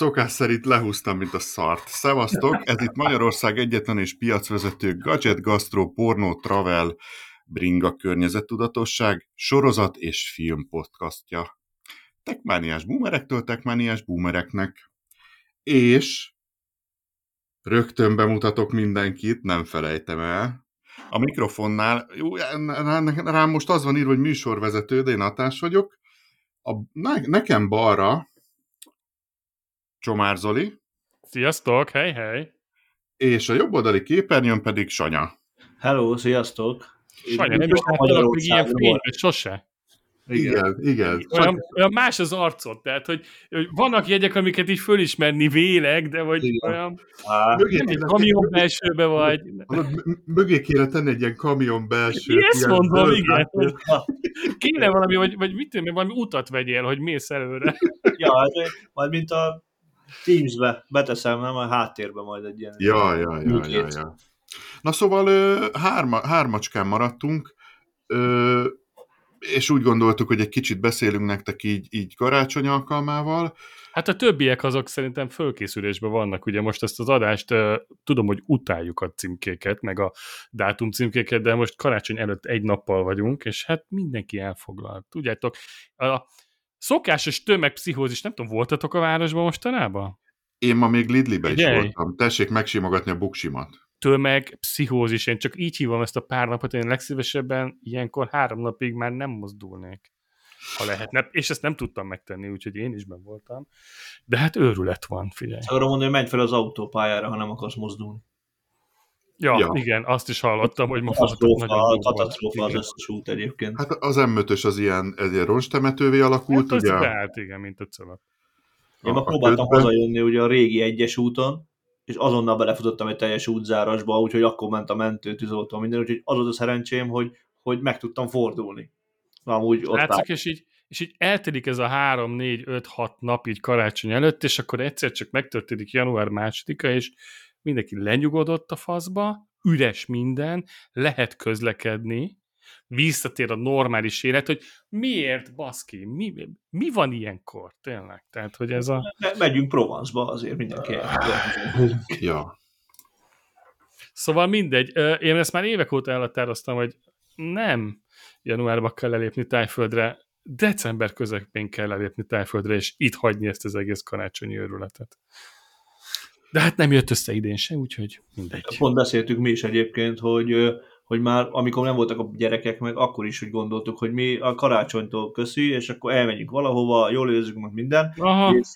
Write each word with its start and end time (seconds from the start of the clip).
szokás 0.00 0.32
szerint 0.32 0.64
lehúztam, 0.66 1.18
mint 1.18 1.34
a 1.34 1.38
szart. 1.38 1.88
Szevasztok, 1.88 2.68
ez 2.68 2.82
itt 2.82 2.94
Magyarország 2.94 3.58
egyetlen 3.58 3.98
és 3.98 4.16
piacvezető 4.16 4.96
gadget, 4.96 5.40
gastro, 5.40 5.90
pornó, 5.90 6.34
travel, 6.34 6.96
bringa 7.44 7.96
környezettudatosság, 7.96 9.28
sorozat 9.34 9.96
és 9.96 10.32
film 10.34 10.68
podcastja. 10.68 11.58
Tekmániás 12.22 12.84
boomerektől 12.84 13.44
tekmániás 13.44 14.02
boomereknek. 14.02 14.90
És 15.62 16.32
rögtön 17.62 18.16
bemutatok 18.16 18.72
mindenkit, 18.72 19.42
nem 19.42 19.64
felejtem 19.64 20.18
el. 20.18 20.66
A 21.10 21.18
mikrofonnál, 21.18 22.10
jó, 22.14 22.36
rám 23.16 23.50
most 23.50 23.70
az 23.70 23.84
van 23.84 23.96
írva, 23.96 24.08
hogy 24.08 24.18
műsorvezető, 24.18 25.02
de 25.02 25.10
én 25.10 25.20
Atás 25.20 25.60
vagyok. 25.60 25.98
A, 26.62 26.72
ne, 26.92 27.20
nekem 27.20 27.68
balra 27.68 28.29
Csomár 30.00 30.36
Zoli. 30.36 30.80
Sziasztok, 31.22 31.90
hely, 31.90 32.12
hely! 32.12 32.52
És 33.16 33.48
a 33.48 33.54
jobb 33.54 33.72
oldali 33.72 34.02
képernyőn 34.02 34.62
pedig 34.62 34.88
Sanya. 34.88 35.32
Hello, 35.78 36.16
sziasztok! 36.16 36.86
Sanya, 37.26 37.56
nem 37.56 37.68
is 37.68 37.80
láttalak 37.84 38.34
még 38.34 38.44
ilyen 38.44 38.64
fényben, 38.64 39.00
sose. 39.16 39.68
Igen, 40.26 40.76
igen. 40.80 40.92
igen. 40.92 41.26
Olyan, 41.30 41.58
olyan 41.76 41.92
más 41.92 42.18
az 42.18 42.32
arcot, 42.32 42.82
tehát, 42.82 43.06
hogy, 43.06 43.20
hogy 43.48 43.68
vannak 43.70 44.08
jegyek, 44.08 44.34
amiket 44.34 44.68
így 44.68 44.78
fölismerni 44.78 45.48
vélek, 45.48 46.08
de 46.08 46.22
vagy 46.22 46.44
igen. 46.44 46.70
olyan... 46.70 47.00
Á, 47.24 47.56
nem 47.56 47.88
egy 47.88 47.98
kamion 47.98 48.48
belsőbe 48.50 49.04
vagy. 49.04 49.40
Mögé 50.24 50.60
kéne 50.60 50.86
tenni 50.86 51.10
egy 51.10 51.20
ilyen 51.20 51.36
kamion 51.36 51.88
belső. 51.88 52.32
Én 52.32 52.42
ezt 52.50 52.66
mondom, 52.66 53.10
igen. 53.12 53.50
Kéne 54.58 54.88
valami, 54.88 55.14
vagy, 55.14 55.36
vagy 55.36 55.54
mit 55.54 55.70
tudom, 55.70 55.94
valami 55.94 56.12
utat 56.14 56.48
vegyél, 56.48 56.82
hogy 56.82 56.98
mész 56.98 57.30
előre. 57.30 57.76
ja, 58.16 58.38
hát, 58.38 58.70
majd 58.92 59.10
mint 59.10 59.30
a 59.30 59.68
Teams-be 60.24 60.84
beteszem, 60.88 61.40
nem 61.40 61.56
a 61.56 61.68
háttérbe 61.68 62.22
majd 62.22 62.44
egy 62.44 62.60
ilyen... 62.60 62.74
Ja, 62.78 63.14
ja, 63.14 63.40
ja, 63.42 63.66
ja, 63.66 63.86
ja. 63.90 64.14
Na 64.80 64.92
szóval 64.92 65.70
hárma, 65.72 66.26
hármacskán 66.26 66.86
maradtunk, 66.86 67.54
és 69.38 69.70
úgy 69.70 69.82
gondoltuk, 69.82 70.26
hogy 70.26 70.40
egy 70.40 70.48
kicsit 70.48 70.80
beszélünk 70.80 71.24
nektek 71.24 71.62
így, 71.62 71.86
így 71.90 72.16
karácsony 72.16 72.66
alkalmával. 72.66 73.54
Hát 73.92 74.08
a 74.08 74.16
többiek 74.16 74.64
azok 74.64 74.88
szerintem 74.88 75.28
fölkészülésben 75.28 76.10
vannak, 76.10 76.46
ugye 76.46 76.60
most 76.60 76.82
ezt 76.82 77.00
az 77.00 77.08
adást 77.08 77.54
tudom, 78.04 78.26
hogy 78.26 78.42
utáljuk 78.46 79.00
a 79.00 79.12
címkéket, 79.12 79.80
meg 79.80 79.98
a 79.98 80.12
dátum 80.50 80.90
címkéket, 80.90 81.42
de 81.42 81.54
most 81.54 81.76
karácsony 81.76 82.18
előtt 82.18 82.44
egy 82.44 82.62
nappal 82.62 83.02
vagyunk, 83.02 83.44
és 83.44 83.64
hát 83.64 83.84
mindenki 83.88 84.38
elfoglalt. 84.38 85.06
Tudjátok, 85.08 85.54
a 85.96 86.20
szokásos 86.80 87.42
tömegpszichózis, 87.42 88.22
nem 88.22 88.34
tudom, 88.34 88.50
voltatok 88.50 88.94
a 88.94 89.00
városban 89.00 89.42
mostanában? 89.42 90.18
Én 90.58 90.76
ma 90.76 90.88
még 90.88 91.08
Lidlibe 91.08 91.50
is 91.50 91.64
voltam. 91.64 92.16
Tessék 92.16 92.48
megsimogatni 92.48 93.10
a 93.10 93.18
buksimat. 93.18 93.88
Tömegpszichózis, 93.98 95.26
én 95.26 95.38
csak 95.38 95.52
így 95.56 95.76
hívom 95.76 96.02
ezt 96.02 96.16
a 96.16 96.20
pár 96.20 96.48
napot, 96.48 96.74
én 96.74 96.86
legszívesebben 96.86 97.78
ilyenkor 97.82 98.28
három 98.30 98.60
napig 98.60 98.94
már 98.94 99.12
nem 99.12 99.30
mozdulnék 99.30 100.12
ha 100.76 100.84
lehetne, 100.84 101.28
és 101.30 101.50
ezt 101.50 101.62
nem 101.62 101.76
tudtam 101.76 102.06
megtenni, 102.06 102.48
úgyhogy 102.48 102.76
én 102.76 102.94
is 102.94 103.04
ben 103.04 103.22
voltam. 103.22 103.66
De 104.24 104.38
hát 104.38 104.56
őrület 104.56 105.06
van, 105.06 105.30
figyelj. 105.34 105.60
Arra 105.66 105.86
mondani, 105.86 106.02
hogy 106.02 106.12
menj 106.12 106.26
fel 106.26 106.40
az 106.40 106.52
autópályára, 106.52 107.28
ha 107.28 107.36
nem 107.36 107.50
akarsz 107.50 107.74
mozdulni. 107.74 108.18
Ja, 109.42 109.58
ja, 109.58 109.70
igen, 109.72 110.04
azt 110.04 110.28
is 110.28 110.40
hallottam, 110.40 110.88
hogy 110.88 111.02
most 111.02 111.18
katasztrófa, 111.18 111.98
katasztrófa 111.98 112.64
az 112.64 112.74
összes 112.74 113.08
út 113.08 113.28
egyébként. 113.28 113.76
Hát 113.78 113.90
az 113.90 114.16
m 114.16 114.38
az 114.62 114.78
ilyen, 114.78 115.14
egy 115.16 115.32
ilyen 115.32 115.46
ronstemetővé 115.46 116.20
alakult, 116.20 116.70
hát 116.70 116.82
ugye? 116.82 116.92
Hát 116.92 117.36
igen, 117.36 117.60
mint 117.60 117.80
a 117.80 117.84
celat. 117.84 118.20
Én 119.02 119.12
ma 119.12 119.22
próbáltam 119.22 119.68
ködben. 119.68 119.82
hazajönni 119.82 120.20
ugye 120.20 120.42
a 120.42 120.46
régi 120.46 120.80
egyes 120.80 121.16
úton, 121.16 121.68
és 122.04 122.14
azonnal 122.14 122.56
belefutottam 122.56 123.08
egy 123.08 123.16
teljes 123.16 123.46
útzárasba, 123.46 124.20
úgyhogy 124.20 124.42
akkor 124.42 124.68
ment 124.68 124.90
a 124.90 124.94
mentő, 124.94 125.34
tűzoltó, 125.34 125.78
minden, 125.78 126.00
úgyhogy 126.00 126.20
az 126.24 126.36
volt 126.36 126.48
a 126.48 126.52
szerencsém, 126.52 127.08
hogy, 127.08 127.30
hogy 127.62 127.80
meg 127.80 127.98
tudtam 127.98 128.28
fordulni. 128.28 128.92
Amúgy 129.44 129.82
ott 129.84 129.96
Látszik, 129.96 130.28
és 130.28 130.44
így, 130.44 130.64
és 130.88 131.00
így 131.00 131.14
eltelik 131.18 131.66
ez 131.66 131.78
a 131.78 131.86
3, 131.86 132.32
4, 132.32 132.62
5, 132.66 132.86
6 132.86 133.20
nap 133.20 133.46
így 133.46 133.60
karácsony 133.60 134.10
előtt, 134.10 134.44
és 134.44 134.58
akkor 134.58 134.80
egyszer 134.80 135.10
csak 135.12 135.30
megtörténik 135.30 135.90
január 135.90 136.28
másodika, 136.28 136.88
és 136.90 137.10
mindenki 137.62 138.02
lenyugodott 138.02 138.70
a 138.70 138.76
faszba, 138.76 139.48
üres 139.64 140.06
minden, 140.06 140.64
lehet 140.92 141.36
közlekedni, 141.36 142.38
visszatér 142.86 143.50
a 143.50 143.56
normális 143.56 144.22
élet, 144.22 144.46
hogy 144.46 144.60
miért, 144.88 145.54
baszki, 145.54 146.04
mi, 146.04 146.48
mi 146.70 146.90
van 146.90 147.12
ilyenkor, 147.12 147.74
tényleg? 147.80 148.24
Tehát, 148.30 148.56
hogy 148.56 148.72
ez 148.72 148.88
a... 148.88 149.14
Megyünk 149.38 149.68
Provence-ba 149.68 150.26
azért 150.26 150.56
mindenki 150.56 150.96
Ja. 152.20 152.58
Szóval 154.12 154.46
mindegy, 154.46 154.96
én 155.22 155.36
ezt 155.36 155.52
már 155.52 155.64
évek 155.64 155.92
óta 155.92 156.10
elhatároztam, 156.10 156.76
hogy 156.76 156.96
nem 157.34 158.02
januárban 158.42 158.94
kell 158.94 159.14
elépni 159.14 159.46
Tájföldre, 159.46 160.18
december 160.42 161.12
közepén 161.12 161.70
kell 161.70 161.92
elépni 161.92 162.24
Tájföldre, 162.26 162.74
és 162.74 162.94
itt 162.96 163.14
hagyni 163.14 163.46
ezt 163.46 163.64
az 163.64 163.74
egész 163.74 164.02
karácsonyi 164.02 164.58
őrületet. 164.58 165.18
De 166.52 166.60
hát 166.60 166.76
nem 166.76 166.92
jött 166.92 167.10
össze 167.10 167.32
idén 167.32 167.56
se, 167.56 167.74
úgyhogy 167.74 168.20
mindegy. 168.34 168.76
Pont 168.78 168.94
beszéltük 168.94 169.38
mi 169.38 169.50
is 169.50 169.64
egyébként, 169.64 170.18
hogy 170.18 170.74
hogy 171.10 171.20
már 171.20 171.48
amikor 171.50 171.84
nem 171.84 171.94
voltak 171.94 172.18
a 172.18 172.30
gyerekek 172.32 172.78
meg, 172.78 172.96
akkor 172.96 173.26
is 173.26 173.42
úgy 173.42 173.50
gondoltuk, 173.50 173.98
hogy 173.98 174.12
mi 174.12 174.36
a 174.36 174.54
karácsonytól 174.54 175.30
köszi, 175.30 175.70
és 175.70 175.88
akkor 175.88 176.12
elmegyünk 176.12 176.50
valahova, 176.50 177.10
jól 177.10 177.32
érezzük 177.32 177.56
meg 177.56 177.72
minden, 177.72 178.14
Aha. 178.16 178.54
és, 178.56 178.68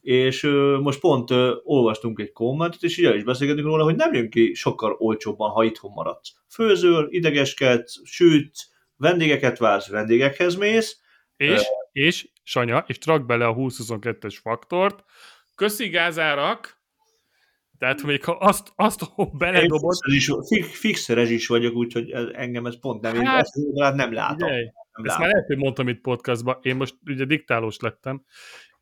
és 0.00 0.42
most 0.80 1.00
pont 1.00 1.30
olvastunk 1.64 2.20
egy 2.20 2.32
kommentet, 2.32 2.82
és 2.82 2.98
így 2.98 3.14
is 3.14 3.24
beszélgetünk 3.24 3.66
róla, 3.66 3.84
hogy 3.84 3.96
nem 3.96 4.12
jön 4.14 4.30
ki 4.30 4.54
sokkal 4.54 4.96
olcsóbban, 4.98 5.50
ha 5.50 5.64
itthon 5.64 5.90
maradsz. 5.94 6.34
Főzöl, 6.48 7.06
idegeskedsz, 7.10 8.00
sütsz, 8.04 8.68
vendégeket 8.96 9.58
vársz, 9.58 9.88
vendégekhez 9.88 10.56
mész. 10.56 11.00
És, 11.36 11.60
uh, 11.60 11.66
és 11.92 12.28
Sanya, 12.42 12.84
és 12.86 12.98
trak 12.98 13.26
bele 13.26 13.46
a 13.46 13.54
20-22-es 13.54 14.38
faktort, 14.42 15.04
köszi 15.54 15.88
gázárak, 15.88 16.81
tehát 17.82 18.02
még 18.02 18.24
ha 18.24 18.32
azt, 18.32 18.72
azt 18.76 19.02
beledobod... 19.32 19.96
Én 20.48 20.62
fixeres 20.62 21.30
is 21.30 21.46
vagyok, 21.46 21.74
úgyhogy 21.74 22.10
engem 22.32 22.66
ez 22.66 22.80
pont 22.80 23.00
nem, 23.00 23.24
hát, 23.24 23.40
ezt, 23.40 23.54
nem 23.94 24.12
látom. 24.12 24.48
Ugye, 24.48 24.72
nem 24.92 25.04
ezt 25.04 25.18
már 25.18 25.28
lehet, 25.28 25.46
hogy 25.46 25.56
mondtam 25.56 25.88
itt 25.88 26.00
podcastban, 26.00 26.58
én 26.62 26.76
most 26.76 26.94
ugye 27.06 27.24
diktálós 27.24 27.76
lettem, 27.78 28.24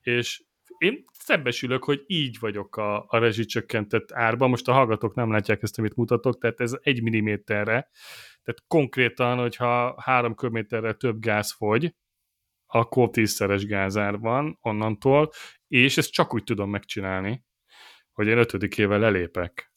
és 0.01 0.43
én 0.79 1.05
szembesülök, 1.13 1.85
hogy 1.85 2.05
így 2.07 2.37
vagyok 2.41 2.77
a, 2.77 3.05
a 3.09 3.19
rezsicsökkentett 3.19 4.13
árban. 4.13 4.51
Most 4.51 4.69
a 4.69 4.73
hallgatók 4.73 5.15
nem 5.15 5.31
látják 5.31 5.63
ezt, 5.63 5.79
amit 5.79 5.97
mutatok, 5.97 6.39
tehát 6.39 6.61
ez 6.61 6.73
egy 6.83 7.03
milliméterre. 7.03 7.91
Tehát 8.43 8.65
konkrétan, 8.67 9.39
hogyha 9.39 10.01
három 10.01 10.35
köbméterre 10.35 10.93
több 10.93 11.21
gáz 11.21 11.53
fogy, 11.53 11.95
akkor 12.67 13.11
tízszeres 13.11 13.67
gázár 13.67 14.19
van 14.19 14.59
onnantól, 14.61 15.31
és 15.69 15.99
ezt 15.99 16.13
csak 16.13 16.35
úgy 16.35 16.45
tudom 16.45 16.71
megcsinálni, 16.71 17.49
hogy 18.21 18.29
én 18.29 18.39
ötödikével 18.39 18.99
lelépek 18.99 19.73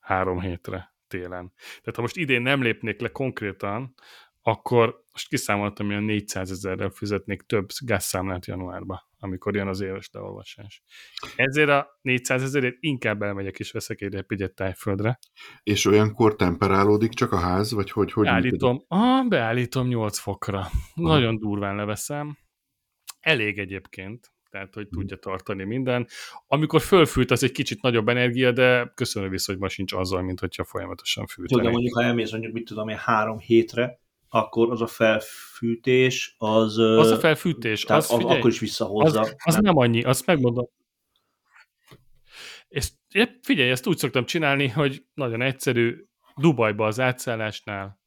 három 0.00 0.40
hétre 0.40 0.94
télen. 1.08 1.52
Tehát 1.56 1.94
ha 1.94 2.00
most 2.00 2.16
idén 2.16 2.42
nem 2.42 2.62
lépnék 2.62 3.00
le 3.00 3.08
konkrétan, 3.08 3.94
akkor 4.42 5.04
most 5.12 5.28
kiszámoltam, 5.28 5.90
hogy 5.92 6.04
400 6.04 6.50
ezerrel 6.50 6.90
fizetnék 6.90 7.42
több 7.42 7.68
gázszámlát 7.84 8.46
januárba, 8.46 9.08
amikor 9.18 9.54
jön 9.54 9.68
az 9.68 9.80
éves 9.80 10.08
leolvasás. 10.12 10.82
Ezért 11.36 11.68
a 11.68 11.98
400 12.00 12.42
ezerért 12.42 12.76
inkább 12.80 13.22
elmegyek 13.22 13.58
és 13.58 13.70
veszek 13.70 14.00
egy 14.00 14.12
repügyet 14.12 14.54
tájföldre. 14.54 15.18
És 15.62 15.84
olyankor 15.84 16.36
temperálódik 16.36 17.12
csak 17.12 17.32
a 17.32 17.38
ház, 17.38 17.72
vagy 17.72 17.90
hogy? 17.90 18.12
hogy 18.12 18.24
beállítom, 18.24 18.84
ah, 18.88 19.28
beállítom 19.28 19.86
8 19.86 20.18
fokra. 20.18 20.58
Aha. 20.58 20.72
Nagyon 20.94 21.36
durván 21.36 21.76
leveszem. 21.76 22.38
Elég 23.20 23.58
egyébként 23.58 24.32
tehát 24.50 24.74
hogy 24.74 24.88
tudja 24.88 25.16
tartani 25.16 25.64
minden. 25.64 26.06
Amikor 26.46 26.80
fölfűt, 26.80 27.30
az 27.30 27.42
egy 27.42 27.52
kicsit 27.52 27.82
nagyobb 27.82 28.08
energia, 28.08 28.52
de 28.52 28.92
köszönöm 28.94 29.30
vissza, 29.30 29.52
hogy 29.52 29.60
ma 29.60 29.68
sincs 29.68 29.92
azzal, 29.92 30.22
mint 30.22 30.40
hogyha 30.40 30.64
folyamatosan 30.64 31.26
fűteni. 31.26 31.60
Tudom, 31.60 31.72
mondjuk, 31.72 31.94
ha 31.94 32.02
elmész 32.02 32.30
mondjuk, 32.30 32.52
mit 32.52 32.64
tudom 32.64 32.88
én, 32.88 32.96
három 32.96 33.38
hétre, 33.38 34.00
akkor 34.28 34.70
az 34.70 34.80
a 34.80 34.86
felfűtés, 34.86 36.34
az... 36.38 36.78
Az 36.78 37.10
a 37.10 37.18
felfűtés, 37.18 37.82
tehát 37.82 38.02
az, 38.02 38.16
figyelj, 38.16 38.38
akkor 38.38 38.50
is 38.50 38.58
visszahozza. 38.58 39.20
Az, 39.20 39.34
az 39.44 39.56
nem 39.56 39.76
annyi, 39.76 40.02
azt 40.02 40.26
megmondom. 40.26 40.68
És 42.68 42.88
figyelj, 43.42 43.70
ezt 43.70 43.86
úgy 43.86 43.96
szoktam 43.96 44.24
csinálni, 44.24 44.68
hogy 44.68 45.04
nagyon 45.14 45.42
egyszerű, 45.42 46.06
Dubajba 46.36 46.86
az 46.86 47.00
átszállásnál 47.00 48.00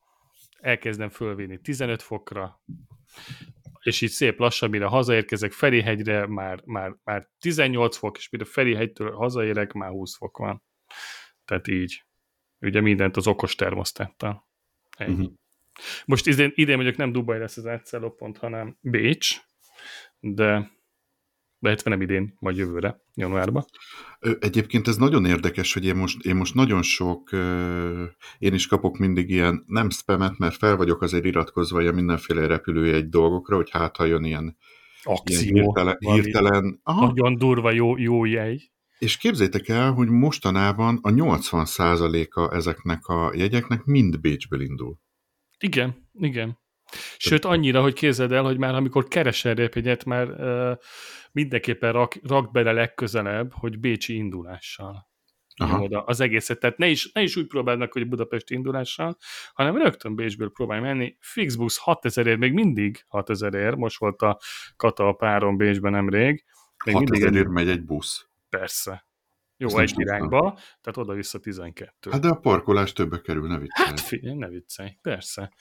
elkezdem 0.60 1.10
fölvinni 1.10 1.60
15 1.62 2.02
fokra, 2.02 2.62
és 3.82 4.02
így 4.02 4.10
szép 4.10 4.40
lassan, 4.40 4.70
mire 4.70 4.86
hazaérkezek 4.86 5.52
Ferihegyre, 5.52 6.28
már, 6.28 6.62
már, 6.66 6.96
már 7.04 7.30
18 7.40 7.98
fok, 7.98 8.18
és 8.18 8.30
mire 8.30 8.46
Ferihegytől 8.46 9.12
hazaérek, 9.12 9.72
már 9.72 9.90
20 9.90 10.16
fok 10.16 10.38
van. 10.38 10.64
Tehát 11.46 11.68
így. 11.68 12.04
Ugye 12.60 12.82
mindent 12.82 13.18
az 13.18 13.28
okos 13.28 13.56
termosztáttal. 13.56 14.48
Ennyi. 14.98 15.14
Uh-huh. 15.14 15.34
Most 16.06 16.28
idén, 16.28 16.52
idén 16.56 16.76
mondjuk 16.76 16.98
nem 16.98 17.12
Dubaj 17.12 17.40
lesz 17.40 17.58
az 17.58 17.66
átszállópont, 17.66 18.38
hanem 18.38 18.78
Bécs, 18.82 19.38
de 20.20 20.72
Lehet, 21.62 21.84
nem 21.84 22.02
idén, 22.02 22.34
majd 22.40 22.58
jövőre, 22.58 23.02
januárban. 23.14 23.66
Egyébként 24.40 24.88
ez 24.88 24.98
nagyon 24.98 25.26
érdekes, 25.26 25.74
hogy 25.74 25.86
én 25.86 25.96
most, 25.96 26.26
én 26.26 26.36
most 26.36 26.54
nagyon 26.54 26.82
sok, 26.82 27.30
én 28.38 28.54
is 28.54 28.68
kapok 28.68 28.98
mindig 28.98 29.30
ilyen, 29.30 29.64
nem 29.68 29.90
spamet, 29.90 30.38
mert 30.38 30.56
fel 30.56 30.76
vagyok 30.76 31.02
azért 31.02 31.26
iratkozva 31.26 31.82
ilyen 31.82 31.94
mindenféle 31.94 32.48
repülőjegy 32.48 33.10
dolgokra, 33.10 33.56
hogy 33.56 33.70
hát 33.70 33.98
ha 33.98 34.06
jön 34.06 34.24
ilyen, 34.24 34.58
Akció, 35.04 35.40
ilyen 35.40 35.64
hirtelen, 35.64 35.98
hirtelen 36.00 36.80
aha. 36.84 37.06
nagyon 37.06 37.38
durva 37.38 37.72
jó, 37.72 37.98
jó 37.98 38.26
jegy. 38.26 38.72
És 38.98 39.18
képzétek 39.18 39.68
el, 39.68 39.92
hogy 39.92 40.08
mostanában 40.08 41.00
a 41.02 41.10
80%-a 41.10 42.56
ezeknek 42.56 43.06
a 43.06 43.32
jegyeknek 43.36 43.84
mind 43.84 44.20
Bécsből 44.20 44.62
indul. 44.62 44.98
Igen, 45.60 46.10
igen. 46.14 46.61
Sőt, 47.18 47.46
annyira, 47.46 47.82
hogy 47.82 47.94
képzeld 47.94 48.32
el, 48.32 48.44
hogy 48.44 48.58
már 48.58 48.76
amikor 48.76 49.08
keresel 49.08 49.54
repjegyet, 49.54 50.06
már 50.06 50.28
uh, 50.30 50.78
mindenképpen 51.32 51.92
rak, 51.92 52.16
rak 52.24 52.52
bele 52.52 52.72
legközelebb, 52.72 53.52
hogy 53.54 53.80
Bécsi 53.80 54.16
indulással. 54.16 55.10
Aha. 55.56 55.82
Oda 55.82 56.04
az 56.04 56.20
egészet. 56.20 56.60
Tehát 56.60 56.78
ne 56.78 56.88
is, 56.88 57.12
ne 57.12 57.22
is 57.22 57.36
úgy 57.36 57.48
próbáld 57.48 57.80
meg, 57.80 57.92
hogy 57.92 58.08
Budapest 58.08 58.50
indulással, 58.50 59.18
hanem 59.54 59.78
rögtön 59.78 60.16
Bécsből 60.16 60.52
próbálj 60.52 60.82
menni. 60.82 61.18
Fixbus 61.20 61.78
6000 61.78 62.28
ér, 62.28 62.38
még 62.38 62.54
mindig 62.54 63.04
6000 63.08 63.54
ér, 63.54 63.74
most 63.74 64.00
volt 64.00 64.22
a 64.22 64.40
Kata 64.76 65.08
a 65.08 65.14
páron 65.14 65.58
Bécsben 65.58 65.92
nemrég. 65.92 66.46
Még 66.86 66.96
6000 66.96 67.36
ér 67.36 67.46
megy 67.46 67.70
egy 67.70 67.84
busz. 67.84 68.28
Persze. 68.50 69.06
Jó, 69.62 69.78
egy 69.78 69.94
irányba, 69.96 70.40
tehát 70.82 70.98
oda-vissza 70.98 71.40
12. 71.40 72.10
Hát 72.12 72.22
de 72.22 72.28
a 72.28 72.36
parkolás 72.36 72.94
többe 72.94 73.22
kerül, 73.22 73.48
ne 73.48 73.58
viccelj. 73.58 73.88
Hát 73.88 74.00
figyelj, 74.00 74.36
ne 74.36 74.48
viccelj, 74.48 74.98
persze. 75.02 75.54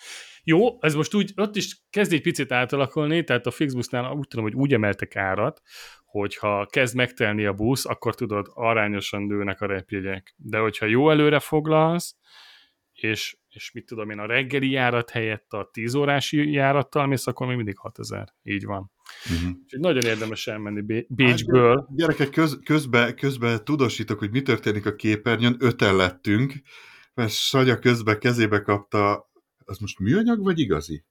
Jó, 0.44 0.82
ez 0.82 0.94
most 0.94 1.14
úgy, 1.14 1.32
ott 1.36 1.56
is 1.56 1.82
kezd 1.90 2.12
egy 2.12 2.22
picit 2.22 2.52
átalakulni, 2.52 3.24
tehát 3.24 3.46
a 3.46 3.50
Fixbusnál 3.50 4.12
úgy 4.12 4.28
tudom, 4.28 4.44
hogy 4.44 4.54
úgy 4.54 4.72
emeltek 4.72 5.16
árat, 5.16 5.62
hogyha 6.04 6.66
kezd 6.66 6.94
megtelni 6.94 7.44
a 7.44 7.52
busz, 7.52 7.86
akkor 7.86 8.14
tudod, 8.14 8.46
arányosan 8.54 9.22
nőnek 9.22 9.60
a 9.60 9.66
repjegyek. 9.66 10.34
De 10.36 10.58
hogyha 10.58 10.86
jó 10.86 11.10
előre 11.10 11.38
foglalsz, 11.38 12.16
és, 12.92 13.38
és 13.48 13.72
mit 13.72 13.86
tudom 13.86 14.10
én, 14.10 14.18
a 14.18 14.26
reggeli 14.26 14.70
járat 14.70 15.10
helyett 15.10 15.52
a 15.52 15.68
10 15.72 15.94
órási 15.94 16.52
járattal 16.52 17.06
mész, 17.06 17.26
akkor 17.26 17.46
még 17.46 17.56
mindig 17.56 17.78
6000. 17.78 18.28
Így 18.42 18.64
van. 18.64 18.90
Uh-huh. 19.24 19.50
Úgyhogy 19.62 19.80
nagyon 19.80 20.04
érdemes 20.04 20.46
elmenni 20.46 21.04
Bécsből. 21.08 21.76
Hát, 21.76 21.96
gyerekek, 21.96 22.30
köz, 22.30 22.58
közben, 22.64 23.16
közben 23.16 23.64
tudósítok, 23.64 24.18
hogy 24.18 24.30
mi 24.30 24.42
történik 24.42 24.86
a 24.86 24.94
képernyőn, 24.94 25.56
öten 25.58 25.96
lettünk, 25.96 26.54
mert 27.14 27.32
Sanya 27.32 27.78
közben 27.78 28.18
kezébe 28.18 28.60
kapta, 28.60 29.30
az 29.64 29.78
most 29.78 29.98
műanyag 29.98 30.42
vagy 30.42 30.58
igazi? 30.58 31.04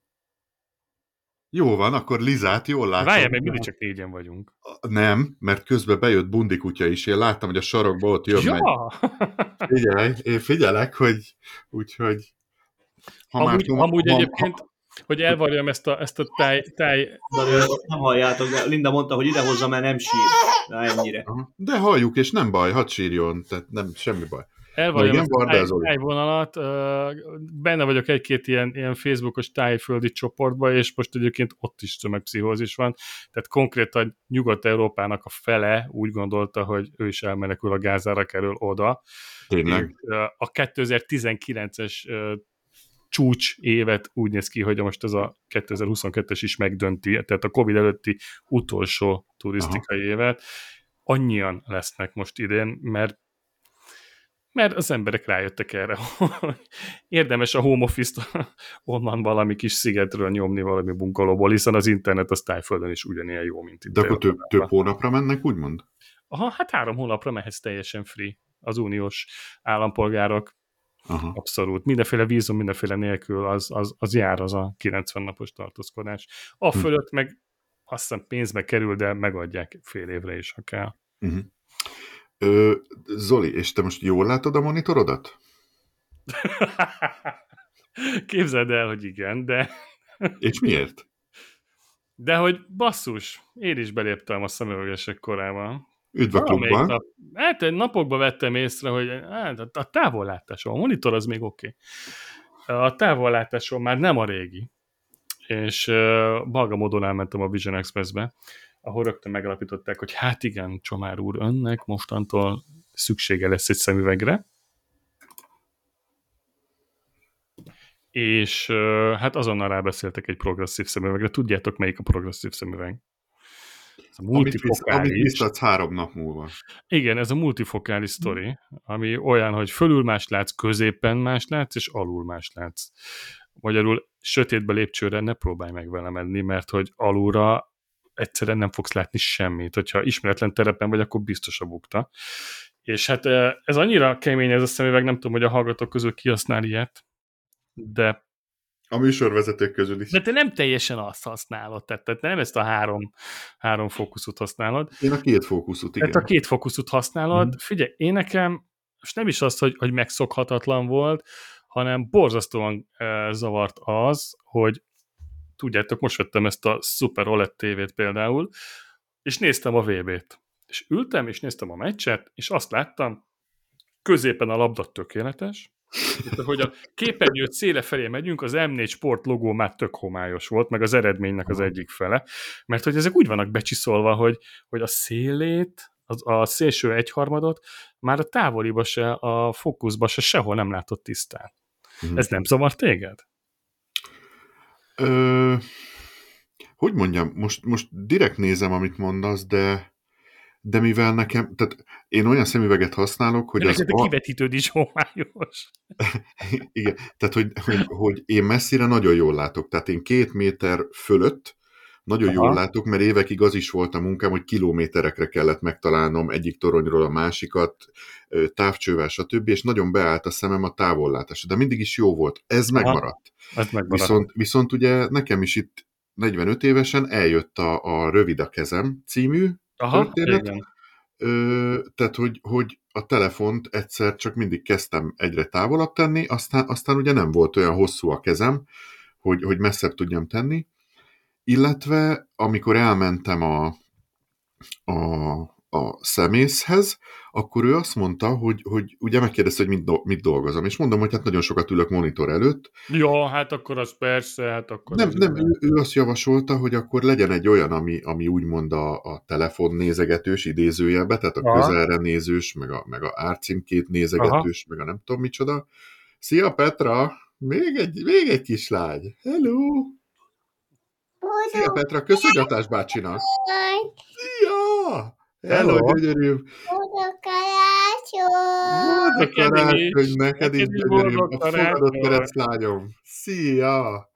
Jó 1.52 1.76
van, 1.76 1.94
akkor 1.94 2.20
Lizát 2.20 2.68
jól 2.68 2.90
látom. 2.90 3.06
Várjál, 3.06 3.30
még 3.30 3.42
mindig 3.42 3.62
csak 3.62 3.78
négyen 3.80 4.12
vagyunk. 4.12 4.54
Nem, 4.90 5.36
mert 5.40 5.64
közben 5.66 6.00
bejött 6.00 6.30
Bundi 6.30 6.58
kutya 6.58 6.86
is. 6.86 7.06
Én 7.06 7.18
láttam, 7.18 7.50
hogy 7.50 7.58
a 7.58 7.62
sarokba 7.62 8.10
ott 8.10 8.26
jön 8.26 8.44
ja. 8.44 8.94
Figyelj, 9.58 10.14
én 10.22 10.40
figyelek, 10.40 10.96
hogy 10.96 11.36
úgyhogy... 11.70 12.34
Ha 13.30 13.44
amúgy, 13.44 13.70
már, 13.70 13.82
amúgy 13.82 14.10
ha, 14.10 14.16
egyébként, 14.16 14.69
hogy 15.06 15.22
elvarjam 15.22 15.68
ezt 15.68 15.88
a, 15.88 16.02
ezt 16.02 16.20
a 16.20 16.26
táj... 16.38 16.64
táj... 16.76 17.10
Nem 17.88 18.00
halljátok, 18.00 18.48
de 18.50 18.66
Linda 18.66 18.92
mondta, 18.92 19.16
hogy 19.16 19.26
idehozza, 19.26 19.68
mert 19.68 19.84
nem 19.84 19.98
sír. 19.98 20.20
Na, 20.68 20.84
ennyire. 20.84 21.26
De 21.56 21.78
halljuk, 21.78 22.16
és 22.18 22.32
nem 22.32 22.52
baj, 22.52 22.72
hadd 22.72 22.88
sírjon, 22.88 23.44
tehát 23.50 23.66
nem, 23.70 23.92
semmi 23.96 24.26
baj. 24.30 24.46
Elvarjam 24.74 25.18
ezt 25.18 25.32
a 25.32 25.80
tájvonalat, 25.82 26.56
benne 27.62 27.84
vagyok 27.84 28.08
egy-két 28.08 28.48
ilyen, 28.48 28.72
ilyen 28.76 28.96
Facebookos 28.96 29.52
tájföldi 29.52 30.12
csoportba, 30.12 30.74
és 30.74 30.96
most 30.96 31.16
egyébként 31.16 31.56
ott 31.60 31.82
is 31.82 31.98
tömegpszichózis 31.98 32.76
van, 32.76 32.94
tehát 33.32 33.48
konkrétan 33.48 34.18
Nyugat-Európának 34.28 35.26
a 35.26 35.30
fele 35.30 35.88
úgy 35.92 36.12
gondolta, 36.12 36.64
hogy 36.64 36.90
ő 36.98 37.08
is 37.08 37.24
elmenekül 37.24 37.72
a 37.72 37.78
gázára 37.78 38.26
kerül 38.26 38.56
oda. 38.58 39.02
Tényleg? 39.48 39.96
A 40.38 40.52
2019-es 40.52 41.94
csúcs 43.10 43.58
évet 43.58 44.10
úgy 44.14 44.32
néz 44.32 44.48
ki, 44.48 44.62
hogy 44.62 44.82
most 44.82 45.04
ez 45.04 45.14
a 45.14 45.36
2022-es 45.50 46.40
is 46.42 46.56
megdönti, 46.56 47.12
tehát 47.12 47.44
a 47.44 47.50
Covid 47.50 47.76
előtti 47.76 48.18
utolsó 48.48 49.26
turisztikai 49.38 50.00
Aha. 50.00 50.08
évet. 50.08 50.42
Annyian 51.04 51.64
lesznek 51.66 52.14
most 52.14 52.40
idén, 52.40 52.78
mert 52.82 53.20
mert 54.52 54.74
az 54.74 54.92
emberek 54.92 55.26
rájöttek 55.26 55.74
erre, 55.74 55.98
hogy 56.40 56.62
érdemes 57.08 57.56
a 57.56 57.62
home 57.62 57.84
office-t 57.84 58.32
onnan 58.84 59.22
valami 59.22 59.56
kis 59.56 59.72
szigetről 59.72 60.30
nyomni 60.30 60.62
valami 60.62 60.92
bunkolóból, 60.92 61.50
hiszen 61.50 61.76
az 61.76 61.88
internet 61.88 62.32
az 62.32 62.42
tájföldön 62.42 62.90
is 62.90 63.04
ugyanilyen 63.06 63.44
jó, 63.44 63.62
mint 63.62 63.86
itt. 63.86 63.94
De 63.94 64.02
akkor 64.02 64.18
több, 64.18 64.38
több 64.50 64.68
hónapra 64.68 65.10
mennek, 65.10 65.46
úgymond? 65.46 65.84
Aha, 66.28 66.50
hát 66.50 66.72
három 66.72 66.96
hónapra 66.96 67.32
mehetsz 67.32 67.60
teljesen 67.60 68.04
free 68.04 68.38
az 68.60 68.78
uniós 68.78 69.28
állampolgárok. 69.62 70.58
Aha. 71.08 71.32
Abszolút. 71.36 71.86
Mindenféle 71.86 72.26
vízum, 72.26 72.58
mindenféle 72.58 72.96
nélkül 72.96 73.46
az, 73.46 73.72
az, 73.72 73.96
az 73.98 74.14
jár 74.14 74.42
az 74.42 74.54
a 74.54 74.74
90 74.78 75.24
napos 75.24 75.52
tartózkodás. 75.52 76.28
A 76.58 76.72
hm. 76.72 76.80
fölött 76.80 77.12
meg 77.12 77.42
azt 77.84 78.08
hiszem 78.08 78.26
pénzbe 78.28 78.64
kerül, 78.64 78.96
de 78.96 79.14
megadják 79.14 79.80
fél 79.82 80.10
évre 80.10 80.38
is, 80.38 80.52
ha 80.52 80.62
kell. 80.62 80.96
Uh-huh. 81.20 81.40
Ö, 82.38 82.76
Zoli, 83.06 83.54
és 83.54 83.74
te 83.74 83.82
most 83.82 84.02
jól 84.02 84.26
látod 84.26 84.56
a 84.56 84.62
monitorodat? 84.62 85.38
Képzeld 88.26 88.70
el, 88.70 88.88
hogy 88.88 89.04
igen, 89.04 89.46
de... 89.46 89.70
és 90.40 90.60
miért? 90.60 91.08
De 92.16 92.36
hogy 92.36 92.66
basszus, 92.68 93.42
én 93.54 93.78
is 93.78 93.92
beléptem 93.92 94.44
a 94.44 94.48
szemüvegesek 94.48 95.20
korában. 95.20 95.88
Üdv 96.12 96.36
a 96.36 96.42
klubban. 96.42 96.86
Nap, 96.86 97.02
hát 97.34 97.72
napokban 97.72 98.20
vettem 98.20 98.56
észre, 98.56 98.90
hogy 98.90 99.10
hát, 99.30 99.60
a 99.60 99.84
távollátásom, 99.84 100.74
a 100.74 100.78
monitor 100.78 101.14
az 101.14 101.26
még 101.26 101.42
oké. 101.42 101.76
Okay. 102.66 102.76
A 102.86 102.96
távollátásom 102.96 103.82
már 103.82 104.00
nem 104.00 104.18
a 104.18 104.26
régi. 104.26 104.70
És 105.48 105.88
uh, 105.88 106.48
balga 106.48 106.76
módon 106.76 107.04
elmentem 107.04 107.42
a 107.42 107.50
Vision 107.50 107.76
Express-be, 107.76 108.34
ahol 108.82 109.04
rögtön 109.04 109.32
megalapították, 109.32 110.00
hogy 110.00 110.14
hát 110.14 110.44
igen, 110.44 110.80
Csomár 110.82 111.20
úr, 111.20 111.36
önnek 111.40 111.86
mostantól 111.86 112.64
szüksége 112.92 113.48
lesz 113.48 113.70
egy 113.70 113.76
szemüvegre, 113.76 114.46
és 118.12 118.68
hát 119.18 119.36
azonnal 119.36 119.68
rábeszéltek 119.68 120.28
egy 120.28 120.38
progresszív 120.38 120.86
szemüvegre. 120.86 121.30
Tudjátok, 121.30 121.78
melyik 121.78 122.00
a 122.00 122.04
progresszív 122.04 122.52
szemüveg? 122.52 122.96
A 124.16 124.24
multifokális. 124.24 125.10
Amit 125.10 125.24
biztatsz 125.24 125.60
három 125.60 125.94
nap 125.94 126.14
múlva. 126.14 126.50
Igen, 126.88 127.18
ez 127.18 127.32
a 127.32 127.36
multifokális 127.36 128.10
sztori, 128.10 128.58
ami 128.84 129.18
olyan, 129.18 129.54
hogy 129.54 129.70
fölül 129.72 130.04
más 130.04 130.28
látsz, 130.28 130.52
középen 130.52 131.18
más 131.18 131.46
látsz, 131.48 131.76
és 131.76 131.88
alul 131.88 132.24
más 132.24 132.52
látsz. 132.54 132.88
Magyarul 133.54 134.08
sötétbe 134.20 134.74
lépcsőre 134.74 135.20
ne 135.20 135.34
próbálj 135.34 135.72
meg 135.72 135.90
vele 135.90 136.10
menni, 136.10 136.42
mert 136.42 136.70
hogy 136.70 136.92
alulra 136.96 137.74
egyszerűen 138.14 138.58
nem 138.58 138.72
fogsz 138.72 138.94
látni 138.94 139.20
semmit. 139.20 139.76
Hogyha 139.76 140.04
ismeretlen 140.04 140.54
terepen 140.54 140.90
vagy, 140.90 141.00
akkor 141.00 141.22
biztos 141.22 141.62
a 141.62 141.66
bukta. 141.66 142.10
És 142.82 143.06
hát 143.06 143.26
ez 143.64 143.78
annyira 143.78 144.18
kemény 144.18 144.52
ez 144.52 144.62
a 144.62 144.66
szemüveg, 144.66 145.04
nem 145.04 145.14
tudom, 145.14 145.32
hogy 145.32 145.44
a 145.44 145.50
hallgatók 145.50 145.90
közül 145.90 146.14
kihasznál 146.14 146.64
ilyet, 146.64 147.06
de 147.74 148.28
a 148.90 148.98
műsorvezetők 148.98 149.74
közül 149.74 150.02
is. 150.02 150.12
De 150.12 150.22
te 150.22 150.32
nem 150.32 150.54
teljesen 150.54 150.98
azt 150.98 151.24
használod, 151.24 151.86
tehát, 151.86 152.04
tehát 152.04 152.22
nem 152.22 152.40
ezt 152.40 152.56
a 152.56 152.64
három, 152.64 153.14
három 153.58 153.90
fókuszút 153.90 154.38
használod. 154.38 154.90
Én 155.00 155.12
a 155.12 155.22
két 155.22 155.46
fókuszút, 155.46 155.96
igen. 155.96 156.12
Tehát 156.12 156.28
a 156.28 156.32
két 156.32 156.46
fókuszút 156.46 156.90
használod. 156.90 157.48
Mm. 157.48 157.58
Figyelj, 157.58 157.94
én 157.98 158.14
nekem, 158.14 158.66
most 159.00 159.16
nem 159.16 159.28
is 159.28 159.42
az, 159.42 159.58
hogy, 159.58 159.76
hogy 159.78 159.92
megszokhatatlan 159.92 160.88
volt, 160.88 161.28
hanem 161.68 162.10
borzasztóan 162.10 162.88
e, 162.92 163.32
zavart 163.32 163.78
az, 163.80 164.36
hogy 164.44 164.84
tudjátok, 165.56 166.00
most 166.00 166.18
vettem 166.18 166.46
ezt 166.46 166.66
a 166.66 166.80
Super 166.82 167.28
OLED 167.28 167.54
tévét 167.54 167.92
például, 167.92 168.50
és 169.22 169.38
néztem 169.38 169.76
a 169.76 169.82
VB-t. 169.82 170.42
És 170.66 170.86
ültem, 170.90 171.28
és 171.28 171.40
néztem 171.40 171.72
a 171.72 171.76
meccset, 171.76 172.32
és 172.36 172.50
azt 172.50 172.72
láttam, 172.72 173.28
középen 174.02 174.50
a 174.50 174.56
labda 174.56 174.84
tökéletes, 174.84 175.74
hogy 176.46 176.62
a 176.62 176.74
képernyő 176.96 177.46
széle 177.50 177.82
felé 177.82 178.08
megyünk, 178.08 178.42
az 178.42 178.52
M4 178.56 178.90
Sport 178.90 179.26
logó 179.26 179.52
már 179.52 179.76
tök 179.76 179.96
homályos 179.96 180.48
volt, 180.48 180.70
meg 180.70 180.82
az 180.82 180.94
eredménynek 180.94 181.50
az 181.50 181.60
egyik 181.60 181.90
fele, 181.90 182.24
mert 182.66 182.84
hogy 182.84 182.96
ezek 182.96 183.16
úgy 183.16 183.28
vannak 183.28 183.52
becsiszolva, 183.52 184.16
hogy, 184.16 184.38
hogy 184.70 184.82
a 184.82 184.88
szélét, 184.88 185.92
az, 186.06 186.22
a 186.26 186.46
szélső 186.46 186.94
egyharmadot 186.94 187.66
már 188.00 188.20
a 188.20 188.24
távoliba 188.24 188.84
se, 188.84 189.12
a 189.12 189.54
fókuszba 189.54 190.08
se 190.08 190.22
sehol 190.22 190.56
nem 190.56 190.72
látott 190.72 191.04
tisztán. 191.04 191.54
Mm. 192.06 192.18
Ez 192.18 192.28
nem 192.28 192.44
zavar 192.44 192.76
téged? 192.76 193.20
Ö, 194.96 195.56
hogy 196.76 196.94
mondjam, 196.94 197.32
most, 197.36 197.66
most 197.66 197.88
direkt 197.92 198.38
nézem, 198.38 198.72
amit 198.72 198.98
mondasz, 198.98 199.46
de 199.46 199.94
de 200.62 200.80
mivel 200.80 201.14
nekem, 201.14 201.56
tehát 201.56 201.84
én 202.08 202.26
olyan 202.26 202.46
szemüveget 202.46 202.94
használok, 202.94 203.50
hogy 203.50 203.62
de 203.62 203.70
az... 203.70 203.86
a 203.88 204.04
kivetítőd 204.04 204.54
is 204.54 204.70
homályos. 204.70 205.72
Igen, 206.72 206.96
tehát 207.18 207.34
hogy, 207.34 207.52
hogy, 207.66 207.86
hogy 207.86 208.24
én 208.26 208.44
messzire 208.44 208.86
nagyon 208.86 209.16
jól 209.16 209.34
látok, 209.34 209.68
tehát 209.68 209.90
én 209.90 210.04
két 210.04 210.34
méter 210.34 210.86
fölött 210.94 211.58
nagyon 212.10 212.28
Aha. 212.28 212.46
jól 212.46 212.54
látok, 212.54 212.86
mert 212.86 213.02
évekig 213.02 213.42
az 213.42 213.56
is 213.56 213.70
volt 213.70 213.96
a 213.96 214.00
munkám, 214.00 214.30
hogy 214.30 214.44
kilométerekre 214.44 215.28
kellett 215.28 215.62
megtalálnom 215.62 216.30
egyik 216.30 216.60
toronyról 216.60 217.02
a 217.02 217.10
másikat, 217.10 217.86
távcsővel, 218.54 219.08
stb., 219.08 219.48
és 219.48 219.62
nagyon 219.62 219.92
beállt 219.92 220.26
a 220.26 220.32
szemem 220.32 220.64
a 220.64 220.74
távollátás. 220.74 221.46
De 221.46 221.56
mindig 221.56 221.80
is 221.80 221.98
jó 221.98 222.16
volt. 222.16 222.44
Ez 222.48 222.70
Aha. 222.70 222.84
megmaradt. 222.84 223.34
Ez 223.56 223.70
megmaradt. 223.72 223.90
Viszont, 223.90 224.32
viszont 224.34 224.72
ugye 224.72 225.10
nekem 225.10 225.42
is 225.42 225.56
itt 225.56 225.88
45 226.14 226.64
évesen 226.64 227.12
eljött 227.12 227.58
a, 227.58 227.84
a 227.84 228.10
Rövid 228.10 228.40
a 228.40 228.50
kezem 228.50 229.04
című 229.06 229.50
Aha, 229.82 230.12
történet. 230.12 230.42
Igen. 230.46 230.68
Ö, 231.18 231.80
tehát, 231.96 232.16
hogy, 232.16 232.40
hogy 232.42 232.80
a 232.92 233.06
telefont 233.06 233.68
egyszer 233.72 234.16
csak 234.16 234.36
mindig 234.36 234.64
kezdtem 234.64 235.14
egyre 235.18 235.46
távolabb 235.46 235.94
tenni, 235.94 236.26
aztán, 236.26 236.66
aztán 236.68 236.96
ugye 236.96 237.12
nem 237.12 237.32
volt 237.32 237.56
olyan 237.56 237.74
hosszú 237.76 238.10
a 238.10 238.20
kezem, 238.20 238.64
hogy, 239.20 239.44
hogy 239.44 239.60
messzebb 239.60 239.94
tudjam 239.94 240.28
tenni, 240.28 240.68
illetve 241.44 242.30
amikor 242.36 242.76
elmentem 242.76 243.42
a, 243.42 243.66
a, 244.84 245.40
a 245.70 246.06
szemészhez, 246.06 246.98
akkor 247.32 247.64
ő 247.64 247.76
azt 247.76 247.96
mondta, 247.96 248.28
hogy, 248.36 248.62
hogy 248.70 248.96
ugye 249.00 249.20
megkérdezte, 249.20 249.66
hogy 249.66 249.78
mit, 249.78 250.04
mit 250.04 250.22
dolgozom, 250.22 250.66
és 250.66 250.78
mondom, 250.78 251.00
hogy 251.00 251.12
hát 251.12 251.24
nagyon 251.24 251.42
sokat 251.42 251.72
ülök 251.72 251.90
monitor 251.90 252.30
előtt. 252.30 252.72
Ja, 252.88 253.28
hát 253.28 253.52
akkor 253.52 253.78
az 253.78 253.98
persze, 253.98 254.44
hát 254.44 254.72
akkor... 254.72 254.98
Nem, 254.98 255.10
nem 255.16 255.36
ő, 255.36 255.58
ő 255.60 255.74
azt 255.74 255.94
javasolta, 255.94 256.58
hogy 256.58 256.76
akkor 256.76 257.04
legyen 257.04 257.32
egy 257.32 257.48
olyan, 257.48 257.72
ami, 257.72 258.02
ami 258.02 258.28
úgymond 258.28 258.74
a, 258.74 259.02
a 259.02 259.24
telefonnézegetős 259.28 260.46
idézőjelbe, 260.46 261.18
tehát 261.18 261.38
a 261.38 261.42
Aha. 261.44 261.60
közelre 261.60 261.96
nézős, 261.96 262.54
meg 262.54 262.72
a, 262.72 262.84
meg 262.88 263.04
a 263.04 263.14
árcímkét 263.16 263.88
nézegetős, 263.88 264.66
Aha. 264.68 264.76
meg 264.76 264.88
a 264.88 264.90
nem 264.92 265.02
tudom 265.06 265.22
micsoda. 265.22 265.68
Szia 266.20 266.54
Petra! 266.54 267.12
Még 267.38 267.76
egy, 267.76 268.04
még 268.04 268.30
egy 268.30 268.42
kislány! 268.42 269.16
Hello! 269.22 269.58
Szia 271.52 271.72
Petra, 271.72 272.04
köszönjatás 272.04 272.68
bácsinak! 272.68 273.20
Szia! 274.16 275.18
Hello, 275.48 275.76
Hello. 275.76 275.94
gyönyörűm! 275.94 276.44
Boldog 276.70 277.20
karácsony! 277.22 278.88
Boldog 278.88 279.34
karácsony, 279.34 280.16
neked 280.16 280.54
is 280.54 280.68
gyönyörűm! 280.68 281.18
A 281.20 281.52
fogadott 281.52 282.02
kereszt 282.02 282.36
lányom! 282.36 282.90
Szia! 283.04 284.10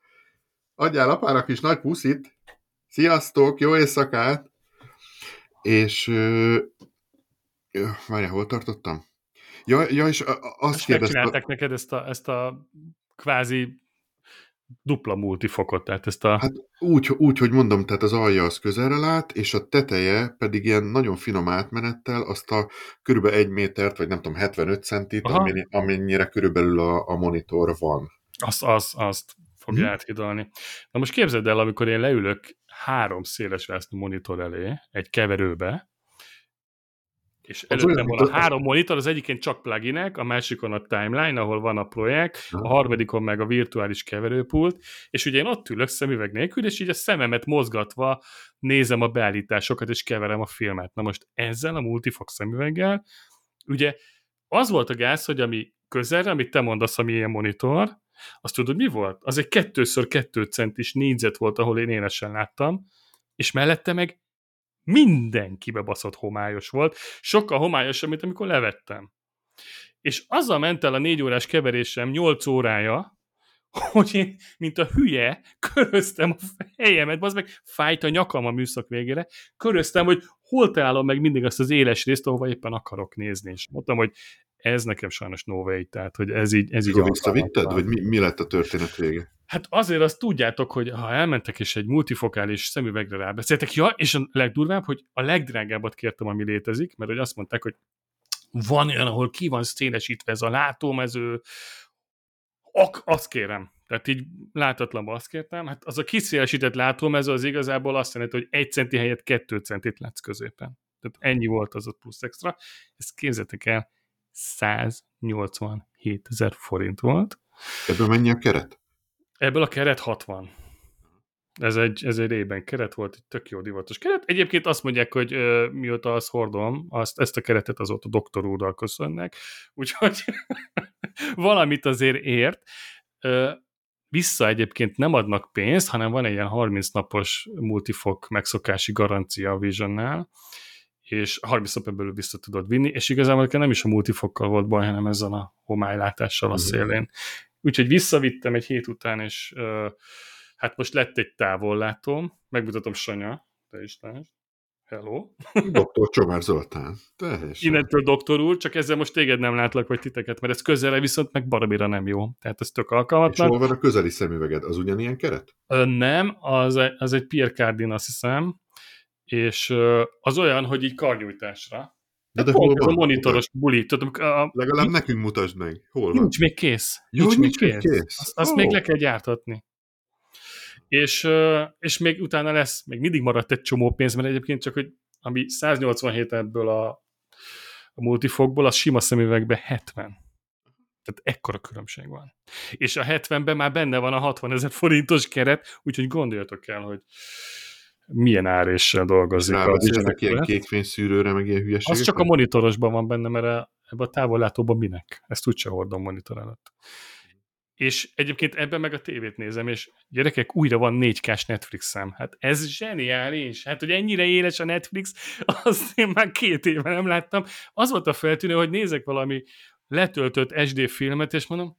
Adjál 0.75 1.09
apának 1.09 1.49
is 1.49 1.59
nagy 1.59 1.79
puszit! 1.79 2.37
Sziasztok, 2.87 3.59
jó 3.59 3.77
éjszakát! 3.77 4.51
És 5.61 6.07
várjál, 8.07 8.29
hol 8.29 8.45
tartottam? 8.45 9.05
Ja, 9.65 9.85
ja 9.89 10.07
és 10.07 10.23
azt 10.57 10.85
kérdeztem... 10.85 11.29
neked 11.47 11.71
ezt 11.71 11.93
a, 11.93 12.07
ezt 12.07 12.27
a 12.27 12.67
kvázi 13.15 13.82
dupla 14.81 15.15
multifokot, 15.15 15.83
tehát 15.83 16.07
ezt 16.07 16.23
a... 16.23 16.37
Hát 16.39 16.51
úgy, 16.79 17.09
úgy, 17.17 17.37
hogy 17.37 17.51
mondom, 17.51 17.85
tehát 17.85 18.03
az 18.03 18.13
alja 18.13 18.43
az 18.43 18.59
közelre 18.59 18.97
lát, 18.97 19.31
és 19.31 19.53
a 19.53 19.67
teteje 19.67 20.35
pedig 20.37 20.65
ilyen 20.65 20.83
nagyon 20.83 21.15
finom 21.15 21.47
átmenettel 21.47 22.21
azt 22.21 22.51
a 22.51 22.69
körülbelül 23.01 23.37
egy 23.37 23.49
métert, 23.49 23.97
vagy 23.97 24.07
nem 24.07 24.21
tudom, 24.21 24.37
75 24.37 24.83
centit, 24.83 25.27
amennyi, 25.27 25.67
amennyire 25.69 26.25
körülbelül 26.25 26.79
a, 26.79 27.07
a 27.07 27.15
monitor 27.15 27.75
van. 27.79 28.11
Azt, 28.45 28.63
azt, 28.63 28.93
azt 28.95 29.35
fogja 29.57 29.83
hmm. 29.83 29.91
áthidalni. 29.91 30.49
Na 30.91 30.99
most 30.99 31.13
képzeld 31.13 31.47
el, 31.47 31.59
amikor 31.59 31.87
én 31.87 31.99
leülök 31.99 32.57
három 32.65 33.23
széles 33.23 33.69
monitor 33.89 34.39
elé, 34.39 34.73
egy 34.91 35.09
keverőbe, 35.09 35.91
és 37.43 37.63
előttem 37.63 38.05
van 38.05 38.27
a 38.27 38.31
három 38.31 38.61
monitor, 38.61 38.97
az 38.97 39.05
egyiken 39.05 39.39
csak 39.39 39.61
pluginek, 39.61 40.17
a 40.17 40.23
másikon 40.23 40.73
a 40.73 40.81
timeline, 40.81 41.41
ahol 41.41 41.59
van 41.59 41.77
a 41.77 41.83
projekt, 41.83 42.47
a 42.51 42.67
harmadikon 42.67 43.23
meg 43.23 43.39
a 43.39 43.45
virtuális 43.45 44.03
keverőpult, 44.03 44.83
és 45.09 45.25
ugye 45.25 45.37
én 45.37 45.45
ott 45.45 45.69
ülök 45.69 45.87
szemüveg 45.87 46.31
nélkül, 46.31 46.65
és 46.65 46.79
így 46.79 46.89
a 46.89 46.93
szememet 46.93 47.45
mozgatva 47.45 48.23
nézem 48.59 49.01
a 49.01 49.07
beállításokat, 49.07 49.89
és 49.89 50.03
keverem 50.03 50.41
a 50.41 50.45
filmet. 50.45 50.93
Na 50.93 51.01
most 51.01 51.27
ezzel 51.33 51.75
a 51.75 51.81
multifox 51.81 52.33
szemüveggel, 52.33 53.03
ugye 53.67 53.95
az 54.47 54.69
volt 54.69 54.89
a 54.89 54.95
gáz, 54.95 55.25
hogy 55.25 55.41
ami 55.41 55.73
közelre, 55.87 56.31
amit 56.31 56.51
te 56.51 56.61
mondasz, 56.61 56.97
ami 56.97 57.13
ilyen 57.13 57.29
monitor, 57.29 57.89
azt 58.41 58.55
tudod 58.55 58.75
mi 58.75 58.87
volt? 58.87 59.17
Az 59.21 59.37
egy 59.37 59.47
kettőször 59.47 60.07
kettő 60.07 60.43
centis 60.43 60.93
négyzet 60.93 61.37
volt, 61.37 61.59
ahol 61.59 61.79
én 61.79 61.89
élesen 61.89 62.31
láttam, 62.31 62.85
és 63.35 63.51
mellette 63.51 63.93
meg 63.93 64.21
mindenki 64.83 65.71
bebaszott 65.71 66.15
homályos 66.15 66.69
volt, 66.69 66.97
sokkal 67.21 67.57
homályosabb, 67.57 68.09
mint 68.09 68.23
amikor 68.23 68.47
levettem. 68.47 69.11
És 70.01 70.23
azzal 70.27 70.59
ment 70.59 70.83
el 70.83 70.93
a 70.93 70.97
négy 70.97 71.21
órás 71.21 71.45
keverésem 71.45 72.09
nyolc 72.09 72.45
órája, 72.45 73.17
hogy 73.91 74.15
én, 74.15 74.35
mint 74.57 74.77
a 74.77 74.85
hülye, 74.85 75.41
köröztem 75.73 76.35
a 76.37 76.63
fejemet, 76.75 77.23
az 77.23 77.33
meg 77.33 77.47
fájt 77.63 78.03
a 78.03 78.09
nyakam 78.09 78.45
a 78.45 78.51
műszak 78.51 78.87
végére, 78.87 79.27
köröztem, 79.57 80.05
hogy 80.05 80.23
hol 80.41 80.71
találom 80.71 81.05
meg 81.05 81.21
mindig 81.21 81.45
azt 81.45 81.59
az 81.59 81.69
éles 81.69 82.05
részt, 82.05 82.27
ahova 82.27 82.47
éppen 82.47 82.73
akarok 82.73 83.15
nézni, 83.15 83.51
és 83.51 83.67
mondtam, 83.71 83.97
hogy 83.97 84.11
ez 84.63 84.83
nekem 84.83 85.09
sajnos 85.09 85.43
no 85.43 85.55
way, 85.55 85.83
tehát 85.83 86.15
hogy 86.15 86.29
ez 86.29 86.53
így... 86.53 86.73
Ez 86.73 86.87
így 86.87 87.03
visszavitted, 87.03 87.71
vagy 87.71 87.85
mi, 87.85 88.01
mi 88.01 88.19
lett 88.19 88.39
a 88.39 88.47
történet 88.47 88.95
vége? 88.95 89.31
Hát 89.45 89.65
azért 89.69 90.01
azt 90.01 90.19
tudjátok, 90.19 90.71
hogy 90.71 90.89
ha 90.89 91.11
elmentek 91.11 91.59
és 91.59 91.75
egy 91.75 91.85
multifokális 91.85 92.65
szemüvegre 92.65 93.17
rábeszéltek, 93.17 93.73
ja, 93.73 93.87
és 93.87 94.13
a 94.13 94.27
legdurvább, 94.31 94.83
hogy 94.83 95.05
a 95.13 95.21
legdrágábbat 95.21 95.95
kértem, 95.95 96.27
ami 96.27 96.43
létezik, 96.43 96.95
mert 96.95 97.11
hogy 97.11 97.19
azt 97.19 97.35
mondták, 97.35 97.63
hogy 97.63 97.75
van 98.51 98.87
olyan, 98.87 99.07
ahol 99.07 99.29
ki 99.29 99.47
van 99.47 99.63
szénesítve 99.63 100.31
ez 100.31 100.41
a 100.41 100.49
látómező, 100.49 101.41
ak, 102.71 103.01
azt 103.05 103.27
kérem. 103.27 103.71
Tehát 103.87 104.07
így 104.07 104.25
látatlanban 104.51 105.15
azt 105.15 105.27
kértem. 105.27 105.67
Hát 105.67 105.83
az 105.83 105.97
a 105.97 106.03
kiszélesített 106.03 106.73
látómező 106.73 107.31
az 107.31 107.43
igazából 107.43 107.95
azt 107.95 108.13
jelenti, 108.13 108.37
hogy 108.37 108.47
egy 108.49 108.71
centi 108.71 108.97
helyett 108.97 109.23
kettő 109.23 109.57
centit 109.57 109.99
látsz 109.99 110.19
középen. 110.19 110.79
Tehát 110.99 111.35
ennyi 111.35 111.45
volt 111.45 111.73
az 111.73 111.87
ott 111.87 111.99
plusz 111.99 112.21
extra. 112.21 112.55
Ezt 112.97 113.15
képzeljétek 113.15 113.65
el, 113.65 113.91
187 114.33 116.27
ezer 116.29 116.53
forint 116.57 116.99
volt. 116.99 117.39
Ebből 117.87 118.07
mennyi 118.07 118.29
a 118.29 118.37
keret? 118.37 118.79
Ebből 119.37 119.61
a 119.61 119.67
keret 119.67 119.99
60. 119.99 120.49
Ez 121.61 121.75
egy, 121.75 122.05
ez 122.05 122.17
egy 122.17 122.29
rében 122.29 122.63
keret 122.63 122.93
volt, 122.93 123.15
egy 123.15 123.23
tök 123.27 123.49
jó 123.49 123.61
divatos 123.61 123.97
keret. 123.97 124.23
Egyébként 124.25 124.65
azt 124.65 124.83
mondják, 124.83 125.13
hogy 125.13 125.33
ö, 125.33 125.67
mióta 125.71 126.13
azt 126.13 126.29
hordom, 126.29 126.85
azt, 126.89 127.19
ezt 127.19 127.37
a 127.37 127.41
keretet 127.41 127.79
azóta 127.79 128.09
doktor 128.09 128.45
úrral 128.45 128.73
köszönnek, 128.73 129.35
úgyhogy 129.73 130.23
valamit 131.35 131.85
azért 131.85 132.23
ért. 132.23 132.61
Ö, 133.19 133.51
vissza 134.07 134.47
egyébként 134.47 134.97
nem 134.97 135.13
adnak 135.13 135.49
pénzt, 135.51 135.89
hanem 135.89 136.11
van 136.11 136.25
egy 136.25 136.31
ilyen 136.31 136.47
30 136.47 136.89
napos 136.89 137.49
multifok 137.53 138.27
megszokási 138.27 138.91
garancia 138.91 139.51
a 139.51 139.57
Visionnál, 139.57 140.29
és 141.13 141.39
30 141.41 141.75
napon 141.75 141.95
belül 141.95 142.13
vissza 142.13 142.37
tudod 142.37 142.67
vinni, 142.67 142.89
és 142.89 143.09
igazából 143.09 143.47
nem 143.51 143.71
is 143.71 143.83
a 143.83 143.87
multifokkal 143.87 144.47
volt 144.47 144.67
baj, 144.67 144.85
hanem 144.85 145.07
ezzel 145.07 145.33
a 145.33 145.55
homálylátással 145.63 146.49
a 146.49 146.53
mhm. 146.53 146.61
szélén. 146.61 147.09
Úgyhogy 147.61 147.87
visszavittem 147.87 148.55
egy 148.55 148.65
hét 148.65 148.87
után, 148.87 149.19
és 149.19 149.53
uh, 149.55 149.91
hát 150.55 150.77
most 150.77 150.93
lett 150.93 151.17
egy 151.17 151.33
távollátóm, 151.35 152.39
megmutatom 152.49 152.93
Sanya, 152.93 153.47
te 153.69 153.81
is 153.81 153.97
lásd. 154.01 154.31
Hello. 154.85 155.29
Doktor 155.71 156.09
Csomár 156.09 156.41
Zoltán. 156.41 156.95
Teljesen. 157.15 157.69
Innentől 157.71 158.01
doktor 158.01 158.39
úr, 158.39 158.57
csak 158.57 158.75
ezzel 158.75 158.95
most 158.95 159.13
téged 159.13 159.39
nem 159.39 159.55
látlak, 159.55 159.87
vagy 159.87 159.99
titeket, 159.99 160.39
mert 160.41 160.53
ez 160.53 160.61
közelre 160.61 160.99
viszont 160.99 161.31
meg 161.31 161.47
barabira 161.47 161.87
nem 161.87 162.07
jó. 162.07 162.29
Tehát 162.39 162.61
ez 162.61 162.69
tök 162.69 162.89
alkalmatlan. 162.89 163.47
És 163.47 163.57
hol 163.57 163.67
van 163.67 163.77
a 163.77 163.79
közeli 163.79 164.09
szemüveged? 164.09 164.63
Az 164.63 164.77
ugyanilyen 164.77 165.17
keret? 165.17 165.55
Ö, 165.67 165.85
nem, 165.85 166.35
az, 166.39 166.79
az 166.97 167.13
egy 167.13 167.27
Pierre 167.27 167.53
Cardin, 167.53 167.91
azt 167.91 168.05
hiszem, 168.05 168.61
és 169.25 169.75
az 170.21 170.37
olyan, 170.37 170.65
hogy 170.65 170.83
így 170.83 170.95
karnyújtásra. 170.95 171.97
De, 172.31 172.43
de 172.43 172.51
hol 172.51 172.73
van? 172.73 172.89
a 172.89 172.91
monitoros 172.91 173.49
buli. 173.53 173.85
Tudom, 173.85 174.09
a, 174.13 174.49
Legalább 174.53 174.87
nekünk 174.87 175.19
mutasd 175.19 175.57
meg. 175.57 175.81
Hol 175.91 176.11
van? 176.11 176.21
Nincs 176.21 176.39
még 176.39 176.53
kész. 176.53 176.99
Jó, 177.09 177.25
nincs, 177.25 177.37
nincs 177.37 177.59
még 177.59 177.77
kész. 177.77 177.91
kész. 177.91 178.19
Azt, 178.19 178.37
azt 178.37 178.51
oh. 178.51 178.57
még 178.57 178.71
le 178.71 178.81
kell 178.81 178.97
gyártatni. 178.97 179.63
És, 180.87 181.27
és 181.79 181.97
még 181.97 182.21
utána 182.21 182.51
lesz, 182.51 182.85
még 182.85 182.99
mindig 182.99 183.21
maradt 183.21 183.51
egy 183.51 183.61
csomó 183.61 183.93
pénz, 183.93 184.13
mert 184.13 184.27
egyébként 184.27 184.61
csak, 184.61 184.73
hogy 184.73 184.93
ami 185.21 185.49
187 185.49 186.33
ebből 186.33 186.69
a, 186.69 186.89
a 187.93 188.01
multifokból, 188.01 188.65
az 188.65 188.75
sima 188.75 188.99
szemüvegben 188.99 189.57
70. 189.57 190.05
Tehát 191.03 191.21
ekkora 191.23 191.59
különbség 191.59 192.07
van. 192.07 192.33
És 192.71 192.95
a 192.95 193.03
70-ben 193.03 193.55
már 193.55 193.71
benne 193.71 193.97
van 193.97 194.13
a 194.13 194.19
60 194.19 194.51
ezer 194.51 194.71
forintos 194.71 195.27
keret, 195.27 195.79
úgyhogy 195.83 196.07
gondoljatok 196.07 196.67
el, 196.67 196.81
hogy 196.81 197.01
milyen 198.05 198.45
áréssel 198.45 199.05
dolgozik. 199.05 199.55
Rábeszélnek 199.55 200.21
ilyen 200.21 200.41
kékfényszűrőre, 200.41 201.33
meg 201.33 201.47
ilyen 201.47 201.61
hülyeségek? 201.61 201.99
Az 201.99 202.05
csak 202.05 202.17
a 202.17 202.23
monitorosban 202.23 202.91
van 202.91 203.07
benne, 203.07 203.29
mert 203.29 203.45
ebben 203.89 204.07
a 204.07 204.09
távollátóban 204.09 204.77
minek? 204.77 205.23
Ezt 205.27 205.47
úgyse 205.47 205.69
hordom 205.69 206.01
monitor 206.01 206.37
előtt. 206.37 206.73
És 207.75 208.11
egyébként 208.15 208.55
ebben 208.55 208.79
meg 208.79 208.93
a 208.93 209.01
tévét 209.01 209.37
nézem, 209.37 209.67
és 209.67 209.89
gyerekek, 210.07 210.55
újra 210.55 210.77
van 210.77 210.99
4K-s 211.01 211.45
Netflixem. 211.45 212.13
Hát 212.17 212.35
ez 212.39 212.67
zseniális. 212.67 213.63
Hát, 213.63 213.79
hogy 213.79 213.91
ennyire 213.91 214.25
éles 214.25 214.59
a 214.59 214.65
Netflix, 214.65 215.13
azt 215.63 215.97
én 215.97 216.11
már 216.13 216.31
két 216.31 216.65
éve 216.65 216.93
nem 216.93 217.07
láttam. 217.07 217.43
Az 217.73 217.91
volt 217.91 218.07
a 218.07 218.13
feltűnő, 218.13 218.53
hogy 218.53 218.69
nézek 218.69 219.05
valami 219.05 219.43
letöltött 219.87 220.67
SD 220.67 220.89
filmet, 220.89 221.33
és 221.33 221.47
mondom, 221.47 221.77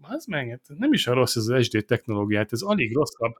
az 0.00 0.26
meg, 0.26 0.48
hát 0.48 0.62
nem 0.66 0.92
is 0.92 1.06
a 1.06 1.12
rossz 1.12 1.36
ez 1.36 1.46
az 1.46 1.64
SD 1.64 1.84
technológiát, 1.84 2.52
ez 2.52 2.62
alig 2.62 2.94
rosszabb 2.94 3.32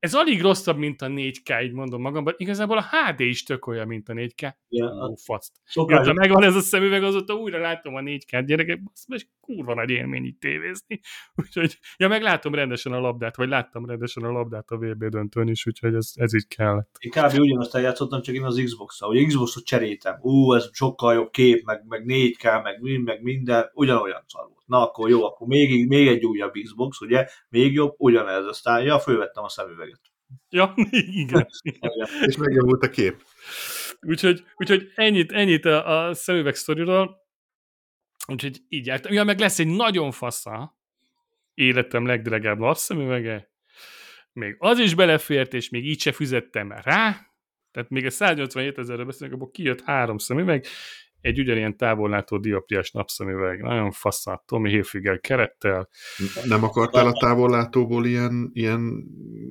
ez 0.00 0.14
alig 0.14 0.40
rosszabb, 0.40 0.76
mint 0.76 1.02
a 1.02 1.06
4K, 1.06 1.62
így 1.62 1.72
mondom 1.72 2.00
magamban. 2.00 2.34
Igazából 2.36 2.78
a 2.78 2.84
HD 2.90 3.20
is 3.20 3.42
tök 3.42 3.66
olyan, 3.66 3.86
mint 3.86 4.08
a 4.08 4.12
4K. 4.12 4.54
Ja, 4.68 4.86
Ó, 4.86 5.14
faszt. 5.14 5.52
Mióta 5.74 6.12
megvan 6.12 6.42
ez 6.42 6.54
a 6.54 6.60
szemüveg, 6.60 7.02
azóta 7.02 7.34
újra 7.34 7.58
látom 7.58 7.94
a 7.94 8.00
4K 8.00 8.42
gyerekek, 8.46 8.80
és 9.06 9.26
kurva 9.40 9.74
nagy 9.74 9.90
élmény 9.90 10.24
így 10.24 10.38
tévézni. 10.38 11.00
Úgyhogy, 11.42 11.78
ja, 11.96 12.08
meg 12.08 12.22
látom 12.22 12.54
rendesen 12.54 12.92
a 12.92 13.00
labdát, 13.00 13.36
vagy 13.36 13.48
láttam 13.48 13.86
rendesen 13.86 14.22
a 14.22 14.30
labdát 14.30 14.70
a 14.70 14.76
VB 14.76 15.04
döntőn 15.04 15.48
is, 15.48 15.66
úgyhogy 15.66 15.94
ez, 15.94 16.12
ez 16.14 16.34
így 16.34 16.46
kellett. 16.46 16.96
Én 16.98 17.10
kb. 17.10 17.38
ugyanazt 17.38 17.74
eljátszottam, 17.74 18.22
csak 18.22 18.34
én 18.34 18.44
az 18.44 18.62
Xbox-szal. 18.64 19.10
Ugye 19.10 19.26
Xbox-ot 19.26 19.64
cseréltem. 19.64 20.18
Ú, 20.20 20.54
ez 20.54 20.68
sokkal 20.72 21.14
jobb 21.14 21.30
kép, 21.30 21.64
meg, 21.64 21.84
meg 21.88 22.04
4K, 22.06 22.62
meg, 22.62 23.02
meg 23.04 23.22
minden, 23.22 23.70
ugyanolyan 23.74 24.22
szar 24.26 24.46
volt. 24.46 24.59
Na 24.70 24.88
akkor 24.88 25.08
jó, 25.08 25.24
akkor 25.24 25.46
még, 25.46 25.88
még 25.88 26.08
egy 26.08 26.24
újabb 26.24 26.52
Xbox, 26.52 27.00
ugye, 27.00 27.26
még 27.48 27.72
jobb, 27.72 27.94
ugyanez. 27.96 28.44
Aztán, 28.44 28.82
ja, 28.82 28.98
fölvettem 28.98 29.44
a 29.44 29.48
szemüveget. 29.48 30.00
Ja, 30.48 30.74
igen. 31.22 31.48
És 32.26 32.36
megjavult 32.36 32.82
a 32.82 32.88
kép. 32.88 33.22
Úgyhogy, 34.00 34.44
úgyhogy 34.56 34.92
ennyit, 34.94 35.32
ennyit 35.32 35.64
a, 35.64 36.06
a 36.06 36.14
szemüveg 36.14 36.54
sztoriról. 36.54 37.16
Úgyhogy 38.26 38.60
így 38.68 38.86
jártam. 38.86 39.12
Ja, 39.12 39.24
meg 39.24 39.38
lesz 39.38 39.58
egy 39.58 39.66
nagyon 39.66 40.10
fasza 40.10 40.78
életem 41.54 42.06
legdrágább 42.06 42.58
lapszemüvege. 42.58 43.50
Még 44.32 44.56
az 44.58 44.78
is 44.78 44.94
belefért, 44.94 45.54
és 45.54 45.68
még 45.68 45.86
így 45.86 46.00
se 46.00 46.12
füzettem 46.12 46.72
rá. 46.72 47.30
Tehát 47.70 47.90
még 47.90 48.06
a 48.06 48.10
187 48.10 48.78
ezerre 48.78 49.04
beszélünk, 49.04 49.34
abból 49.34 49.50
kijött 49.50 49.80
három 49.80 50.18
szemüveg, 50.18 50.66
egy 51.20 51.38
ugyanilyen 51.38 51.76
távollátó 51.76 52.38
dioptriás 52.38 52.90
napszemüveg, 52.90 53.62
nagyon 53.62 53.90
faszat, 53.90 54.42
Tommy 54.46 54.70
Hilfiger 54.70 55.20
kerettel. 55.20 55.88
Nem 56.44 56.64
akartál 56.64 57.06
a 57.06 57.12
távollátóból 57.12 58.06
ilyen, 58.06 58.50
ilyen 58.52 59.04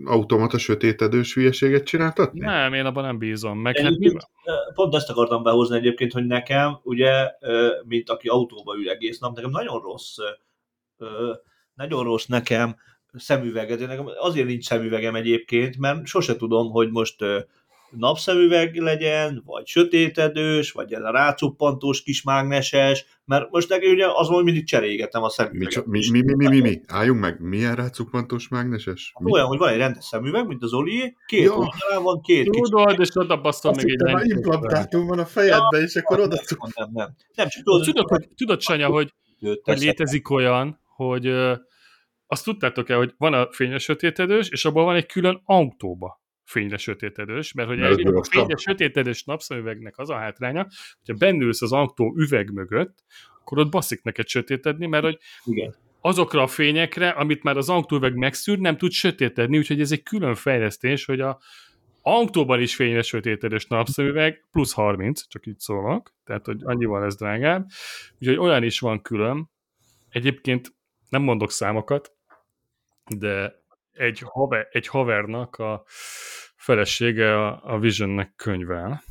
automata 0.05 0.57
sötétedős 0.57 1.33
hülyeséget 1.33 1.83
csináltatni? 1.83 2.39
Nem, 2.39 2.73
én 2.73 2.85
abban 2.85 3.03
nem 3.03 3.17
bízom. 3.17 3.59
Meg 3.59 3.77
hát 3.77 3.97
mi? 3.97 4.11
Pont 4.73 4.95
ezt 4.95 5.09
akartam 5.09 5.43
behozni 5.43 5.77
egyébként, 5.77 6.11
hogy 6.11 6.25
nekem, 6.25 6.79
ugye, 6.83 7.31
mint 7.87 8.09
aki 8.09 8.27
autóba 8.27 8.75
ül 8.75 8.89
egész 8.89 9.19
nap, 9.19 9.35
nekem 9.35 9.49
nagyon 9.49 9.81
rossz, 9.81 10.17
nagyon 11.73 12.03
rossz 12.03 12.25
nekem 12.25 12.75
szemüveget. 13.13 13.79
Nekem 13.79 14.09
azért 14.19 14.47
nincs 14.47 14.65
szemüvegem 14.65 15.15
egyébként, 15.15 15.77
mert 15.77 16.05
sose 16.05 16.35
tudom, 16.35 16.71
hogy 16.71 16.91
most 16.91 17.23
napszemüveg 17.91 18.75
legyen, 18.75 19.41
vagy 19.45 19.67
sötétedős, 19.67 20.71
vagy 20.71 20.93
ez 20.93 21.03
a 21.03 21.11
rácuppantós 21.11 22.01
kis 22.03 22.23
mágneses, 22.23 23.05
mert 23.25 23.51
most 23.51 23.69
nekem 23.69 23.91
ugye 23.91 24.05
azon, 24.13 24.33
hogy 24.35 24.43
mindig 24.43 24.65
cserélgetem 24.65 25.23
a 25.23 25.29
szemüveget. 25.29 25.85
mi, 25.85 25.99
mi, 26.11 26.21
mi, 26.21 26.33
mi, 26.35 26.47
mi, 26.47 26.59
mi? 26.59 26.81
Álljunk 26.87 27.19
meg, 27.19 27.39
milyen 27.41 27.75
rácuppantós 27.75 28.47
mágneses? 28.47 29.13
Mi? 29.19 29.31
Olyan, 29.31 29.45
hogy 29.47 29.57
van 29.57 29.69
egy 29.69 29.77
rendes 29.77 30.05
szemüveg, 30.05 30.47
mint 30.47 30.63
az 30.63 30.73
Oli, 30.73 31.15
két 31.25 31.43
Ja. 31.43 31.51
oldalán 31.51 32.03
van 32.03 32.21
két 32.21 32.43
kicsi 32.49 32.59
Tudod, 32.61 32.99
és 32.99 33.09
oda 33.13 33.41
basztom 33.41 33.71
Azt 33.71 33.83
még 33.83 33.93
egy 33.93 33.99
rendet. 34.01 34.25
implantátum 34.27 35.07
van 35.07 35.19
a 35.19 35.25
fejedbe, 35.25 35.77
és 35.77 35.95
akkor 35.95 36.19
oda 36.19 36.35
nem, 36.35 36.69
nem, 36.75 36.89
nem. 36.93 37.15
Nem, 37.35 37.47
csak 37.47 37.63
tudod, 37.63 37.83
Tudod, 37.85 38.09
hogy, 38.09 38.27
tudod 38.35 38.61
Sanya, 38.61 38.87
hogy, 38.87 39.13
hogy 39.61 39.79
létezik 39.79 40.29
olyan, 40.29 40.79
hogy 40.95 41.27
azt 42.27 42.43
tudtátok-e, 42.43 42.95
hogy 42.95 43.13
van 43.17 43.33
a 43.33 43.47
fényes 43.51 43.83
sötétedős, 43.83 44.49
és 44.49 44.65
abban 44.65 44.85
van 44.85 44.95
egy 44.95 45.05
külön 45.05 45.41
autóba 45.45 46.21
fényre 46.49 46.77
sötétedős, 46.77 47.53
mert 47.53 47.67
hogy 47.67 47.79
egy, 47.79 48.07
a 48.07 48.23
fényes 48.23 48.61
sötétedős 48.61 49.23
napszemüvegnek 49.23 49.97
az 49.97 50.09
a 50.09 50.15
hátránya, 50.15 50.67
hogyha 51.05 51.25
bennülsz 51.25 51.61
az 51.61 51.71
autó 51.71 52.13
üveg 52.17 52.51
mögött, 52.53 53.03
akkor 53.39 53.57
ott 53.57 53.71
baszik 53.71 54.03
neked 54.03 54.27
sötétedni, 54.27 54.87
mert 54.87 55.03
hogy 55.03 55.17
Igen. 55.43 55.75
azokra 56.01 56.41
a 56.41 56.47
fényekre, 56.47 57.09
amit 57.09 57.43
már 57.43 57.57
az 57.57 57.69
autóüveg 57.69 58.15
megszűr, 58.15 58.59
nem 58.59 58.77
tud 58.77 58.91
sötétedni, 58.91 59.57
úgyhogy 59.57 59.81
ez 59.81 59.91
egy 59.91 60.03
külön 60.03 60.35
fejlesztés, 60.35 61.05
hogy 61.05 61.19
a 61.19 61.39
autóban 62.01 62.61
is 62.61 62.75
fényes 62.75 63.07
sötétedős 63.07 63.67
napszemüveg, 63.67 64.47
plusz 64.51 64.73
30, 64.73 65.27
csak 65.27 65.45
így 65.45 65.59
szólok, 65.59 66.13
tehát 66.25 66.45
hogy 66.45 66.59
annyival 66.63 67.05
ez 67.05 67.15
drágább, 67.15 67.67
úgyhogy 68.19 68.37
olyan 68.37 68.63
is 68.63 68.79
van 68.79 69.01
külön. 69.01 69.49
Egyébként 70.09 70.73
nem 71.09 71.21
mondok 71.21 71.51
számokat, 71.51 72.11
de 73.17 73.59
egy, 73.99 74.19
haver, 74.25 74.67
egy 74.71 74.87
havernak 74.87 75.55
a 75.55 75.83
felesége 76.69 77.45
a, 77.45 77.73
a 77.73 77.79
Visionnek 77.79 78.35
könyvel, 78.35 79.03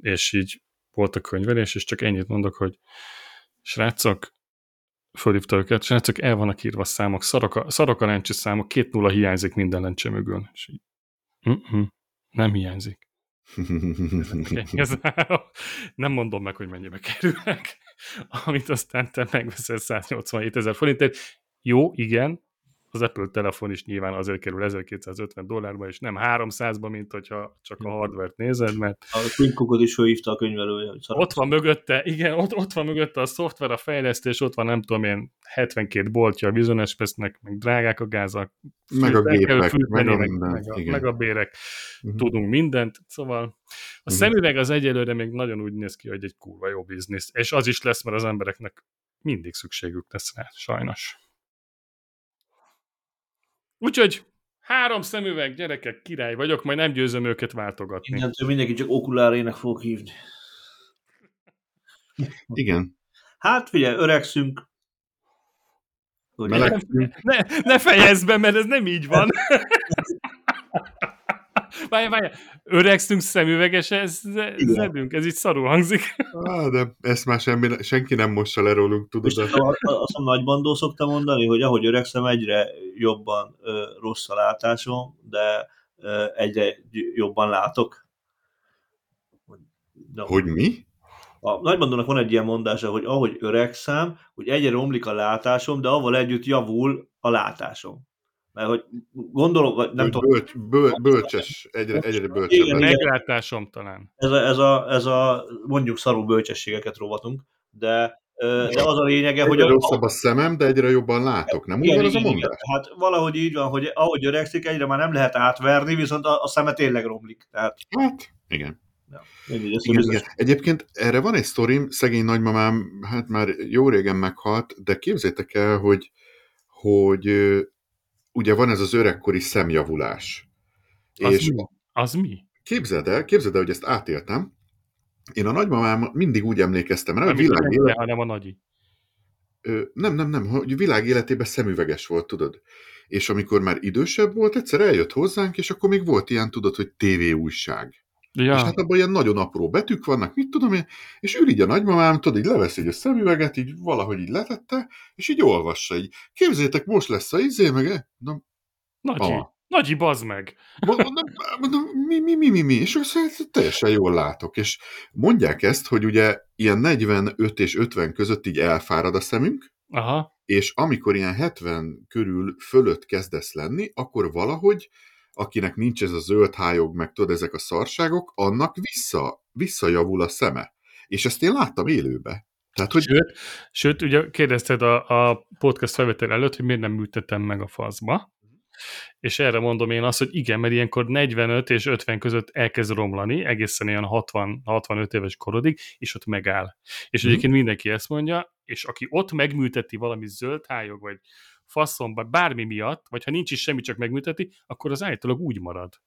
és 0.00 0.32
így 0.32 0.62
volt 0.90 1.16
a 1.16 1.20
könyvelés, 1.20 1.74
és 1.74 1.84
csak 1.84 2.00
ennyit 2.00 2.28
mondok, 2.28 2.54
hogy 2.54 2.78
srácok, 3.60 4.34
fölhívta 5.18 5.56
őket, 5.56 5.82
srácok, 5.82 6.20
el 6.20 6.34
vannak 6.34 6.64
írva 6.64 6.84
számok, 6.84 7.22
szarok 7.22 7.54
a, 7.54 7.70
szarok 7.70 8.00
a 8.00 8.06
lencse 8.06 8.32
számok, 8.32 8.68
két 8.68 8.92
nulla 8.92 9.08
hiányzik 9.08 9.54
minden 9.54 9.80
lencse 9.80 10.10
mögül. 10.10 10.48
És 10.52 10.68
így, 10.68 10.82
"Mm-mm, 11.48 11.88
nem 12.30 12.52
hiányzik. 12.52 12.98
Nem 15.94 16.12
mondom 16.12 16.42
meg, 16.42 16.56
hogy 16.56 16.68
mennyibe 16.68 16.98
kerülnek, 16.98 17.78
amit 18.44 18.68
aztán 18.68 19.12
te 19.12 19.28
megveszel 19.30 19.76
187 19.76 20.56
ezer 20.56 20.74
forintért. 20.74 21.16
Jó, 21.62 21.92
igen, 21.94 22.44
az 22.94 23.02
Apple 23.02 23.26
telefon 23.32 23.70
is 23.70 23.84
nyilván 23.84 24.14
azért 24.14 24.40
kerül 24.40 24.62
1250 24.62 25.46
dollárba, 25.46 25.86
és 25.86 25.98
nem 25.98 26.16
300-ba, 26.20 26.90
mint 26.90 27.12
hogyha 27.12 27.58
csak 27.62 27.80
a 27.80 27.90
hardware-t 27.90 28.36
nézed, 28.36 28.78
mert 28.78 29.04
A 29.10 29.32
Tim 29.36 29.52
Cookot 29.54 29.80
is 29.80 29.94
fölhívta 29.94 30.30
a 30.30 30.36
könyvelője, 30.36 30.88
hogy 30.90 31.04
ott 31.08 31.32
van 31.32 31.48
mögötte, 31.48 32.02
igen, 32.04 32.32
ott, 32.32 32.54
ott 32.54 32.72
van 32.72 32.84
mögötte 32.86 33.20
a 33.20 33.26
szoftver, 33.26 33.70
a 33.70 33.76
fejlesztés, 33.76 34.40
ott 34.40 34.54
van 34.54 34.66
nem 34.66 34.82
tudom 34.82 35.04
én, 35.04 35.32
72 35.48 36.10
boltja 36.10 36.48
a 36.48 36.52
bizonyespesznek, 36.52 37.38
meg 37.42 37.58
drágák 37.58 38.00
a 38.00 38.06
gázak, 38.06 38.52
meg 38.94 39.14
a 39.16 39.22
gépek, 39.22 39.62
fűteni, 39.62 40.04
meg 40.04 40.08
a 40.08 40.16
minden. 40.16 40.50
meg, 40.50 40.70
a, 40.72 40.78
igen. 40.80 40.92
meg 40.92 41.04
a 41.04 41.12
bérek, 41.12 41.56
Mhm. 42.00 42.16
tudunk 42.16 42.48
mindent, 42.48 42.98
szóval 43.06 43.42
a 43.42 44.10
Mhm. 44.10 44.14
szemüveg 44.14 44.56
az 44.56 44.70
egyelőre 44.70 45.14
még 45.14 45.30
nagyon 45.30 45.60
úgy 45.60 45.72
néz 45.74 45.96
ki, 45.96 46.08
hogy 46.08 46.24
egy 46.24 46.34
kurva 46.38 46.68
jó 46.68 46.82
biznisz, 46.84 47.30
és 47.32 47.52
az 47.52 47.66
is 47.66 47.82
lesz, 47.82 48.04
mert 48.04 48.16
az 48.16 48.24
embereknek 48.24 48.84
mindig 49.22 49.54
szükségük 49.54 50.12
lesz 50.12 50.36
rá, 50.36 50.48
sajnos. 50.54 51.16
Úgyhogy 53.84 54.24
három 54.60 55.02
szemüveg, 55.02 55.54
gyerekek, 55.54 56.02
király 56.02 56.34
vagyok, 56.34 56.64
majd 56.64 56.78
nem 56.78 56.92
győzöm 56.92 57.24
őket 57.24 57.52
váltogatni. 57.52 58.16
Innentől 58.16 58.48
mindenki 58.48 58.74
csak 58.74 58.90
okulárének 58.90 59.54
fog 59.54 59.80
hívni. 59.80 60.10
Igen. 62.46 62.98
Hát 63.38 63.68
figyelj, 63.68 63.96
öregszünk. 63.96 64.68
Ugye? 66.36 66.78
Ne, 67.22 67.38
ne 67.62 67.78
fejezd 67.78 68.26
be, 68.26 68.36
mert 68.36 68.56
ez 68.56 68.64
nem 68.64 68.86
így 68.86 69.06
van. 69.06 69.28
Várj, 71.88 72.08
várj, 72.08 72.26
öregszünk 72.62 73.20
szemüveges, 73.20 73.90
ez, 73.90 74.20
zedünk, 74.56 75.12
ez 75.12 75.26
így 75.26 75.32
szarul 75.34 75.66
hangzik. 75.68 76.00
Á, 76.44 76.68
de 76.68 76.96
ezt 77.00 77.24
már 77.26 77.40
semmi, 77.40 77.82
senki 77.82 78.14
nem 78.14 78.32
mossa 78.32 78.62
le 78.62 78.72
rólunk, 78.72 79.08
tudod. 79.08 79.26
És 79.26 79.34
de- 79.34 79.42
a- 79.42 79.68
a- 79.80 80.02
azt 80.02 80.14
a 80.16 80.22
nagy 80.22 80.44
bandó 80.44 80.74
szokta 80.74 81.06
mondani, 81.06 81.46
hogy 81.46 81.62
ahogy 81.62 81.86
öregszem, 81.86 82.24
egyre 82.24 82.68
jobban 82.94 83.56
ö, 83.62 83.84
rossz 84.00 84.28
a 84.28 84.34
látásom, 84.34 85.18
de 85.30 85.66
ö, 85.96 86.24
egyre 86.36 86.64
gy- 86.90 87.14
jobban 87.14 87.48
látok. 87.48 88.06
No. 90.14 90.24
Hogy 90.26 90.44
mi? 90.44 90.86
A 91.40 91.60
nagybandónak 91.60 92.06
van 92.06 92.18
egy 92.18 92.32
ilyen 92.32 92.44
mondása, 92.44 92.90
hogy 92.90 93.04
ahogy 93.04 93.36
öregszem, 93.40 94.18
hogy 94.34 94.48
egyre 94.48 94.70
romlik 94.70 95.06
a 95.06 95.12
látásom, 95.12 95.80
de 95.80 95.88
avval 95.88 96.16
együtt 96.16 96.44
javul 96.44 97.08
a 97.20 97.30
látásom. 97.30 98.00
Mert 98.54 98.68
hogy 98.68 98.84
gondolom, 99.12 99.74
vagy 99.74 99.92
nem 99.92 100.10
tudom, 100.10 100.30
bölcs, 100.30 100.52
böl, 100.56 100.92
bölcses, 101.02 101.68
egyre, 101.72 101.98
egyre 101.98 102.26
bölcsebb 102.28 102.64
Igen. 102.66 102.78
Meglátásom 102.78 103.68
talán. 103.70 104.12
ez 104.16 104.30
a, 104.30 104.46
ez 104.46 104.58
a, 104.58 104.86
ez 104.90 105.04
a 105.06 105.44
mondjuk 105.66 105.98
szarú 105.98 106.24
bölcsességeket 106.24 106.96
rovatunk, 106.96 107.42
de, 107.70 108.22
de 108.74 108.82
az 108.82 108.98
a 108.98 109.02
lényege, 109.04 109.42
hogy 109.42 109.58
Egyre 109.58 109.70
rosszabb 109.70 110.02
a 110.02 110.08
szemem, 110.08 110.56
de 110.56 110.66
egyre 110.66 110.90
jobban 110.90 111.22
látok. 111.22 111.66
Nem 111.66 111.78
úgy 111.78 111.84
Igen, 111.84 111.96
van 111.96 112.06
az 112.06 112.14
a 112.14 112.20
mondás? 112.20 112.38
igen. 112.38 112.58
Hát 112.72 112.88
valahogy 112.98 113.34
így 113.36 113.54
van, 113.54 113.68
hogy 113.68 113.90
ahogy 113.94 114.26
öregszik, 114.26 114.66
egyre 114.66 114.86
már 114.86 114.98
nem 114.98 115.12
lehet 115.12 115.36
átverni, 115.36 115.94
viszont 115.94 116.24
a, 116.24 116.42
a 116.42 116.48
szeme 116.48 116.72
tényleg 116.72 117.04
romlik. 117.04 117.46
Tehát 117.50 117.76
Hát, 117.98 118.28
igen. 118.48 118.80
ezt 119.10 119.48
igen, 119.48 119.70
biztos- 119.70 120.04
igen. 120.06 120.22
Egyébként 120.34 120.86
erre 120.92 121.20
van 121.20 121.34
egy 121.34 121.44
sztorim, 121.44 121.90
szegény 121.90 122.24
nagymamám, 122.24 123.00
hát 123.10 123.28
már 123.28 123.48
jó 123.68 123.88
régen 123.88 124.16
meghalt, 124.16 124.82
de 124.84 124.94
képzétek 124.96 125.54
el, 125.54 125.78
hogy, 125.78 126.10
hogy 126.68 127.24
ugye 128.34 128.54
van 128.54 128.70
ez 128.70 128.80
az 128.80 128.92
öregkori 128.92 129.40
szemjavulás. 129.40 130.48
Az 131.22 131.34
és 131.34 131.50
mi? 131.50 131.64
Az 131.92 132.12
mi? 132.12 132.44
képzeld 132.64 133.08
el, 133.08 133.24
képzeld 133.24 133.54
el, 133.54 133.60
hogy 133.60 133.70
ezt 133.70 133.84
átéltem. 133.84 134.52
Én 135.32 135.46
a 135.46 135.52
nagymamám 135.52 136.10
mindig 136.12 136.44
úgy 136.44 136.60
emlékeztem 136.60 137.18
rá, 137.18 137.24
hogy 137.24 137.36
világ 137.36 137.62
nem, 137.62 137.70
élet, 137.70 137.96
hanem 137.96 138.18
a 138.18 138.24
nagyi. 138.24 138.58
Ö, 139.60 139.82
nem, 139.92 140.14
nem, 140.14 140.30
nem, 140.30 140.46
hogy 140.46 140.76
világ 140.76 141.06
életében 141.06 141.46
szemüveges 141.46 142.06
volt, 142.06 142.26
tudod. 142.26 142.60
És 143.06 143.28
amikor 143.28 143.60
már 143.60 143.78
idősebb 143.80 144.34
volt, 144.34 144.56
egyszer 144.56 144.80
eljött 144.80 145.12
hozzánk, 145.12 145.58
és 145.58 145.70
akkor 145.70 145.88
még 145.88 146.04
volt 146.04 146.30
ilyen, 146.30 146.50
tudod, 146.50 146.74
hogy 146.74 146.92
tévéújság. 146.92 148.03
Ja, 148.38 148.54
És 148.54 148.62
hát 148.62 148.78
abban 148.78 148.96
ilyen 148.96 149.10
nagyon 149.10 149.36
apró 149.36 149.70
betűk 149.70 150.04
vannak, 150.04 150.34
mit 150.34 150.50
tudom 150.50 150.72
én, 150.72 150.86
és 151.20 151.34
ül 151.34 151.48
így 151.48 151.60
a 151.60 151.66
nagymamám, 151.66 152.20
tudod, 152.20 152.38
így 152.38 152.44
levesz 152.44 152.76
így 152.76 152.86
a 152.86 152.92
szemüveget, 152.92 153.56
így 153.56 153.72
valahogy 153.78 154.18
így 154.18 154.28
letette, 154.28 154.88
és 155.14 155.28
így 155.28 155.42
olvassa, 155.42 155.96
így 155.96 156.14
képzétek, 156.32 156.84
most 156.84 157.08
lesz 157.08 157.32
a 157.32 157.38
izé, 157.38 157.70
meg 157.70 157.86
e? 157.86 158.08
Na, 158.18 158.42
nagyi. 159.00 159.30
mama, 159.30 159.54
Nagyi, 159.66 159.94
bazd 159.94 160.24
meg! 160.24 160.56
Mondom, 160.86 161.12
mondom, 161.60 161.82
mi, 162.06 162.18
mi, 162.18 162.34
mi, 162.34 162.48
mi, 162.48 162.62
mi, 162.62 162.74
és 162.74 162.94
azt 162.94 163.50
teljesen 163.50 163.90
jól 163.90 164.14
látok, 164.14 164.56
és 164.56 164.78
mondják 165.12 165.62
ezt, 165.62 165.86
hogy 165.86 166.04
ugye 166.04 166.38
ilyen 166.54 166.78
45 166.78 167.58
és 167.58 167.76
50 167.76 168.12
között 168.12 168.46
így 168.46 168.58
elfárad 168.58 169.14
a 169.14 169.20
szemünk, 169.20 169.72
Aha. 169.88 170.38
és 170.44 170.72
amikor 170.74 171.16
ilyen 171.16 171.34
70 171.34 172.04
körül 172.08 172.56
fölött 172.60 173.04
kezdesz 173.04 173.52
lenni, 173.52 173.90
akkor 173.94 174.32
valahogy, 174.32 174.88
akinek 175.34 175.74
nincs 175.74 176.02
ez 176.02 176.12
a 176.12 176.20
zöld 176.20 176.54
hájog, 176.54 176.94
meg 176.94 177.12
tudod, 177.12 177.30
ezek 177.30 177.54
a 177.54 177.58
szarságok, 177.58 178.32
annak 178.34 178.76
vissza, 178.76 179.44
visszajavul 179.52 180.20
a 180.20 180.28
szeme. 180.28 180.74
És 181.06 181.24
ezt 181.24 181.42
én 181.42 181.52
láttam 181.52 181.86
élőbe. 181.86 182.46
Tehát, 182.72 182.92
hogy... 182.92 183.02
Sőt, 183.02 183.38
sőt, 183.70 184.02
ugye 184.02 184.30
kérdezted 184.30 184.82
a, 184.82 185.28
a 185.30 185.46
podcast 185.58 185.94
felvétel 185.94 186.32
előtt, 186.32 186.56
hogy 186.56 186.64
miért 186.64 186.80
nem 186.80 186.92
műtettem 186.92 187.42
meg 187.42 187.60
a 187.60 187.66
faszba, 187.66 188.32
és 189.20 189.38
erre 189.38 189.58
mondom 189.58 189.90
én 189.90 190.02
azt, 190.02 190.18
hogy 190.18 190.28
igen, 190.30 190.60
mert 190.60 190.72
ilyenkor 190.72 191.06
45 191.06 191.70
és 191.70 191.86
50 191.86 192.18
között 192.18 192.50
elkezd 192.50 192.92
romlani, 192.92 193.44
egészen 193.44 193.88
ilyen 193.88 194.04
60, 194.04 194.60
65 194.64 195.14
éves 195.14 195.36
korodig, 195.36 195.78
és 195.98 196.14
ott 196.14 196.24
megáll. 196.24 196.76
És 197.10 197.24
mm. 197.24 197.28
egyébként 197.28 197.52
mindenki 197.52 197.90
ezt 197.90 198.08
mondja, 198.08 198.54
és 198.64 198.84
aki 198.84 199.06
ott 199.10 199.32
megműteti 199.32 199.96
valami 199.96 200.26
zöld 200.26 200.64
hájog, 200.68 201.00
vagy 201.00 201.18
faszom, 201.66 202.14
vagy 202.14 202.26
bármi 202.26 202.64
miatt, 202.64 203.06
vagy 203.10 203.24
ha 203.24 203.30
nincs 203.30 203.50
is 203.50 203.62
semmi, 203.62 203.80
csak 203.80 203.96
megműteti, 203.96 204.52
akkor 204.66 204.90
az 204.90 205.02
állítólag 205.02 205.40
úgy 205.40 205.60
marad. 205.60 206.00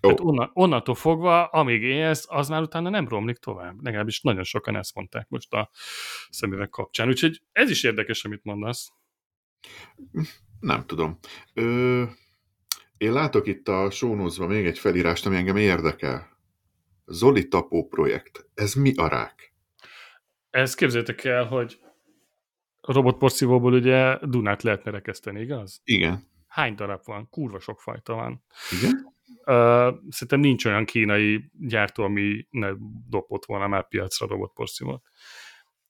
Tehát 0.00 0.20
onnan, 0.20 0.50
onnantól 0.52 0.94
fogva, 0.94 1.44
amíg 1.44 1.82
élsz, 1.82 2.26
az 2.28 2.48
már 2.48 2.62
utána 2.62 2.88
nem 2.88 3.08
romlik 3.08 3.36
tovább. 3.36 3.82
Legalábbis 3.82 4.20
nagyon 4.20 4.44
sokan 4.44 4.76
ezt 4.76 4.94
mondták 4.94 5.28
most 5.28 5.52
a 5.52 5.70
szemüveg 6.30 6.68
kapcsán. 6.68 7.08
Úgyhogy 7.08 7.42
ez 7.52 7.70
is 7.70 7.82
érdekes, 7.82 8.24
amit 8.24 8.44
mondasz. 8.44 8.92
Nem 10.60 10.86
tudom. 10.86 11.18
Ö, 11.54 12.04
én 12.96 13.12
látok 13.12 13.46
itt 13.46 13.68
a 13.68 13.90
sónozva 13.90 14.46
még 14.46 14.66
egy 14.66 14.78
felírást, 14.78 15.26
ami 15.26 15.36
engem 15.36 15.56
érdekel. 15.56 16.38
Zoli 17.06 17.48
Tapó 17.48 17.86
projekt. 17.86 18.48
Ez 18.54 18.74
mi 18.74 18.92
a 18.96 19.08
rák? 19.08 19.54
Ez 20.50 20.74
képzeljétek 20.74 21.24
el, 21.24 21.44
hogy 21.44 21.80
a 22.84 22.92
robotporszívóból 22.92 23.72
ugye 23.72 24.18
Dunát 24.22 24.62
lehetne 24.62 24.90
rekeszteni, 24.90 25.40
igaz? 25.40 25.80
Igen. 25.84 26.30
Hány 26.46 26.74
darab 26.74 27.00
van? 27.04 27.28
Kurva 27.30 27.60
sok 27.60 27.80
fajta 27.80 28.14
van. 28.14 28.44
Igen? 28.70 29.10
Uh, 29.44 29.94
szerintem 30.08 30.40
nincs 30.40 30.64
olyan 30.64 30.84
kínai 30.84 31.50
gyártó, 31.58 32.04
ami 32.04 32.46
ne 32.50 32.70
dobott 33.08 33.44
volna 33.44 33.66
már 33.66 33.88
piacra 33.88 34.26
robotporszívót. 34.26 35.02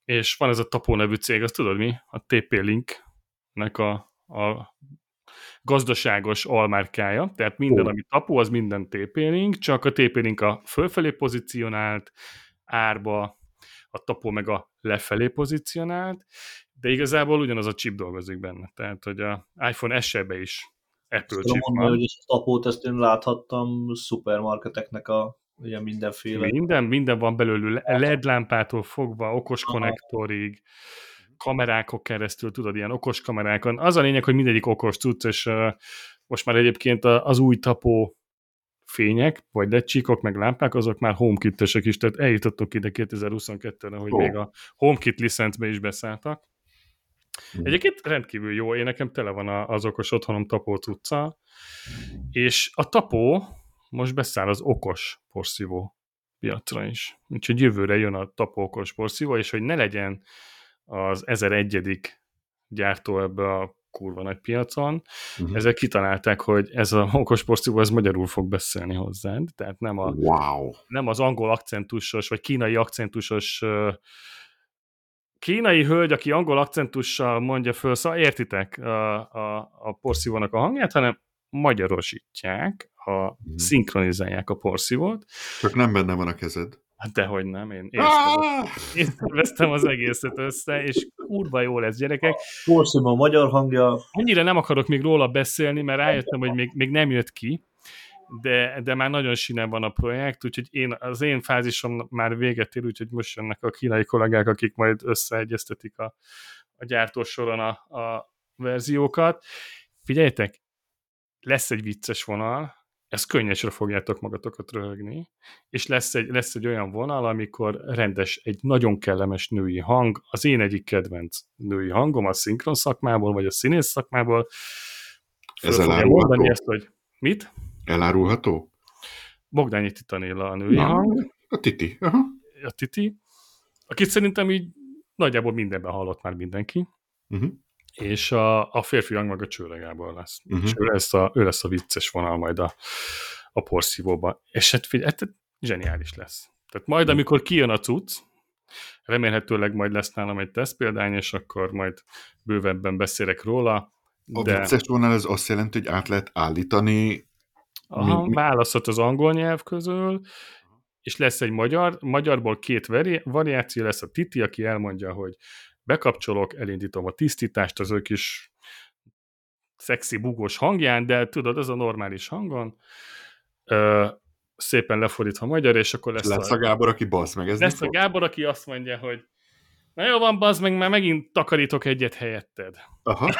És 0.05 0.37
van 0.37 0.49
ez 0.49 0.59
a 0.59 0.69
Tapó 0.69 0.97
nevű 0.97 1.15
cég, 1.15 1.43
azt 1.43 1.55
tudod 1.55 1.77
mi? 1.77 1.95
A 2.07 2.19
TP-Link-nek 2.27 3.79
a, 3.79 3.93
a 4.27 4.77
gazdaságos 5.63 6.45
almárkája, 6.45 7.33
tehát 7.37 7.59
minden, 7.59 7.85
oh. 7.85 7.91
ami 7.91 8.03
Tapó, 8.09 8.37
az 8.37 8.49
minden 8.49 8.89
TP-Link, 8.89 9.59
csak 9.59 9.85
a 9.85 9.93
TP-Link 9.93 10.41
a 10.41 10.63
fölfelé 10.65 11.11
pozícionált 11.11 12.13
árba, 12.65 13.39
a 13.91 13.99
Tapó 13.99 14.31
meg 14.31 14.49
a 14.49 14.71
lefelé 14.81 15.29
pozícionált, 15.29 16.27
de 16.83 16.91
igazából 16.91 17.41
ugyanaz 17.41 17.67
a 17.67 17.75
chip 17.75 17.95
dolgozik 17.95 18.39
benne. 18.39 18.71
Tehát, 18.75 19.05
hogy 19.05 19.21
a 19.21 19.49
iPhone 19.69 20.01
SE-be 20.01 20.41
is 20.41 20.73
Apple 21.09 21.27
Tudom 21.27 21.53
chip 21.53 21.63
mondani, 21.63 21.89
van. 21.89 21.99
hogy 21.99 22.05
a 22.19 22.37
tapót 22.37 22.67
ezt 22.67 22.85
én 22.85 22.95
láthattam 22.95 23.95
szupermarketeknek 23.95 25.09
a 25.09 25.39
ugye 25.57 25.81
mindenféle. 25.81 26.47
Minden, 26.47 26.85
minden 26.85 27.19
van 27.19 27.37
belőle, 27.37 27.83
LED 27.87 28.25
lámpától 28.25 28.83
fogva, 28.83 29.35
okos 29.35 29.63
Aha. 29.63 29.73
konnektorig, 29.73 30.63
kamerákon 31.37 32.03
keresztül, 32.03 32.51
tudod, 32.51 32.77
ilyen 32.77 32.91
okos 32.91 33.21
kamerákon. 33.21 33.79
Az 33.79 33.97
a 33.97 34.01
lényeg, 34.01 34.25
hogy 34.25 34.35
mindegyik 34.35 34.67
okos 34.67 34.97
cucc, 34.97 35.25
és 35.25 35.47
uh, 35.47 35.73
most 36.27 36.45
már 36.45 36.57
egyébként 36.57 37.05
az 37.05 37.39
új 37.39 37.57
tapó 37.57 38.17
fények, 38.85 39.45
vagy 39.53 39.71
ledcsíkok, 39.71 40.21
meg 40.21 40.37
lámpák, 40.37 40.75
azok 40.75 40.99
már 40.99 41.15
HomeKit-esek 41.15 41.85
is, 41.85 41.97
tehát 41.97 42.17
eljutottunk 42.17 42.75
ide 42.75 42.91
2022-re, 42.93 43.97
hogy 43.97 44.13
Ó. 44.13 44.19
még 44.19 44.37
a 44.37 44.51
HomeKit 44.77 45.21
licencbe 45.21 45.69
is 45.69 45.79
beszálltak. 45.79 46.51
Mhm. 47.53 47.67
Egyébként 47.67 48.01
rendkívül 48.03 48.55
jó, 48.55 48.75
én 48.75 48.85
nekem 48.85 49.13
tele 49.13 49.31
van 49.31 49.49
az 49.49 49.85
okos 49.85 50.13
otthonom 50.13 50.47
tapó 50.47 50.77
cucca, 50.77 51.39
és 52.31 52.71
a 52.75 52.89
tapó 52.89 53.45
most 53.91 54.15
beszáll 54.15 54.49
az 54.49 54.61
okos 54.61 55.21
porszívó 55.33 55.97
piacra 56.39 56.85
is. 56.85 57.19
Úgyhogy 57.29 57.61
jövőre 57.61 57.97
jön 57.97 58.15
a 58.15 58.33
tapó 58.35 58.63
okos 58.63 58.93
porszívó, 58.93 59.37
és 59.37 59.51
hogy 59.51 59.63
ne 59.63 59.75
legyen 59.75 60.23
az 60.85 61.27
1001 61.27 62.19
gyártó 62.69 63.21
ebbe 63.21 63.53
a 63.55 63.75
kurva 63.91 64.23
nagy 64.23 64.39
piacon, 64.41 65.03
Mhm. 65.39 65.57
ezek 65.57 65.75
kitalálták, 65.75 66.41
hogy 66.41 66.71
ez 66.71 66.93
a 66.93 67.09
okos 67.13 67.45
porszívó, 67.45 67.81
ez 67.81 67.91
magyarul 67.91 68.27
fog 68.27 68.49
beszélni 68.49 68.95
hozzád, 68.95 69.49
tehát 69.55 69.79
nem, 69.81 69.99
a, 69.99 70.11
Wow. 70.11 70.71
nem 70.87 71.07
az 71.07 71.21
angol 71.21 71.51
akcentusos, 71.51 72.29
vagy 72.29 72.41
kínai 72.41 72.77
akcentusos 72.77 73.63
kínai 75.43 75.85
hölgy, 75.85 76.13
aki 76.13 76.31
angol 76.31 76.59
akcentussal 76.59 77.41
mondja 77.41 77.73
föl, 77.73 77.95
szóval 77.95 78.19
értitek 78.19 78.79
a, 78.79 79.19
a, 79.19 79.59
a 79.59 79.93
porszívónak 80.01 80.53
a 80.53 80.59
hangját, 80.59 80.93
hanem 80.93 81.21
magyarosítják, 81.49 82.91
a, 82.95 83.37
szinkronizálják 83.57 84.51
a 84.51 84.55
porszívót. 84.55 85.25
Csak 85.61 85.75
nem 85.75 85.93
benne 85.93 86.15
van 86.15 86.29
a 86.29 86.35
kezed. 86.35 86.79
Hát 86.97 87.13
dehogy 87.13 87.45
nem, 87.45 87.71
én, 87.71 87.91
szerveztem 89.19 89.71
az 89.71 89.85
egészet 89.85 90.39
össze, 90.39 90.83
és 90.83 91.09
kurva 91.27 91.61
jó 91.61 91.79
lesz, 91.79 91.97
gyerekek. 91.97 92.35
Porszima 92.65 93.11
a 93.11 93.15
magyar 93.15 93.51
hangja, 93.51 93.99
Annyira 94.11 94.43
nem 94.43 94.57
akarok 94.57 94.87
még 94.87 95.03
róla 95.03 95.29
beszélni, 95.29 95.83
mert 95.83 95.99
rájöttem, 95.99 96.41
hogy 96.41 96.55
még, 96.55 96.71
még 96.75 96.91
nem 96.91 97.11
jött 97.11 97.31
ki, 97.33 97.65
de, 98.41 98.81
de 98.83 98.95
már 98.95 99.11
nagyon 99.11 99.35
sinem 99.35 99.71
van 99.71 99.83
a 99.83 99.91
projekt, 99.91 100.45
úgyhogy 100.45 100.69
én, 100.71 100.97
az 100.99 101.21
én 101.21 101.41
fázisom 101.41 102.07
már 102.11 102.37
véget 102.37 102.77
ér, 102.77 102.85
úgyhogy 102.85 103.09
most 103.11 103.37
jönnek 103.37 103.63
a 103.63 103.71
kínai 103.71 104.05
kollégák, 104.05 104.47
akik 104.47 104.75
majd 104.75 105.01
összeegyeztetik 105.05 105.99
a, 105.99 106.17
a 106.75 106.85
gyártósoron 106.85 107.61
a, 107.61 107.69
a 107.99 108.35
verziókat. 108.57 109.45
Figyeljetek, 110.03 110.63
lesz 111.41 111.71
egy 111.71 111.83
vicces 111.83 112.25
vonal, 112.25 112.75
ezt 113.09 113.27
könnyesre 113.27 113.71
fogjátok 113.71 114.21
magatokat 114.21 114.73
röhögni, 114.73 115.31
és 115.69 115.87
lesz 115.87 116.15
egy, 116.15 116.29
lesz 116.29 116.55
egy 116.55 116.67
olyan 116.67 116.91
vonal, 116.91 117.27
amikor 117.27 117.81
rendes, 117.87 118.37
egy 118.37 118.59
nagyon 118.61 118.99
kellemes 118.99 119.49
női 119.49 119.79
hang, 119.79 120.23
az 120.31 120.45
én 120.45 120.61
egyik 120.61 120.85
kedvenc 120.85 121.39
női 121.57 121.89
hangom 121.89 122.27
a 122.27 122.33
szinkron 122.33 122.75
szakmából, 122.75 123.33
vagy 123.33 123.47
a 123.47 123.51
színész 123.51 123.87
szakmából, 123.87 124.47
föl 125.61 125.71
Ez 125.71 125.77
fogja 125.77 126.07
mondani 126.07 126.49
ezt, 126.49 126.65
hogy 126.65 126.89
mit? 127.19 127.53
Elárulható? 127.85 128.73
Bogdányi 129.49 129.93
Titanilla 129.93 130.51
a 130.51 130.57
női 130.57 130.75
Na. 130.75 130.85
hang, 130.87 131.35
A 131.49 131.57
Titi. 131.61 131.97
Aha. 132.01 132.19
a 132.63 132.71
Titi, 132.71 133.17
akit 133.87 134.09
szerintem 134.09 134.51
így 134.51 134.69
nagyjából 135.15 135.53
mindenben 135.53 135.93
hallott 135.93 136.23
már 136.23 136.35
mindenki, 136.35 136.87
Uh-huh. 137.29 137.51
és 137.95 138.33
a, 138.33 138.73
a 138.73 138.83
férfi 138.83 139.15
hang 139.15 139.29
meg 139.29 139.43
a 139.43 139.47
Csőre 139.47 139.79
Gábor 139.79 140.13
lesz. 140.15 140.41
Mhm. 140.45 140.65
És 140.65 140.73
ő 140.77 140.85
lesz, 140.85 141.15
a, 141.15 141.31
ő 141.35 141.45
lesz 141.45 141.65
a 141.65 141.69
vicces 141.69 142.09
vonal 142.11 142.37
majd 142.37 142.59
a, 142.59 142.75
a 143.53 143.61
porszívóba. 143.61 144.43
És 144.51 144.71
hát 144.71 144.87
figyelj, 144.87 145.11
hát 145.11 145.29
zseniális 145.61 146.15
lesz. 146.15 146.49
Tehát 146.71 146.87
majd, 146.87 147.09
amikor 147.09 147.43
kijön 147.43 147.71
a 147.71 147.79
cucc, 147.79 148.17
remélhetőleg 149.05 149.75
majd 149.75 149.93
lesz 149.93 150.13
nálam 150.13 150.39
egy 150.39 150.51
tesztpéldány, 150.51 151.13
és 151.15 151.33
akkor 151.33 151.71
majd 151.73 151.99
bővebben 152.43 152.97
beszélek 152.97 153.43
róla, 153.43 153.93
A 154.33 154.43
de 154.43 154.59
vicces 154.59 154.81
vonal 154.87 155.13
ez 155.13 155.25
azt 155.25 155.49
jelenti, 155.49 155.79
hogy 155.79 155.89
át 155.89 156.09
lehet 156.09 156.31
állítani 156.35 157.29
aha, 157.93 158.23
mi- 158.27 158.35
választhat 158.35 158.87
az 158.87 158.99
angol 158.99 159.33
nyelv 159.33 159.63
közül, 159.63 160.21
és 161.03 161.17
lesz 161.17 161.41
egy 161.41 161.51
magyar, 161.51 161.97
magyarból 162.01 162.59
két 162.59 162.87
vari- 162.87 163.21
variáció, 163.25 163.85
lesz 163.85 164.03
a 164.03 164.11
Titi, 164.11 164.41
aki 164.41 164.65
elmondja, 164.65 165.13
hogy 165.13 165.37
bekapcsolok, 165.83 166.55
elindítom 166.55 167.07
a 167.07 167.11
tisztítást 167.11 167.81
az 167.81 167.91
ő 167.91 168.01
kis 168.01 168.53
szexi 169.77 170.17
bugós 170.17 170.57
hangján, 170.57 171.07
de 171.07 171.29
tudod, 171.29 171.59
ez 171.59 171.69
a 171.69 171.75
normális 171.75 172.29
hangon, 172.29 172.77
ö, 173.65 174.07
szépen 174.57 174.99
lefordítva 174.99 175.47
magyar, 175.47 175.77
és 175.77 175.95
akkor 175.95 176.13
lesz, 176.13 176.29
lesz 176.29 176.51
a 176.51 176.57
Gábor, 176.59 176.89
aki 176.89 177.05
basz 177.05 177.35
meg. 177.35 177.49
Ez 177.49 177.61
lesz 177.61 177.81
a 177.81 177.89
Gábor, 177.91 178.23
aki 178.23 178.45
azt 178.45 178.67
mondja, 178.67 178.99
hogy 178.99 179.25
na 179.95 180.07
jó 180.07 180.19
van, 180.19 180.39
bazd 180.39 180.63
meg, 180.63 180.77
már 180.77 180.91
megint 180.91 181.33
takarítok 181.33 181.85
egyet 181.85 182.15
helyetted. 182.15 182.75
Aha. 183.03 183.33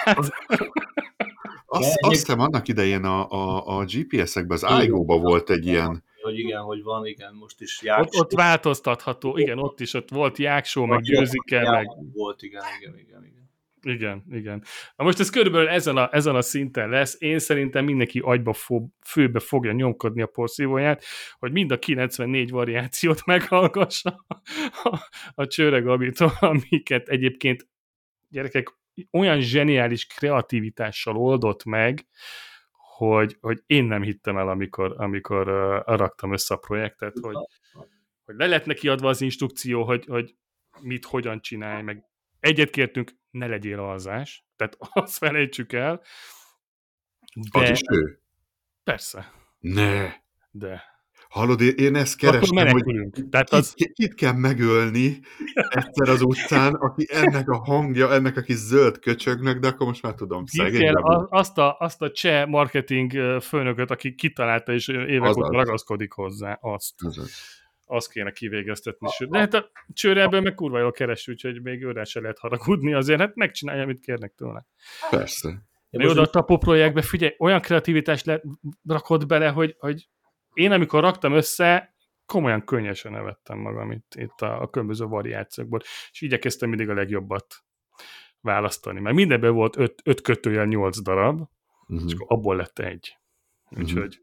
Azt, 1.79 1.97
azt 2.01 2.13
hiszem 2.13 2.41
annak 2.41 2.69
idején 2.69 3.05
a, 3.05 3.31
a, 3.31 3.79
a 3.79 3.85
GPS-ekben, 3.85 4.59
az 4.63 4.85
iGo-ba 4.85 5.19
volt 5.19 5.51
egy 5.51 5.67
ilyen, 5.67 6.05
hogy 6.23 6.39
igen, 6.39 6.61
hogy 6.61 6.83
van, 6.83 7.07
igen, 7.07 7.35
most 7.35 7.61
is 7.61 7.83
jár. 7.83 8.01
Ott, 8.01 8.15
ott 8.15 8.33
változtatható, 8.33 9.37
igen, 9.37 9.59
ott 9.59 9.81
is, 9.81 9.95
ott 9.95 10.11
volt 10.11 10.39
Jáksó, 10.39 10.85
meg 10.85 11.01
Győzike, 11.03 11.71
meg 11.71 11.87
Volt, 12.13 12.43
igen, 12.43 12.63
igen, 12.81 12.99
igen, 12.99 13.25
igen. 13.25 13.41
Igen, 13.85 14.25
igen. 14.31 14.65
Na 14.97 15.05
most 15.05 15.21
ez 15.21 15.31
körülbelül 15.31 15.69
ezen 15.69 15.97
a, 15.97 16.09
ezen 16.13 16.35
a 16.35 16.43
szinten 16.43 16.89
lesz. 16.89 17.17
Én 17.19 17.39
szerintem 17.39 17.85
mindenki 17.85 18.19
agyba 18.19 18.53
fog, 18.53 18.89
főbe 19.07 19.39
fogja 19.39 19.73
nyomkodni 19.73 20.23
a 20.23 20.27
porszívóját, 20.27 21.05
hogy 21.39 21.53
mind 21.53 21.71
a 21.71 21.79
94 21.79 22.51
variációt 22.51 23.25
meghallgassa 23.33 24.25
a, 24.83 24.99
a 25.35 25.47
csőregabitól, 25.47 26.33
amiket 26.41 27.09
egyébként 27.09 27.69
gyerekek 28.29 28.75
olyan 29.11 29.41
zseniális 29.41 30.07
kreativitással 30.07 31.17
oldott 31.17 31.65
meg, 31.65 32.07
hogy, 32.97 33.37
hogy 33.41 33.63
én 33.67 33.85
nem 33.85 34.03
hittem 34.03 34.37
el, 34.37 34.49
amikor, 34.49 34.95
amikor 34.97 35.49
uh, 35.49 35.97
raktam 35.97 36.33
össze 36.33 36.55
a 36.55 36.59
projektet, 36.59 37.19
hogy, 37.21 37.37
hogy 38.25 38.35
le 38.37 38.47
lett 38.47 38.65
neki 38.65 38.89
adva 38.89 39.09
az 39.09 39.21
instrukció, 39.21 39.85
hogy, 39.85 40.05
hogy 40.07 40.35
mit, 40.81 41.05
hogyan 41.05 41.41
csinálj, 41.41 41.83
meg 41.83 42.05
egyet 42.41 42.71
kértünk, 42.71 43.13
ne 43.31 43.47
legyél 43.47 43.79
alzás, 43.79 44.45
tehát 44.57 44.77
azt 45.05 45.17
felejtsük 45.17 45.73
el. 45.73 46.03
De... 47.51 47.61
Az 47.61 47.71
is 47.71 47.81
ő? 47.91 48.21
Persze. 48.85 49.33
Ne. 49.59 50.13
De. 50.51 50.92
Hallod, 51.33 51.61
én 51.61 51.95
ezt 51.95 52.17
kerestem, 52.17 52.69
hogy 52.69 52.85
Tehát 53.31 53.51
az... 53.51 53.73
kit, 53.75 53.93
kit 53.93 54.15
kell 54.15 54.33
megölni 54.33 55.21
egyszer 55.55 56.09
az 56.09 56.23
utcán, 56.23 56.75
aki 56.75 57.07
ennek 57.11 57.49
a 57.49 57.57
hangja, 57.57 58.13
ennek 58.13 58.37
a 58.37 58.41
kis 58.41 58.57
zöld 58.57 58.99
köcsögnek, 58.99 59.59
de 59.59 59.69
akkor 59.69 59.87
most 59.87 60.03
már 60.03 60.15
tudom, 60.15 60.47
szegény. 60.47 60.81
Kell 60.81 61.27
azt, 61.29 61.59
a, 61.59 61.77
azt 61.79 62.03
a 62.03 62.11
cseh 62.11 62.47
marketing 62.47 63.41
főnököt, 63.41 63.91
aki 63.91 64.15
kitalálta 64.15 64.73
és 64.73 64.89
évek 64.89 65.23
Azaz. 65.23 65.37
óta 65.37 65.53
ragaszkodik 65.53 66.13
hozzá, 66.13 66.59
azt. 66.61 66.95
Azaz. 67.05 67.31
Azt 67.85 68.11
kéne 68.11 68.31
kivégeztetni. 68.31 69.09
De 69.29 69.39
hát 69.39 69.55
a 69.55 69.71
csőre 69.93 70.23
ebből 70.23 70.41
meg 70.41 70.55
kurva 70.55 70.79
jól 70.79 70.93
keres, 70.93 71.29
úgyhogy 71.29 71.63
még 71.63 71.83
őre 71.83 72.05
se 72.05 72.21
lehet 72.21 72.39
haragudni, 72.39 72.95
azért 72.95 73.21
hát 73.21 73.35
megcsinálja, 73.35 73.83
amit 73.83 74.01
kérnek 74.01 74.35
tőle. 74.37 74.67
Persze. 75.11 75.63
Mi 75.91 76.09
oda 76.09 76.21
a 76.21 76.27
Tapo 76.27 76.59
projektbe, 76.59 77.03
figyelj, 77.03 77.35
olyan 77.39 77.61
kreativitást 77.61 78.27
le, 78.27 78.43
rakott 78.89 79.27
bele, 79.27 79.49
hogy, 79.49 79.77
hogy 79.79 80.09
én 80.55 80.73
amikor 80.73 81.01
raktam 81.01 81.33
össze, 81.33 81.95
komolyan 82.27 82.65
könnyesen 82.65 83.13
nevettem 83.13 83.59
magam 83.59 83.91
itt, 83.91 84.13
itt 84.15 84.41
a, 84.41 84.63
a 84.63 84.71
különböző 84.71 85.05
variációkból, 85.05 85.81
és 86.13 86.21
igyekeztem 86.21 86.69
mindig 86.69 86.89
a 86.89 86.95
legjobbat 86.95 87.55
választani, 88.41 89.01
mert 89.01 89.17
mindenben 89.17 89.55
volt 89.55 89.77
öt, 89.77 90.01
öt 90.05 90.21
kötőjel 90.21 90.67
nyolc 90.67 91.03
darab, 91.03 91.41
uh-huh. 91.89 92.09
és 92.09 92.15
abból 92.19 92.57
lett 92.57 92.79
egy. 92.79 93.19
Uh-huh. 93.65 93.81
Úgyhogy 93.81 94.21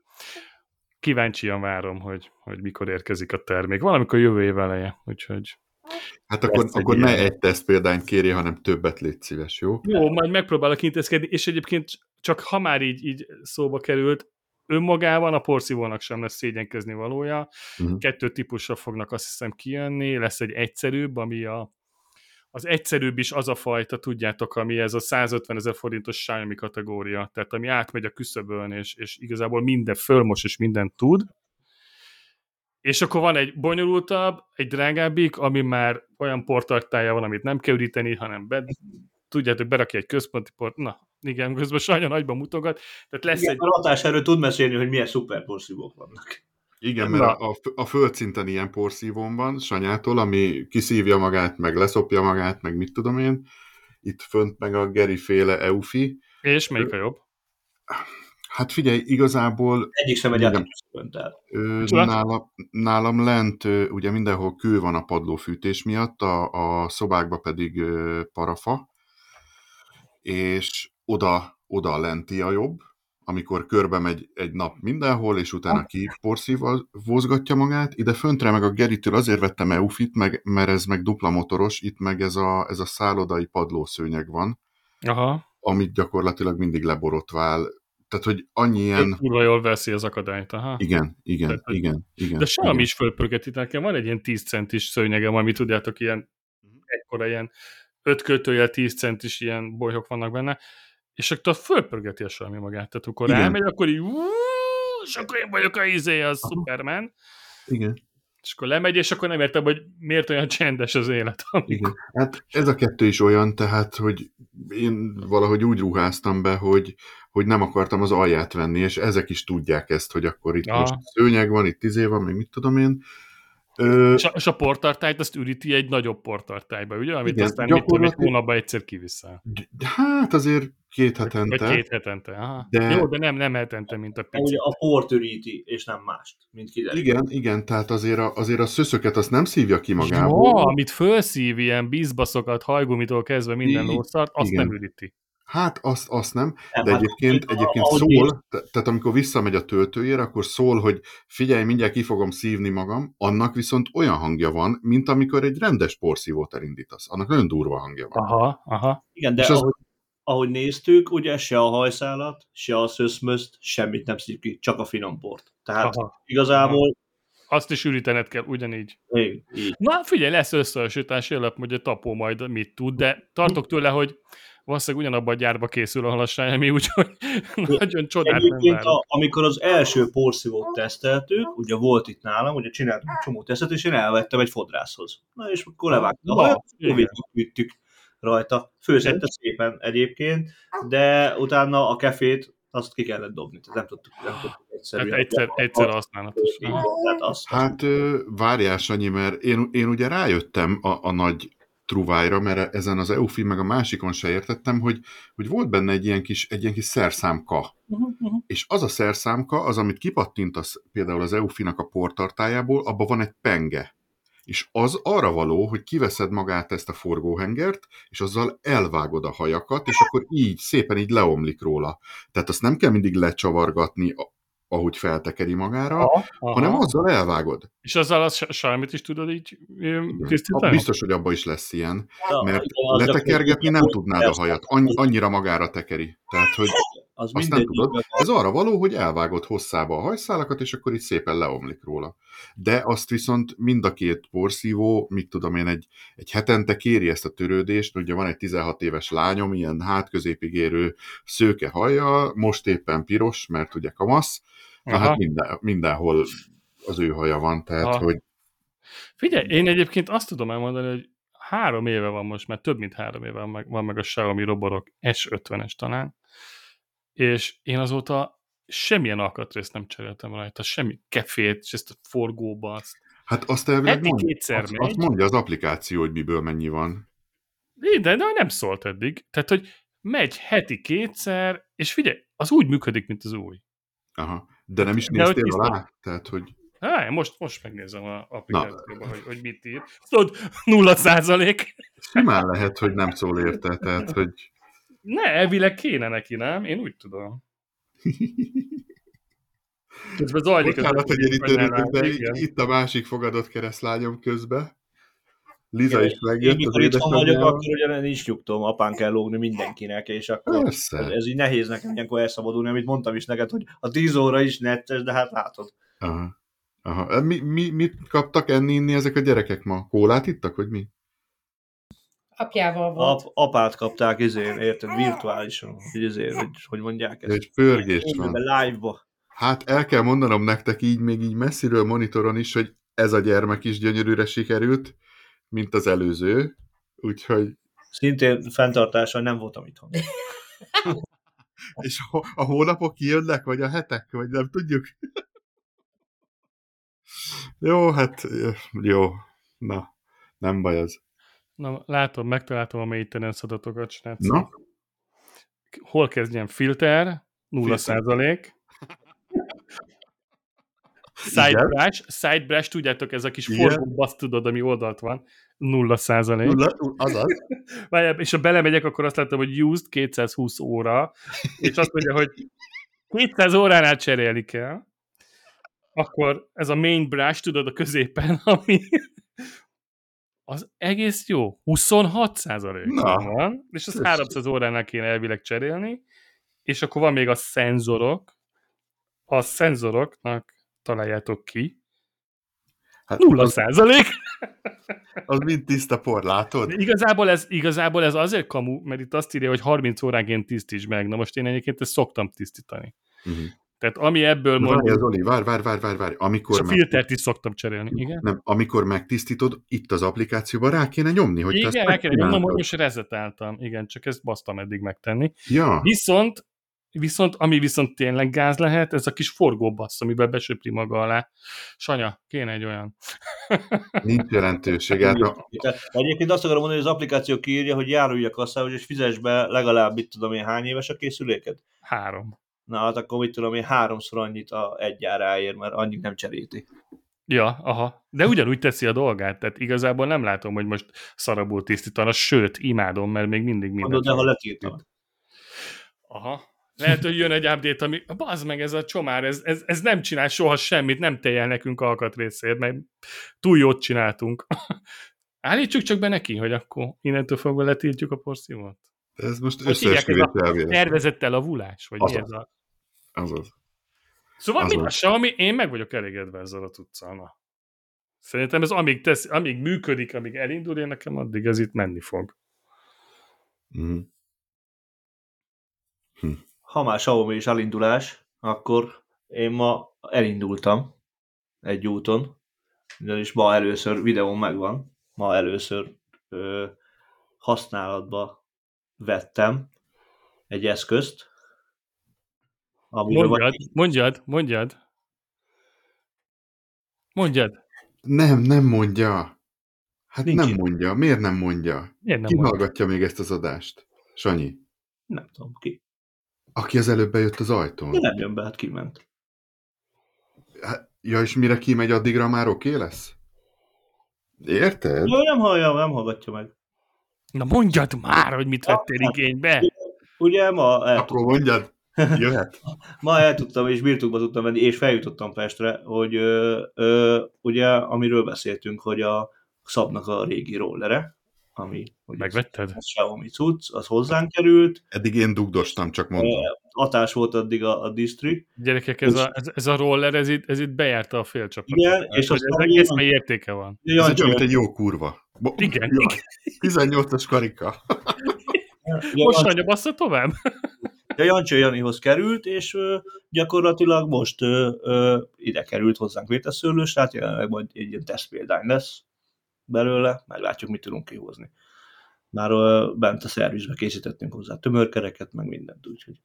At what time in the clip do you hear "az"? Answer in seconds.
22.52-22.68, 23.32-23.48, 89.92-90.04, 106.22-106.44, 110.96-111.08, 118.02-118.12, 159.42-159.50, 179.44-179.62, 202.98-203.10, 208.68-208.84, 209.64-209.78, 211.22-211.34, 214.72-215.00, 237.20-237.32, 256.86-257.00, 275.26-275.32, 282.36-282.52, 283.24-283.34, 300.78-300.84, 306.52-306.58, 335.74-335.88, 350.80-351.02, 380.50-380.70, 383.88-383.94, 393.42-393.52, 395.26-395.40, 409.92-410.02, 426.90-426.96, 503.20-503.32, 506.78-506.88, 507.36-507.50, 533.74-533.86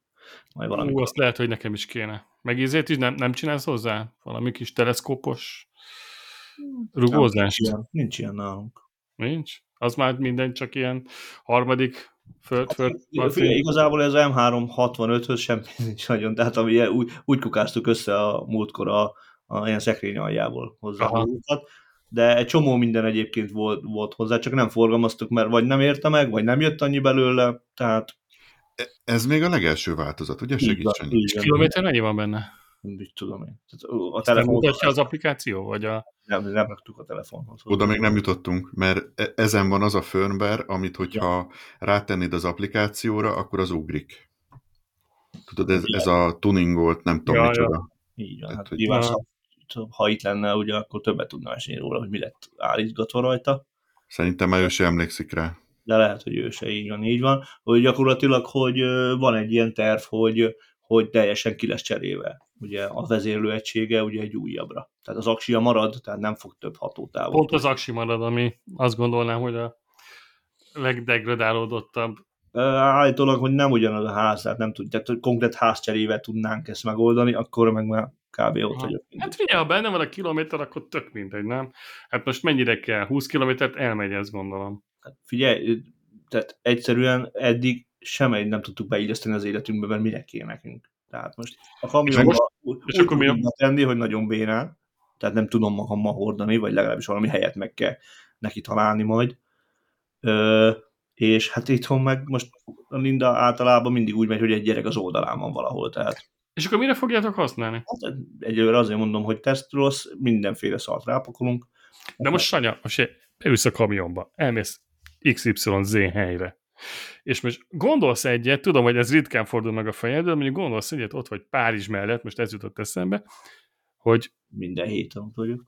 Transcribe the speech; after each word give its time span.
majd 0.54 0.68
valami. 0.68 0.92
Ú, 0.92 0.98
azt 0.98 1.16
lehet, 1.16 1.36
hogy 1.36 1.48
nekem 1.48 1.72
is 1.72 1.86
kéne. 1.86 2.26
Meg 2.42 2.58
ízét 2.58 2.88
is 2.88 2.96
nem, 2.96 3.14
nem 3.14 3.32
csinálsz 3.32 3.64
hozzá? 3.64 4.12
Valami 4.22 4.50
kis 4.50 4.72
teleszkópos 4.72 5.68
rugózást? 6.92 7.58
Nincs 7.58 7.72
ilyen, 7.72 7.88
nincs 7.90 8.18
ilyen 8.18 8.34
nálunk. 8.34 8.80
Nincs? 9.14 9.58
Az 9.74 9.94
már 9.94 10.18
minden 10.18 10.52
csak 10.52 10.74
ilyen 10.74 11.06
harmadik 11.44 12.12
föld, 12.42 12.72
föld, 12.72 13.00
Hát, 13.18 13.32
Figyelj, 13.32 13.54
igazából 13.54 14.02
ez 14.02 14.12
M365-höz 14.14 15.38
semmi 15.38 15.62
nincs 15.86 16.08
nagyon, 16.08 16.34
tehát 16.34 16.56
ami 16.56 16.86
úgy, 16.86 17.10
úgy 17.24 17.38
kukáztuk 17.38 17.86
össze 17.86 18.20
a 18.20 18.44
múltkor 18.46 18.88
a, 18.88 19.12
a 19.46 19.66
ilyen 19.66 19.78
szekrény 19.78 20.16
aljából 20.18 20.76
hozzá 20.80 21.06
magunkat, 21.08 21.68
de 22.08 22.36
egy 22.36 22.46
csomó 22.46 22.76
minden 22.76 23.04
egyébként 23.04 23.50
volt, 23.50 23.80
volt 23.82 24.14
hozzá, 24.14 24.38
csak 24.38 24.52
nem 24.52 24.68
forgalmaztuk, 24.68 25.28
mert 25.28 25.48
vagy 25.48 25.64
nem 25.64 25.80
érte 25.80 26.08
meg, 26.08 26.30
vagy 26.30 26.44
nem 26.44 26.60
jött 26.60 26.80
annyi 26.80 26.98
belőle, 26.98 27.62
tehát 27.74 28.16
Ez 29.04 29.26
még 29.26 29.42
a 29.42 29.48
legelső 29.48 29.94
változat, 29.94 30.40
ugye? 30.40 30.56
így 30.58 30.82
van, 30.82 30.92
Segíts, 30.92 30.96
Sanyi. 30.96 31.20
így 31.20 31.32
van. 31.34 31.42
Kilométer 31.42 31.82
mennyi 31.82 31.98
van 32.00 32.16
benne? 32.16 32.62
Nem 32.84 33.00
is 33.00 33.12
tudom 33.12 33.42
én. 33.42 33.60
Tehát, 33.70 34.12
a 34.14 34.22
telefon 34.22 34.54
mutatja 34.54 34.88
az 34.88 34.98
applikáció? 34.98 35.64
Vagy 35.64 35.84
a... 35.84 36.04
nem, 36.24 36.44
nem 36.44 36.66
raktuk 36.66 36.98
a 36.98 37.04
telefonhoz. 37.04 37.60
Oda 37.64 37.86
még 37.86 37.98
nem 38.00 38.14
jutottunk, 38.14 38.70
mert 38.72 39.20
e- 39.20 39.32
ezen 39.36 39.68
van 39.68 39.82
az 39.82 39.94
a 39.94 40.02
firmware, 40.02 40.64
amit 40.66 40.96
hogyha 40.96 41.52
rátennéd 41.78 42.32
az 42.32 42.44
applikációra, 42.44 43.36
akkor 43.36 43.60
az 43.60 43.70
ugrik. 43.70 44.30
Tudod, 45.44 45.70
ez, 45.70 45.82
ez 45.84 46.06
a 46.06 46.36
tuningolt, 46.40 47.02
nem 47.02 47.18
tudom 47.18 47.34
Ja, 47.34 47.42
ja, 47.42 47.50
ja. 47.52 47.60
micsoda. 47.60 47.88
Így 48.14 48.40
van, 48.40 48.48
Tehát, 48.48 48.56
hát 48.56 48.68
hogy- 48.68 48.78
nyilván, 48.78 49.02
ha, 49.02 49.86
ha 49.90 50.08
itt 50.08 50.22
lenne, 50.22 50.54
ugye, 50.54 50.74
akkor 50.74 51.00
többet 51.00 51.28
tudna 51.28 51.50
mesélni 51.50 51.80
róla, 51.80 51.98
hogy 51.98 52.08
mi 52.08 52.18
lett 52.18 52.50
állítgatva 52.56 53.20
rajta. 53.20 53.66
Szerintem 54.06 54.48
már 54.48 54.60
ő 54.62 54.68
sem 54.68 54.86
emlékszik 54.86 55.32
rá. 55.32 55.56
de 55.82 55.96
lehet, 55.96 56.22
hogy 56.22 56.36
ő 56.36 56.50
se 56.50 56.68
így 56.70 56.88
van, 56.88 57.04
így 57.04 57.20
van, 57.20 57.44
hogy 57.62 57.80
gyakorlatilag, 57.82 58.46
hogy 58.46 58.80
van 59.18 59.34
egy 59.34 59.52
ilyen 59.52 59.74
terv, 59.74 60.00
hogy, 60.08 60.56
hogy 60.86 61.10
teljesen 61.10 61.56
ki 61.56 61.66
lesz 61.66 61.82
cserélve. 61.82 62.48
Ugye 62.60 62.84
a 62.84 63.06
vezérlő 63.06 63.52
egysége 63.52 64.02
ugye 64.02 64.22
egy 64.22 64.36
újabbra. 64.36 64.90
Tehát 65.02 65.20
az 65.20 65.26
aksia 65.26 65.60
marad, 65.60 65.96
tehát 66.02 66.20
nem 66.20 66.34
fog 66.34 66.56
több 66.58 66.76
hatótávot. 66.76 67.34
Pont 67.34 67.52
az 67.52 67.64
aksi 67.64 67.92
marad, 67.92 68.22
ami 68.22 68.54
azt 68.76 68.96
gondolnám, 68.96 69.40
hogy 69.40 69.56
a 69.56 69.76
legdegradálódottabb. 70.72 72.16
Állítólag, 72.52 73.40
hogy 73.40 73.52
nem 73.52 73.70
ugyanaz 73.70 74.04
a 74.04 74.12
ház, 74.12 74.42
tehát 74.42 74.58
nem 74.58 74.72
tudjuk, 74.72 74.90
tehát 74.90 75.06
hogy 75.06 75.20
konkrét 75.20 75.54
házcserével 75.54 76.20
tudnánk 76.20 76.68
ezt 76.68 76.84
megoldani, 76.84 77.32
akkor 77.32 77.70
meg 77.70 77.86
már 77.86 78.12
kb. 78.30 78.56
ott 78.56 78.80
vagyok. 78.80 79.04
Hát 79.18 79.34
figyelj, 79.34 79.62
ha 79.62 79.68
benne 79.68 79.88
van 79.88 80.00
a 80.00 80.08
kilométer, 80.08 80.60
akkor 80.60 80.86
tök 80.88 81.12
mindegy, 81.12 81.44
nem? 81.44 81.72
Hát 82.08 82.24
most 82.24 82.42
mennyire 82.42 82.80
kell? 82.80 83.06
20 83.06 83.26
kilométert 83.26 83.76
elmegy, 83.76 84.12
ezt 84.12 84.30
gondolom. 84.30 84.84
Hát 85.00 85.16
figyelj, 85.22 85.80
tehát 86.28 86.58
egyszerűen 86.62 87.30
eddig 87.32 87.86
semmi 88.04 88.44
nem 88.44 88.62
tudtuk 88.62 88.88
beilleszteni 88.88 89.34
az 89.34 89.44
életünkbe, 89.44 89.86
mert 89.86 90.02
minek 90.02 90.24
kéne 90.24 90.44
nekünk. 90.44 90.90
Tehát 91.08 91.36
most 91.36 91.56
a 91.80 91.86
kamionba 91.86 92.22
most- 92.24 92.40
úgy 92.60 92.82
és 92.86 92.98
akkor 92.98 93.16
mi 93.16 93.26
a- 93.28 93.36
tenni, 93.56 93.82
hogy 93.82 93.96
nagyon 93.96 94.26
bénán, 94.26 94.78
tehát 95.18 95.34
nem 95.34 95.48
tudom 95.48 95.74
magammal 95.74 96.12
hordani, 96.12 96.56
vagy 96.56 96.72
legalábbis 96.72 97.06
valami 97.06 97.28
helyet 97.28 97.54
meg 97.54 97.74
kell 97.74 97.96
neki 98.38 98.60
találni 98.60 99.02
majd. 99.02 99.36
Ö, 100.20 100.70
és 101.14 101.50
hát 101.50 101.68
itthon 101.68 102.00
meg 102.00 102.28
most 102.28 102.50
a 102.88 102.96
Linda 102.96 103.28
általában 103.28 103.92
mindig 103.92 104.16
úgy 104.16 104.28
megy, 104.28 104.38
hogy 104.40 104.52
egy 104.52 104.62
gyerek 104.62 104.86
az 104.86 104.96
oldalán 104.96 105.38
van 105.38 105.52
valahol, 105.52 105.90
tehát 105.90 106.30
És 106.54 106.66
akkor 106.66 106.78
mire 106.78 106.94
fogjátok 106.94 107.34
használni? 107.34 107.76
hát 107.76 108.14
egyelőre 108.38 108.78
azért 108.78 108.98
mondom, 108.98 109.22
hogy 109.22 109.40
teszt 109.40 109.72
rossz, 109.72 110.06
mindenféle 110.18 110.78
szart 110.78 111.04
rápakolunk. 111.04 111.66
De 112.16 112.30
most 112.30 112.46
Sanya, 112.46 112.78
most 112.82 113.10
beülsz 113.38 113.64
a 113.64 113.70
kamionba, 113.70 114.30
elmész 114.34 114.80
XYZ 115.32 115.94
helyre, 115.94 116.58
és 117.22 117.40
most 117.40 117.66
gondolsz 117.68 118.24
egyet, 118.24 118.60
tudom, 118.60 118.82
hogy 118.82 118.96
ez 118.96 119.12
ritkán 119.12 119.44
fordul 119.44 119.72
meg 119.72 119.86
a 119.86 119.92
fejedben, 119.92 120.24
de 120.24 120.34
mondjuk 120.34 120.54
gondolsz 120.56 120.92
egyet, 120.92 121.12
ott 121.14 121.28
vagy 121.28 121.42
Párizs 121.50 121.86
mellett, 121.86 122.22
most 122.22 122.38
ez 122.38 122.52
jutott 122.52 122.78
eszembe, 122.78 123.24
hogy 123.96 124.32
Minden 124.48 124.86
héten 124.86 125.30
vagyok. 125.34 125.64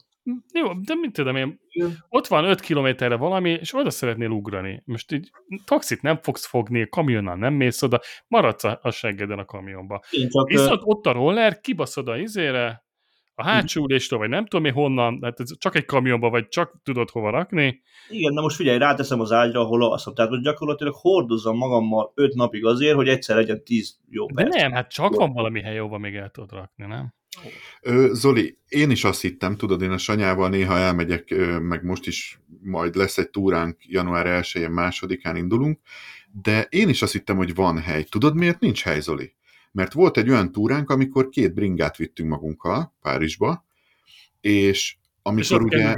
jó, 0.52 0.72
de 0.72 0.94
mit 0.94 1.12
tudom 1.12 1.36
én, 1.36 1.60
Igen. 1.68 2.04
ott 2.08 2.26
van 2.26 2.44
5 2.44 2.60
kilométerre 2.60 3.16
valami, 3.16 3.50
és 3.50 3.74
oda 3.74 3.90
szeretnél 3.90 4.30
ugrani. 4.30 4.82
Most 4.84 5.12
így 5.12 5.30
taxit 5.64 6.02
nem 6.02 6.18
fogsz 6.22 6.46
fogni, 6.46 6.88
kamionnal 6.88 7.36
nem 7.36 7.54
mész 7.54 7.82
oda, 7.82 8.00
maradsz 8.28 8.64
a, 8.64 8.78
a 8.82 8.90
seggeden 8.90 9.38
a 9.38 9.44
kamionba. 9.44 10.02
Én 10.10 10.28
csak, 10.28 10.48
Viszont 10.48 10.80
ott 10.84 11.06
a 11.06 11.12
roller, 11.12 11.60
kibaszod 11.60 12.08
a 12.08 12.18
izére, 12.18 12.85
a 13.38 13.44
hátsó 13.44 13.84
üléstől, 13.84 14.18
vagy 14.18 14.28
nem 14.28 14.46
tudom 14.46 14.62
mi 14.62 14.70
honnan, 14.70 15.18
hát 15.22 15.40
ez 15.40 15.58
csak 15.58 15.74
egy 15.74 15.84
kamionba, 15.84 16.30
vagy 16.30 16.48
csak 16.48 16.72
tudod 16.82 17.10
hova 17.10 17.30
rakni. 17.30 17.82
Igen, 18.08 18.34
de 18.34 18.40
most 18.40 18.56
figyelj, 18.56 18.78
ráteszem 18.78 19.20
az 19.20 19.32
ágyra, 19.32 19.60
ahol 19.60 19.82
alszom. 19.84 20.14
Tehát 20.14 20.30
most 20.30 20.42
gyakorlatilag 20.42 20.94
hordozom 20.94 21.56
magammal 21.56 22.12
5 22.14 22.34
napig 22.34 22.64
azért, 22.64 22.94
hogy 22.94 23.08
egyszer 23.08 23.36
legyen 23.36 23.64
10 23.64 23.98
jó 24.08 24.26
De 24.26 24.42
perc. 24.42 24.56
nem, 24.56 24.72
hát 24.72 24.90
csak 24.90 25.14
van 25.14 25.32
valami 25.32 25.60
hely, 25.60 25.78
ahova 25.78 25.98
még 25.98 26.14
el 26.14 26.30
tudod 26.30 26.52
rakni, 26.52 26.86
nem? 26.86 27.14
Ö, 27.82 28.08
Zoli, 28.12 28.58
én 28.68 28.90
is 28.90 29.04
azt 29.04 29.20
hittem, 29.20 29.56
tudod, 29.56 29.82
én 29.82 29.90
a 29.90 29.98
Sanyával 29.98 30.48
néha 30.48 30.78
elmegyek, 30.78 31.34
meg 31.60 31.84
most 31.84 32.06
is 32.06 32.40
majd 32.62 32.94
lesz 32.94 33.18
egy 33.18 33.30
túránk, 33.30 33.76
január 33.80 34.42
1-én, 34.42 34.70
másodikán 34.70 35.36
indulunk, 35.36 35.80
de 36.42 36.66
én 36.70 36.88
is 36.88 37.02
azt 37.02 37.12
hittem, 37.12 37.36
hogy 37.36 37.54
van 37.54 37.78
hely. 37.78 38.02
Tudod, 38.02 38.34
miért 38.34 38.60
nincs 38.60 38.82
hely, 38.82 39.00
Zoli? 39.00 39.34
Mert 39.76 39.92
volt 39.92 40.16
egy 40.16 40.30
olyan 40.30 40.52
túránk, 40.52 40.90
amikor 40.90 41.28
két 41.28 41.54
bringát 41.54 41.96
vittünk 41.96 42.28
magunkkal 42.28 42.94
Párizsba, 43.00 43.64
és 44.40 44.50
És 44.50 44.96
amikor 45.22 45.62
ott 45.62 45.66
ugye... 45.66 45.94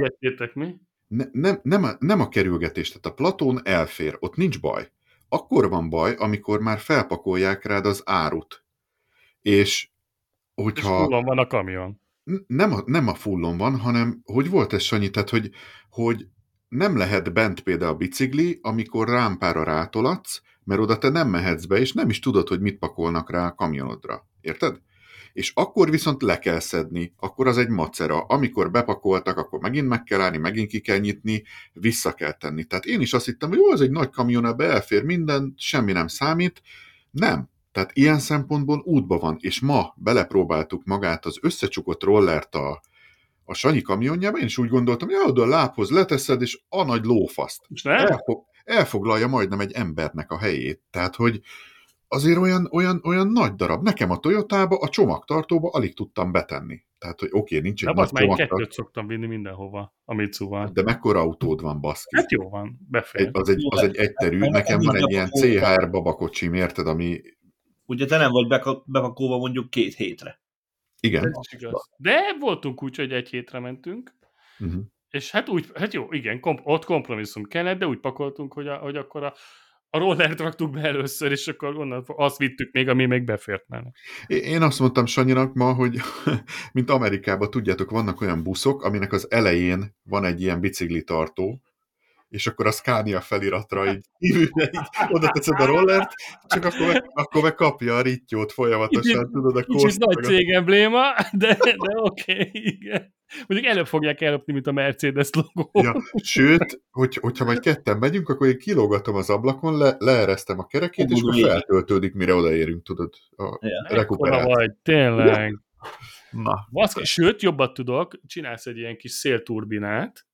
mi? 0.53 0.75
Ne, 1.07 1.23
nem, 1.31 1.59
nem, 1.63 1.83
a, 1.83 1.89
nem 1.99 2.19
a 2.21 2.27
kerülgetés, 2.27 2.87
tehát 2.87 3.05
a 3.05 3.13
platón 3.13 3.59
elfér, 3.63 4.17
ott 4.19 4.35
nincs 4.35 4.59
baj. 4.59 4.91
Akkor 5.29 5.69
van 5.69 5.89
baj, 5.89 6.15
amikor 6.17 6.59
már 6.59 6.79
felpakolják 6.79 7.65
rád 7.65 7.85
az 7.85 8.01
árut. 8.05 8.63
És 9.41 9.51
És 9.51 9.89
hogyha 10.53 11.03
fullon 11.03 11.23
van 11.23 11.37
a 11.37 11.47
kamion. 11.47 12.01
nem 12.47 12.73
a, 12.73 12.81
nem 12.85 13.07
a 13.07 13.13
fullon 13.13 13.57
van, 13.57 13.77
hanem 13.77 14.21
hogy 14.23 14.49
volt 14.49 14.73
ez, 14.73 14.81
Sanyi, 14.81 15.09
tehát 15.09 15.29
hogy, 15.29 15.49
hogy 15.89 16.27
nem 16.69 16.97
lehet 16.97 17.33
bent 17.33 17.61
például 17.61 17.91
a 17.91 17.97
bicikli, 17.97 18.59
amikor 18.61 19.07
rámpára 19.07 19.63
rátolatsz, 19.63 20.41
mert 20.69 20.81
oda 20.81 20.97
te 20.97 21.09
nem 21.09 21.29
mehetsz 21.29 21.65
be, 21.65 21.79
és 21.79 21.93
nem 21.93 22.09
is 22.09 22.19
tudod, 22.19 22.47
hogy 22.47 22.61
mit 22.61 22.77
pakolnak 22.77 23.31
rá 23.31 23.45
a 23.45 23.53
kamionodra. 23.53 24.27
Érted? 24.41 24.79
És 25.33 25.51
akkor 25.55 25.89
viszont 25.89 26.21
le 26.21 26.39
kell 26.39 26.59
szedni, 26.59 27.13
akkor 27.17 27.47
az 27.47 27.57
egy 27.57 27.69
macera. 27.69 28.19
Amikor 28.19 28.71
bepakoltak, 28.71 29.37
akkor 29.37 29.59
megint 29.59 29.87
meg 29.87 30.03
kell 30.03 30.21
állni, 30.21 30.37
megint 30.37 30.69
ki 30.69 30.79
kell 30.79 30.97
nyitni, 30.97 31.43
vissza 31.73 32.13
kell 32.13 32.31
tenni. 32.31 32.63
Tehát 32.63 32.85
én 32.85 33.01
is 33.01 33.13
azt 33.13 33.25
hittem, 33.25 33.49
hogy 33.49 33.57
jó, 33.57 33.71
ez 33.71 33.79
egy 33.79 33.91
nagy 33.91 34.09
kamion, 34.09 34.45
ebbe 34.45 34.65
elfér 34.65 35.03
minden, 35.03 35.53
semmi 35.57 35.91
nem 35.91 36.07
számít. 36.07 36.61
Nem. 37.11 37.49
Tehát 37.71 37.91
ilyen 37.93 38.19
szempontból 38.19 38.81
útba 38.85 39.17
van, 39.17 39.37
és 39.39 39.59
ma 39.59 39.93
belepróbáltuk 39.97 40.83
magát 40.85 41.25
az 41.25 41.37
összecsukott 41.41 42.03
rollert 42.03 42.55
a, 42.55 42.81
a 43.45 43.53
Sanyi 43.53 43.81
kamionjába, 43.81 44.37
én 44.37 44.45
is 44.45 44.57
úgy 44.57 44.69
gondoltam, 44.69 45.07
hogy 45.07 45.29
oda 45.29 45.41
a 45.41 45.47
lábhoz 45.47 45.89
leteszed, 45.89 46.41
és 46.41 46.59
a 46.69 46.83
nagy 46.83 47.05
lófaszt. 47.05 47.65
És 47.69 47.83
nem? 47.83 47.95
Elfog, 47.95 48.47
elfoglalja 48.69 49.27
majdnem 49.27 49.59
egy 49.59 49.71
embernek 49.71 50.31
a 50.31 50.37
helyét. 50.37 50.81
Tehát, 50.89 51.15
hogy 51.15 51.41
azért 52.07 52.37
olyan, 52.37 52.69
olyan, 52.71 53.01
olyan 53.03 53.27
nagy 53.27 53.55
darab. 53.55 53.83
Nekem 53.83 54.11
a 54.11 54.17
Toyotába, 54.19 54.77
a 54.77 54.89
csomagtartóba 54.89 55.69
alig 55.69 55.95
tudtam 55.95 56.31
betenni. 56.31 56.83
Tehát, 56.97 57.19
hogy 57.19 57.29
oké, 57.31 57.59
nincs 57.59 57.81
egy 57.87 57.93
De 57.93 58.01
nagy 58.01 58.09
csomagtartó, 58.09 58.55
kettőt 58.55 58.71
szoktam 58.71 59.07
vinni 59.07 59.27
mindenhova, 59.27 59.95
a 60.05 60.13
Mitsuval. 60.13 60.69
de 60.73 60.83
mekkora 60.83 61.19
autód 61.19 61.61
van, 61.61 61.81
baszki? 61.81 62.15
Hát 62.15 62.31
jó 62.31 62.49
van, 62.49 62.79
befér. 62.89 63.21
Egy, 63.21 63.29
az, 63.31 63.49
egy, 63.49 63.65
az 63.69 63.81
egy 63.83 63.95
egyterű, 63.95 64.37
nekem 64.37 64.79
van 64.79 64.95
egy 64.95 65.11
ilyen 65.11 65.29
CHR 65.29 65.89
babakocsim, 65.89 66.53
érted, 66.53 66.87
ami 66.87 67.21
Ugye 67.85 68.05
te 68.05 68.17
nem 68.17 68.31
beka- 68.47 68.83
bepakolva 68.85 69.37
mondjuk 69.37 69.69
két 69.69 69.93
hétre. 69.95 70.41
igen. 70.99 71.31
De 71.97 72.21
voltunk 72.39 72.83
úgy, 72.83 72.95
hogy 72.95 73.11
egy 73.11 73.29
hétre 73.29 73.59
mentünk, 73.59 74.17
Uh-huh. 74.59 74.81
És 75.09 75.31
hát 75.31 75.49
úgy, 75.49 75.65
hát 75.73 75.93
jó, 75.93 76.07
igen, 76.11 76.39
komp- 76.39 76.61
ott 76.63 76.85
kompromisszum 76.85 77.43
kellett, 77.43 77.79
de 77.79 77.87
úgy 77.87 77.99
pakoltunk, 77.99 78.53
hogy, 78.53 78.67
a, 78.67 78.75
hogy 78.75 78.95
akkor 78.95 79.23
a, 79.23 79.33
a 79.89 79.97
rollert 79.97 80.39
raktuk 80.39 80.71
be 80.71 80.81
először, 80.81 81.31
és 81.31 81.47
akkor 81.47 81.77
onnan 81.77 82.03
azt 82.07 82.37
vittük 82.37 82.71
még, 82.71 82.89
ami 82.89 83.05
még 83.05 83.23
befért 83.23 83.67
mellé. 83.67 83.89
Én 84.27 84.61
azt 84.61 84.79
mondtam 84.79 85.05
Sanyinak 85.05 85.53
ma, 85.53 85.73
hogy 85.73 85.99
mint 86.73 86.89
Amerikában, 86.89 87.49
tudjátok, 87.49 87.91
vannak 87.91 88.21
olyan 88.21 88.43
buszok, 88.43 88.83
aminek 88.83 89.13
az 89.13 89.31
elején 89.31 89.95
van 90.03 90.25
egy 90.25 90.41
ilyen 90.41 90.59
biciklitartó, 90.59 91.61
és 92.29 92.47
akkor 92.47 92.67
a 92.67 92.71
Scania 92.71 93.21
feliratra 93.21 93.91
így 93.93 94.05
így 94.37 94.49
oda 95.09 95.29
teszed 95.29 95.59
a 95.59 95.65
rollert, 95.65 96.11
csak 96.47 96.65
akkor 96.65 96.87
meg, 96.87 97.09
akkor 97.13 97.41
meg 97.41 97.55
kapja 97.55 97.95
a 97.95 98.01
rittyót 98.01 98.51
folyamatosan, 98.51 99.13
Kicsit- 99.13 99.31
tudod, 99.31 99.55
a 99.55 99.63
Kicsit 99.63 99.97
nagy 99.97 100.23
cég 100.23 100.49
embléma, 100.49 101.01
de, 101.31 101.57
de 101.59 101.75
oké, 101.95 102.31
okay, 102.31 102.49
igen. 102.53 103.17
Mondjuk 103.47 103.71
előbb 103.71 103.87
fogják 103.87 104.21
ellopni, 104.21 104.53
mint 104.53 104.67
a 104.67 104.71
Mercedes 104.71 105.29
logó. 105.31 105.69
Ja, 105.73 105.95
sőt, 106.23 106.81
hogy, 106.91 107.15
hogyha 107.15 107.45
majd 107.45 107.59
ketten 107.59 107.97
megyünk, 107.97 108.29
akkor 108.29 108.47
én 108.47 108.57
kilógatom 108.57 109.15
az 109.15 109.29
ablakon, 109.29 109.77
le, 109.77 109.95
leeresztem 109.99 110.59
a 110.59 110.65
kerekét, 110.65 111.09
és 111.09 111.21
akkor 111.21 111.39
feltöltődik, 111.39 112.13
mire 112.13 112.33
odaérünk, 112.33 112.83
tudod, 112.83 113.13
a 113.35 113.57
Ja. 113.61 113.95
Rekuperáció. 113.95 114.53
vagy, 114.53 114.71
tényleg. 114.83 115.59
Na, 116.31 116.67
Baszki, 116.71 117.05
sőt, 117.05 117.41
jobbat 117.41 117.73
tudok, 117.73 118.19
csinálsz 118.27 118.65
egy 118.65 118.77
ilyen 118.77 118.97
kis 118.97 119.11
szélturbinát, 119.11 120.25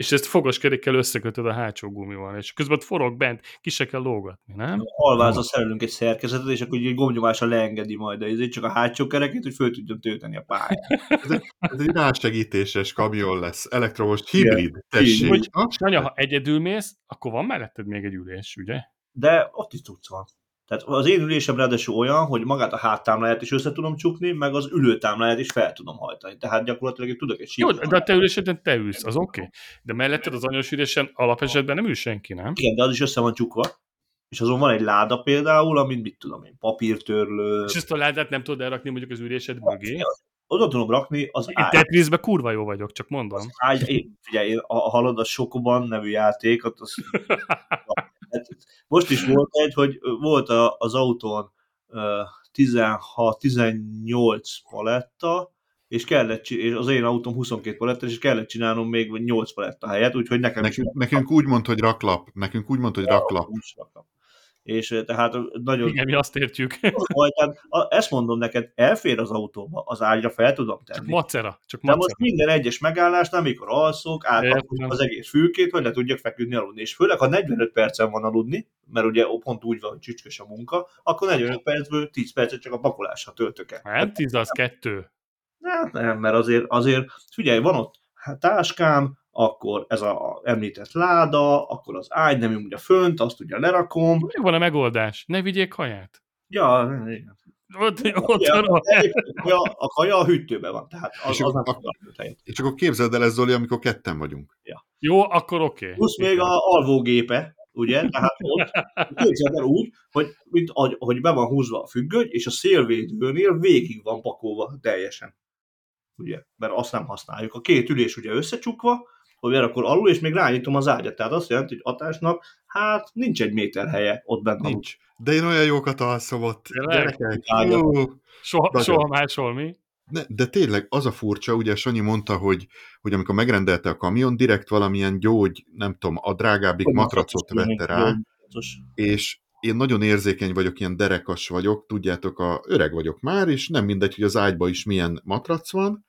és 0.00 0.12
ezt 0.12 0.26
fogoskerékkel 0.26 0.94
összekötöd 0.94 1.46
a 1.46 1.52
hátsó 1.52 1.90
gumival, 1.90 2.36
és 2.36 2.52
közben 2.52 2.76
ott 2.76 2.84
forog 2.84 3.16
bent, 3.16 3.40
ki 3.60 3.70
se 3.70 3.86
kell 3.86 4.00
lógatni, 4.00 4.54
nem? 4.56 4.80
Alvázra 4.96 5.42
szerelünk 5.42 5.82
egy 5.82 5.88
szerkezetet, 5.88 6.48
és 6.48 6.60
akkor 6.60 6.78
így 6.78 6.94
gombnyomásra 6.94 7.46
leengedi 7.46 7.96
majd 7.96 8.22
izét, 8.22 8.52
csak 8.52 8.64
a 8.64 8.70
hátsó 8.70 9.06
kerekét, 9.06 9.42
hogy 9.42 9.54
föl 9.54 9.70
tudjon 9.70 10.00
tölteni 10.00 10.36
a 10.36 10.42
pályát. 10.46 10.86
ez 11.58 11.80
egy 11.80 11.92
rásegítéses 11.92 12.92
kamion 12.92 13.38
lesz, 13.38 13.66
elektromos 13.70 14.30
hibrid, 14.30 14.84
tessék. 14.88 15.28
Hogy- 15.28 15.94
ha 15.94 16.12
egyedül 16.14 16.58
mész, 16.60 16.96
akkor 17.06 17.32
van 17.32 17.44
melletted 17.44 17.86
még 17.86 18.04
egy 18.04 18.14
ülés, 18.14 18.56
ugye? 18.56 18.80
De 19.12 19.48
ott 19.52 19.72
is 19.72 19.82
tudsz 19.82 20.08
van. 20.08 20.24
Tehát 20.70 20.84
az 20.84 21.06
én 21.06 21.20
ülésem 21.20 21.56
ráadásul 21.56 21.94
olyan, 21.94 22.24
hogy 22.24 22.44
magát 22.44 22.72
a 22.72 22.76
háttámláját 22.76 23.42
is 23.42 23.52
össze 23.52 23.72
tudom 23.72 23.96
csukni, 23.96 24.32
meg 24.32 24.54
az 24.54 24.68
ülőtámláját 24.72 25.38
is 25.38 25.50
fel 25.50 25.72
tudom 25.72 25.96
hajtani. 25.96 26.36
Tehát 26.36 26.64
gyakorlatilag 26.64 27.16
tudok 27.16 27.40
egy 27.40 27.52
Jó, 27.56 27.68
síkot. 27.68 27.88
de 27.88 27.96
a 27.96 28.02
te 28.02 28.12
üléseden 28.12 28.62
te 28.62 28.74
ülsz, 28.74 29.04
az 29.04 29.16
oké. 29.16 29.40
Okay. 29.40 29.52
De 29.82 29.92
melletted 29.92 30.34
az 30.34 30.44
anyós 30.44 30.72
ülésen 30.72 31.10
alapesetben 31.14 31.76
nem 31.76 31.86
ül 31.86 31.94
senki, 31.94 32.34
nem? 32.34 32.52
Igen, 32.54 32.74
de 32.74 32.82
az 32.82 32.90
is 32.90 33.00
össze 33.00 33.20
van 33.20 33.34
csukva. 33.34 33.62
És 34.28 34.40
azon 34.40 34.58
van 34.58 34.70
egy 34.70 34.80
láda 34.80 35.22
például, 35.22 35.78
amin 35.78 35.98
mit 35.98 36.18
tudom 36.18 36.44
én, 36.44 36.56
papírtörlő. 36.58 37.64
És 37.64 37.74
ezt 37.74 37.92
a 37.92 37.96
ládát 37.96 38.30
nem 38.30 38.42
tudod 38.42 38.60
elrakni 38.60 38.90
mondjuk 38.90 39.10
az 39.10 39.20
ülésed 39.20 39.58
mögé. 39.60 40.00
Oda 40.46 40.68
tudom 40.68 40.90
rakni 40.90 41.28
az 41.32 41.48
Én 41.48 41.54
ágy. 41.58 41.70
Tetrisbe 41.70 42.16
kurva 42.16 42.50
jó 42.50 42.64
vagyok, 42.64 42.92
csak 42.92 43.08
mondom. 43.08 43.40
ágy 43.56 43.88
én, 43.88 44.18
figyelj, 44.20 44.48
én, 44.48 44.60
a, 44.66 44.78
halad 44.78 45.18
a 45.18 45.24
Sokoban 45.24 45.88
nevű 45.88 46.08
játékot, 46.08 46.80
az, 46.80 46.94
hát, 48.30 48.48
most 48.88 49.10
is 49.10 49.24
volt 49.24 49.48
egy, 49.52 49.74
hogy 49.74 49.98
volt 50.20 50.48
a, 50.48 50.76
az 50.78 50.94
autón 50.94 51.52
ö, 51.88 52.20
16-18 52.54 54.40
paletta, 54.70 55.54
és 55.88 56.04
kellett, 56.04 56.46
és 56.46 56.74
az 56.74 56.88
én 56.88 57.04
autóm 57.04 57.34
22 57.34 57.76
paletta, 57.76 58.06
és 58.06 58.18
kellett 58.18 58.48
csinálnom 58.48 58.88
még 58.88 59.10
8 59.10 59.52
paletta 59.52 59.88
helyet, 59.88 60.16
úgyhogy 60.16 60.40
nekem 60.40 60.64
is 60.64 60.76
Nekünk, 60.76 60.96
nekünk 60.96 61.30
úgy 61.30 61.44
mond, 61.44 61.66
hogy 61.66 61.78
raklap. 61.78 62.28
Nekünk 62.32 62.70
úgy 62.70 62.78
mond, 62.78 62.94
hogy 62.94 63.04
raklap. 63.04 63.48
is 63.60 63.74
raktam. 63.76 64.06
És 64.62 65.02
tehát 65.06 65.36
nagyon 65.62 65.88
Igen, 65.88 66.04
mi 66.04 66.14
azt 66.14 66.36
értjük. 66.36 66.78
Tehát, 66.80 67.60
ezt 67.88 68.10
mondom 68.10 68.38
neked, 68.38 68.72
elfér 68.74 69.18
az 69.18 69.30
autóba, 69.30 69.82
az 69.86 70.02
ágyra 70.02 70.30
fel 70.30 70.52
tudom 70.52 70.80
Csak 70.84 70.96
tenni. 70.96 71.10
macera, 71.10 71.58
csak 71.66 71.80
De 71.80 71.94
most 71.94 72.08
macera. 72.08 72.30
minden 72.30 72.48
egyes 72.48 72.78
megállásnál, 72.78 73.40
amikor 73.40 73.66
alszok, 73.70 74.24
Értem. 74.42 74.90
az 74.90 75.00
egész 75.00 75.28
fülkét, 75.28 75.70
hogy 75.70 75.82
le 75.82 75.90
tudjak 75.90 76.18
feküdni 76.18 76.54
aludni. 76.54 76.80
És 76.80 76.94
főleg, 76.94 77.18
ha 77.18 77.26
45 77.26 77.72
percen 77.72 78.10
van 78.10 78.24
aludni, 78.24 78.68
mert 78.86 79.06
ugye 79.06 79.24
pont 79.40 79.64
úgy 79.64 79.80
van, 79.80 79.90
hogy 79.90 80.00
csücskös 80.00 80.40
a 80.40 80.44
munka, 80.46 80.88
akkor 81.02 81.28
45 81.28 81.62
percből 81.62 82.10
10 82.10 82.32
percet 82.32 82.60
csak 82.60 82.72
a 82.72 82.78
pakolásra 82.78 83.32
töltök 83.32 83.72
el. 83.72 83.80
Hát 83.84 84.14
10 84.14 84.34
az 84.34 84.50
kettő. 84.50 85.10
Hát 85.62 85.92
nem, 85.92 86.18
mert 86.18 86.34
azért, 86.34 86.64
azért 86.68 87.04
figyelj, 87.32 87.58
van 87.58 87.74
ott 87.74 87.94
hát 88.14 88.40
táskám, 88.40 89.18
akkor 89.30 89.84
ez 89.88 90.02
a 90.02 90.40
említett 90.44 90.92
láda, 90.92 91.66
akkor 91.66 91.96
az 91.96 92.06
ágy 92.10 92.38
nem 92.38 92.54
ugye 92.54 92.76
fönt, 92.76 93.20
azt 93.20 93.40
ugye 93.40 93.58
lerakom. 93.58 94.18
Meg 94.18 94.42
van 94.42 94.54
a 94.54 94.58
megoldás. 94.58 95.24
Ne 95.26 95.42
vigyék 95.42 95.68
kaját. 95.68 96.22
Ja, 96.48 97.02
igen. 97.06 97.38
Ott, 97.78 98.00
ott 98.14 98.42
Ja, 98.42 98.62
van. 98.62 98.80
a 98.80 99.42
kaja, 99.42 99.58
a 99.58 99.86
kaja 99.86 100.16
a 100.18 100.24
hűtőben 100.24 100.72
van, 100.72 100.88
tehát 100.88 101.12
az, 101.24 101.30
És 101.30 101.40
az 101.40 101.52
nem 101.52 101.64
helyet. 102.18 102.38
És 102.44 102.58
akkor 102.58 102.74
képzeld 102.74 103.14
el 103.14 103.22
ez, 103.22 103.32
Zoli, 103.32 103.52
amikor 103.52 103.78
ketten 103.78 104.18
vagyunk. 104.18 104.58
Jó, 104.98 105.30
akkor 105.30 105.60
oké. 105.60 105.84
Okay. 105.84 105.96
Plusz 105.96 106.18
még 106.18 106.40
a 106.40 106.58
alvógépe, 106.74 107.54
ugye? 107.72 108.08
Tehát 108.08 108.36
ott 108.38 108.70
képzeld 109.14 109.54
el 109.54 109.62
úgy, 109.62 109.90
hogy, 110.10 110.26
mint, 110.44 110.70
hogy 110.98 111.20
be 111.20 111.30
van 111.30 111.46
húzva 111.46 111.82
a 111.82 111.86
függöny, 111.86 112.26
és 112.30 112.46
a 112.46 112.50
szélvédőnél 112.50 113.58
végig 113.58 114.02
van 114.02 114.20
pakolva 114.20 114.78
teljesen. 114.80 115.36
Ugye? 116.16 116.42
Mert 116.56 116.72
azt 116.72 116.92
nem 116.92 117.06
használjuk. 117.06 117.54
A 117.54 117.60
két 117.60 117.88
ülés 117.88 118.16
ugye 118.16 118.30
összecsukva, 118.30 119.08
hogy 119.40 119.54
akkor 119.54 119.84
alul, 119.84 120.08
és 120.08 120.20
még 120.20 120.32
rányitom 120.32 120.74
az 120.74 120.88
ágyat. 120.88 121.16
Tehát 121.16 121.32
azt 121.32 121.48
jelenti, 121.48 121.74
hogy 121.74 121.94
atásnak, 121.94 122.44
hát 122.66 123.10
nincs 123.12 123.42
egy 123.42 123.52
méter 123.52 123.88
helye 123.88 124.22
ott 124.24 124.42
bent. 124.42 124.60
alul. 124.60 124.72
Nincs. 124.72 124.96
De 125.16 125.32
én 125.32 125.44
olyan 125.44 125.64
jókat 125.64 126.00
alszom 126.00 126.42
ott. 126.42 126.66
Gyerekek. 126.88 127.42
Soha, 128.42 128.82
soha 128.82 129.06
máshol 129.06 129.54
mi? 129.54 129.76
Ne, 130.10 130.22
de 130.28 130.46
tényleg 130.46 130.86
az 130.88 131.06
a 131.06 131.12
furcsa, 131.12 131.54
ugye 131.54 131.74
Sanyi 131.74 132.00
mondta, 132.00 132.36
hogy, 132.36 132.66
hogy 133.00 133.12
amikor 133.12 133.34
megrendelte 133.34 133.90
a 133.90 133.96
kamion, 133.96 134.36
direkt 134.36 134.68
valamilyen 134.68 135.18
gyógy, 135.18 135.64
nem 135.76 135.96
tudom, 135.98 136.18
a 136.20 136.34
drágábbik 136.34 136.86
matracot 136.86 137.50
vette 137.52 137.86
rá, 137.86 138.14
és 138.94 139.38
én 139.60 139.76
nagyon 139.76 140.02
érzékeny 140.02 140.52
vagyok, 140.52 140.80
ilyen 140.80 140.96
derekas 140.96 141.48
vagyok, 141.48 141.86
tudjátok, 141.86 142.38
a 142.38 142.62
öreg 142.66 142.92
vagyok 142.92 143.20
már, 143.20 143.48
és 143.48 143.68
nem 143.68 143.84
mindegy, 143.84 144.14
hogy 144.14 144.24
az 144.24 144.36
ágyba 144.36 144.68
is 144.68 144.84
milyen 144.84 145.20
matrac 145.24 145.72
van, 145.72 146.04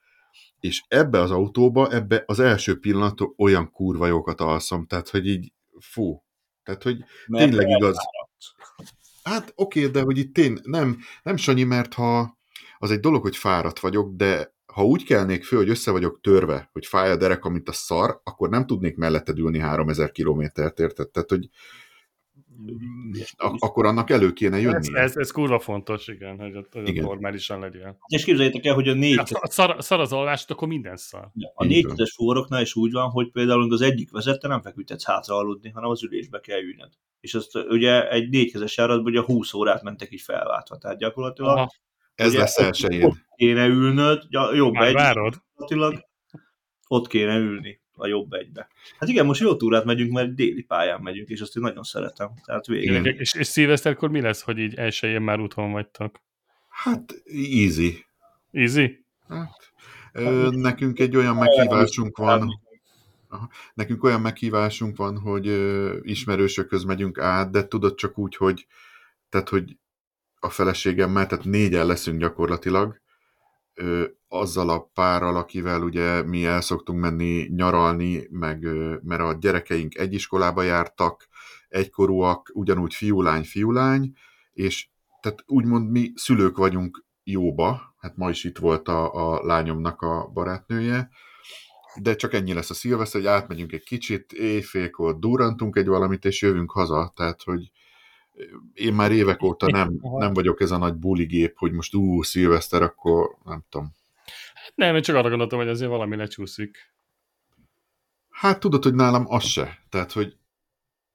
és 0.60 0.84
ebbe 0.88 1.20
az 1.20 1.32
autóba, 1.32 1.92
ebbe 1.92 2.24
az 2.26 2.40
első 2.40 2.80
pillanattól 2.80 3.34
olyan 3.38 3.72
kurva 3.72 4.08
jókat 4.08 4.42
alszom, 4.42 4.86
tehát, 4.86 5.10
hogy 5.10 5.28
így, 5.28 5.54
fú, 5.80 6.24
tehát, 6.64 6.84
hogy 6.84 6.98
Mert 7.28 7.50
tényleg 7.50 7.70
igaz. 7.70 7.98
Hát 9.24 9.54
oké, 9.56 9.88
de 9.88 10.02
hogy 10.02 10.18
itt 10.18 10.38
én 10.38 10.60
nem, 10.64 10.98
nem 11.24 11.36
Sanyi, 11.36 11.64
mert 11.64 11.94
ha 11.94 12.40
az 12.78 12.92
egy 12.92 13.00
dolog, 13.00 13.22
hogy 13.22 13.36
fáradt 13.36 13.80
vagyok, 13.80 14.16
de 14.16 14.56
ha 14.74 14.86
úgy 14.86 15.04
kelnék 15.04 15.44
föl, 15.44 15.60
hogy 15.60 15.70
össze 15.70 15.92
vagyok 15.92 16.20
törve, 16.22 16.70
hogy 16.72 16.86
fáj 16.86 17.12
a 17.12 17.16
derek, 17.16 17.44
mint 17.44 17.70
a 17.70 17.72
szar, 17.72 18.22
akkor 18.24 18.50
nem 18.50 18.66
tudnék 18.66 18.96
melletted 18.96 19.38
ülni 19.38 19.60
3000 19.60 20.12
kilométert, 20.12 20.80
érted? 20.80 21.10
Tehát, 21.10 21.30
hogy 21.30 21.50
akkor 23.58 23.86
annak 23.86 24.10
elő 24.10 24.34
kéne 24.34 24.56
Ez, 24.56 24.62
jönni. 24.64 24.98
ez, 25.00 25.16
ez 25.18 25.32
kurva 25.32 25.60
fontos, 25.60 26.08
igen, 26.08 26.38
hogy 26.40 26.56
ott, 26.56 26.74
hogy 26.74 26.88
Igen. 26.88 27.04
normálisan 27.04 27.60
legyen. 27.60 27.98
És 28.08 28.24
képzeljétek 28.24 28.66
el, 28.66 28.74
hogy 28.74 28.88
a 28.88 28.94
négy 28.94 29.18
Ha 29.18 29.48
szar, 29.48 29.76
szar 29.80 30.00
az 30.00 30.14
alvást, 30.14 30.52
akkor 30.52 30.68
minden 30.68 30.98
szar. 30.98 31.30
A 31.54 31.66
négykezes 31.66 32.12
fóroknál 32.12 32.62
is 32.62 32.76
úgy 32.76 32.92
van, 32.92 33.10
hogy 33.10 33.32
például 33.32 33.74
az 33.74 33.82
egyik 33.82 34.12
vezette 34.12 34.48
nem 34.48 34.62
feküdhetsz 34.62 35.06
hátra 35.06 35.36
aludni, 35.36 35.70
hanem 35.70 35.90
az 35.90 36.04
ülésbe 36.04 36.40
kell 36.40 36.60
ülned. 36.62 36.92
És 37.20 37.34
azt 37.34 37.56
ugye 37.56 38.10
egy 38.10 38.30
négykezes 38.30 38.78
járatban 38.78 39.06
ugye 39.12 39.22
20 39.22 39.54
órát 39.54 39.84
mentek 39.84 40.12
így 40.14 40.22
felváltva, 40.22 40.78
tehát 40.78 40.98
gyakorlatilag 40.98 41.58
Aha, 41.58 41.72
Ez 42.16 42.30
ugye 42.30 42.40
lesz 42.40 42.58
elsőjén. 42.58 43.26
kéne 43.36 43.66
ülnöd, 43.66 44.24
jobb 44.54 44.74
már 44.74 44.88
egy, 44.88 44.94
várod. 44.94 45.34
gyakorlatilag 45.34 46.06
ott 46.88 47.08
kéne 47.08 47.36
ülni 47.38 47.81
a 48.02 48.08
jobb 48.08 48.34
egybe. 48.34 48.68
Hát 49.00 49.10
igen, 49.10 49.26
most 49.26 49.42
jó 49.42 49.56
túrát 49.56 49.86
megyünk, 49.86 50.12
mert 50.12 50.36
déli 50.36 50.64
pályán 50.64 51.02
megyünk, 51.02 51.30
és 51.30 51.42
azt 51.42 51.56
én 51.56 51.64
nagyon 51.64 51.84
szeretem. 51.84 52.30
Tehát 52.46 52.66
végig. 52.66 52.90
Igen. 52.90 53.06
És, 53.06 53.34
és 53.34 53.48
szilveszterkor 53.48 54.10
mi 54.10 54.22
lesz, 54.22 54.42
hogy 54.42 54.58
így 54.58 54.76
elsőjén 54.76 55.22
már 55.22 55.40
úton 55.40 55.72
vagytok? 55.72 56.22
Hát 56.68 57.24
easy. 57.26 58.06
Easy? 58.52 59.06
Hát, 59.28 59.72
ö, 60.14 60.50
nekünk 60.52 61.00
egy 61.00 61.16
olyan 61.16 61.36
meghívásunk 61.36 62.18
van, 62.18 62.62
Aha. 63.34 63.50
Nekünk 63.74 64.04
olyan 64.04 64.22
meghívásunk 64.22 64.98
van, 64.98 65.20
hogy 65.20 65.48
ö, 65.48 65.98
ismerősökhöz 66.02 66.84
megyünk 66.84 67.20
át, 67.20 67.52
de 67.52 67.68
tudod 67.68 67.96
csak 67.96 68.18
úgy, 68.18 68.36
hogy 68.36 68.68
tehát, 69.30 69.50
hogy 69.50 69.78
a 70.40 70.50
feleségemmel, 70.50 71.28
tehát 71.28 71.46
négyen 71.46 71.86
leszünk 71.86 72.20
gyakorlatilag, 72.20 73.02
azzal 74.28 74.70
a 74.70 74.90
párral, 74.94 75.36
akivel 75.36 75.82
ugye 75.84 76.24
mi 76.24 76.46
el 76.46 76.62
szoktunk 76.62 77.00
menni 77.00 77.48
nyaralni, 77.56 78.28
meg, 78.30 78.68
mert 79.04 79.22
a 79.22 79.38
gyerekeink 79.40 79.98
egy 79.98 80.14
iskolába 80.14 80.62
jártak, 80.62 81.28
egykorúak, 81.70 82.52
ugyanúgy 82.54 82.94
fiúlány, 82.94 83.44
fiúlány, 83.44 84.14
és 84.54 84.90
tehát 85.22 85.44
úgymond 85.48 85.90
mi 85.90 86.12
szülők 86.16 86.58
vagyunk 86.58 87.06
jóba, 87.24 87.96
hát 87.98 88.16
ma 88.16 88.30
is 88.30 88.44
itt 88.44 88.58
volt 88.58 88.88
a, 88.88 89.34
a 89.34 89.46
lányomnak 89.46 90.02
a 90.02 90.30
barátnője, 90.34 91.10
de 92.02 92.16
csak 92.16 92.34
ennyi 92.34 92.54
lesz 92.54 92.70
a 92.70 92.74
szilveszter, 92.74 93.22
hogy 93.22 93.30
átmegyünk 93.30 93.72
egy 93.72 93.84
kicsit, 93.84 94.32
éjfélkor 94.34 95.20
durrantunk 95.20 95.76
egy 95.76 95.88
valamit, 95.88 96.26
és 96.26 96.42
jövünk 96.42 96.72
haza, 96.72 97.12
tehát, 97.16 97.44
hogy 97.44 97.72
én 98.74 98.94
már 98.94 99.12
évek 99.12 99.44
óta 99.44 99.68
nem, 99.72 100.00
nem 100.02 100.34
vagyok 100.34 100.62
ez 100.62 100.72
a 100.72 100.78
nagy 100.78 100.94
buligép, 100.94 101.58
hogy 101.58 101.72
most 101.72 101.96
ú, 101.96 102.22
szilveszter, 102.22 102.82
akkor 102.82 103.38
nem 103.44 103.64
tudom. 103.70 103.96
Nem, 104.76 104.96
én 104.96 105.02
csak 105.02 105.16
arra 105.16 105.30
gondoltam, 105.30 105.60
hogy 105.60 105.68
azért 105.68 105.90
valami 105.90 106.16
lecsúszik. 106.16 106.94
Hát 108.30 108.60
tudod, 108.60 108.84
hogy 108.84 108.94
nálam 108.94 109.26
az 109.28 109.44
se. 109.44 109.80
Tehát, 109.90 110.12
hogy 110.12 110.38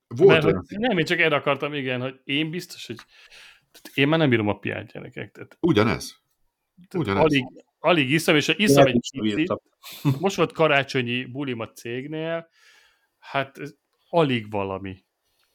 volt 0.07 0.31
Mert, 0.31 0.45
olyan... 0.45 0.65
hogy, 0.69 0.79
nem, 0.79 0.99
én 0.99 1.05
csak 1.05 1.19
erre 1.19 1.37
akartam, 1.37 1.75
igen, 1.75 2.01
hogy 2.01 2.21
én 2.25 2.51
biztos, 2.51 2.87
hogy 2.87 2.97
tehát 3.71 3.97
én 3.99 4.09
már 4.09 4.19
nem 4.19 4.29
bírom 4.29 4.49
a 4.49 4.59
piát 4.59 4.93
gyerekek. 4.93 5.33
Tehát, 5.33 5.57
Ugyanez. 5.61 6.21
tehát 6.89 7.07
Ugyanez. 7.07 7.23
alig, 7.23 7.45
alig 7.79 8.11
iszom, 8.11 8.37
és 8.37 8.47
ha 8.47 8.55
iszom 8.57 8.87
egy 8.87 9.09
írtam. 9.13 9.59
most 10.21 10.37
volt 10.37 10.53
karácsonyi 10.53 11.25
bulim 11.25 11.61
a 11.61 11.73
cégnél, 11.73 12.49
Hát 13.19 13.59
ez 13.59 13.75
alig 14.09 14.51
valami. 14.51 15.05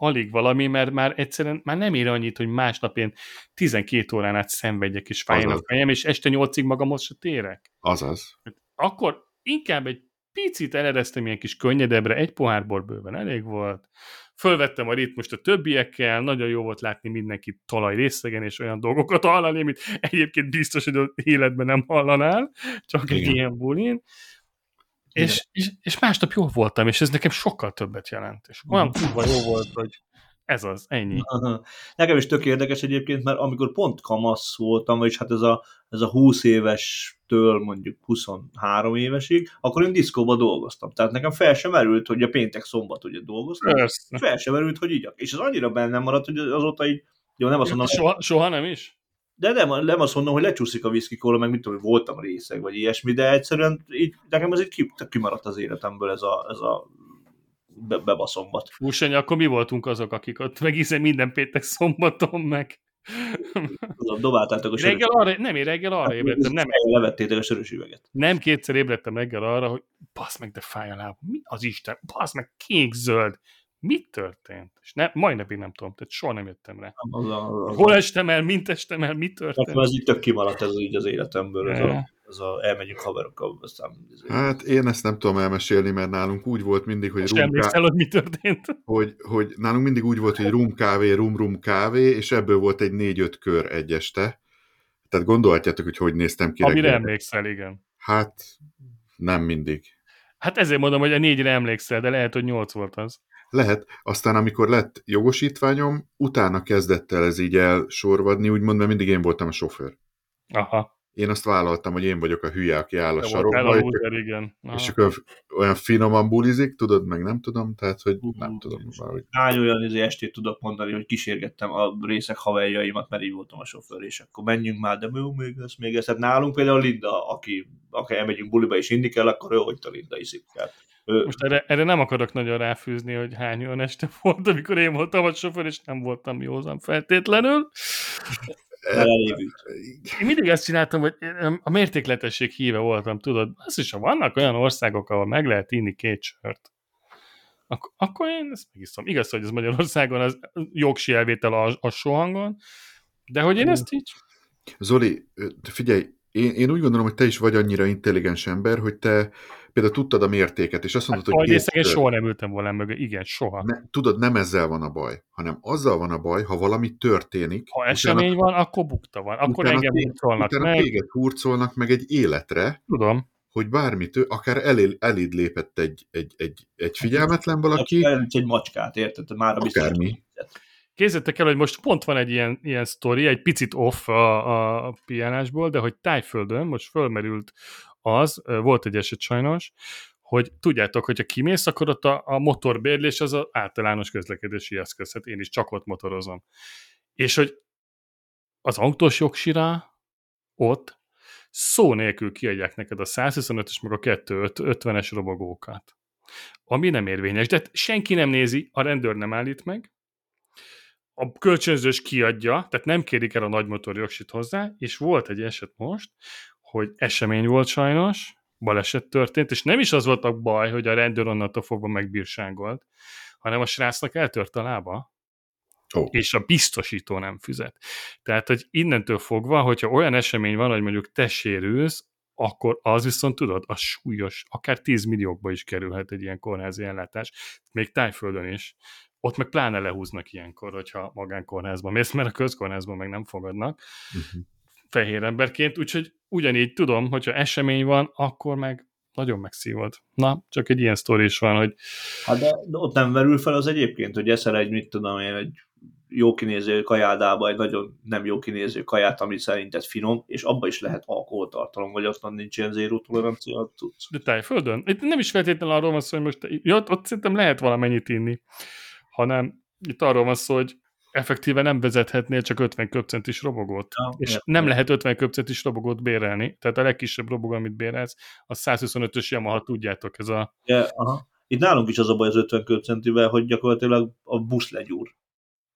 Alig 0.04 0.32
valami, 0.32 0.68
mert 0.68 0.92
már 0.92 1.14
egyszerűen 1.16 1.62
már 1.64 1.78
nem 1.78 1.94
ér 1.94 2.08
annyit, 2.08 2.38
hogy 2.38 2.48
másnap 2.48 2.98
én 2.98 3.14
12 3.54 4.18
órán 4.18 4.36
át 4.36 4.50
szenvedjek 4.50 5.10
és 5.10 5.22
fájjon 5.22 5.52
a 5.52 5.60
fejem, 5.68 5.90
és 5.90 6.06
este 6.06 6.30
8-ig 6.34 6.66
magamhoz 6.66 7.02
se 7.02 7.16
térek. 7.20 7.72
Azaz. 7.80 8.40
Akkor 8.76 9.24
inkább 9.42 9.88
egy 9.88 10.02
picit 10.32 10.76
elereztem 10.76 11.26
ilyen 11.26 11.38
kis 11.38 11.56
könnyedebbre, 11.56 12.16
egy 12.16 12.32
pohár 12.32 12.66
bor 12.66 12.86
bőven 12.86 13.16
elég 13.16 13.44
volt, 13.44 13.90
fölvettem 14.36 14.88
a 14.88 14.94
ritmust 14.94 15.34
a 15.34 15.38
többiekkel, 15.38 16.22
nagyon 16.22 16.48
jó 16.48 16.64
volt 16.64 16.82
látni 16.82 17.10
mindenkit 17.10 17.62
talaj 17.66 17.96
részegen, 17.96 18.44
és 18.44 18.60
olyan 18.60 18.80
dolgokat 18.80 19.26
hallani, 19.26 19.62
amit 19.62 19.80
egyébként 20.00 20.50
biztos, 20.50 20.84
hogy 20.84 20.96
az 20.96 21.12
életben 21.16 21.66
nem 21.66 21.84
hallanál, 21.88 22.52
csak 22.86 23.10
Igen. 23.10 23.18
egy 23.18 23.36
ilyen 23.36 23.58
bulin. 23.58 24.04
És, 25.12 25.48
és, 25.52 25.72
és 25.82 26.00
másnap 26.00 26.32
jó 26.32 26.48
voltam, 26.48 26.88
és 26.88 27.02
ez 27.02 27.10
nekem 27.10 27.32
sokkal 27.32 27.72
többet 27.72 28.10
jelent. 28.10 28.46
És 28.50 28.64
olyan 28.70 28.92
kurva 28.92 29.26
jó 29.26 29.52
volt, 29.52 29.70
hogy 29.74 30.02
ez 30.52 30.64
az, 30.64 30.86
ennyi. 30.90 31.20
Aha. 31.24 31.64
Nekem 31.96 32.18
is 32.18 32.26
tök 32.26 32.46
érdekes 32.46 32.84
egyébként, 32.84 33.24
mert 33.24 33.38
amikor 33.38 33.72
pont 33.72 34.02
kamasz 34.02 34.58
voltam, 34.58 35.00
vagyis 35.00 35.18
hát 35.18 35.32
ez 35.32 35.42
a, 35.42 35.64
ez 35.90 36.02
a 36.02 36.10
20 36.10 36.44
éves-től 36.44 37.60
mondjuk 37.60 37.98
23 38.02 38.96
évesig, 38.96 39.50
akkor 39.62 39.84
én 39.84 39.94
diszkóba 39.94 40.36
dolgoztam. 40.36 40.92
Tehát 40.92 41.12
nekem 41.12 41.32
fel 41.32 41.54
sem 41.54 41.72
merült, 41.72 42.08
hogy 42.08 42.22
a 42.22 42.28
péntek 42.28 42.64
szombat 42.64 43.04
ugye 43.04 43.20
dolgoztam. 43.24 43.74
Persze. 43.74 44.18
Fel 44.18 44.38
sem 44.38 44.54
merült, 44.54 44.78
hogy 44.78 44.92
így. 44.92 45.10
És 45.16 45.34
ez 45.34 45.40
annyira 45.40 45.70
bennem 45.70 46.04
maradt, 46.04 46.26
hogy 46.26 46.38
azóta 46.38 46.88
így, 46.88 47.04
jó, 47.36 47.48
nem 47.48 47.60
azt 47.60 47.70
mondom. 47.70 47.88
Soha, 47.88 48.22
soha 48.22 48.50
nem 48.50 48.64
is? 48.64 49.01
De 49.42 49.52
nem, 49.52 49.86
nem 49.86 50.00
azt 50.00 50.16
mondom, 50.16 50.34
hogy 50.34 50.44
lecsúszik 50.44 50.86
a 50.86 50.90
whisky 50.90 51.18
kóla, 51.18 51.38
meg 51.38 51.50
mit 51.50 51.62
tudom, 51.62 51.80
hogy 51.80 51.90
voltam 51.90 52.20
részeg, 52.20 52.62
vagy 52.62 52.76
ilyesmi, 52.76 53.14
de 53.14 53.32
egyszerűen 53.32 53.86
így, 53.90 54.16
nekem 54.30 54.52
ez 54.52 54.62
így 54.62 54.92
kimaradt 55.10 55.46
az 55.46 55.58
életemből 55.58 56.12
ez 56.12 56.22
a, 56.22 56.48
ez 56.50 56.60
a 56.60 56.90
be, 57.66 57.98
bebaszombat. 57.98 58.70
Fúsanya, 58.70 59.18
akkor 59.18 59.38
mi 59.38 59.46
voltunk 59.46 59.86
azok, 59.86 60.14
akik 60.14 60.40
ott 60.40 60.60
megízem 60.60 61.02
minden 61.02 61.34
péntek 61.34 61.64
szombaton 61.64 62.42
meg. 62.42 62.80
Tudom, 63.96 64.20
dobáltátok 64.20 64.74
a 64.74 64.78
sörös 64.78 64.94
reggel 64.94 65.10
arra, 65.10 65.38
Nem, 65.38 65.56
én 65.56 65.64
reggel 65.64 65.92
arra 65.92 66.02
hát, 66.02 66.14
ébredtem. 66.14 66.52
Nem, 66.52 66.68
levettétek 66.84 67.38
a 67.38 67.42
sörös 67.42 67.72
üveget. 67.72 68.10
Nem 68.12 68.38
kétszer 68.38 68.76
ébredtem 68.76 69.18
reggel 69.18 69.44
arra, 69.44 69.68
hogy 69.68 69.84
basz 70.14 70.40
meg, 70.40 70.52
de 70.52 70.62
fáj 70.62 70.92
a 70.92 70.96
lábam. 70.96 71.18
Mi 71.28 71.42
az 71.44 71.64
Isten? 71.64 71.98
Basz 72.14 72.34
meg, 72.34 72.52
kék-zöld 72.58 73.40
mi 73.82 74.02
történt? 74.12 74.72
És 74.82 74.94
ne, 74.94 75.10
mai 75.14 75.36
napig 75.36 75.58
nem 75.58 75.72
tudom, 75.72 75.94
tehát 75.94 76.12
soha 76.12 76.34
nem 76.34 76.46
jöttem 76.46 76.80
rá. 76.80 76.94
Az 77.12 77.26
a, 77.26 77.66
az 77.66 77.76
Hol 77.76 77.94
estem 77.94 78.30
el, 78.30 78.42
mint 78.42 78.70
estem 78.70 79.04
el, 79.04 79.14
mi 79.14 79.34
történt? 79.34 79.68
Nekem 79.68 79.82
ez 79.82 79.94
így 79.94 80.04
tök 80.04 80.20
kimaradt 80.20 80.62
ez 80.62 80.80
így 80.80 80.96
az 80.96 81.06
életemből, 81.06 81.72
ez 81.72 81.80
a, 81.80 82.10
ez 82.28 82.38
a 82.38 82.60
elmegyünk 82.64 83.00
haverokkal, 83.00 83.58
aztán... 83.62 83.92
Hát 84.28 84.62
én 84.62 84.88
ezt 84.88 85.04
nem 85.04 85.20
tudom 85.20 85.38
elmesélni, 85.38 85.92
mert 85.92 86.10
nálunk 86.10 86.48
úgy 86.48 86.62
volt 86.62 86.86
mindig, 86.86 87.12
hogy 87.12 87.30
rum 87.30 87.52
ká... 87.52 87.80
hogy 87.80 87.94
mi 87.94 88.08
történt. 88.08 88.66
Hogy, 88.86 89.16
hogy 89.18 89.54
nálunk 89.58 89.84
mindig 89.84 90.06
úgy 90.06 90.18
volt, 90.18 90.38
hogy 90.38 90.50
rum 90.50 90.74
kávé, 90.74 91.12
rum 91.12 91.38
rum 91.38 91.60
kávé, 91.60 92.10
és 92.10 92.32
ebből 92.32 92.58
volt 92.58 92.82
egy 92.82 92.92
négy-öt 92.92 93.38
kör 93.38 93.72
egy 93.72 93.92
este. 93.92 94.42
Tehát 95.10 95.26
gondolhatjátok, 95.26 95.86
hogy 95.86 95.98
hogy 95.98 96.16
néztem 96.16 96.54
ki. 96.54 96.64
Amire 96.64 96.94
emlékszel, 96.94 97.46
igen. 97.46 97.86
Hát 97.98 98.34
nem 99.16 99.44
mindig. 99.44 99.86
Hát 100.38 100.58
ezért 100.58 100.80
mondom, 100.80 101.00
hogy 101.00 101.14
a 101.14 101.18
négyre 101.18 101.50
emlékszel, 101.50 102.02
de 102.02 102.10
lehet, 102.10 102.34
hogy 102.34 102.44
nyolc 102.44 102.74
volt 102.74 102.96
az. 102.96 103.22
Lehet. 103.52 103.86
Aztán, 104.04 104.36
amikor 104.36 104.70
lett 104.70 105.02
jogosítványom, 105.06 106.10
utána 106.18 106.64
kezdett 106.64 107.12
el 107.12 107.24
ez 107.24 107.40
így 107.40 107.56
elsorvadni, 107.56 108.50
úgymond, 108.50 108.78
mert 108.78 108.90
mindig 108.90 109.08
én 109.08 109.22
voltam 109.22 109.48
a 109.48 109.52
sofőr. 109.52 109.98
Aha. 110.54 111.00
Én 111.12 111.30
azt 111.30 111.44
vállaltam, 111.44 111.94
hogy 111.94 112.04
én 112.04 112.20
vagyok 112.20 112.44
a 112.44 112.50
hülye, 112.50 112.78
aki 112.78 112.98
áll 112.98 113.18
a 113.18 113.24
sarokba. 113.24 114.18
igen. 114.18 114.58
És 114.76 114.90
akkor 114.90 115.14
olyan 115.58 115.76
finoman 115.76 116.30
bulizik, 116.30 116.76
tudod, 116.76 117.06
meg 117.06 117.24
nem 117.24 117.40
tudom, 117.40 117.76
tehát, 117.76 118.02
hogy 118.02 118.18
uh, 118.22 118.36
nem 118.38 118.60
tudom. 118.60 118.82
Valahogy. 118.98 119.24
Hány 119.30 119.58
olyan 119.58 119.84
izé 119.84 120.02
estét 120.02 120.32
tudok 120.32 120.62
mondani, 120.62 120.92
hogy 120.92 121.06
kísérgettem 121.06 121.72
a 121.72 121.98
részek 122.02 122.38
haverjaimat, 122.38 123.10
mert 123.10 123.24
így 123.24 123.34
voltam 123.34 123.60
a 123.60 123.66
sofőr, 123.66 124.04
és 124.04 124.20
akkor 124.20 124.44
menjünk 124.44 124.80
már, 124.80 124.98
de 124.98 125.10
jó, 125.14 125.34
még 125.34 125.58
ez, 125.64 125.74
még 125.78 125.96
ez. 125.96 126.06
Hát 126.06 126.18
nálunk 126.18 126.56
például 126.56 126.82
Linda, 126.82 127.28
aki, 127.28 127.68
aki 127.90 128.14
elmegyünk 128.16 128.50
buliba 128.50 128.78
és 128.78 128.90
inni 128.90 129.10
kell, 129.10 129.28
akkor 129.28 129.54
ő, 129.54 129.58
hogy 129.58 129.78
a 129.82 129.90
Linda 129.90 130.18
iszik. 130.18 130.46
Tehát 130.54 130.74
most 131.06 131.44
erre, 131.44 131.64
erre 131.68 131.84
nem 131.84 132.00
akarok 132.00 132.34
nagyon 132.34 132.58
ráfűzni, 132.58 133.14
hogy 133.14 133.34
hány 133.34 133.66
olyan 133.66 133.82
este 133.82 134.10
volt, 134.22 134.48
amikor 134.48 134.78
én 134.78 134.94
voltam 134.94 135.26
a 135.26 135.34
sofőr, 135.34 135.66
és 135.66 135.80
nem 135.80 136.00
voltam 136.00 136.42
józan 136.42 136.80
feltétlenül. 136.80 137.70
Én 140.20 140.26
mindig 140.26 140.50
azt 140.50 140.64
csináltam, 140.64 141.02
hogy 141.02 141.16
a 141.64 141.70
mértékletesség 141.70 142.52
híve 142.52 142.78
voltam, 142.78 143.20
tudod, 143.20 143.52
az 143.56 143.78
is, 143.78 143.92
ha 143.92 144.00
vannak 144.00 144.36
olyan 144.36 144.56
országok, 144.56 145.10
ahol 145.10 145.26
meg 145.26 145.46
lehet 145.46 145.72
inni 145.72 145.96
két 145.96 146.22
sört, 146.22 146.72
akkor, 147.68 147.92
akkor 147.98 148.30
én 148.30 148.50
ezt 148.52 148.68
megiszom. 148.74 149.08
Igaz, 149.08 149.30
hogy 149.30 149.44
ez 149.44 149.50
Magyarországon 149.50 150.22
az 150.22 150.40
jogsi 150.72 151.14
elvétel 151.14 151.54
a, 151.54 151.78
a 151.80 151.90
sohangon, 151.90 152.58
de 153.26 153.42
hogy 153.42 153.58
én 153.58 153.70
ezt 153.70 153.92
így... 153.92 154.14
Zoli, 154.80 155.28
figyelj, 155.64 156.10
én, 156.32 156.52
én 156.52 156.72
úgy 156.72 156.82
gondolom, 156.82 157.06
hogy 157.06 157.16
te 157.16 157.26
is 157.26 157.38
vagy 157.38 157.56
annyira 157.56 157.86
intelligens 157.86 158.48
ember, 158.48 158.80
hogy 158.80 158.96
te 158.96 159.32
például 159.74 159.94
tudtad 159.94 160.24
a 160.24 160.28
mértéket, 160.28 160.84
és 160.84 160.96
azt 160.96 161.08
mondtad, 161.08 161.34
hát, 161.38 161.48
hogy... 161.48 161.64
Két 161.64 161.86
soha 161.86 162.10
nem 162.10 162.26
ültem 162.26 162.52
volna 162.52 162.72
mögé, 162.72 162.94
igen, 162.94 163.24
soha. 163.24 163.64
Ne, 163.66 163.82
tudod, 163.90 164.20
nem 164.20 164.36
ezzel 164.36 164.68
van 164.68 164.82
a 164.82 164.90
baj, 164.90 165.24
hanem 165.30 165.58
azzal 165.62 165.98
van 165.98 166.12
a 166.12 166.18
baj, 166.18 166.44
ha 166.44 166.58
valami 166.58 166.90
történik... 166.90 167.68
Ha 167.72 167.86
esemény 167.86 168.36
van, 168.36 168.54
akkor 168.54 168.86
bukta 168.86 169.22
van, 169.22 169.38
akkor 169.38 169.66
engem 169.66 169.94
hurcolnak 169.94 170.52
utána 170.52 170.70
meg. 170.70 170.82
téged 170.82 171.10
hurcolnak 171.10 171.76
meg 171.76 171.90
egy 171.90 172.12
életre. 172.12 172.84
Tudom. 172.86 173.30
Hogy 173.52 173.70
bármit, 173.70 174.18
akár 174.28 174.58
elé, 174.58 174.98
eléd 175.00 175.34
lépett 175.34 175.80
egy, 175.80 176.08
egy, 176.12 176.34
egy, 176.38 176.68
egy 176.76 176.98
figyelmetlen 176.98 177.62
valaki. 177.62 178.06
Egy 178.06 178.46
macskát, 178.46 178.96
érted? 178.96 179.38
Már 179.38 179.58
a 179.58 179.60
Akármi. 179.60 180.24
Képzeljétek 180.96 181.40
el, 181.40 181.46
hogy 181.46 181.56
most 181.56 181.82
pont 181.82 182.04
van 182.04 182.18
egy 182.18 182.30
ilyen, 182.30 182.60
ilyen 182.62 182.86
sztori, 182.86 183.28
egy 183.28 183.42
picit 183.42 183.74
off 183.74 184.08
a, 184.08 184.88
a 184.88 184.96
piánásból, 185.06 185.70
de 185.70 185.80
hogy 185.80 185.96
Tájföldön 185.96 186.68
most 186.68 186.90
fölmerült 186.90 187.54
az, 188.02 188.42
volt 188.46 188.86
egy 188.86 188.96
eset 188.96 189.20
sajnos, 189.20 189.72
hogy 190.22 190.52
tudjátok, 190.60 191.06
hogyha 191.06 191.24
kimész, 191.24 191.68
akkor 191.68 191.90
ott 191.90 192.06
a, 192.06 192.22
a 192.26 192.40
motorbérlés 192.40 193.22
az 193.22 193.34
az 193.34 193.48
általános 193.52 194.12
közlekedési 194.12 194.78
eszköz, 194.78 195.14
hát 195.14 195.26
én 195.26 195.40
is 195.40 195.50
csak 195.50 195.72
ott 195.72 195.86
motorozom. 195.86 196.44
És 197.14 197.36
hogy 197.36 197.58
az 198.62 198.78
autós 198.78 199.20
jogsira 199.20 199.96
ott 200.56 201.00
szó 201.50 201.94
nélkül 201.94 202.32
kiadják 202.32 202.76
neked 202.76 203.00
a 203.00 203.06
125-es 203.06 203.82
meg 203.82 203.92
a 203.92 204.00
250-es 204.00 205.10
robogókat. 205.12 205.98
Ami 206.64 206.90
nem 206.90 207.08
érvényes, 207.08 207.48
de 207.48 207.62
senki 207.72 208.14
nem 208.14 208.30
nézi, 208.30 208.70
a 208.72 208.82
rendőr 208.82 209.16
nem 209.16 209.34
állít 209.34 209.66
meg, 209.66 209.92
a 211.22 211.32
kölcsönzős 211.32 212.02
kiadja, 212.02 212.68
tehát 212.70 212.86
nem 212.86 213.04
kérik 213.04 213.34
el 213.34 213.44
a 213.44 213.48
nagymotor 213.48 213.98
jogsit 213.98 214.30
hozzá, 214.30 214.72
és 214.78 214.98
volt 214.98 215.30
egy 215.30 215.42
eset 215.42 215.74
most, 215.76 216.12
hogy 216.60 216.90
esemény 216.96 217.48
volt 217.48 217.68
sajnos, 217.68 218.34
baleset 218.58 219.10
történt, 219.10 219.52
és 219.52 219.64
nem 219.64 219.80
is 219.80 219.92
az 219.92 220.06
volt 220.06 220.24
a 220.24 220.34
baj, 220.34 220.72
hogy 220.72 220.88
a 220.88 220.94
rendőr 220.94 221.28
onnantól 221.28 221.64
fogva 221.64 221.88
megbírságolt, 221.88 222.86
hanem 223.40 223.62
a 223.62 223.66
srácnak 223.66 224.16
eltört 224.16 224.56
a 224.56 224.62
lába, 224.62 225.14
oh. 225.94 226.08
és 226.12 226.34
a 226.34 226.40
biztosító 226.40 227.20
nem 227.20 227.40
fizet. 227.40 227.78
Tehát, 228.22 228.48
hogy 228.48 228.66
innentől 228.70 229.18
fogva, 229.18 229.62
hogyha 229.62 229.88
olyan 229.88 230.14
esemény 230.14 230.56
van, 230.56 230.70
hogy 230.70 230.82
mondjuk 230.82 231.12
te 231.12 231.28
sérülsz, 231.28 232.06
akkor 232.36 232.80
az 232.82 233.04
viszont 233.04 233.36
tudod, 233.36 233.64
az 233.68 233.80
súlyos, 233.80 234.44
akár 234.50 234.80
10 234.80 235.06
milliókba 235.06 235.52
is 235.52 235.64
kerülhet 235.64 236.12
egy 236.12 236.22
ilyen 236.22 236.40
kórházi 236.40 236.84
ellátás, 236.84 237.32
még 237.72 237.92
tájföldön 237.92 238.48
is. 238.48 238.76
Ott 239.24 239.38
meg 239.38 239.50
pláne 239.50 239.80
lehúznak 239.80 240.32
ilyenkor, 240.32 240.74
hogyha 240.74 241.12
magánkórházban 241.14 241.92
mész, 241.92 242.12
mert 242.12 242.28
a 242.28 242.32
közkórházban 242.32 242.98
meg 242.98 243.10
nem 243.10 243.24
fogadnak. 243.24 243.82
Uh-huh 244.14 244.42
fehér 244.92 245.24
emberként, 245.24 245.78
úgyhogy 245.78 246.14
ugyanígy 246.28 246.74
tudom, 246.74 247.10
hogyha 247.10 247.34
esemény 247.34 247.86
van, 247.86 248.12
akkor 248.16 248.56
meg 248.56 248.86
nagyon 249.14 249.40
megszívod. 249.40 249.94
Na, 250.14 250.46
csak 250.50 250.70
egy 250.70 250.80
ilyen 250.80 250.96
sztori 250.96 251.24
is 251.24 251.40
van, 251.40 251.56
hogy... 251.56 251.74
Hát 252.26 252.40
de, 252.40 252.50
de 252.68 252.78
ott 252.78 252.94
nem 252.94 253.14
verül 253.14 253.38
fel 253.38 253.54
az 253.54 253.68
egyébként, 253.68 254.16
hogy 254.16 254.30
eszel 254.30 254.58
egy, 254.58 254.70
mit 254.70 254.90
tudom 254.90 255.20
én, 255.20 255.34
egy 255.34 255.60
jó 256.08 256.34
kinéző 256.34 256.82
kajádába 256.82 257.50
egy 257.50 257.56
nagyon 257.56 258.00
nem 258.04 258.26
jó 258.26 258.40
kinéző 258.40 258.84
kaját, 258.84 259.22
ami 259.22 259.38
szerinted 259.38 259.84
finom, 259.84 260.24
és 260.28 260.44
abba 260.44 260.68
is 260.68 260.80
lehet 260.80 261.04
alkoholtartalom, 261.06 261.92
vagy 261.92 262.06
aztán 262.06 262.34
nincs 262.34 262.58
ilyen 262.58 262.72
zéró 262.72 263.00
tolerancia 263.00 263.72
tudsz. 263.76 264.08
De 264.12 264.20
tájföldön? 264.20 264.84
Itt 264.86 265.02
nem 265.02 265.20
is 265.20 265.32
feltétlenül 265.32 265.76
arról 265.76 265.92
van 265.92 266.02
szó, 266.02 266.18
hogy 266.18 266.26
most 266.26 266.62
ja, 266.64 266.84
ott 266.88 267.06
szerintem 267.06 267.36
lehet 267.36 267.60
valamennyit 267.60 268.10
inni, 268.10 268.42
hanem 269.12 269.64
itt 269.80 270.02
arról 270.02 270.24
van 270.24 270.36
szó, 270.36 270.56
hogy 270.56 270.76
effektíve 271.12 271.62
nem 271.62 271.80
vezethetnél 271.80 272.42
csak 272.42 272.60
50 272.60 272.90
köpcentis 272.90 273.42
robogót. 273.42 273.88
Ja, 273.98 274.14
és 274.18 274.34
ja, 274.34 274.40
nem 274.46 274.64
ja. 274.64 274.70
lehet 274.70 274.90
50 274.90 275.16
köpcentis 275.16 275.64
robogót 275.64 276.04
bérelni. 276.04 276.58
Tehát 276.60 276.78
a 276.78 276.82
legkisebb 276.82 277.30
robogó, 277.30 277.54
amit 277.54 277.76
bérelsz, 277.76 278.16
a 278.46 278.54
125-ös 278.54 279.28
Yamaha, 279.28 279.62
tudjátok, 279.62 280.20
ez 280.20 280.28
a... 280.28 280.56
Ja, 280.64 280.88
aha. 280.96 281.30
Itt 281.48 281.60
nálunk 281.60 281.90
is 281.90 281.98
az 281.98 282.10
a 282.10 282.16
baj 282.16 282.28
az 282.28 282.36
50 282.36 282.64
köpcentivel, 282.64 283.28
hogy 283.28 283.46
gyakorlatilag 283.46 284.12
a 284.24 284.40
busz 284.40 284.72
legyúr. 284.72 285.16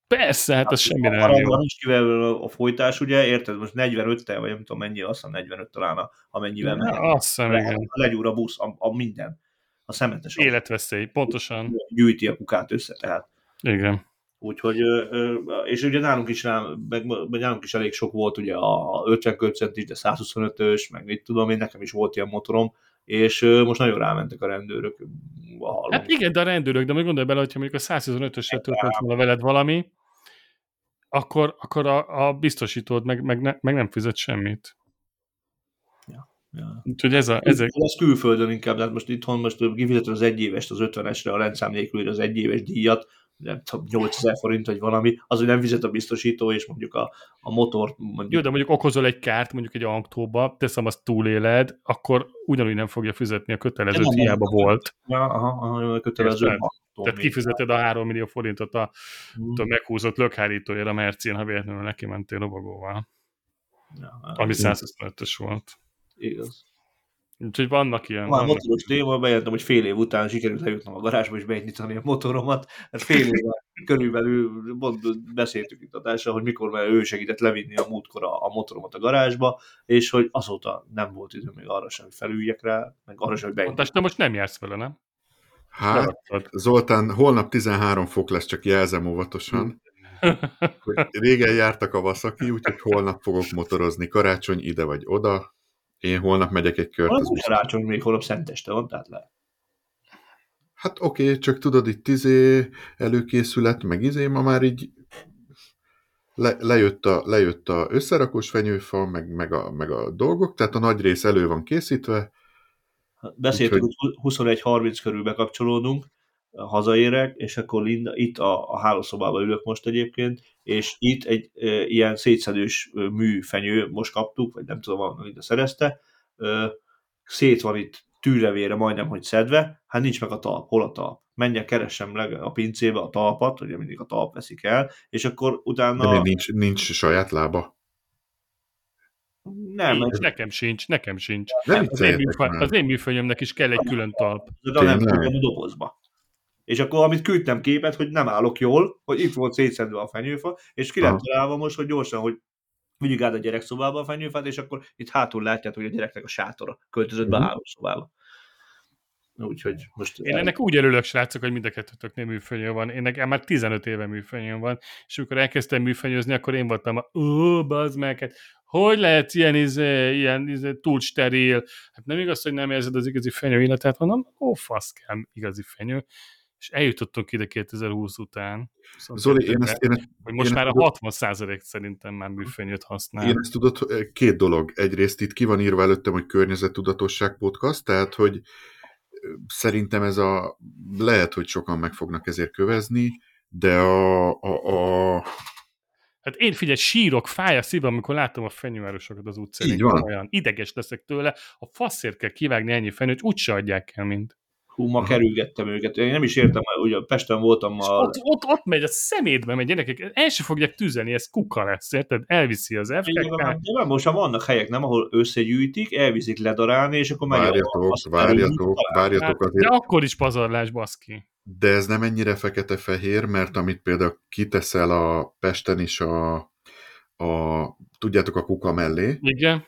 Persze, 0.06 0.54
hát, 0.54 0.62
hát 0.62 0.72
az 0.72 0.80
semmi 0.80 1.08
nem 1.08 1.30
jó. 1.30 1.56
Nincs 1.56 1.78
kivel 1.78 2.34
a 2.34 2.48
folytás, 2.48 3.00
ugye, 3.00 3.26
érted? 3.26 3.58
Most 3.58 3.72
45-tel, 3.74 4.36
vagy 4.40 4.48
nem 4.48 4.58
tudom 4.58 4.78
mennyi, 4.78 5.00
azt 5.00 5.14
hiszem 5.14 5.30
45 5.30 5.70
talán, 5.70 6.10
amennyivel 6.30 6.76
ja, 6.76 6.82
megy. 6.82 6.94
Azt 7.00 7.26
hiszem, 7.26 7.52
igen. 7.52 7.88
Legyúr 7.92 8.26
a 8.26 8.32
busz, 8.32 8.60
a, 8.60 8.74
a 8.78 8.96
minden. 8.96 9.40
A 9.86 9.92
szemetes 9.92 10.36
Életveszély, 10.36 11.06
pontosan. 11.06 11.74
Gyűjti 11.88 12.26
a 12.26 12.36
kukát 12.36 12.72
össze, 12.72 12.94
tehát. 13.00 13.28
Igen. 13.60 14.06
Úgyhogy, 14.38 14.76
és 15.64 15.82
ugye 15.82 15.98
nálunk 15.98 16.28
is, 16.28 16.42
meg, 16.88 17.06
meg 17.06 17.40
nálunk 17.40 17.64
is 17.64 17.74
elég 17.74 17.92
sok 17.92 18.12
volt 18.12 18.38
ugye 18.38 18.54
a 18.54 19.02
50 19.06 19.36
kötcent 19.36 19.76
is, 19.76 19.84
de 19.84 19.94
125-ös, 19.98 20.92
meg 20.92 21.04
mit 21.04 21.24
tudom 21.24 21.50
én, 21.50 21.56
nekem 21.56 21.82
is 21.82 21.90
volt 21.90 22.16
ilyen 22.16 22.28
motorom, 22.28 22.72
és 23.04 23.40
most 23.40 23.78
nagyon 23.80 23.98
rámentek 23.98 24.42
a 24.42 24.46
rendőrök. 24.46 24.96
A 25.58 25.94
hát 25.94 26.08
igen, 26.08 26.32
de 26.32 26.40
a 26.40 26.42
rendőrök, 26.42 26.86
de 26.86 26.92
még 26.92 27.04
gondolj 27.04 27.26
bele, 27.26 27.40
hogyha 27.40 27.58
mondjuk 27.58 27.82
a 27.82 27.84
125-ösre 27.94 28.60
történt 28.60 28.96
volna 28.98 29.16
veled 29.16 29.40
valami, 29.40 29.90
akkor, 31.08 31.54
akkor 31.58 31.86
a, 31.86 32.28
a 32.28 32.32
biztosítód 32.32 33.04
meg, 33.04 33.22
meg, 33.22 33.40
ne, 33.40 33.54
meg 33.60 33.74
nem 33.74 33.90
fizet 33.90 34.16
semmit. 34.16 34.76
Ja. 36.56 36.82
Úgyhogy 36.84 37.14
ez 37.14 37.28
a... 37.28 37.40
Ez, 37.42 37.60
ez 37.60 37.94
külföldön 37.98 38.50
inkább, 38.50 38.76
tehát 38.76 38.92
most 38.92 39.08
itthon 39.08 39.40
most 39.40 39.74
kifizeted 39.74 40.12
az 40.12 40.22
egyéves, 40.22 40.70
az 40.70 40.78
50-esre 40.80 41.32
a 41.32 41.36
rendszám 41.36 41.70
nélkül 41.70 42.08
az 42.08 42.18
egyéves 42.18 42.62
díjat, 42.62 43.06
nem 43.36 43.62
tudom, 43.64 43.84
8000 43.88 44.36
forint, 44.38 44.66
vagy 44.66 44.78
valami, 44.78 45.16
az, 45.26 45.38
hogy 45.38 45.46
nem 45.46 45.60
fizet 45.60 45.84
a 45.84 45.88
biztosító, 45.90 46.52
és 46.52 46.66
mondjuk 46.66 46.94
a, 46.94 47.12
a 47.40 47.52
motor... 47.52 47.94
Mondjuk... 47.96 48.32
Jó, 48.32 48.40
de 48.40 48.48
mondjuk 48.48 48.70
okozol 48.70 49.06
egy 49.06 49.18
kárt, 49.18 49.52
mondjuk 49.52 49.74
egy 49.74 49.82
autóba, 49.82 50.56
teszem, 50.58 50.86
azt 50.86 51.04
túléled, 51.04 51.78
akkor 51.82 52.26
ugyanúgy 52.46 52.74
nem 52.74 52.86
fogja 52.86 53.12
fizetni 53.12 53.52
a 53.52 53.56
kötelező, 53.56 54.02
nem, 54.02 54.12
hiába 54.12 54.50
nem, 54.50 54.64
volt. 54.64 54.94
Ja, 55.06 55.24
aha, 55.24 55.48
aha, 55.48 55.92
a 55.92 56.00
kötelező. 56.00 56.58
Tehát 57.02 57.18
kifizeted 57.18 57.70
a 57.70 57.76
3 57.76 58.06
millió 58.06 58.26
forintot 58.26 58.74
a, 58.74 58.90
hmm. 59.34 59.52
a 59.56 59.64
meghúzott 59.64 60.16
lökhárítóért 60.16 60.86
a 60.86 60.92
Mercén, 60.92 61.34
ha 61.34 61.44
véletlenül 61.44 61.82
neki 61.82 62.06
mentél 62.06 62.38
lovagóval. 62.38 63.08
Ja, 64.00 64.34
ami 64.34 64.52
125-ös 64.56 65.34
volt. 65.38 65.78
Igaz. 66.16 66.64
Úgyhogy 67.38 67.68
vannak 67.68 68.08
ilyen. 68.08 68.28
Van 68.28 68.46
motoros 68.46 68.82
téma, 68.82 69.18
bejelentem, 69.18 69.52
hogy 69.52 69.62
fél 69.62 69.86
év 69.86 69.96
után 69.96 70.28
sikerült 70.28 70.62
eljutnom 70.62 70.94
a 70.94 71.00
garázsba 71.00 71.36
és 71.36 71.44
beindítani 71.44 71.96
a 71.96 72.00
motoromat. 72.04 72.66
Hát 72.90 73.02
fél 73.02 73.26
év 73.26 73.32
körülbelül 73.84 74.74
mond, 74.78 74.98
beszéltük 75.34 75.82
itt 75.82 75.94
adással, 75.94 76.32
hogy 76.32 76.42
mikor 76.42 76.70
már 76.70 76.88
ő 76.88 77.02
segített 77.02 77.38
levinni 77.38 77.76
a 77.76 77.86
múltkor 77.88 78.24
a, 78.24 78.44
a 78.44 78.48
motoromat 78.48 78.94
a 78.94 78.98
garázsba, 78.98 79.60
és 79.86 80.10
hogy 80.10 80.28
azóta 80.30 80.86
nem 80.94 81.12
volt 81.12 81.32
idő 81.34 81.52
még 81.54 81.68
arra 81.68 81.88
sem, 81.88 82.04
hogy 82.04 82.14
felüljek 82.14 82.62
rá, 82.62 82.94
meg 83.04 83.16
arra 83.18 83.36
sem, 83.36 83.46
hogy 83.48 83.56
beindítsam. 83.56 83.90
De 83.94 84.00
most 84.00 84.18
nem 84.18 84.34
jársz 84.34 84.58
vele, 84.58 84.76
nem? 84.76 84.98
Hát, 85.68 86.20
Zoltán, 86.50 87.10
holnap 87.10 87.48
13 87.48 88.06
fok 88.06 88.30
lesz, 88.30 88.46
csak 88.46 88.64
jelzem 88.64 89.06
óvatosan. 89.06 89.82
hogy 90.84 91.06
régen 91.10 91.54
jártak 91.54 91.94
a 91.94 92.00
vaszaki, 92.00 92.50
úgyhogy 92.50 92.80
holnap 92.80 93.22
fogok 93.22 93.50
motorozni. 93.54 94.08
Karácsony 94.08 94.58
ide 94.60 94.84
vagy 94.84 95.02
oda, 95.04 95.55
én 96.06 96.20
holnap 96.20 96.50
megyek 96.50 96.78
egy 96.78 96.90
kört. 96.90 97.10
Az 97.10 97.40
karácsony 97.42 97.84
még 97.84 98.02
holnap 98.02 98.22
szenteste 98.22 98.72
van, 98.72 98.88
tehát 98.88 99.08
le. 99.08 99.30
Hát 100.74 101.00
oké, 101.00 101.22
okay, 101.22 101.38
csak 101.38 101.58
tudod, 101.58 101.86
itt 101.86 102.08
izé 102.08 102.68
előkészület, 102.96 103.82
meg 103.82 104.02
izé, 104.02 104.26
ma 104.26 104.42
már 104.42 104.62
így 104.62 104.90
le, 106.34 106.56
lejött, 106.58 107.06
a, 107.06 107.22
lejött 107.24 107.68
a 107.68 107.86
összerakós 107.90 108.50
fenyőfa, 108.50 109.06
meg, 109.06 109.34
meg, 109.34 109.52
a, 109.52 109.70
meg 109.70 109.90
a 109.90 110.10
dolgok, 110.10 110.54
tehát 110.54 110.74
a 110.74 110.78
nagy 110.78 111.00
rész 111.00 111.24
elő 111.24 111.46
van 111.46 111.64
készítve. 111.64 112.30
Beszéltük, 113.36 113.80
hogy 113.80 114.14
21-30 114.22 114.98
körül 115.02 115.22
bekapcsolódunk, 115.22 116.06
hazaérek, 116.56 117.36
és 117.36 117.56
akkor 117.56 117.82
Linda, 117.82 118.16
itt 118.16 118.38
a, 118.38 118.72
a 118.72 118.78
hálószobában 118.78 119.42
ülök 119.42 119.64
most 119.64 119.86
egyébként, 119.86 120.40
és 120.62 120.94
itt 120.98 121.24
egy 121.24 121.50
e, 121.54 121.86
ilyen 121.86 122.16
szétszedős 122.16 122.90
műfenyő, 122.92 123.88
most 123.90 124.12
kaptuk, 124.12 124.54
vagy 124.54 124.64
nem 124.64 124.80
tudom, 124.80 124.98
van, 124.98 125.24
Linda 125.24 125.42
szerezte, 125.42 126.00
e, 126.36 126.72
szét 127.24 127.60
van 127.60 127.76
itt 127.76 128.04
tűrevére 128.20 128.74
majdnem, 128.74 129.08
hogy 129.08 129.22
szedve, 129.22 129.82
hát 129.86 130.02
nincs 130.02 130.20
meg 130.20 130.30
a 130.30 130.38
talp, 130.38 130.68
hol 130.68 130.82
a 130.82 130.92
talp? 130.92 131.20
Menjek, 131.34 131.64
keressem 131.64 132.14
a 132.40 132.50
pincébe 132.50 132.98
a 132.98 133.08
talpat, 133.08 133.60
ugye 133.60 133.76
mindig 133.76 134.00
a 134.00 134.04
talp 134.04 134.34
veszik 134.34 134.64
el, 134.64 134.90
és 135.08 135.24
akkor 135.24 135.60
utána... 135.64 136.12
De 136.12 136.20
nincs, 136.20 136.52
nincs 136.52 136.80
saját 136.92 137.30
lába? 137.30 137.76
Nem, 139.74 139.96
nincs, 139.96 140.18
nekem 140.18 140.50
sincs, 140.50 140.88
nekem 140.88 141.16
sincs. 141.16 141.50
Nem 141.64 141.86
az, 141.88 142.00
én 142.00 142.14
műfaj, 142.14 142.48
az 142.48 142.72
én 142.72 142.84
műfajomnak 142.84 143.40
is 143.40 143.52
kell 143.52 143.70
egy 143.70 143.86
külön 143.88 144.10
talp. 144.10 144.48
De 144.60 144.82
nem 144.82 144.98
a 145.06 145.38
dobozba. 145.38 146.00
És 146.66 146.78
akkor, 146.78 147.04
amit 147.04 147.22
küldtem 147.22 147.60
képet, 147.60 147.94
hogy 147.94 148.10
nem 148.10 148.28
állok 148.28 148.58
jól, 148.58 149.00
hogy 149.04 149.20
itt 149.20 149.34
volt 149.34 149.52
szétszedve 149.52 150.00
a 150.00 150.08
fenyőfa, 150.08 150.58
és 150.74 150.92
ki 150.92 151.00
lett 151.00 151.18
találva 151.18 151.56
most, 151.56 151.76
hogy 151.76 151.86
gyorsan, 151.86 152.20
hogy 152.20 152.38
vigyük 152.98 153.20
át 153.20 153.34
a 153.34 153.38
gyerekszobába 153.38 154.00
a 154.00 154.04
fenyőfát, 154.04 154.46
és 154.46 154.58
akkor 154.58 154.82
itt 154.96 155.08
hátul 155.08 155.42
látjátok, 155.42 155.82
hogy 155.82 155.92
a 155.92 155.94
gyereknek 155.94 156.24
a 156.24 156.28
sátora 156.28 156.78
költözött 156.90 157.28
be 157.28 157.36
a 157.36 157.38
mhm. 157.38 157.48
hálószobába. 157.48 158.10
Úgyhogy 159.38 159.86
most... 159.94 160.18
Én 160.18 160.34
el... 160.34 160.40
ennek 160.40 160.60
úgy 160.60 160.76
örülök, 160.76 161.04
srácok, 161.04 161.42
hogy 161.42 161.52
mind 161.52 161.64
a 161.64 161.70
kettőtök 161.70 162.14
műfenyő 162.14 162.70
van. 162.70 162.90
Én 162.90 163.02
nekem 163.02 163.28
már 163.28 163.44
15 163.44 163.86
éve 163.86 164.06
műfenyőm 164.06 164.60
van, 164.60 164.78
és 165.06 165.18
amikor 165.18 165.38
elkezdtem 165.38 165.82
műfenyőzni, 165.82 166.32
akkor 166.32 166.54
én 166.54 166.66
voltam 166.66 166.96
a 166.96 167.18
ó, 167.18 167.66
bazd 167.66 167.98
meg, 167.98 168.18
hát 168.18 168.32
hogy 168.64 168.98
lehet 168.98 169.34
ilyen, 169.34 169.54
izé, 169.54 170.14
ilyen 170.16 170.48
izé, 170.48 170.74
túl 170.74 171.00
steril? 171.00 171.64
Hát 171.92 172.04
nem 172.04 172.18
igaz, 172.18 172.42
hogy 172.42 172.52
nem 172.52 172.70
érzed 172.70 172.94
az 172.94 173.06
igazi 173.06 173.30
fenyő 173.30 173.62
illetát, 173.62 173.96
hanem 173.96 174.26
ó, 174.40 174.54
fasz 174.54 174.90
kell 174.90 175.16
igazi 175.32 175.62
fenyő 175.66 176.04
és 176.66 176.72
eljutottunk 176.72 177.32
ide 177.32 177.46
2020 177.46 178.18
után. 178.18 178.70
Szóval 178.98 179.22
Zoli, 179.22 179.44
én 179.44 179.62
ezt, 179.62 179.82
én 179.82 179.90
ezt, 179.90 180.08
hogy 180.22 180.34
most 180.34 180.48
én 180.48 180.54
már 180.54 180.66
a 180.66 180.72
60 180.72 181.10
százalék 181.10 181.60
szerintem 181.60 182.14
már 182.14 182.28
műfenyőt 182.28 182.82
használ. 182.82 183.28
Én 183.28 183.38
ezt 183.38 183.52
tudod, 183.52 183.78
két 184.12 184.36
dolog. 184.36 184.72
Egyrészt 184.74 185.20
itt 185.20 185.32
ki 185.32 185.44
van 185.44 185.60
írva 185.60 185.82
előttem, 185.82 186.12
hogy 186.12 186.26
környezettudatosság 186.26 187.36
podcast, 187.36 187.84
tehát, 187.84 188.14
hogy 188.14 188.40
szerintem 189.46 190.02
ez 190.02 190.16
a, 190.16 190.58
lehet, 190.98 191.34
hogy 191.34 191.46
sokan 191.46 191.78
meg 191.78 191.92
fognak 191.92 192.26
ezért 192.26 192.52
kövezni, 192.52 193.20
de 193.48 193.78
a, 193.78 194.28
a, 194.40 195.16
a 195.16 195.24
Hát 196.20 196.36
én 196.36 196.52
figyelj, 196.52 196.76
sírok, 196.76 197.26
fáj 197.26 197.56
a 197.56 197.62
szívem, 197.62 197.92
amikor 197.92 198.14
látom 198.14 198.44
a 198.44 198.48
fenyővárosokat 198.48 199.26
az 199.26 199.36
utcán. 199.36 199.68
Így 199.68 199.82
van. 199.82 200.02
Olyan 200.02 200.26
ideges 200.30 200.72
leszek 200.72 201.04
tőle, 201.04 201.36
a 201.58 201.66
faszért 201.72 202.16
kell 202.16 202.30
kivágni 202.30 202.72
ennyi 202.72 202.90
fenyőt, 202.90 203.22
úgyse 203.22 203.52
adják 203.52 203.92
el, 203.94 204.04
mint. 204.04 204.36
Hú, 204.76 204.86
ma 204.86 205.02
kerülgettem 205.02 205.68
őket. 205.68 205.96
Én 205.96 206.10
nem 206.10 206.22
is 206.22 206.36
értem, 206.36 206.62
hogy 206.80 206.92
a 206.92 207.00
Pesten 207.00 207.40
voltam 207.40 207.80
a... 207.80 207.86
Ott, 207.86 208.14
ott, 208.22 208.44
ott 208.44 208.64
megy, 208.64 208.82
a 208.82 208.88
szemétbe 208.88 209.54
megy, 209.54 209.66
gyerekek, 209.66 210.10
el 210.14 210.28
se 210.28 210.42
fogják 210.42 210.74
tűzeni, 210.74 211.12
ez 211.12 211.30
kuka 211.30 211.64
lesz, 211.64 211.92
érted? 211.92 212.22
Elviszi 212.26 212.76
az 212.76 212.94
FKK. 213.02 213.36
De 213.76 213.84
most 213.84 214.04
már 214.04 214.14
vannak 214.14 214.44
helyek, 214.44 214.68
nem, 214.68 214.84
ahol 214.84 215.08
összegyűjtik, 215.10 215.94
elviszik 215.94 216.38
ledarálni, 216.38 216.98
és 216.98 217.10
akkor 217.10 217.28
megy 217.28 217.40
Várjatok, 217.40 217.74
a, 217.74 218.10
várjatok, 218.10 218.78
várjatok 218.94 219.26
hát, 219.26 219.40
azért. 219.40 219.68
De 219.68 219.74
akkor 219.74 220.02
is 220.02 220.16
pazarlás, 220.16 220.70
baszki. 220.70 221.28
De 221.42 221.68
ez 221.68 221.86
nem 221.86 222.02
ennyire 222.02 222.34
fekete-fehér, 222.34 223.24
mert 223.24 223.56
amit 223.56 223.82
például 223.82 224.20
kiteszel 224.28 224.90
a 224.90 225.36
Pesten 225.40 225.80
is 225.80 226.00
a, 226.00 226.34
a 227.16 227.76
tudjátok, 227.98 228.36
a 228.36 228.44
kuka 228.44 228.72
mellé. 228.72 229.18
Igen 229.20 229.64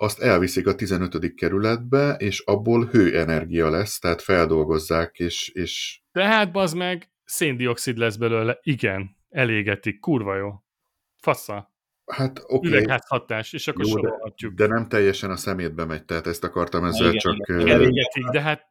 azt 0.00 0.20
elviszik 0.20 0.66
a 0.66 0.74
15. 0.74 1.34
kerületbe, 1.34 2.14
és 2.18 2.40
abból 2.40 2.86
hőenergia 2.86 3.70
lesz, 3.70 3.98
tehát 3.98 4.22
feldolgozzák, 4.22 5.18
és... 5.18 5.48
és... 5.48 6.00
Tehát, 6.12 6.52
bazd 6.52 6.76
meg, 6.76 7.10
széndiokszid 7.24 7.98
lesz 7.98 8.16
belőle. 8.16 8.58
Igen, 8.62 9.16
elégetik, 9.28 10.00
kurva 10.00 10.36
jó. 10.36 10.50
Fassa. 11.16 11.72
Hát 12.08 12.38
oké. 12.46 12.68
Okay. 12.68 12.70
Üvegházhatás, 12.70 13.52
és 13.52 13.68
akkor 13.68 13.84
Jó, 13.84 13.90
sorolhatjuk. 13.90 14.54
De, 14.54 14.66
de 14.66 14.74
nem 14.74 14.88
teljesen 14.88 15.30
a 15.30 15.36
szemétbe 15.36 15.84
megy, 15.84 16.04
tehát 16.04 16.26
ezt 16.26 16.44
akartam 16.44 16.84
ezzel 16.84 17.06
igen, 17.06 17.18
csak... 17.18 17.34
Igen, 17.46 17.68
elégetik, 17.68 18.24
de 18.24 18.40
hát 18.40 18.66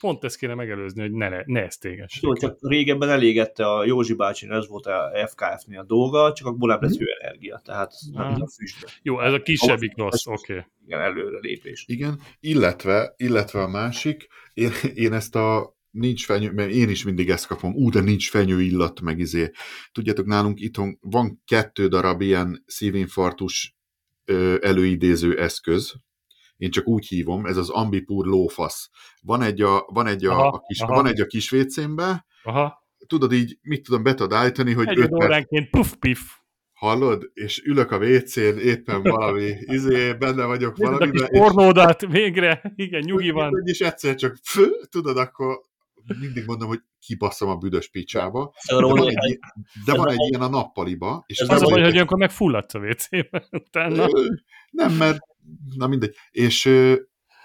pont 0.00 0.24
ezt 0.24 0.36
kéne 0.36 0.54
megelőzni, 0.54 1.00
hogy 1.00 1.12
ne, 1.12 1.42
ne 1.44 1.62
ezt 1.62 1.84
égessék. 1.84 2.22
Jó, 2.22 2.34
csak 2.34 2.56
régebben 2.60 3.08
elégette 3.08 3.72
a 3.72 3.84
Józsi 3.84 4.14
bácsi, 4.14 4.46
ez 4.50 4.68
volt 4.68 4.86
a 4.86 5.10
FKF-nél 5.26 5.78
a 5.78 5.84
dolga, 5.84 6.32
csak 6.32 6.46
abból 6.46 6.68
nem 6.68 6.78
lesz 6.80 6.96
hmm. 6.96 7.06
hőenergia, 7.06 7.60
tehát 7.64 7.92
nem 8.12 8.42
a 8.42 8.48
füstbe. 8.48 8.88
Jó, 9.02 9.20
ez 9.20 9.32
a 9.32 9.42
kisebbik 9.42 9.96
rossz, 9.96 10.26
oké. 10.26 10.52
Okay. 10.52 10.64
Igen, 10.86 11.00
előre 11.00 11.38
lépés. 11.38 11.84
Igen, 11.86 12.20
illetve, 12.40 13.14
illetve 13.16 13.62
a 13.62 13.68
másik, 13.68 14.28
én, 14.54 14.70
én 14.94 15.12
ezt 15.12 15.36
a 15.36 15.76
nincs 15.98 16.24
fenyő, 16.24 16.52
mert 16.52 16.70
én 16.70 16.88
is 16.88 17.04
mindig 17.04 17.30
ezt 17.30 17.46
kapom, 17.46 17.74
ú, 17.74 17.90
de 17.90 18.00
nincs 18.00 18.30
fenyő 18.30 18.62
illat, 18.62 19.00
meg 19.00 19.18
izé. 19.18 19.50
Tudjátok, 19.92 20.26
nálunk 20.26 20.60
itthon 20.60 20.98
van 21.00 21.42
kettő 21.44 21.88
darab 21.88 22.20
ilyen 22.20 22.62
szívinfarktus 22.66 23.76
előidéző 24.60 25.38
eszköz, 25.38 25.94
én 26.58 26.70
csak 26.70 26.86
úgy 26.86 27.06
hívom, 27.06 27.46
ez 27.46 27.56
az 27.56 27.70
Ambipur 27.70 28.26
lófasz. 28.26 28.90
Van 29.22 29.42
egy 29.42 29.60
a, 29.60 29.86
van 29.92 30.06
egy 30.06 30.24
a, 30.24 30.30
aha, 30.30 30.48
a 30.48 30.60
kis, 30.60 30.80
aha. 30.80 30.94
van 30.94 31.06
egy 31.06 31.20
a 31.20 31.26
kis 31.26 31.50
vécémbe, 31.50 32.26
aha. 32.42 32.86
tudod 33.06 33.32
így, 33.32 33.58
mit 33.62 33.82
tudom, 33.82 34.02
be 34.02 34.14
tudod 34.14 34.32
állítani, 34.32 34.72
hogy 34.72 34.88
egy 34.88 35.12
óránként 35.12 35.70
puff-piff. 35.70 36.18
Hallod? 36.72 37.30
És 37.34 37.62
ülök 37.64 37.90
a 37.90 37.98
WC-n, 37.98 38.58
éppen 38.58 39.02
valami, 39.02 39.52
izé, 39.76 40.12
benne 40.12 40.44
vagyok 40.44 40.76
valami. 40.76 41.06
A 41.06 41.10
kis 41.10 41.38
pornódat, 41.38 42.00
végre, 42.00 42.72
igen, 42.76 43.02
nyugi 43.04 43.30
van. 43.30 43.62
És 43.64 43.80
egyszer 43.80 44.14
csak, 44.14 44.36
fő, 44.42 44.70
tudod, 44.90 45.16
akkor 45.16 45.60
mindig 46.20 46.44
mondom, 46.46 46.68
hogy 46.68 46.80
kibasszom 46.98 47.48
a 47.48 47.56
büdös 47.56 47.88
picsába. 47.88 48.54
De 48.68 48.80
van 48.80 49.08
egy, 49.08 49.38
de 49.84 49.94
van 49.94 50.08
egy 50.08 50.28
ilyen 50.28 50.42
a 50.42 50.48
nappaliba. 50.48 51.24
És 51.26 51.40
az, 51.40 51.48
az 51.48 51.62
a 51.62 51.66
baj, 51.66 51.82
hogy 51.82 51.98
akkor 51.98 52.18
meg 52.18 52.30
fulladsz 52.30 52.74
a 52.74 52.78
WC-ben 52.78 53.44
utána. 53.50 54.06
Nem, 54.70 54.92
mert 54.92 55.18
na 55.76 55.86
mindegy. 55.86 56.16
És 56.30 56.70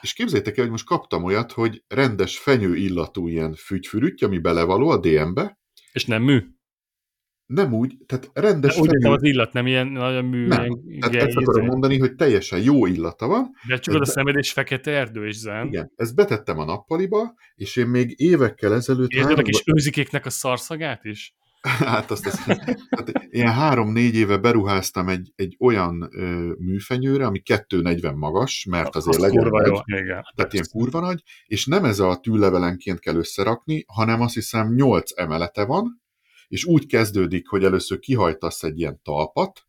és 0.03 0.13
képzeljétek 0.13 0.57
el, 0.57 0.63
hogy 0.63 0.71
most 0.71 0.85
kaptam 0.85 1.23
olyat, 1.23 1.51
hogy 1.51 1.83
rendes 1.87 2.37
fenyő 2.37 2.75
illatú 2.75 3.27
ilyen 3.27 3.53
fügyfürüty, 3.53 4.25
ami 4.25 4.37
belevaló 4.37 4.89
a 4.89 4.99
DM-be. 4.99 5.59
És 5.91 6.05
nem 6.05 6.21
mű? 6.21 6.45
Nem 7.53 7.73
úgy, 7.73 7.97
tehát 8.05 8.29
rendes 8.33 8.77
Úgy 8.77 8.89
fenyő... 8.89 9.13
az 9.13 9.23
illat 9.23 9.53
nem 9.53 9.67
ilyen 9.67 9.87
nagyon 9.87 10.25
mű. 10.25 10.47
Nem, 10.47 10.81
ilyen, 10.87 10.99
tehát 10.99 11.27
ezt 11.27 11.37
akarom 11.37 11.65
mondani, 11.65 11.99
hogy 11.99 12.15
teljesen 12.15 12.61
jó 12.61 12.85
illata 12.85 13.27
van. 13.27 13.51
De 13.67 13.77
csak 13.77 14.01
a 14.01 14.05
szemed 14.05 14.35
és 14.35 14.51
fekete 14.51 14.91
erdő 14.91 15.27
és 15.27 15.35
zen. 15.35 15.67
Igen, 15.67 15.91
ezt 15.95 16.15
betettem 16.15 16.59
a 16.59 16.65
nappaliba, 16.65 17.33
és 17.55 17.75
én 17.75 17.87
még 17.87 18.13
évekkel 18.17 18.73
ezelőtt... 18.73 19.09
Érted 19.09 19.37
a 19.37 19.41
kis 19.41 19.63
őzikéknek 19.65 20.25
a 20.25 20.29
szarszagát 20.29 21.03
is? 21.03 21.35
Hát 21.85 22.11
azt, 22.11 22.25
azt 22.25 22.39
hát 22.89 23.11
ilyen 23.29 23.53
három-négy 23.53 24.15
éve 24.15 24.37
beruháztam 24.37 25.09
egy, 25.09 25.31
egy 25.35 25.55
olyan 25.59 26.09
ö, 26.11 26.51
műfenyőre, 26.59 27.25
ami 27.25 27.41
2,40 27.45 28.15
magas, 28.15 28.65
mert 28.69 28.95
azért 28.95 29.15
az 29.15 29.21
legyen 29.21 29.47
nagy, 29.49 29.81
igen. 29.85 30.23
tehát 30.35 30.53
ilyen 30.53 30.65
kurva 30.71 30.99
nagy, 30.99 31.23
és 31.45 31.65
nem 31.65 31.85
ez 31.85 31.99
a 31.99 32.19
tűlevelenként 32.21 32.99
kell 32.99 33.15
összerakni, 33.15 33.83
hanem 33.87 34.21
azt 34.21 34.33
hiszem 34.33 34.73
8 34.73 35.19
emelete 35.19 35.65
van, 35.65 36.02
és 36.47 36.65
úgy 36.65 36.85
kezdődik, 36.85 37.47
hogy 37.47 37.63
először 37.63 37.99
kihajtasz 37.99 38.63
egy 38.63 38.79
ilyen 38.79 38.99
talpat, 39.03 39.67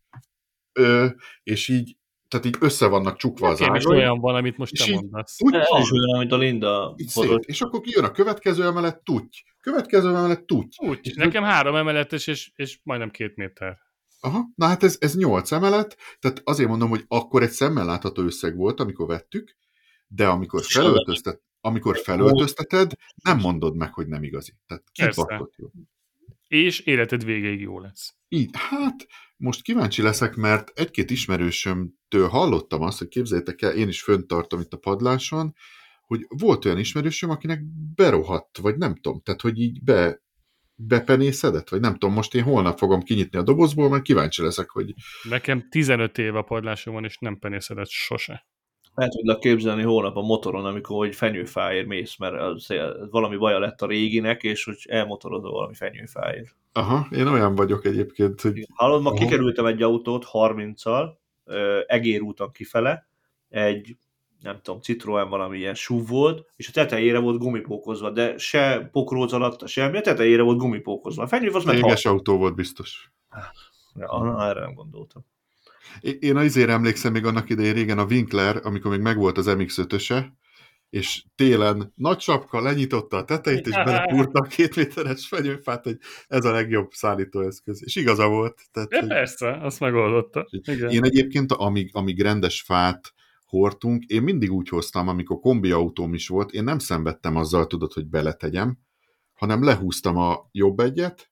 ö, 0.73 1.07
és 1.43 1.69
így 1.69 1.97
tehát 2.29 2.47
így 2.47 2.57
össze 2.61 2.87
vannak 2.87 3.17
csukva 3.17 3.49
az 3.49 3.63
ágai. 3.63 3.77
is 3.79 3.85
olyan 3.85 4.21
van, 4.21 4.35
amit 4.35 4.57
most 4.57 4.85
te 4.85 4.93
mondasz. 4.93 5.41
Úgy, 5.41 5.55
ez 5.55 5.67
is 5.81 5.91
olyan, 5.91 6.15
amit 6.15 6.33
a 6.33 6.37
Linda 6.37 6.95
szét, 7.07 7.45
És 7.45 7.61
akkor 7.61 7.81
kijön 7.81 8.05
a 8.05 8.11
következő 8.11 8.65
emelet, 8.65 9.03
tudj. 9.03 9.43
Következő 9.61 10.09
emelet, 10.09 10.45
tudj. 10.45 10.77
Úgy. 10.87 11.13
Nekem 11.15 11.43
három 11.43 11.75
emeletes, 11.75 12.27
és, 12.27 12.53
és 12.55 12.79
majdnem 12.83 13.11
két 13.11 13.37
méter. 13.37 13.79
Aha, 14.21 14.45
na 14.55 14.67
hát 14.67 14.83
ez, 14.83 14.97
ez 15.01 15.17
nyolc 15.17 15.53
emelet, 15.53 15.97
tehát 16.21 16.41
azért 16.45 16.69
mondom, 16.69 16.89
hogy 16.89 17.05
akkor 17.09 17.43
egy 17.43 17.51
szemmel 17.51 17.85
látható 17.85 18.23
összeg 18.23 18.57
volt, 18.57 18.81
amikor 18.81 19.07
vettük, 19.07 19.57
de 20.07 20.27
amikor 20.27 20.63
felöltöztet, 20.63 21.43
amikor 21.61 21.99
felöltözteted, 21.99 22.93
nem 23.23 23.39
mondod 23.39 23.77
meg, 23.77 23.95
hogy 23.95 24.07
nem 24.07 24.23
igazi. 24.23 24.53
Tehát 24.67 24.85
kibakott 24.93 25.55
jó. 25.57 25.69
És 26.47 26.81
életed 26.81 27.25
végéig 27.25 27.61
jó 27.61 27.81
lesz. 27.81 28.15
Így, 28.29 28.51
hát 28.53 29.07
most 29.37 29.63
kíváncsi 29.63 30.03
leszek, 30.03 30.35
mert 30.35 30.71
egy-két 30.75 31.11
ismerősömtől 31.11 32.29
hallottam 32.29 32.83
azt, 32.83 32.99
hogy 32.99 33.09
képzeljétek 33.09 33.63
el, 33.63 33.73
én 33.73 33.89
is 33.89 34.03
fönt 34.03 34.27
tartom 34.27 34.61
itt 34.61 34.73
a 34.73 34.79
padláson, 34.79 35.55
hogy 36.07 36.27
volt 36.29 36.65
olyan 36.65 36.79
ismerősöm, 36.79 37.31
akinek 37.31 37.61
berohadt, 37.95 38.59
vagy 38.59 38.77
nem 38.77 38.95
tudom, 38.95 39.21
tehát 39.21 39.41
hogy 39.41 39.61
így 39.61 39.83
be, 39.83 40.23
bepenészedett, 40.75 41.69
vagy 41.69 41.81
nem 41.81 41.93
tudom, 41.93 42.15
most 42.15 42.35
én 42.35 42.43
holnap 42.43 42.79
fogom 42.79 43.03
kinyitni 43.03 43.39
a 43.39 43.43
dobozból, 43.43 43.89
mert 43.89 44.03
kíváncsi 44.03 44.43
leszek, 44.43 44.71
hogy... 44.71 44.95
Nekem 45.23 45.69
15 45.69 46.19
év 46.19 46.37
a 46.37 46.43
padlásom 46.43 46.95
van, 46.95 47.05
és 47.05 47.19
nem 47.19 47.39
penészedett 47.39 47.89
sose. 47.89 48.47
El 48.95 49.09
tudlak 49.09 49.41
képzelni 49.41 49.83
hónap 49.83 50.17
a 50.17 50.23
motoron, 50.23 50.65
amikor 50.65 50.97
hogy 50.97 51.15
fenyőfáért 51.15 51.87
mész, 51.87 52.17
mert 52.17 52.41
az, 52.41 52.67
valami 53.11 53.37
baja 53.37 53.59
lett 53.59 53.83
a 53.83 53.87
réginek, 53.87 54.43
és 54.43 54.65
hogy 54.65 54.77
elmotorozol 54.89 55.53
valami 55.53 55.75
fenyőfáért. 55.75 56.57
Aha, 56.73 57.07
én 57.11 57.27
olyan 57.27 57.55
vagyok 57.55 57.85
egyébként, 57.85 58.41
hogy... 58.41 58.67
Hallod, 58.75 59.03
ma 59.03 59.11
Aha. 59.11 59.19
kikerültem 59.19 59.67
egy 59.67 59.83
autót 59.83 60.27
30-al, 60.33 61.09
Egér 61.87 62.21
úton 62.21 62.51
kifele, 62.53 63.07
egy 63.49 63.97
nem 64.41 64.61
tudom, 64.63 64.81
Citroen 64.81 65.29
valami 65.29 65.59
ilyen 65.59 65.75
SUV 65.75 66.09
volt, 66.09 66.47
és 66.57 66.69
a 66.69 66.73
tetejére 66.73 67.19
volt 67.19 67.39
gumipókozva, 67.39 68.11
de 68.11 68.39
se 68.39 68.89
pokróz 68.93 69.33
alatt, 69.33 69.69
semmi, 69.69 69.97
a 69.97 70.01
tetejére 70.01 70.43
volt 70.43 70.59
gumipókozva. 70.59 71.23
A 71.23 71.27
fenyő 71.27 71.51
az 71.51 71.65
meg 71.65 71.85
autó 72.03 72.37
volt 72.37 72.55
biztos. 72.55 73.13
Ja, 73.95 74.47
erre 74.49 74.61
nem 74.61 74.75
gondoltam. 74.75 75.25
Én 76.19 76.37
azért 76.37 76.69
emlékszem 76.69 77.13
még 77.13 77.25
annak 77.25 77.51
idején 77.51 77.75
régen 77.75 77.99
a 77.99 78.05
Winkler, 78.05 78.61
amikor 78.63 78.91
még 78.91 79.01
megvolt 79.01 79.39
az 79.39 79.47
MX-5-öse, 79.49 80.27
és 80.91 81.25
télen 81.35 81.93
nagy 81.95 82.21
sapka 82.21 82.61
lenyitotta 82.61 83.17
a 83.17 83.25
tetejét, 83.25 83.67
és 83.67 83.75
belepúrta 83.75 84.39
a 84.39 84.47
két 84.47 84.77
méteres 84.77 85.29
fenyőfát, 85.29 85.85
hogy 85.85 85.97
ez 86.27 86.45
a 86.45 86.53
legjobb 86.53 86.91
szállítóeszköz. 86.91 87.83
És 87.85 87.97
igaza 87.97 88.29
volt. 88.29 88.61
Tehát, 88.73 88.93
ja, 88.93 88.99
hogy... 88.99 89.09
persze, 89.09 89.59
azt 89.63 89.81
megoldotta. 89.81 90.47
Igen. 90.51 90.91
Én 90.91 91.05
egyébként, 91.05 91.53
amíg, 91.53 91.91
amíg 91.93 92.21
rendes 92.21 92.63
fát 92.63 93.15
hordtunk, 93.45 94.05
én 94.05 94.23
mindig 94.23 94.53
úgy 94.53 94.69
hoztam, 94.69 95.09
amikor 95.09 95.39
kombi 95.39 95.71
autóm 95.71 96.15
is 96.15 96.29
volt, 96.29 96.53
én 96.53 96.65
nem 96.65 96.79
szenvedtem 96.79 97.37
azzal, 97.37 97.67
tudod, 97.67 97.93
hogy 97.93 98.07
beletegyem, 98.07 98.79
hanem 99.33 99.65
lehúztam 99.65 100.17
a 100.17 100.49
jobb 100.53 100.79
egyet, 100.81 101.31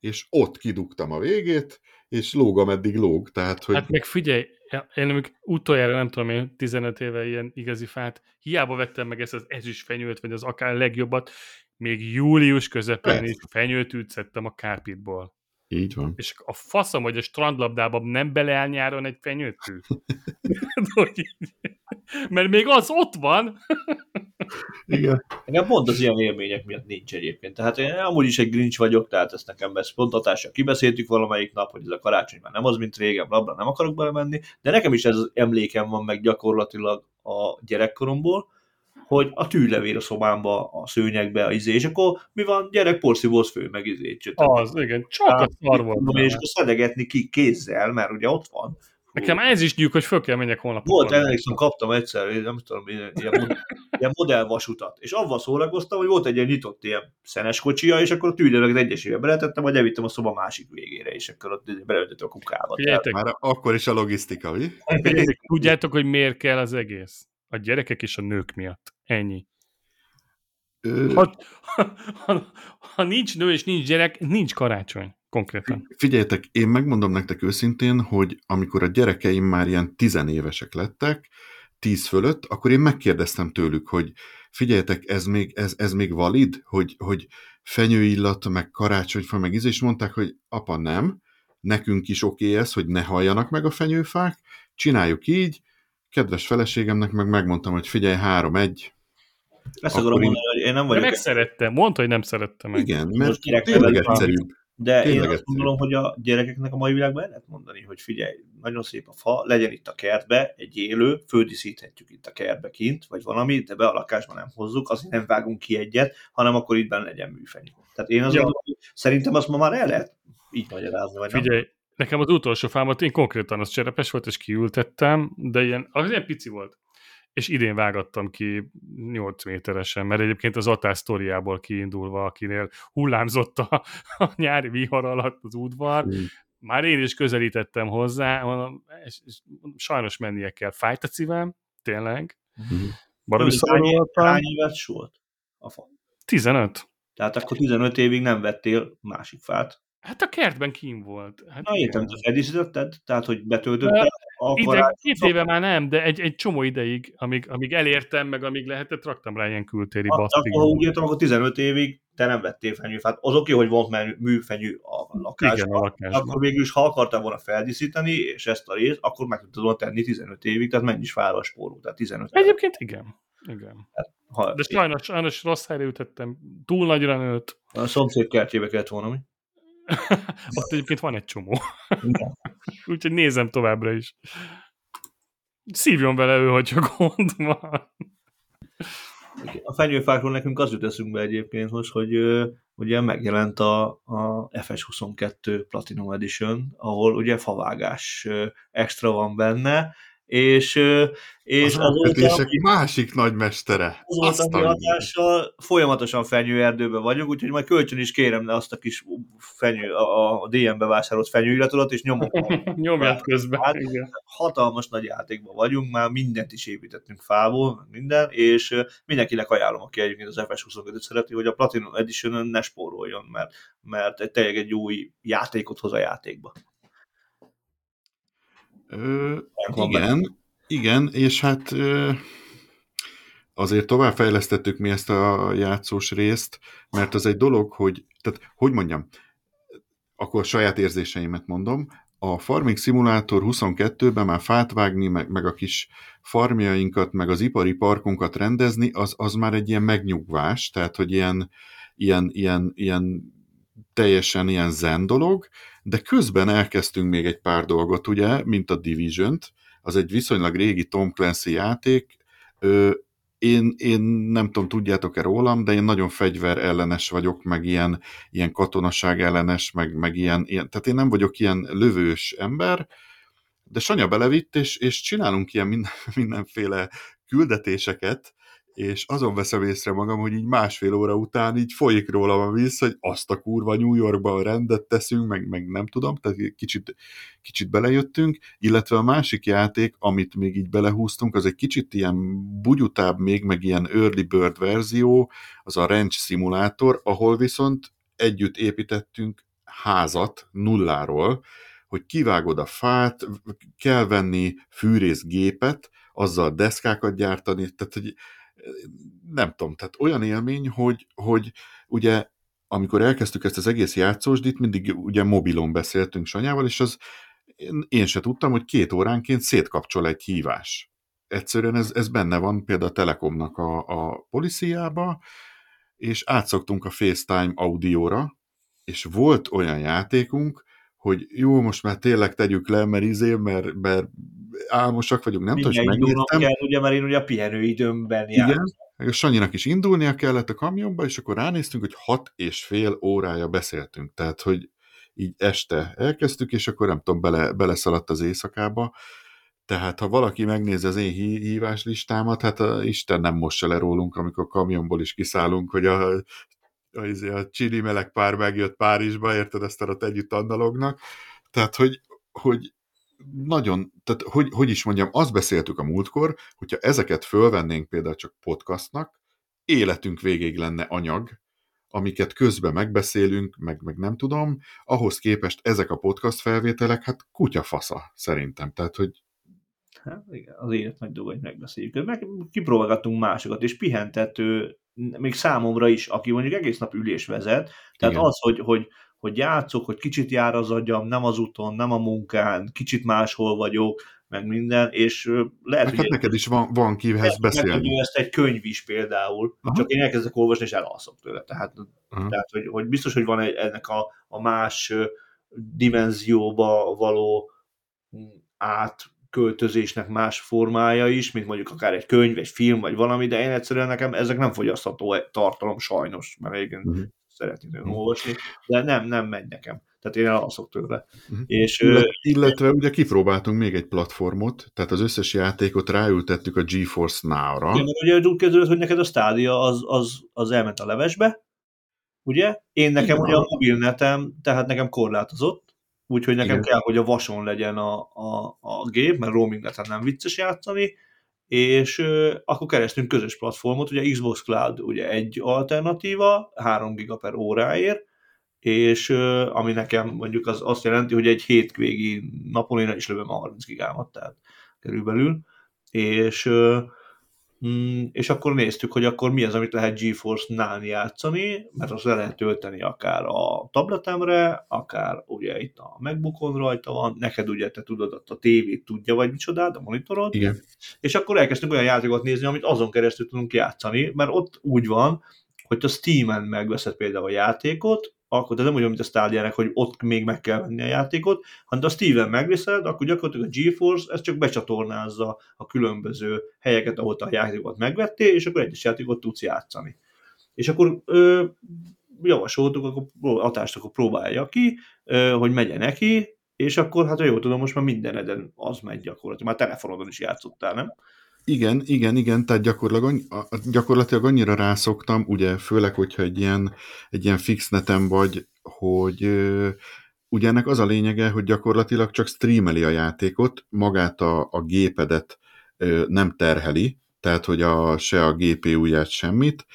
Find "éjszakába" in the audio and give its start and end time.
348.20-348.94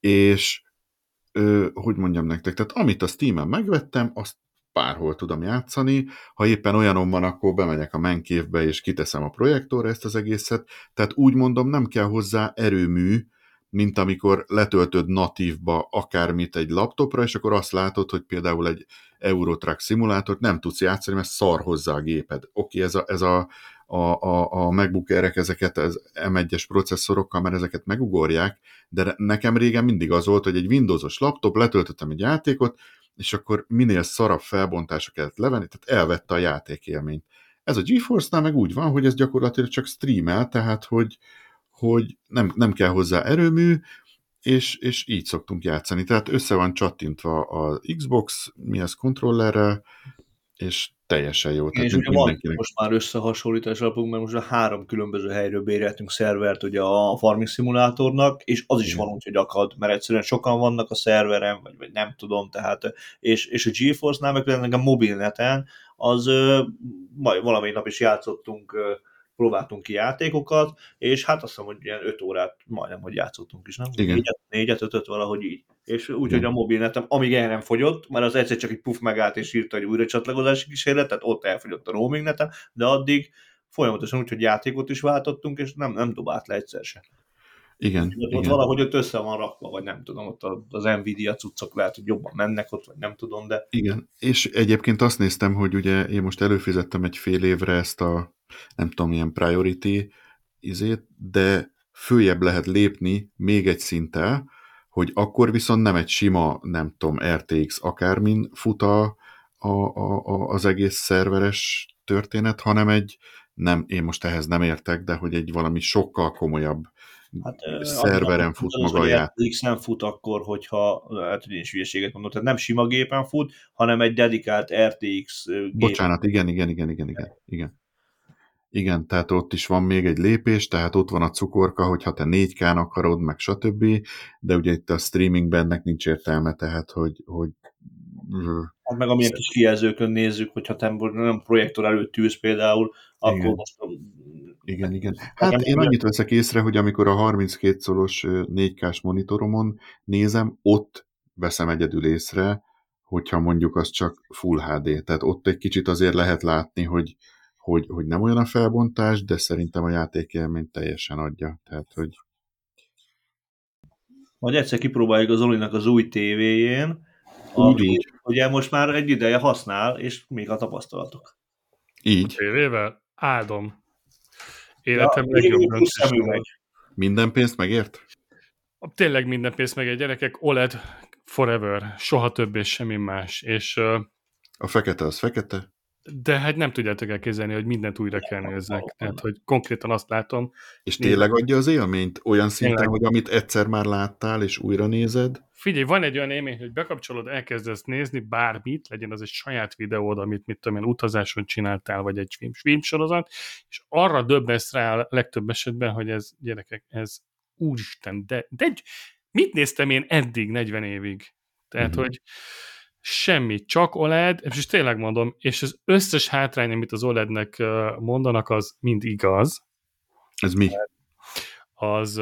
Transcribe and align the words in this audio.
és 0.00 0.62
hogy 1.72 1.96
mondjam 1.96 2.26
nektek, 2.26 2.54
tehát 2.54 2.72
amit 2.72 3.02
a 3.02 3.06
Steam-en 3.06 3.48
megvettem, 3.48 4.10
azt 4.14 4.36
bárhol 4.72 5.14
tudom 5.14 5.42
játszani. 5.42 6.06
Ha 6.34 6.46
éppen 6.46 6.74
olyanom 6.74 7.10
van, 7.10 7.24
akkor 7.24 7.54
bemegyek 7.54 7.94
a 7.94 7.98
menkévbe, 7.98 8.62
és 8.62 8.80
kiteszem 8.80 9.22
a 9.22 9.28
projektorra 9.28 9.88
ezt 9.88 10.04
az 10.04 10.16
egészet. 10.16 10.68
Tehát 10.94 11.12
úgy 11.14 11.34
mondom, 11.34 11.68
nem 11.68 11.86
kell 11.86 12.04
hozzá 12.04 12.52
erőmű, 12.56 13.26
mint 13.70 13.98
amikor 13.98 14.44
letöltöd 14.48 15.08
natívba 15.08 15.88
akármit 15.90 16.56
egy 16.56 16.70
laptopra, 16.70 17.22
és 17.22 17.34
akkor 17.34 17.52
azt 17.52 17.72
látod, 17.72 18.10
hogy 18.10 18.20
például 18.20 18.68
egy 18.68 18.86
Eurotrack 19.18 19.80
szimulátort 19.80 20.40
nem 20.40 20.60
tudsz 20.60 20.80
játszani, 20.80 21.16
mert 21.16 21.28
szar 21.28 21.60
hozzá 21.60 21.94
a 21.94 22.00
géped. 22.00 22.42
Oké, 22.52 22.82
ez 22.82 22.94
a, 22.94 23.04
ez 23.06 23.20
a, 23.20 23.48
a, 23.86 23.96
a, 23.96 24.52
a 24.52 24.70
MacBook 24.70 25.10
Air-ek 25.10 25.36
ezeket 25.36 25.78
az 25.78 26.02
M1-es 26.14 26.64
processzorokkal, 26.68 27.40
mert 27.40 27.54
ezeket 27.54 27.86
megugorják, 27.86 28.58
de 28.88 29.14
nekem 29.16 29.56
régen 29.56 29.84
mindig 29.84 30.12
az 30.12 30.26
volt, 30.26 30.44
hogy 30.44 30.56
egy 30.56 30.66
Windowsos 30.66 31.18
laptop, 31.18 31.56
letöltöttem 31.56 32.10
egy 32.10 32.20
játékot, 32.20 32.78
és 33.16 33.32
akkor 33.32 33.64
minél 33.68 34.02
szarabb 34.02 34.40
felbontásra 34.40 35.12
kellett 35.12 35.36
levenni, 35.36 35.66
tehát 35.66 36.00
elvette 36.00 36.34
a 36.34 36.38
játékélményt. 36.38 37.24
Ez 37.64 37.76
a 37.76 37.82
GeForce-nál 37.82 38.42
meg 38.42 38.56
úgy 38.56 38.74
van, 38.74 38.90
hogy 38.90 39.06
ez 39.06 39.14
gyakorlatilag 39.14 39.68
csak 39.68 39.86
streamel, 39.86 40.48
tehát 40.48 40.84
hogy, 40.84 41.18
hogy 41.70 42.18
nem, 42.28 42.52
nem 42.54 42.72
kell 42.72 42.88
hozzá 42.88 43.22
erőmű, 43.22 43.80
és, 44.42 44.76
és 44.76 45.08
így 45.08 45.24
szoktunk 45.24 45.64
játszani. 45.64 46.04
Tehát 46.04 46.28
össze 46.28 46.54
van 46.54 46.74
csattintva 46.74 47.42
az 47.42 47.80
Xbox, 47.96 48.52
mi 48.54 48.80
az 48.80 48.94
kontrollerrel, 48.94 49.84
és 50.56 50.90
teljesen 51.12 51.52
jó. 51.52 51.70
Tehát 51.70 51.88
és 51.88 51.94
ugye 51.94 52.10
van 52.10 52.40
most 52.56 52.80
már 52.80 52.92
összehasonlítás 52.92 53.80
alapunk, 53.80 54.10
mert 54.10 54.22
most 54.22 54.34
a 54.34 54.40
három 54.40 54.86
különböző 54.86 55.28
helyről 55.28 55.62
béreltünk 55.62 56.10
szervert 56.10 56.62
ugye 56.62 56.80
a 56.80 57.16
Farming 57.16 57.48
Simulátornak, 57.48 58.42
és 58.42 58.64
az 58.66 58.80
is 58.80 58.94
van 58.94 59.08
úgy, 59.08 59.24
hogy 59.24 59.36
akad, 59.36 59.72
mert 59.78 59.92
egyszerűen 59.92 60.24
sokan 60.24 60.58
vannak 60.58 60.90
a 60.90 60.94
szerveren, 60.94 61.60
vagy, 61.62 61.74
vagy 61.78 61.92
nem 61.92 62.14
tudom, 62.18 62.50
tehát, 62.50 62.92
és, 63.20 63.46
és 63.46 63.66
a 63.66 63.70
GeForce-nál, 63.78 64.32
meg 64.32 64.42
például 64.42 64.74
a 64.74 64.76
mobilneten, 64.76 65.66
az 65.96 66.30
majd 67.14 67.42
valamelyik 67.42 67.74
nap 67.74 67.86
is 67.86 68.00
játszottunk 68.00 68.76
próbáltunk 69.42 69.82
ki 69.82 69.92
játékokat, 69.92 70.78
és 70.98 71.24
hát 71.24 71.42
azt 71.42 71.54
hiszem, 71.54 71.64
hogy 71.64 71.76
ilyen 71.80 72.06
5 72.06 72.22
órát 72.22 72.56
majdnem, 72.66 73.00
hogy 73.00 73.14
játszottunk 73.14 73.68
is, 73.68 73.76
nem? 73.76 73.86
Igen. 73.94 74.14
Négyet, 74.14 74.38
négyet 74.48 74.82
ötöt 74.82 75.06
valahogy 75.06 75.42
így. 75.42 75.64
És 75.84 76.08
úgy, 76.08 76.30
hogy 76.30 76.44
a 76.44 76.50
mobilnetem, 76.50 77.04
amíg 77.08 77.34
el 77.34 77.48
nem 77.48 77.60
fogyott, 77.60 78.08
mert 78.08 78.24
az 78.24 78.34
egyszer 78.34 78.56
csak 78.56 78.70
egy 78.70 78.80
puff 78.80 78.98
megállt 78.98 79.36
és 79.36 79.54
írta, 79.54 79.76
hogy 79.76 79.86
újra 79.86 80.06
csatlakozási 80.06 80.68
kísérlet, 80.68 81.08
tehát 81.08 81.22
ott 81.26 81.44
elfogyott 81.44 81.88
a 81.88 81.92
roaming 81.92 82.24
netem, 82.24 82.48
de 82.72 82.86
addig 82.86 83.30
folyamatosan 83.68 84.20
úgy, 84.20 84.28
hogy 84.28 84.40
játékot 84.40 84.90
is 84.90 85.00
váltottunk, 85.00 85.58
és 85.58 85.74
nem, 85.74 85.92
nem 85.92 86.12
dobált 86.12 86.46
le 86.46 86.54
egyszer 86.54 86.84
se. 86.84 87.02
Igen. 87.84 88.06
Ott, 88.06 88.12
igen. 88.12 88.38
ott 88.38 88.46
valahogy 88.46 88.80
ott 88.80 88.94
össze 88.94 89.18
van 89.18 89.36
rakva, 89.36 89.70
vagy 89.70 89.82
nem 89.82 90.04
tudom, 90.04 90.26
ott 90.26 90.42
az 90.68 90.84
Nvidia 90.84 91.34
cuccok 91.34 91.74
lehet, 91.74 91.94
hogy 91.94 92.06
jobban 92.06 92.32
mennek 92.34 92.72
ott, 92.72 92.84
vagy 92.84 92.96
nem 92.98 93.14
tudom, 93.16 93.48
de... 93.48 93.66
Igen, 93.70 94.10
és 94.18 94.46
egyébként 94.46 95.02
azt 95.02 95.18
néztem, 95.18 95.54
hogy 95.54 95.74
ugye 95.74 96.04
én 96.04 96.22
most 96.22 96.40
előfizettem 96.40 97.04
egy 97.04 97.16
fél 97.16 97.44
évre 97.44 97.72
ezt 97.72 98.00
a, 98.00 98.34
nem 98.76 98.90
tudom, 98.90 99.12
ilyen 99.12 99.32
priority 99.32 100.12
izét, 100.60 101.06
de 101.30 101.72
följebb 101.92 102.42
lehet 102.42 102.66
lépni 102.66 103.32
még 103.36 103.68
egy 103.68 103.78
szinttel, 103.78 104.50
hogy 104.88 105.10
akkor 105.14 105.50
viszont 105.50 105.82
nem 105.82 105.94
egy 105.94 106.08
sima, 106.08 106.58
nem 106.62 106.94
tudom, 106.98 107.18
RTX 107.18 107.78
akármin 107.82 108.50
fut 108.52 108.82
a, 108.82 109.16
a, 109.56 109.68
a, 109.68 110.46
az 110.48 110.64
egész 110.64 110.96
szerveres 110.96 111.86
történet, 112.04 112.60
hanem 112.60 112.88
egy, 112.88 113.18
nem, 113.54 113.84
én 113.86 114.02
most 114.02 114.24
ehhez 114.24 114.46
nem 114.46 114.62
értek, 114.62 115.04
de 115.04 115.14
hogy 115.14 115.34
egy 115.34 115.52
valami 115.52 115.80
sokkal 115.80 116.32
komolyabb 116.32 116.82
hát, 117.42 117.84
szerveren 117.84 118.52
fut 118.52 118.76
maga 118.76 119.00
a 119.00 119.06
játék. 119.06 119.60
nem 119.60 119.76
fut 119.76 120.02
akkor, 120.02 120.40
hogyha, 120.42 121.06
hát 121.20 121.46
én 121.46 121.60
is 121.60 121.72
hülyeséget 121.72 122.12
mondom, 122.12 122.30
tehát 122.30 122.46
nem 122.46 122.56
sima 122.56 122.86
gépen 122.86 123.24
fut, 123.24 123.52
hanem 123.72 124.00
egy 124.00 124.14
dedikált 124.14 124.72
RTX 124.86 125.44
gép. 125.46 125.72
Bocsánat, 125.72 126.24
igen, 126.24 126.48
igen, 126.48 126.68
igen, 126.68 126.90
igen, 126.90 127.08
igen, 127.08 127.32
igen. 127.46 127.80
Igen, 128.74 129.06
tehát 129.06 129.30
ott 129.30 129.52
is 129.52 129.66
van 129.66 129.82
még 129.82 130.06
egy 130.06 130.18
lépés, 130.18 130.68
tehát 130.68 130.94
ott 130.94 131.10
van 131.10 131.22
a 131.22 131.30
cukorka, 131.30 131.84
hogyha 131.84 132.12
te 132.12 132.24
4K-n 132.26 132.76
akarod, 132.76 133.20
meg 133.20 133.38
stb., 133.38 133.84
de 134.40 134.56
ugye 134.56 134.72
itt 134.72 134.90
a 134.90 134.98
streamingben 134.98 135.64
ennek 135.64 135.82
nincs 135.82 136.06
értelme, 136.06 136.54
tehát 136.54 136.90
hogy, 136.90 137.22
hogy 137.24 137.50
Hát 138.82 138.98
meg 138.98 139.08
amilyen 139.08 139.32
kis 139.32 139.48
kijelzőkön 139.48 140.10
nézzük, 140.10 140.50
hogyha 140.50 140.76
te 140.76 140.88
nem 141.12 141.42
projektor 141.44 141.84
előtt 141.84 142.16
ülsz 142.16 142.38
például, 142.40 142.92
akkor 143.18 143.38
igen. 143.38 143.54
most... 143.54 143.74
Igen, 144.64 144.92
igen. 144.92 145.16
Hát 145.34 145.60
én 145.60 145.78
annyit 145.78 146.02
veszek 146.02 146.30
észre, 146.30 146.60
hogy 146.60 146.76
amikor 146.76 147.08
a 147.08 147.14
32 147.14 147.78
szolos 147.78 148.24
4K-s 148.28 149.00
monitoromon 149.00 149.78
nézem, 150.04 150.58
ott 150.62 151.06
veszem 151.34 151.68
egyedül 151.68 152.06
észre, 152.06 152.62
hogyha 153.02 153.40
mondjuk 153.40 153.76
az 153.76 153.90
csak 153.90 154.26
Full 154.34 154.60
HD. 154.60 155.04
Tehát 155.04 155.22
ott 155.22 155.46
egy 155.46 155.56
kicsit 155.56 155.88
azért 155.88 156.14
lehet 156.14 156.42
látni, 156.42 156.82
hogy, 156.82 157.16
hogy, 157.56 157.86
hogy 157.88 158.06
nem 158.06 158.22
olyan 158.22 158.36
a 158.36 158.44
felbontás, 158.44 159.24
de 159.24 159.36
szerintem 159.36 159.84
a 159.84 159.90
játékélmény 159.90 160.70
teljesen 160.70 161.18
adja. 161.18 161.60
Tehát, 161.64 161.92
hogy... 161.94 162.18
Majd 164.38 164.54
egyszer 164.54 164.78
kipróbáljuk 164.78 165.30
az 165.30 165.40
Olinak 165.40 165.72
az 165.72 165.86
új 165.86 166.08
tévéjén, 166.08 167.06
úgy, 167.54 167.80
ami, 167.80 167.88
úgy. 167.88 168.12
ugye 168.22 168.48
most 168.48 168.70
már 168.70 168.88
egy 168.88 169.08
ideje 169.08 169.38
használ, 169.38 169.98
és 169.98 170.24
még 170.28 170.50
a 170.50 170.56
tapasztalatok. 170.56 171.36
Így. 172.02 172.34
Tévével? 172.36 173.02
Áldom. 173.14 173.81
Életem 174.82 175.24
ja, 175.26 175.34
legjobb 175.34 175.70
döntés. 175.70 176.58
Minden 176.94 177.32
pénzt 177.32 177.56
megért? 177.56 178.00
Tényleg 178.94 179.26
minden 179.26 179.54
pénzt 179.54 179.74
megért. 179.74 179.98
Gyerekek, 179.98 180.42
OLED 180.42 180.80
forever. 181.24 181.94
Soha 181.98 182.32
több 182.32 182.56
és 182.56 182.68
semmi 182.68 182.96
más. 182.96 183.42
És, 183.42 183.76
uh, 183.76 184.00
a 184.58 184.66
fekete 184.66 185.04
az 185.04 185.18
fekete? 185.18 185.71
De 186.04 186.38
hát 186.38 186.56
nem 186.56 186.72
tudjátok 186.72 187.08
elképzelni, 187.08 187.52
hogy 187.52 187.64
mindent 187.64 187.98
újra 187.98 188.18
kell 188.18 188.40
nézzek. 188.40 188.94
Tehát, 188.98 189.20
hogy 189.20 189.40
konkrétan 189.44 189.90
azt 189.90 190.08
látom. 190.08 190.52
És 190.82 190.96
tényleg 190.96 191.34
adja 191.34 191.56
az 191.56 191.66
élményt? 191.66 192.20
Olyan 192.24 192.48
szinten, 192.48 192.76
tényleg. 192.76 192.98
hogy 192.98 193.04
amit 193.04 193.28
egyszer 193.28 193.66
már 193.66 193.84
láttál, 193.84 194.42
és 194.42 194.58
újra 194.58 194.86
nézed? 194.86 195.40
Figyelj, 195.52 195.84
van 195.84 196.02
egy 196.02 196.16
olyan 196.16 196.30
élmény, 196.30 196.58
hogy 196.58 196.72
bekapcsolod, 196.72 197.26
elkezdesz 197.26 197.82
nézni 197.82 198.20
bármit, 198.20 198.88
legyen 198.88 199.12
az 199.12 199.22
egy 199.22 199.28
saját 199.28 199.74
videód, 199.74 200.18
amit 200.18 200.46
mit 200.46 200.58
tudom 200.60 200.78
én, 200.78 200.84
utazáson 200.84 201.44
csináltál, 201.44 202.02
vagy 202.02 202.18
egy 202.18 202.34
film, 202.38 202.52
filmsorozat, 202.52 203.28
és 203.68 203.82
arra 203.88 204.22
döbbensz 204.22 204.72
rá 204.72 204.96
a 204.98 205.06
legtöbb 205.10 205.48
esetben, 205.48 205.90
hogy 205.90 206.10
ez, 206.10 206.30
gyerekek, 206.38 206.84
ez 206.88 207.18
úristen, 207.56 208.26
de, 208.26 208.46
de 208.48 208.72
mit 209.30 209.52
néztem 209.52 209.90
én 209.90 210.04
eddig 210.08 210.50
40 210.50 210.84
évig? 210.84 211.34
Tehát, 211.68 211.88
mm-hmm. 211.88 212.00
hogy 212.00 212.20
semmi, 213.04 213.64
csak 213.64 213.94
OLED, 213.94 214.40
és 214.42 214.66
tényleg 214.66 214.98
mondom, 214.98 215.34
és 215.38 215.62
az 215.62 215.80
összes 215.84 216.28
hátrány, 216.28 216.72
amit 216.72 216.92
az 216.92 217.04
OLED-nek 217.04 217.62
mondanak, 217.98 218.48
az 218.48 218.76
mind 218.80 219.04
igaz. 219.04 219.62
Ez 220.42 220.52
mi? 220.52 220.68
Az 221.74 222.20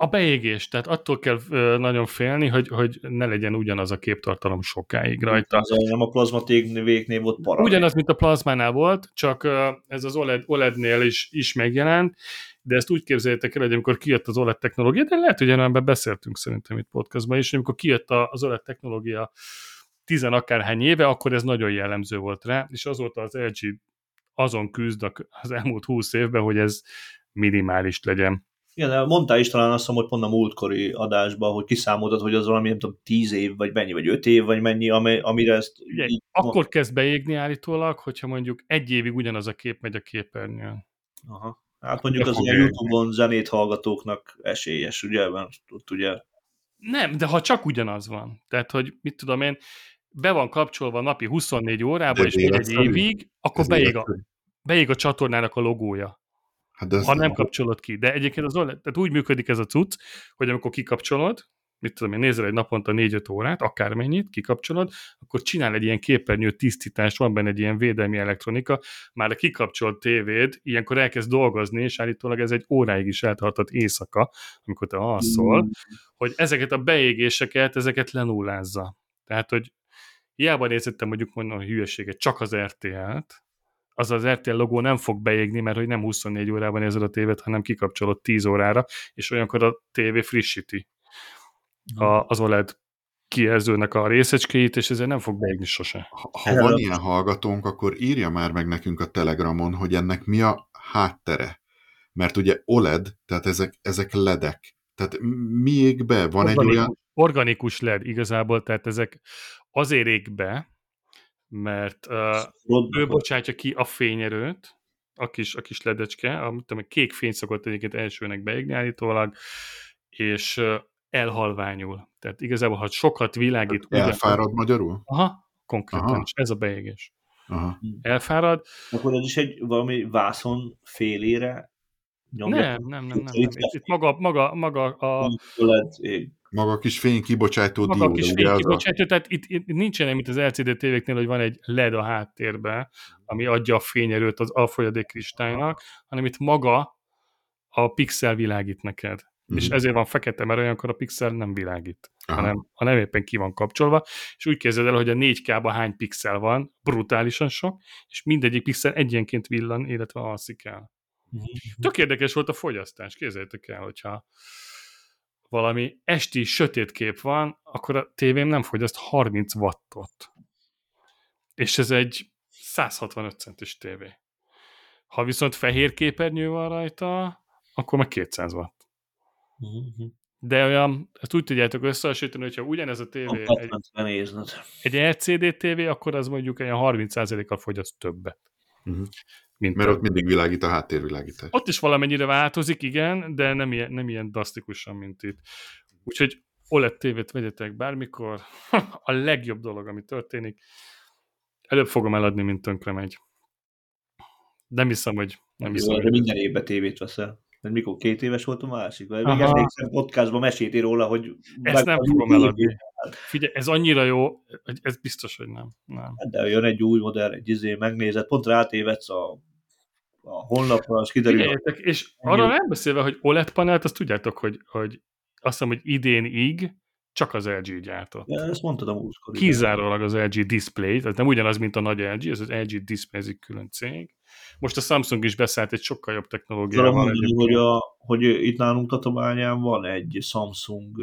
A 0.00 0.06
beégés, 0.06 0.68
tehát 0.68 0.86
attól 0.86 1.18
kell 1.18 1.38
nagyon 1.78 2.06
félni, 2.06 2.46
hogy, 2.46 2.68
hogy 2.68 2.98
ne 3.00 3.26
legyen 3.26 3.54
ugyanaz 3.54 3.90
a 3.90 3.98
képtartalom 3.98 4.62
sokáig 4.62 5.22
rajta. 5.22 5.58
Az 5.58 5.68
nem 5.88 6.00
a 6.00 6.08
plazma 6.08 6.44
végnél 6.44 7.20
volt 7.20 7.40
para. 7.42 7.62
Ugyanaz, 7.62 7.94
mint 7.94 8.08
a 8.08 8.14
plazmánál 8.14 8.72
volt, 8.72 9.10
csak 9.14 9.48
ez 9.86 10.04
az 10.04 10.16
OLED, 10.16 10.42
OLED-nél 10.46 11.02
is, 11.02 11.28
is 11.30 11.52
megjelent, 11.52 12.14
de 12.62 12.76
ezt 12.76 12.90
úgy 12.90 13.02
képzeljétek 13.02 13.54
el, 13.54 13.62
hogy 13.62 13.72
amikor 13.72 13.98
kijött 13.98 14.26
az 14.26 14.36
OLED 14.36 14.58
technológia, 14.58 15.04
de 15.04 15.16
lehet, 15.16 15.38
hogy 15.38 15.50
ebben 15.50 15.84
beszéltünk 15.84 16.36
szerintem 16.36 16.78
itt 16.78 16.88
podcastban 16.90 17.38
is, 17.38 17.52
amikor 17.52 17.74
kijött 17.74 18.10
az 18.10 18.44
OLED 18.44 18.62
technológia 18.62 19.32
tizen 20.08 20.32
akárhány 20.32 20.80
éve, 20.80 21.06
akkor 21.06 21.32
ez 21.32 21.42
nagyon 21.42 21.70
jellemző 21.70 22.18
volt 22.18 22.44
rá, 22.44 22.68
és 22.70 22.86
azóta 22.86 23.20
az 23.20 23.34
LG 23.34 23.78
azon 24.34 24.70
küzd 24.70 25.12
az 25.42 25.50
elmúlt 25.50 25.84
húsz 25.84 26.12
évben, 26.12 26.42
hogy 26.42 26.58
ez 26.58 26.82
minimális 27.32 28.02
legyen. 28.02 28.46
Igen, 28.74 29.06
mondtál 29.06 29.38
is 29.38 29.48
talán 29.48 29.72
azt 29.72 29.86
hogy 29.86 30.08
pont 30.08 30.24
a 30.24 30.28
múltkori 30.28 30.90
adásban, 30.90 31.52
hogy 31.52 31.64
kiszámoltad, 31.64 32.20
hogy 32.20 32.34
az 32.34 32.46
valami, 32.46 32.68
nem 32.68 32.78
tudom, 32.78 32.98
tíz 33.02 33.32
év, 33.32 33.56
vagy 33.56 33.72
mennyi, 33.72 33.92
vagy 33.92 34.08
öt 34.08 34.26
év, 34.26 34.44
vagy 34.44 34.60
mennyi, 34.60 34.90
amire 35.20 35.54
ezt... 35.54 35.80
Ugye, 35.80 36.06
így 36.06 36.22
akkor 36.32 36.68
kezd 36.68 36.94
beégni 36.94 37.34
állítólag, 37.34 37.98
hogyha 37.98 38.26
mondjuk 38.26 38.62
egy 38.66 38.90
évig 38.90 39.14
ugyanaz 39.14 39.46
a 39.46 39.52
kép 39.52 39.80
megy 39.80 39.96
a 39.96 40.00
képernyőn. 40.00 40.86
Aha. 41.28 41.62
Hát 41.80 42.02
mondjuk 42.02 42.26
az 42.26 42.38
a 42.38 42.52
Youtube-on 42.52 43.12
zenét 43.12 43.48
hallgatóknak 43.48 44.38
esélyes, 44.42 45.02
ugye? 45.02 45.28
Mert 45.28 45.50
ott 45.70 45.90
ugye... 45.90 46.20
Nem, 46.76 47.16
de 47.16 47.26
ha 47.26 47.40
csak 47.40 47.66
ugyanaz 47.66 48.08
van. 48.08 48.42
Tehát, 48.48 48.70
hogy 48.70 48.94
mit 49.00 49.16
tudom 49.16 49.40
én, 49.40 49.56
be 50.10 50.30
van 50.30 50.48
kapcsolva 50.48 51.00
napi 51.00 51.26
24 51.26 51.84
órában, 51.84 52.26
és 52.26 52.34
még 52.34 52.52
egy 52.52 52.70
évig, 52.70 53.28
akkor 53.40 53.66
beég 53.66 53.96
a, 53.96 54.06
beég 54.62 54.90
a 54.90 54.94
csatornának 54.94 55.54
a 55.54 55.60
logója. 55.60 56.20
Hát 56.72 57.04
ha 57.04 57.14
nem 57.14 57.32
kapcsolod 57.32 57.80
ki. 57.80 57.96
De 57.96 58.12
egyébként 58.12 58.46
az 58.46 58.52
tehát 58.52 58.96
úgy 58.96 59.10
működik 59.10 59.48
ez 59.48 59.58
a 59.58 59.64
cucc, 59.64 59.96
hogy 60.36 60.48
amikor 60.48 60.70
kikapcsolod, 60.70 61.48
mit 61.78 61.94
tudom 61.94 62.12
én, 62.12 62.18
nézel 62.18 62.46
egy 62.46 62.52
naponta 62.52 62.92
4-5 62.94 63.30
órát, 63.30 63.62
akármennyit, 63.62 64.28
kikapcsolod, 64.28 64.90
akkor 65.18 65.42
csinál 65.42 65.74
egy 65.74 65.82
ilyen 65.82 65.98
képernyő 65.98 66.50
tisztítást, 66.50 67.18
van 67.18 67.34
benne 67.34 67.48
egy 67.48 67.58
ilyen 67.58 67.78
védelmi 67.78 68.18
elektronika, 68.18 68.80
már 69.12 69.30
a 69.30 69.34
kikapcsolt 69.34 69.98
tévéd 69.98 70.58
ilyenkor 70.62 70.98
elkezd 70.98 71.28
dolgozni, 71.28 71.82
és 71.82 72.00
állítólag 72.00 72.40
ez 72.40 72.50
egy 72.50 72.64
óráig 72.68 73.06
is 73.06 73.22
eltartott 73.22 73.70
éjszaka, 73.70 74.30
amikor 74.64 74.86
te 74.86 74.96
alszol, 74.96 75.62
mm. 75.62 75.68
hogy 76.16 76.32
ezeket 76.36 76.72
a 76.72 76.78
beégéseket, 76.78 77.76
ezeket 77.76 78.10
lenullázza. 78.10 78.96
Tehát, 79.24 79.50
hogy 79.50 79.72
hiába 80.38 80.66
nézettem 80.66 81.08
mondjuk 81.08 81.34
mondom 81.34 81.58
a 81.58 81.62
hülyeséget, 81.62 82.18
csak 82.18 82.40
az 82.40 82.56
RTL-t, 82.56 83.42
az 83.88 84.10
az 84.10 84.26
RTL 84.26 84.50
logó 84.50 84.80
nem 84.80 84.96
fog 84.96 85.22
beégni, 85.22 85.60
mert 85.60 85.76
hogy 85.76 85.86
nem 85.86 86.00
24 86.00 86.50
órában 86.50 86.80
nézed 86.80 87.02
a 87.02 87.08
tévét, 87.08 87.40
hanem 87.40 87.62
kikapcsolod 87.62 88.20
10 88.20 88.44
órára, 88.44 88.84
és 89.14 89.30
olyankor 89.30 89.62
a 89.62 89.82
tévé 89.92 90.22
frissíti 90.22 90.88
a, 91.94 92.04
az 92.04 92.40
OLED 92.40 92.76
kijelzőnek 93.28 93.94
a 93.94 94.06
részecskéit, 94.06 94.76
és 94.76 94.90
ezért 94.90 95.08
nem 95.08 95.18
fog 95.18 95.38
beégni 95.38 95.64
sose. 95.64 96.06
Ha, 96.10 96.30
ha 96.32 96.54
van 96.54 96.78
ilyen 96.78 96.98
hallgatónk, 96.98 97.66
akkor 97.66 98.00
írja 98.00 98.28
már 98.28 98.52
meg 98.52 98.66
nekünk 98.66 99.00
a 99.00 99.10
Telegramon, 99.10 99.74
hogy 99.74 99.94
ennek 99.94 100.24
mi 100.24 100.40
a 100.40 100.68
háttere. 100.92 101.60
Mert 102.12 102.36
ugye 102.36 102.60
OLED, 102.64 103.08
tehát 103.26 103.46
ezek, 103.46 103.74
ezek 103.82 104.12
ledek. 104.12 104.76
Tehát 104.94 105.18
mi 105.62 105.70
ég 105.70 106.06
be? 106.06 106.26
Van 106.28 106.46
organikus, 106.46 106.64
egy 106.66 106.76
olyan... 106.76 106.98
Organikus 107.14 107.80
LED 107.80 108.06
igazából, 108.06 108.62
tehát 108.62 108.86
ezek 108.86 109.20
azért 109.78 110.06
ég 110.06 110.34
be, 110.34 110.70
mert 111.48 112.06
uh, 112.06 112.96
ő 112.98 113.06
bocsátja 113.06 113.54
ki 113.54 113.70
a 113.70 113.84
fényerőt, 113.84 114.76
a 115.14 115.30
kis, 115.30 115.54
a 115.54 115.60
kis 115.60 115.82
ledecske, 115.82 116.40
a, 116.40 116.62
tudom, 116.66 116.84
kék 116.88 117.12
fény 117.12 117.32
szokott 117.32 117.66
egyébként 117.66 117.94
elsőnek 117.94 118.42
beégni 118.42 118.72
állítólag, 118.72 119.34
és 120.08 120.56
uh, 120.56 120.74
elhalványul. 121.10 122.08
Tehát 122.18 122.40
igazából, 122.40 122.76
ha 122.76 122.86
sokat 122.90 123.34
világít... 123.34 123.86
Elfárad 123.88 124.46
ugye, 124.46 124.54
magyarul? 124.54 125.00
Aha, 125.04 125.50
konkrétan, 125.66 126.08
Aha. 126.08 126.22
és 126.24 126.32
ez 126.34 126.50
a 126.50 126.54
beégés. 126.54 127.12
Aha. 127.46 127.78
Elfárad. 128.02 128.64
Akkor 128.90 129.14
ez 129.14 129.24
is 129.24 129.36
egy 129.36 129.58
valami 129.60 130.04
vászon 130.04 130.78
félére 130.82 131.72
nyomja? 132.30 132.60
Nem, 132.60 132.82
nem, 132.86 133.04
nem, 133.04 133.06
nem. 133.06 133.18
nem. 133.18 133.34
Itt, 133.34 133.52
itt 133.54 133.86
maga, 133.86 134.16
maga, 134.18 134.54
maga 134.54 134.84
a... 134.84 135.38
Maga 136.50 136.70
a 136.70 136.78
kis 136.78 136.98
fénykibocsátó 136.98 137.86
Maga 137.86 137.94
dióda, 137.94 138.12
a 138.12 138.14
kis 138.14 138.32
fénykibocsátó, 138.32 139.04
tehát 139.04 139.26
itt, 139.28 139.42
itt 139.46 139.66
nincsen 139.66 140.14
mint 140.14 140.28
az 140.28 140.38
LCD 140.38 140.76
tévéknél, 140.76 141.16
hogy 141.16 141.26
van 141.26 141.40
egy 141.40 141.58
LED 141.60 141.94
a 141.94 142.02
háttérben, 142.02 142.88
ami 143.24 143.46
adja 143.46 143.74
a 143.74 143.80
fényerőt 143.80 144.40
az 144.40 144.50
alfolyadék 144.50 145.06
kristálynak, 145.06 145.82
hanem 146.06 146.24
itt 146.24 146.38
maga 146.38 146.98
a 147.68 147.88
pixel 147.88 148.34
világít 148.34 148.82
neked. 148.82 149.20
Mm. 149.52 149.56
És 149.56 149.68
ezért 149.68 149.94
van 149.94 150.04
fekete, 150.04 150.44
mert 150.44 150.60
olyankor 150.60 150.90
a 150.90 150.92
pixel 150.92 151.30
nem 151.30 151.54
világít, 151.54 152.10
Aha. 152.26 152.40
hanem 152.40 152.66
a 152.74 152.84
nem 152.84 152.98
éppen 152.98 153.24
ki 153.24 153.36
van 153.36 153.54
kapcsolva, 153.54 154.04
és 154.36 154.46
úgy 154.46 154.56
képzeld 154.56 154.86
el, 154.86 154.94
hogy 154.94 155.08
a 155.08 155.14
4K-ban 155.14 155.70
hány 155.72 155.96
pixel 155.96 156.38
van, 156.38 156.74
brutálisan 156.82 157.48
sok, 157.48 157.82
és 158.08 158.22
mindegyik 158.22 158.62
pixel 158.62 158.92
egyenként 158.92 159.46
villan, 159.46 159.88
illetve 159.88 160.20
alszik 160.20 160.64
el. 160.64 160.90
Mm. 161.36 161.40
Tök 161.80 161.98
érdekes 161.98 162.32
volt 162.32 162.48
a 162.48 162.52
fogyasztás, 162.52 163.14
képzeljétek 163.14 163.68
el, 163.68 163.82
hogyha 163.82 164.26
valami 165.48 165.98
esti 166.04 166.44
sötét 166.44 166.92
kép 166.92 167.20
van, 167.20 167.58
akkor 167.62 167.96
a 167.96 168.12
tévém 168.14 168.48
nem 168.48 168.62
fogyaszt 168.62 168.96
30 168.96 169.54
wattot. 169.54 170.32
És 171.54 171.78
ez 171.78 171.90
egy 171.90 172.30
165 172.50 173.38
centis 173.38 173.78
tévé. 173.78 174.12
Ha 175.06 175.24
viszont 175.24 175.54
fehér 175.54 175.94
képernyő 175.94 176.48
van 176.48 176.68
rajta, 176.68 177.40
akkor 177.74 177.98
meg 177.98 178.08
200 178.08 178.52
watt. 178.52 178.88
Uh-huh. 179.58 180.10
De 180.38 180.64
olyan, 180.64 181.10
ezt 181.20 181.34
úgy 181.34 181.44
tudjátok 181.44 181.82
összehasonlítani, 181.82 182.44
hogyha 182.44 182.62
ugyanez 182.62 183.00
a 183.00 183.08
tévé 183.08 183.44
egy, 183.46 183.70
egy 184.82 184.94
LCD 184.94 185.56
tévé, 185.56 185.86
akkor 185.86 186.14
az 186.14 186.28
mondjuk 186.28 186.58
olyan 186.58 186.78
30%-kal 186.82 187.58
fogyaszt 187.58 187.98
többet. 187.98 188.38
Uh-huh. 188.84 189.06
Mint 189.58 189.76
Mert 189.76 189.88
ott 189.90 190.00
mindig 190.00 190.26
világít 190.26 190.62
a 190.62 190.68
háttérvilágítás. 190.68 191.48
Ott 191.52 191.68
is 191.68 191.78
valamennyire 191.78 192.26
változik, 192.26 192.82
igen, 192.82 193.34
de 193.34 193.52
nem 193.52 193.72
ilyen, 193.72 193.92
nem 193.92 194.08
ilyen 194.08 194.30
drasztikusan, 194.30 194.96
mint 194.96 195.22
itt. 195.22 195.38
Úgyhogy 196.04 196.42
OLED 196.68 196.96
tévét 196.96 197.30
vegyetek 197.30 197.76
bármikor. 197.76 198.40
a 199.02 199.12
legjobb 199.12 199.60
dolog, 199.60 199.88
ami 199.88 200.02
történik. 200.02 200.58
Előbb 201.68 201.86
fogom 201.86 202.14
eladni, 202.14 202.42
mint 202.42 202.62
tönkre 202.62 202.92
megy. 202.92 203.18
Nem 204.68 204.88
hiszem, 204.88 205.14
hogy 205.14 205.38
nem 205.56 205.72
hiszem. 205.72 205.94
Hogy 205.94 206.10
minden 206.10 206.36
évben 206.36 206.64
tévét 206.64 206.98
veszel. 206.98 207.46
Mert 207.60 207.74
mikor 207.74 207.96
két 207.96 208.22
éves 208.22 208.44
volt 208.44 208.62
a 208.62 208.66
másik? 208.66 209.08
Vagy 209.08 209.24
még 209.24 209.40
emlékszem, 209.40 209.90
podcastban 209.90 210.40
meséltél 210.40 210.80
róla, 210.80 211.06
hogy... 211.06 211.36
Ezt 211.62 211.84
nem 211.84 212.04
fogom 212.04 212.32
eladni. 212.32 212.76
Figyelj, 213.10 213.52
ez 213.54 213.68
annyira 213.68 214.04
jó, 214.04 214.44
ez 214.82 214.96
biztos, 214.96 215.36
hogy 215.36 215.48
nem. 215.48 215.68
nem. 215.84 216.14
Hát 216.16 216.30
de 216.30 216.48
jön 216.48 216.64
egy 216.64 216.82
új 216.82 217.00
modell, 217.00 217.32
egy 217.32 217.48
izé, 217.48 217.74
megnézed, 217.74 218.26
pont 218.26 218.46
rátévedsz 218.46 219.10
a, 219.10 219.38
a 220.28 220.44
honlapra, 220.46 220.98
az 220.98 221.10
kiderül. 221.10 221.38
Figyeljetek, 221.38 221.78
és 221.78 222.10
arra 222.16 222.46
nem 222.46 222.68
beszélve, 222.68 223.02
hogy 223.02 223.18
OLED 223.20 223.50
panelt, 223.50 223.84
azt 223.84 223.94
tudjátok, 223.94 224.38
hogy, 224.38 224.60
hogy 224.70 225.00
azt 225.40 225.58
hiszem, 225.58 225.68
hogy 225.68 225.80
idénig 225.82 226.72
csak 227.12 227.34
az 227.34 227.46
LG 227.46 227.80
gyártott. 227.80 228.28
Ja, 228.28 228.42
ezt 228.42 228.62
mondtad 228.62 228.88
a 228.88 228.94
múltkor. 228.94 229.34
Kizárólag 229.34 230.02
az 230.02 230.14
LG 230.14 230.40
Display, 230.40 231.00
tehát 231.00 231.16
nem 231.16 231.26
ugyanaz, 231.26 231.58
mint 231.58 231.76
a 231.76 231.80
nagy 231.80 231.98
LG, 231.98 232.26
ez 232.26 232.40
az 232.40 232.50
LG 232.50 232.84
Display, 232.84 233.22
ez 233.22 233.28
egy 233.28 233.38
külön 233.38 233.70
cég. 233.70 234.14
Most 234.58 234.76
a 234.76 234.80
Samsung 234.80 235.24
is 235.24 235.36
beszállt 235.36 235.72
egy 235.72 235.80
sokkal 235.80 236.14
jobb 236.14 236.26
technológiával. 236.26 236.92
Mondani, 236.92 237.34
hogy, 237.34 237.54
a, 237.54 237.96
hogy 237.98 238.22
itt 238.22 238.58
nálunk 238.58 238.90
Tatabányán 238.90 239.60
van 239.60 239.84
egy 239.84 240.18
Samsung 240.20 240.96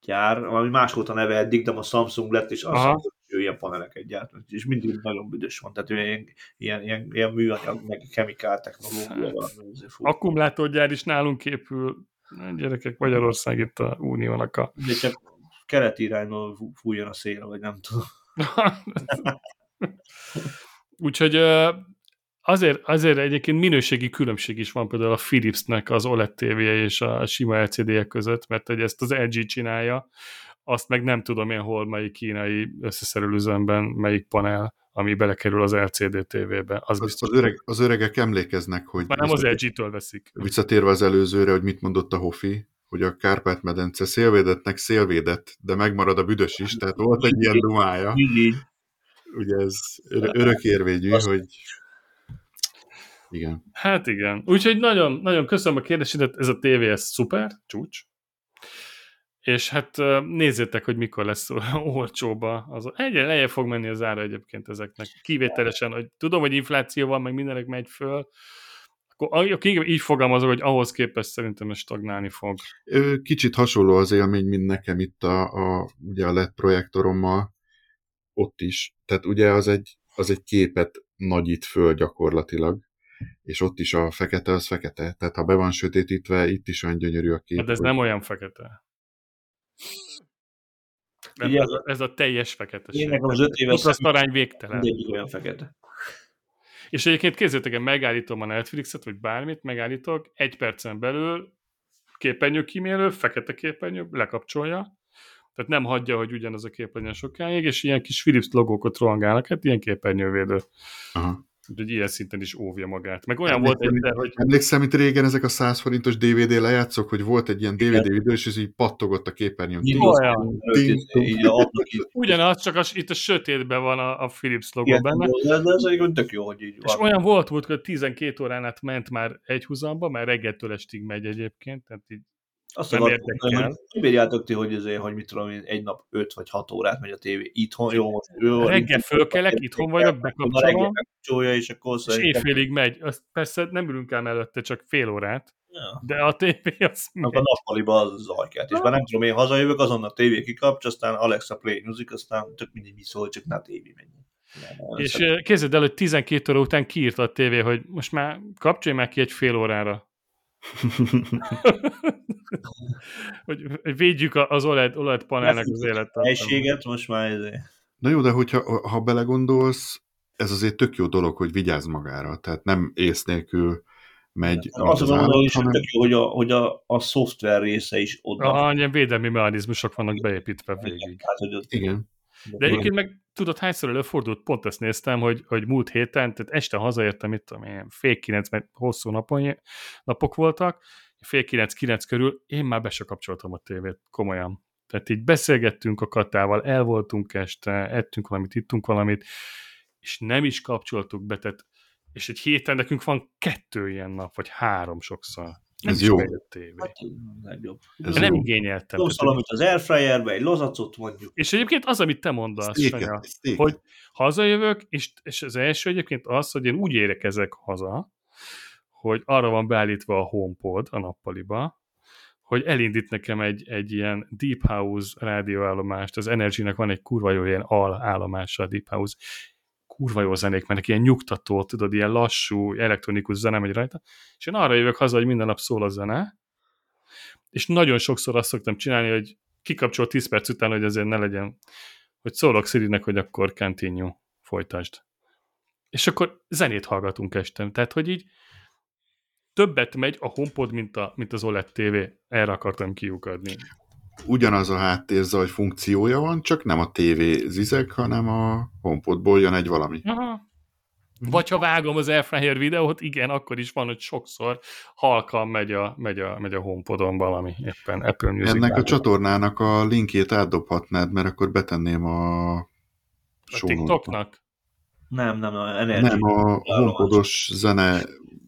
gyár, 0.00 0.44
ami 0.44 0.68
máskor 0.68 1.10
a 1.10 1.14
neve 1.14 1.36
eddig, 1.36 1.64
de 1.64 1.70
a 1.70 1.82
Samsung 1.82 2.32
lett, 2.32 2.50
és 2.50 2.62
azt 2.62 3.12
hogy 3.32 3.40
ilyen 3.40 3.58
paneleket 3.58 4.06
gyárt, 4.06 4.30
és 4.48 4.64
mindig 4.64 4.98
nagyon 5.02 5.28
büdös 5.28 5.58
van, 5.58 5.72
tehát 5.72 5.90
ilyen, 5.90 6.26
ilyen, 6.56 6.82
ilyen, 6.82 7.08
ilyen 7.12 7.32
műanyag, 7.32 7.80
meg 7.86 8.02
kemikál 8.10 8.60
technológia 8.60 9.32
van. 9.32 9.50
Akkumulátorgyár 9.98 10.90
is 10.90 11.02
nálunk 11.02 11.44
épül, 11.44 12.06
gyerekek, 12.56 12.98
Magyarország 12.98 13.58
itt 13.58 13.78
a 13.78 13.96
uniónak 14.00 14.56
a... 14.56 14.72
De 14.86 14.92
csak 14.92 15.20
keleti 15.66 16.02
irányból 16.02 16.72
fújjon 16.74 17.08
a 17.08 17.12
szél, 17.12 17.46
vagy 17.46 17.60
nem 17.60 17.78
tudom. 17.80 18.04
Úgyhogy 20.96 21.36
azért, 22.40 22.80
azért 22.84 23.18
egyébként 23.18 23.58
minőségi 23.58 24.10
különbség 24.10 24.58
is 24.58 24.72
van 24.72 24.88
például 24.88 25.12
a 25.12 25.20
Philipsnek 25.28 25.90
az 25.90 26.06
OLED 26.06 26.34
tv 26.34 26.58
és 26.58 27.00
a 27.00 27.26
sima 27.26 27.62
LCD-ek 27.62 28.06
között, 28.06 28.46
mert 28.46 28.66
hogy 28.66 28.80
ezt 28.80 29.02
az 29.02 29.10
LG 29.10 29.44
csinálja, 29.44 30.08
azt 30.64 30.88
meg 30.88 31.02
nem 31.02 31.22
tudom 31.22 31.50
én 31.50 31.60
hol, 31.60 31.86
melyik 31.86 32.12
kínai 32.12 32.68
összeszerelőzőmben, 32.80 33.84
melyik 33.84 34.28
panel, 34.28 34.74
ami 34.92 35.14
belekerül 35.14 35.62
az 35.62 35.72
LCD 35.72 36.26
TV-be. 36.26 36.82
Az, 36.84 37.00
az, 37.00 37.16
az, 37.20 37.32
öreg, 37.32 37.62
az 37.64 37.80
öregek 37.80 38.16
emlékeznek, 38.16 38.86
hogy... 38.86 39.04
Már 39.06 39.18
nem 39.18 39.30
az 39.30 39.42
LG-től 39.42 39.90
veszik. 39.90 40.30
Visszatérve 40.32 40.90
az 40.90 41.02
előzőre, 41.02 41.50
hogy 41.50 41.62
mit 41.62 41.80
mondott 41.80 42.12
a 42.12 42.16
Hofi, 42.16 42.66
hogy 42.88 43.02
a 43.02 43.16
Kárpát-medence 43.16 44.04
szélvédetnek 44.04 44.76
szélvédett, 44.76 45.56
de 45.60 45.74
megmarad 45.74 46.18
a 46.18 46.24
büdös 46.24 46.58
is, 46.58 46.76
tehát 46.76 46.96
volt 46.96 47.24
egy 47.24 47.40
ilyen 47.42 47.58
dumája. 47.58 48.14
Ugye 49.36 49.56
ez 49.56 49.74
örökérvényű, 50.10 51.10
hogy 51.10 51.46
igen. 53.30 53.64
Hát 53.72 54.06
igen. 54.06 54.42
Úgyhogy 54.46 54.78
nagyon, 54.78 55.12
nagyon 55.12 55.46
köszönöm 55.46 55.78
a 55.78 55.80
kérdésedet, 55.80 56.36
ez 56.36 56.48
a 56.48 56.58
tévé, 56.58 56.90
ez 56.90 57.02
szuper, 57.02 57.50
csúcs, 57.66 58.04
És 59.42 59.68
hát 59.68 59.96
nézzétek, 60.26 60.84
hogy 60.84 60.96
mikor 60.96 61.24
lesz 61.24 61.50
olcsóba. 61.94 62.66
Az, 62.70 62.92
egyre 62.96 63.26
lejjebb 63.26 63.48
fog 63.48 63.66
menni 63.66 63.88
az 63.88 64.02
ára 64.02 64.22
egyébként 64.22 64.68
ezeknek. 64.68 65.06
Kivételesen, 65.22 65.92
hogy 65.92 66.06
tudom, 66.16 66.40
hogy 66.40 66.52
infláció 66.52 67.06
van, 67.06 67.22
meg 67.22 67.34
mindenek 67.34 67.66
megy 67.66 67.88
föl, 67.88 68.28
akkor 69.16 69.86
így 69.86 70.00
fogalmazok, 70.00 70.48
hogy 70.48 70.60
ahhoz 70.60 70.90
képest 70.90 71.30
szerintem 71.30 71.70
ez 71.70 71.78
stagnálni 71.78 72.28
fog. 72.28 72.58
Kicsit 73.22 73.54
hasonló 73.54 73.96
az 73.96 74.10
élmény, 74.10 74.46
mint 74.46 74.66
nekem 74.66 74.98
itt 74.98 75.22
a, 75.22 75.42
a, 75.42 75.90
ugye 76.00 76.26
a 76.26 76.32
LED 76.32 76.52
projektorommal, 76.54 77.54
ott 78.32 78.60
is. 78.60 78.94
Tehát 79.04 79.26
ugye 79.26 79.50
az 79.50 79.68
egy, 79.68 79.98
az 80.14 80.30
egy 80.30 80.42
képet 80.42 80.90
nagyít 81.16 81.64
föl 81.64 81.94
gyakorlatilag, 81.94 82.80
és 83.42 83.60
ott 83.60 83.78
is 83.78 83.94
a 83.94 84.10
fekete 84.10 84.52
az 84.52 84.66
fekete. 84.66 85.12
Tehát 85.12 85.36
ha 85.36 85.44
be 85.44 85.54
van 85.54 85.70
sötétítve, 85.70 86.50
itt 86.50 86.68
is 86.68 86.82
olyan 86.82 86.98
gyönyörű 86.98 87.30
a 87.30 87.38
kép. 87.38 87.58
Hát 87.58 87.68
ez 87.68 87.78
hogy... 87.78 87.86
nem 87.86 87.98
olyan 87.98 88.20
fekete. 88.20 88.82
Nem, 91.34 91.56
ez, 91.56 91.68
a, 91.68 91.82
ez 91.86 92.00
a 92.00 92.14
teljes 92.14 92.54
fekete. 92.54 92.92
Én 92.92 93.18
az 93.22 93.40
öt 93.40 93.54
éves 93.54 93.84
az 93.84 94.04
arány 94.04 94.30
végtelen. 94.30 94.78
Mindegyik 94.78 95.12
olyan 95.12 95.28
fekete. 95.28 95.76
És 96.90 97.06
egyébként 97.06 97.34
kézzétek 97.34 97.72
el, 97.72 97.80
megállítom 97.80 98.40
a 98.40 98.46
Netflixet, 98.46 99.04
vagy 99.04 99.20
bármit, 99.20 99.62
megállítok, 99.62 100.30
egy 100.34 100.56
percen 100.56 100.98
belül 100.98 101.52
képernyő 102.16 102.64
kímélő, 102.64 103.10
fekete 103.10 103.54
képernyő, 103.54 104.08
lekapcsolja, 104.10 104.96
tehát 105.54 105.70
nem 105.70 105.84
hagyja, 105.84 106.16
hogy 106.16 106.32
ugyanaz 106.32 106.64
a 106.64 106.70
képernyő 106.70 107.12
sokáig, 107.12 107.64
és 107.64 107.82
ilyen 107.82 108.02
kis 108.02 108.22
Philips 108.22 108.48
logókat 108.52 108.98
rohangálnak, 108.98 109.46
hát 109.46 109.64
ilyen 109.64 109.80
képernyővédő. 109.80 110.58
Aha. 111.12 111.46
Úgyhogy 111.68 111.90
ilyen 111.90 112.08
szinten 112.08 112.40
is 112.40 112.54
óvja 112.54 112.86
magát. 112.86 113.26
Meg 113.26 113.40
olyan 113.40 113.54
Emlékszem, 113.54 113.90
volt 113.90 114.04
egy, 114.04 114.12
hogy... 114.14 114.32
Emlékszem, 114.34 114.82
itt 114.82 114.94
régen 114.94 115.24
ezek 115.24 115.42
a 115.42 115.48
100 115.48 115.80
forintos 115.80 116.16
DVD 116.16 116.50
lejátszok, 116.50 117.08
hogy 117.08 117.22
volt 117.22 117.48
egy 117.48 117.60
ilyen 117.60 117.76
DVD 117.76 118.08
videó, 118.08 118.32
és 118.32 118.46
ez 118.46 118.56
így 118.56 118.70
pattogott 118.76 119.26
a 119.26 119.32
képernyőn. 119.32 119.82
Ugyanaz, 122.12 122.62
csak 122.62 122.76
az, 122.76 122.96
itt 122.96 123.10
a 123.10 123.14
sötétben 123.14 123.82
van 123.82 123.98
a, 123.98 124.24
a 124.24 124.30
Philips 124.40 124.72
logó 124.72 124.88
Igen, 124.88 125.02
benne. 125.02 125.26
De 125.42 125.54
ez 125.54 125.84
egy 125.84 126.12
tök 126.12 126.30
jó, 126.30 126.44
hogy 126.44 126.62
így 126.62 126.76
van. 126.80 126.94
És 126.94 127.02
olyan 127.02 127.22
volt, 127.22 127.48
volt, 127.48 127.64
hogy 127.64 127.80
12 127.80 128.44
órán 128.44 128.64
át 128.64 128.82
ment 128.82 129.10
már 129.10 129.40
egy 129.42 129.64
húzamba, 129.64 130.08
mert 130.08 130.26
reggeltől 130.26 130.72
estig 130.72 131.02
megy 131.02 131.26
egyébként, 131.26 131.84
tehát 131.84 132.02
így 132.08 132.20
azt 132.74 132.90
nem 132.90 133.06
érdekel. 133.06 133.76
Hogy 133.88 134.00
bírjátok 134.00 134.44
ti, 134.44 134.52
hogy, 134.52 134.74
azért, 134.74 135.00
hogy 135.00 135.14
mit 135.14 135.26
tudom 135.26 135.50
én, 135.50 135.62
egy 135.64 135.82
nap 135.82 136.04
5 136.10 136.32
vagy 136.32 136.50
6 136.50 136.70
órát 136.70 137.00
megy 137.00 137.10
a 137.10 137.18
tévé 137.18 137.50
itthon, 137.54 137.94
jó, 137.94 138.10
most 138.10 138.30
jó. 138.38 138.66
Reggel 138.66 139.00
fölkelek, 139.00 139.54
itthon 139.56 139.90
vagyok, 139.90 140.20
bekapcsolom, 140.20 140.92
és 141.42 141.70
akkor 141.70 142.00
és 142.06 142.16
éjfélig 142.16 142.70
megy. 142.70 142.96
Azt 143.00 143.22
persze 143.32 143.68
nem 143.70 143.88
ülünk 143.88 144.10
el 144.10 144.22
mellette, 144.22 144.60
csak 144.60 144.84
fél 144.86 145.08
órát. 145.08 145.54
Ja. 145.68 146.02
De 146.06 146.22
a 146.22 146.32
tévé 146.32 146.76
az. 146.78 147.10
A 147.12 147.40
nappaliba 147.40 148.00
az 148.00 148.22
zajkát. 148.22 148.70
És 148.70 148.78
már 148.82 148.92
nem 148.92 149.04
tudom, 149.04 149.22
én 149.22 149.34
hazajövök, 149.34 149.78
azon 149.78 150.04
a 150.04 150.10
tévé 150.10 150.42
kikapcs, 150.42 150.84
aztán 150.84 151.14
Alexa 151.14 151.56
Play 151.56 151.82
Music, 151.84 152.12
aztán 152.12 152.56
tök 152.56 152.68
mindig 152.72 152.94
mi 152.94 153.02
szól, 153.02 153.28
csak 153.28 153.44
ne 153.44 153.54
a 153.56 153.62
tévé 153.62 153.94
menjen. 153.96 154.20
És 154.96 155.40
képzeld 155.42 155.74
el, 155.74 155.80
hogy 155.80 155.94
12 155.94 156.52
óra 156.52 156.60
után 156.60 156.86
kiírta 156.86 157.22
a 157.22 157.32
tévé, 157.32 157.58
hogy 157.58 157.82
most 157.86 158.12
már 158.12 158.40
kapcsolj 158.58 158.96
már 158.96 159.08
ki 159.08 159.20
egy 159.20 159.32
fél 159.32 159.56
órára. 159.56 160.10
hogy 163.44 163.80
védjük 163.96 164.34
az 164.34 164.64
OLED, 164.64 164.96
OLED 164.96 165.24
panelnek 165.24 165.66
az 165.66 165.84
életet. 165.84 166.24
Helységet 166.24 166.84
most 166.84 167.08
már 167.08 167.30
ezért. 167.30 167.60
Na 167.98 168.08
jó, 168.08 168.20
de 168.20 168.30
hogyha 168.30 168.88
ha 168.88 169.00
belegondolsz, 169.00 170.02
ez 170.36 170.50
azért 170.50 170.76
tök 170.76 170.96
jó 170.96 171.06
dolog, 171.06 171.36
hogy 171.36 171.52
vigyázz 171.52 171.86
magára, 171.86 172.36
tehát 172.36 172.64
nem 172.64 172.92
ész 172.94 173.24
nélkül 173.24 173.82
megy. 174.32 174.68
Azt 174.70 175.02
az 175.02 175.08
mondom, 175.08 175.40
hogy 175.40 175.52
hanem... 175.52 175.72
tök 175.72 175.84
jó, 175.84 176.00
hogy 176.00 176.12
a, 176.12 176.22
hogy 176.22 176.50
a, 176.50 176.82
a 176.86 177.00
szoftver 177.00 177.62
része 177.62 177.98
is 177.98 178.18
oda. 178.22 178.52
Aha, 178.52 178.72
ilyen 178.72 178.90
védelmi 178.90 179.28
mechanizmusok 179.28 179.94
vannak 179.94 180.20
beépítve 180.20 180.78
végig. 180.82 181.20
Hát, 181.24 181.38
hogy 181.38 181.52
az... 181.52 181.66
Igen. 181.68 182.10
De 182.50 182.66
egyébként 182.66 182.94
meg 182.94 183.21
tudod, 183.32 183.58
hányszor 183.58 183.88
előfordult, 183.88 184.42
pont 184.42 184.66
ezt 184.66 184.80
néztem, 184.80 185.20
hogy, 185.20 185.42
hogy 185.46 185.66
múlt 185.66 185.90
héten, 185.90 186.34
tehát 186.34 186.52
este 186.52 186.76
hazaértem, 186.76 187.32
itt 187.32 187.46
tudom 187.46 187.64
én, 187.64 187.86
fél 187.88 188.18
kilenc, 188.18 188.48
mert 188.48 188.68
hosszú 188.72 189.10
napon, 189.10 189.58
napok 190.04 190.34
voltak, 190.34 190.82
fél 191.18 191.44
kilenc-kilenc 191.44 192.04
körül, 192.04 192.42
én 192.46 192.64
már 192.64 192.80
be 192.80 192.90
se 192.90 193.04
kapcsoltam 193.04 193.52
a 193.52 193.58
tévét, 193.58 194.00
komolyan. 194.10 194.64
Tehát 194.86 195.08
így 195.08 195.24
beszélgettünk 195.24 196.00
a 196.00 196.08
Katával, 196.08 196.62
el 196.62 196.82
voltunk 196.82 197.34
este, 197.34 197.70
ettünk 197.88 198.28
valamit, 198.28 198.54
ittunk 198.54 198.86
valamit, 198.86 199.24
és 199.98 200.18
nem 200.18 200.44
is 200.44 200.60
kapcsoltuk 200.60 201.22
be, 201.26 201.38
tehát, 201.38 201.66
és 202.12 202.28
egy 202.28 202.38
héten 202.38 202.76
nekünk 202.76 203.04
van 203.04 203.32
kettő 203.38 203.90
ilyen 203.90 204.10
nap, 204.10 204.34
vagy 204.36 204.48
három 204.48 205.00
sokszor. 205.00 205.50
Nem 205.82 205.94
Ez 205.94 206.02
jó. 206.02 206.16
Tévé. 206.48 206.74
Hát, 206.76 206.96
legjobb. 207.42 207.78
Ez 207.98 208.14
nem 208.14 208.34
jó. 208.34 208.40
igényeltem. 208.40 209.00
Jó 209.00 209.06
valamit 209.16 209.44
az 209.48 209.60
airfryerbe, 209.60 210.32
egy 210.32 210.40
lozacot 210.40 210.96
mondjuk. 210.96 211.30
És 211.34 211.52
egyébként 211.52 211.84
az, 211.84 212.00
amit 212.00 212.20
te 212.20 212.30
mondasz, 212.30 212.80
Sanya, 212.80 213.20
hogy 213.56 213.78
hazajövök, 214.12 214.82
és, 214.88 215.12
és 215.22 215.42
az 215.42 215.56
első 215.56 215.90
egyébként 215.90 216.26
az, 216.26 216.50
hogy 216.50 216.64
én 216.64 216.74
úgy 216.74 216.92
érekezek 216.92 217.52
haza, 217.52 218.12
hogy 218.90 219.22
arra 219.24 219.48
van 219.48 219.66
beállítva 219.66 220.18
a 220.18 220.24
HomePod 220.24 220.86
a 220.90 220.98
nappaliba, 220.98 221.80
hogy 222.42 222.62
elindít 222.62 223.10
nekem 223.10 223.40
egy, 223.40 223.68
egy 223.68 223.92
ilyen 223.92 224.28
Deep 224.30 224.66
House 224.66 225.16
rádióállomást, 225.20 226.16
az 226.16 226.26
Energy-nek 226.26 226.76
van 226.76 226.90
egy 226.90 227.02
kurva 227.02 227.30
jó 227.30 227.44
ilyen 227.44 227.60
al 227.60 228.02
állomása 228.02 228.62
a 228.62 228.66
Deep 228.66 228.88
House, 228.88 229.16
kurva 229.96 230.20
jó 230.20 230.34
zenék 230.34 230.66
mennek, 230.66 230.88
ilyen 230.88 231.00
nyugtató, 231.00 231.64
tudod, 231.64 231.92
ilyen 231.92 232.10
lassú, 232.10 232.74
elektronikus 232.74 233.36
zene 233.36 233.58
megy 233.58 233.72
rajta, 233.72 234.02
és 234.38 234.46
én 234.46 234.54
arra 234.54 234.74
jövök 234.74 234.96
haza, 234.96 235.16
hogy 235.16 235.26
minden 235.26 235.46
nap 235.46 235.58
szól 235.58 235.82
a 235.82 235.88
zene, 235.88 236.38
és 237.50 237.66
nagyon 237.66 237.98
sokszor 237.98 238.36
azt 238.36 238.48
szoktam 238.48 238.76
csinálni, 238.76 239.10
hogy 239.10 239.36
kikapcsol 239.62 240.06
10 240.06 240.28
perc 240.28 240.48
után, 240.48 240.70
hogy 240.70 240.84
azért 240.84 241.06
ne 241.06 241.16
legyen, 241.16 241.58
hogy 242.22 242.34
szólok 242.34 242.66
Szirinek, 242.66 243.04
hogy 243.04 243.16
akkor 243.16 243.52
continue, 243.52 244.16
folytasd. 244.40 245.02
És 245.88 246.06
akkor 246.06 246.42
zenét 246.48 246.84
hallgatunk 246.84 247.34
este. 247.34 247.70
Tehát, 247.70 247.92
hogy 247.92 248.08
így 248.08 248.24
többet 249.52 249.96
megy 249.96 250.16
a 250.20 250.28
HomePod, 250.28 250.72
mint, 250.72 250.96
a, 250.96 251.12
mint 251.16 251.32
az 251.32 251.44
OLED 251.44 251.72
TV. 251.72 251.96
Erre 252.28 252.52
akartam 252.52 252.94
kiukadni. 252.94 253.56
Ugyanaz 254.26 254.70
a 254.70 254.76
háttérzaj 254.76 255.46
funkciója 255.46 256.20
van, 256.20 256.42
csak 256.42 256.64
nem 256.64 256.78
a 256.78 256.90
TV 256.90 257.20
zizek, 257.46 257.90
hanem 257.90 258.28
a 258.28 258.70
HomePodból 258.80 259.40
jön 259.40 259.54
egy 259.54 259.68
valami. 259.68 260.00
Aha. 260.04 260.50
Vagy 261.30 261.48
ha 261.48 261.58
vágom 261.58 261.96
az 261.96 262.08
Airfryer 262.08 262.58
videót, 262.58 263.00
igen, 263.00 263.30
akkor 263.30 263.58
is 263.58 263.72
van, 263.72 263.86
hogy 263.86 264.00
sokszor 264.00 264.58
halkan 264.94 265.48
megy 265.48 265.72
a, 265.72 265.94
megy 265.96 266.18
a, 266.18 266.38
megy 266.38 266.54
a 266.54 266.60
HomePodon 266.60 267.16
valami, 267.16 267.54
éppen 267.64 268.00
Apple 268.00 268.30
Music. 268.30 268.54
Ennek 268.54 268.76
a 268.76 268.82
csatornának 268.82 269.58
a 269.58 269.84
linkjét 269.84 270.32
átdobhatnád, 270.32 271.12
mert 271.12 271.26
akkor 271.26 271.50
betenném 271.50 272.04
a... 272.04 272.52
A 273.44 273.60
TikToknak? 273.60 274.42
Nem, 275.08 275.38
nem, 275.38 275.54
a 275.54 275.84
Nem, 275.84 276.22
a 276.22 276.60
HomePodos 276.62 277.50
zene 277.54 278.00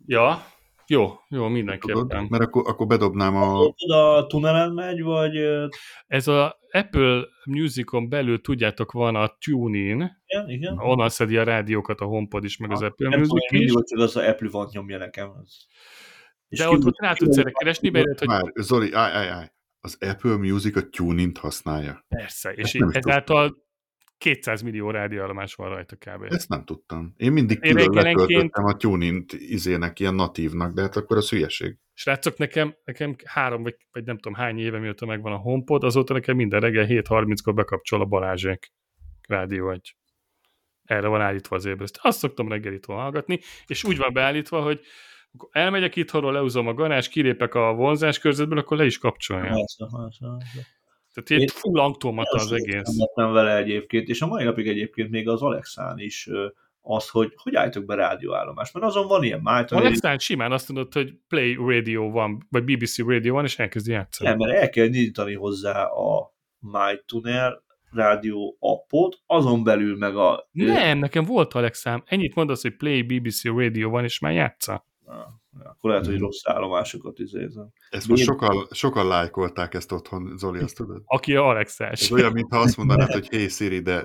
Ja, 0.06 0.44
jó, 0.86 1.10
jó, 1.28 1.48
mindenképpen. 1.48 2.08
Tudod, 2.08 2.30
mert 2.30 2.42
akkor, 2.42 2.62
akkor 2.66 2.86
bedobnám 2.86 3.36
a... 3.36 3.74
A 3.86 4.26
tunelen 4.26 4.72
megy, 4.72 5.02
vagy... 5.02 5.36
Ez 6.06 6.28
a 6.28 6.58
Apple 6.70 7.24
Musicon 7.44 8.08
belül, 8.08 8.40
tudjátok, 8.40 8.92
van 8.92 9.16
a 9.16 9.36
TuneIn, 9.44 10.22
igen, 10.26 10.50
igen. 10.50 10.78
onnan 10.78 11.08
szedi 11.08 11.36
a 11.36 11.44
rádiókat 11.44 12.00
a 12.00 12.04
HomePod 12.04 12.44
is, 12.44 12.56
meg 12.56 12.70
az 12.70 12.82
Apple 12.82 13.08
nem 13.08 13.18
Music 13.18 13.52
is. 13.52 13.72
Nem 13.72 13.82
hogy 13.88 14.00
az 14.00 14.16
a 14.16 14.28
Apple 14.28 14.48
van 14.50 14.68
nyomja 14.72 14.98
nekem. 14.98 15.30
Az. 15.30 15.66
De 16.48 16.68
ott, 16.68 16.84
ott 16.84 17.00
rá 17.00 17.12
tudsz 17.12 17.36
erre 17.36 17.50
keresni, 17.50 17.88
mert... 17.88 18.18
Hogy... 18.18 18.28
Már, 18.28 18.52
Zoli, 18.54 18.92
állj, 18.92 19.12
állj, 19.12 19.28
állj. 19.28 19.46
Az 19.80 19.98
Apple 20.00 20.36
Music 20.36 20.76
a 20.76 20.88
TuneIn-t 20.88 21.38
használja. 21.38 22.04
Persze, 22.08 22.52
és 22.52 22.74
ezáltal 22.74 23.63
200 24.18 24.62
millió 24.62 24.90
rádióállomás 24.90 25.54
van 25.54 25.68
rajta 25.68 25.96
kb. 25.96 26.22
Ezt 26.22 26.48
nem 26.48 26.64
tudtam. 26.64 27.14
Én 27.16 27.32
mindig 27.32 27.58
Én 27.62 27.74
külön 27.74 27.92
letöltöttem 27.92 28.64
a 28.64 28.76
tuning 28.76 29.24
izének, 29.32 30.00
ilyen 30.00 30.14
natívnak, 30.14 30.74
de 30.74 30.82
hát 30.82 30.96
akkor 30.96 31.16
az 31.16 31.28
hülyeség. 31.28 31.78
Srácok, 31.92 32.36
nekem, 32.36 32.74
nekem 32.84 33.16
három, 33.24 33.62
vagy, 33.62 33.76
vagy 33.92 34.04
nem 34.04 34.18
tudom 34.18 34.38
hány 34.38 34.58
éve, 34.58 34.78
mióta 34.78 35.06
megvan 35.06 35.32
a 35.32 35.36
HomePod, 35.36 35.84
azóta 35.84 36.12
nekem 36.12 36.36
minden 36.36 36.60
reggel 36.60 36.86
7.30-kor 36.86 37.54
bekapcsol 37.54 38.00
a 38.00 38.04
Balázsék 38.04 38.72
rádió 39.28 39.70
egy. 39.70 39.96
Erre 40.84 41.08
van 41.08 41.20
állítva 41.20 41.56
az 41.56 41.64
ébreszt. 41.64 41.98
Azt 42.02 42.18
szoktam 42.18 42.48
reggel 42.48 42.72
itt 42.72 42.84
hallgatni, 42.84 43.40
és 43.66 43.84
úgy 43.84 43.96
van 43.96 44.12
beállítva, 44.12 44.62
hogy 44.62 44.80
akkor 45.32 45.48
elmegyek 45.52 45.96
itthonról, 45.96 46.32
leúzom 46.32 46.66
a 46.66 46.74
garázs, 46.74 47.08
kilépek 47.08 47.54
a 47.54 47.72
vonzás 47.72 48.18
körzetből, 48.18 48.58
akkor 48.58 48.76
le 48.76 48.84
is 48.84 48.98
kapcsolja. 48.98 49.42
Persze, 49.42 49.86
persze, 49.96 50.26
persze. 50.26 50.66
Tehát 51.14 51.42
egy 51.42 51.50
full 51.50 51.80
automata 51.80 52.36
az 52.36 52.52
egész. 52.52 52.96
Nem 53.14 53.32
vele 53.32 53.56
egyébként, 53.56 54.08
és 54.08 54.22
a 54.22 54.26
mai 54.26 54.44
napig 54.44 54.68
egyébként 54.68 55.10
még 55.10 55.28
az 55.28 55.42
Alexán 55.42 55.98
is 55.98 56.28
az, 56.80 57.08
hogy 57.08 57.32
hogy 57.36 57.54
állítok 57.54 57.84
be 57.84 57.94
rádióállomás, 57.94 58.72
mert 58.72 58.86
azon 58.86 59.06
van 59.06 59.22
ilyen 59.22 59.40
májton. 59.40 59.78
Alexán 59.78 60.18
simán 60.18 60.52
azt 60.52 60.68
mondod, 60.68 60.92
hogy 60.92 61.14
Play 61.28 61.54
Radio 61.54 62.10
van, 62.10 62.46
vagy 62.50 62.64
BBC 62.64 62.98
Radio 62.98 63.34
van, 63.34 63.44
és 63.44 63.58
elkezdi 63.58 63.92
játszani. 63.92 64.30
Nem, 64.30 64.38
mert 64.38 64.60
el 64.60 64.68
kell 64.68 64.86
nyitani 64.86 65.34
hozzá 65.34 65.84
a 65.84 66.34
MyTuner 66.58 67.62
rádió 67.90 68.56
appot, 68.60 69.18
azon 69.26 69.64
belül 69.64 69.96
meg 69.96 70.16
a... 70.16 70.48
Nem, 70.50 70.98
nekem 70.98 71.24
volt 71.24 71.54
Alexám. 71.54 72.02
Ennyit 72.06 72.34
mondasz, 72.34 72.62
hogy 72.62 72.76
Play 72.76 73.02
BBC 73.02 73.44
Radio 73.44 73.90
van, 73.90 74.04
és 74.04 74.18
már 74.18 74.32
játsza. 74.32 74.86
Akkor 75.62 75.90
lehet, 75.90 76.04
hogy 76.04 76.14
Mhm. 76.14 76.22
rossz 76.22 76.46
állomásokat 76.46 77.18
izézem. 77.18 77.68
Ezt 77.90 78.08
most 78.08 78.20
Én- 78.20 78.26
sokan, 78.26 78.66
sokan 78.70 79.06
lájkolták 79.06 79.74
ezt 79.74 79.92
otthon, 79.92 80.36
Zoli, 80.36 80.58
azt 80.60 80.76
tudod? 80.76 81.02
Aki 81.04 81.34
a 81.36 81.48
Alexás. 81.48 82.00
Ez 82.02 82.12
olyan, 82.12 82.32
mintha 82.32 82.58
azt 82.58 82.76
mondanád, 82.76 83.12
hogy 83.12 83.28
hey 83.28 83.48
Siri, 83.48 83.80
de 83.80 84.04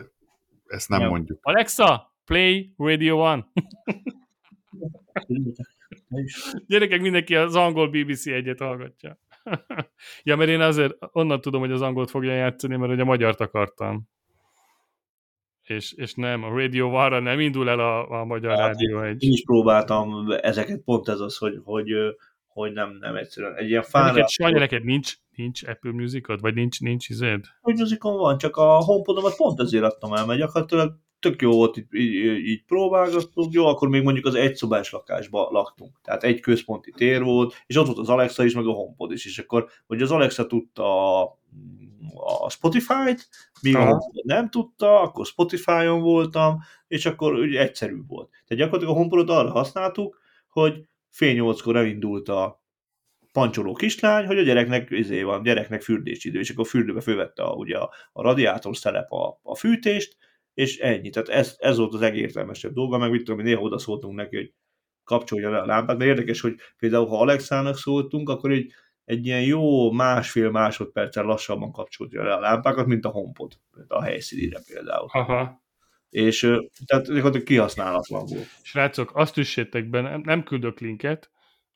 ezt 0.68 0.90
nem 0.90 1.00
Nem. 1.00 1.10
mondjuk. 1.10 1.40
Alexa, 1.42 2.14
play 2.26 2.74
Radio 2.78 3.18
One. 3.32 3.48
Gyerekek, 6.68 7.02
mindenki 7.02 7.36
az 7.36 7.56
angol 7.56 7.90
BBC 7.90 8.26
egyet 8.28 8.60
hallgatja. 8.60 9.20
ja, 10.24 10.36
mert 10.36 10.50
én 10.50 10.62
azért 10.62 10.98
onnan 11.12 11.42
tudom, 11.42 11.60
hogy 11.62 11.72
az 11.72 11.82
angolt 11.82 12.10
fogja 12.10 12.34
játszani, 12.34 12.76
mert 12.76 12.90
hogy 12.92 13.00
a 13.00 13.06
magyart 13.06 13.40
akartam. 13.42 14.04
És, 15.70 15.94
és 15.94 16.14
nem, 16.14 16.44
a 16.44 16.50
Radio 16.50 16.88
One-ra 16.88 17.20
nem 17.20 17.40
indul 17.40 17.70
el 17.70 17.80
a, 17.80 18.20
a 18.20 18.26
magyar 18.26 18.58
Hát, 18.58 18.60
rádió 18.60 19.02
egy. 19.02 19.24
Én 19.24 19.32
is 19.32 19.44
próbáltam 19.44 20.32
ezeket, 20.42 20.82
pont 20.84 21.08
ez 21.08 21.20
az, 21.20 21.38
hogy, 21.38 21.60
hogy, 21.64 21.92
hogy 22.48 22.72
nem, 22.72 22.98
nem 23.00 23.16
egyszerűen. 23.16 23.56
Egy 23.56 23.70
ilyen 23.70 23.82
fán 23.82 24.14
Neked, 24.14 24.30
Sanya, 24.30 24.60
neked 24.60 24.84
nincs, 24.84 25.14
nincs 25.36 25.64
Apple 25.64 25.92
Musicod? 25.92 26.42
Vagy 26.42 26.54
nincs, 26.54 26.80
ninc 26.80 27.10
izéd? 27.10 27.46
hogy 27.62 27.76
muzikon 27.76 28.18
van, 28.18 28.38
csak 28.38 28.56
a 28.56 28.78
homepodomat 28.78 29.36
pont 29.36 29.60
ezért 29.60 29.84
adtam 29.84 30.14
el, 30.14 30.26
mert 30.26 30.40
gyakorlatilag 30.40 31.00
tök 31.20 31.42
jó 31.42 31.52
volt, 31.52 31.78
így, 31.78 31.86
így, 31.92 32.48
így 32.48 32.64
próbálgattunk, 32.64 33.54
jó, 33.54 33.66
akkor 33.66 33.90
még 33.90 34.04
mondjuk 34.04 34.26
az 34.26 34.36
egyszobás 34.36 34.92
lakásban 34.92 35.52
laktunk, 35.52 36.00
tehát 36.04 36.24
egy 36.24 36.40
központi 36.40 36.92
tér 36.92 37.24
volt, 37.24 37.64
és 37.66 37.76
ott 37.76 37.86
volt 37.86 37.98
az 37.98 38.10
Alexa 38.10 38.44
is, 38.44 38.54
meg 38.54 38.66
a 38.66 38.72
HomePod 38.72 39.12
is, 39.12 39.26
és 39.26 39.40
akkor, 39.40 39.70
hogy 39.88 40.02
az 40.02 40.12
Alexa 40.12 40.48
tudta 40.48 41.22
a, 41.22 41.38
a 42.44 42.50
Spotify-t, 42.50 43.30
míg 43.62 43.76
a. 43.76 43.80
HomePod 43.80 44.26
nem 44.26 44.50
tudta, 44.50 45.02
akkor 45.02 45.26
Spotify-on 45.26 46.02
voltam, 46.02 46.60
és 46.88 47.06
akkor 47.06 47.34
ugye 47.34 47.62
egyszerű 47.62 48.02
volt. 48.08 48.30
Tehát 48.30 48.64
gyakorlatilag 48.64 48.94
a 48.94 48.98
HomePodot 48.98 49.30
arra 49.30 49.52
használtuk, 49.52 50.22
hogy 50.50 50.84
fél 51.10 51.34
nyolckor 51.34 51.76
elindult 51.76 52.30
a 52.30 52.64
pancsoló 53.32 53.74
kislány, 53.74 54.26
hogy 54.26 54.38
a 54.38 54.42
gyereknek, 54.42 54.90
izé 54.90 55.24
van, 55.24 55.44
gyereknek 55.44 55.82
fürdésidő, 55.82 56.40
és 56.40 56.50
akkor 56.50 56.68
fürdőbe 56.68 57.02
fölvette 57.02 57.44
a, 57.44 57.54
ugye 57.54 57.78
a, 57.78 57.92
a 58.12 58.22
radiátor 58.22 58.78
szelep 58.78 59.12
a, 59.12 59.40
a 59.44 59.56
fűtést, 59.56 60.18
és 60.60 60.78
ennyi. 60.78 61.10
Tehát 61.10 61.30
ez, 61.30 61.56
ez 61.60 61.78
volt 61.78 61.94
az 61.94 62.00
legértelmesebb 62.00 62.74
dolga, 62.74 62.98
meg 62.98 63.12
mit 63.12 63.24
tudom, 63.24 63.42
néha 63.46 63.62
oda 63.62 63.78
szóltunk 63.78 64.16
neki, 64.16 64.36
hogy 64.36 64.54
kapcsolja 65.04 65.50
le 65.50 65.58
a 65.58 65.66
lámpát, 65.66 65.98
mert 65.98 66.10
érdekes, 66.10 66.42
hogy 66.42 66.56
például 66.78 67.08
ha 67.08 67.20
Alexának 67.20 67.78
szóltunk, 67.78 68.30
akkor 68.30 68.52
egy, 68.52 68.72
egy 69.06 69.26
ilyen 69.26 69.42
jó 69.42 69.92
másfél 69.92 70.50
másodperccel 70.50 71.24
lassabban 71.24 71.72
kapcsolja 71.72 72.24
le 72.24 72.34
a 72.34 72.40
lámpákat, 72.40 72.86
mint 72.86 73.06
a 73.06 73.10
HomePod, 73.10 73.54
a 73.88 74.04
helyszínére 74.04 74.60
például. 74.68 75.08
Aha. 75.12 75.64
És 76.10 76.40
tehát 76.86 77.06
gyakorlatilag 77.06 77.46
kihasználatlan 77.46 78.26
volt. 78.26 78.48
Srácok, 78.62 79.12
azt 79.16 79.38
üssétek 79.38 79.90
be, 79.90 80.02
nem, 80.02 80.22
nem 80.26 80.44
küldök 80.44 80.80
linket, 80.80 81.32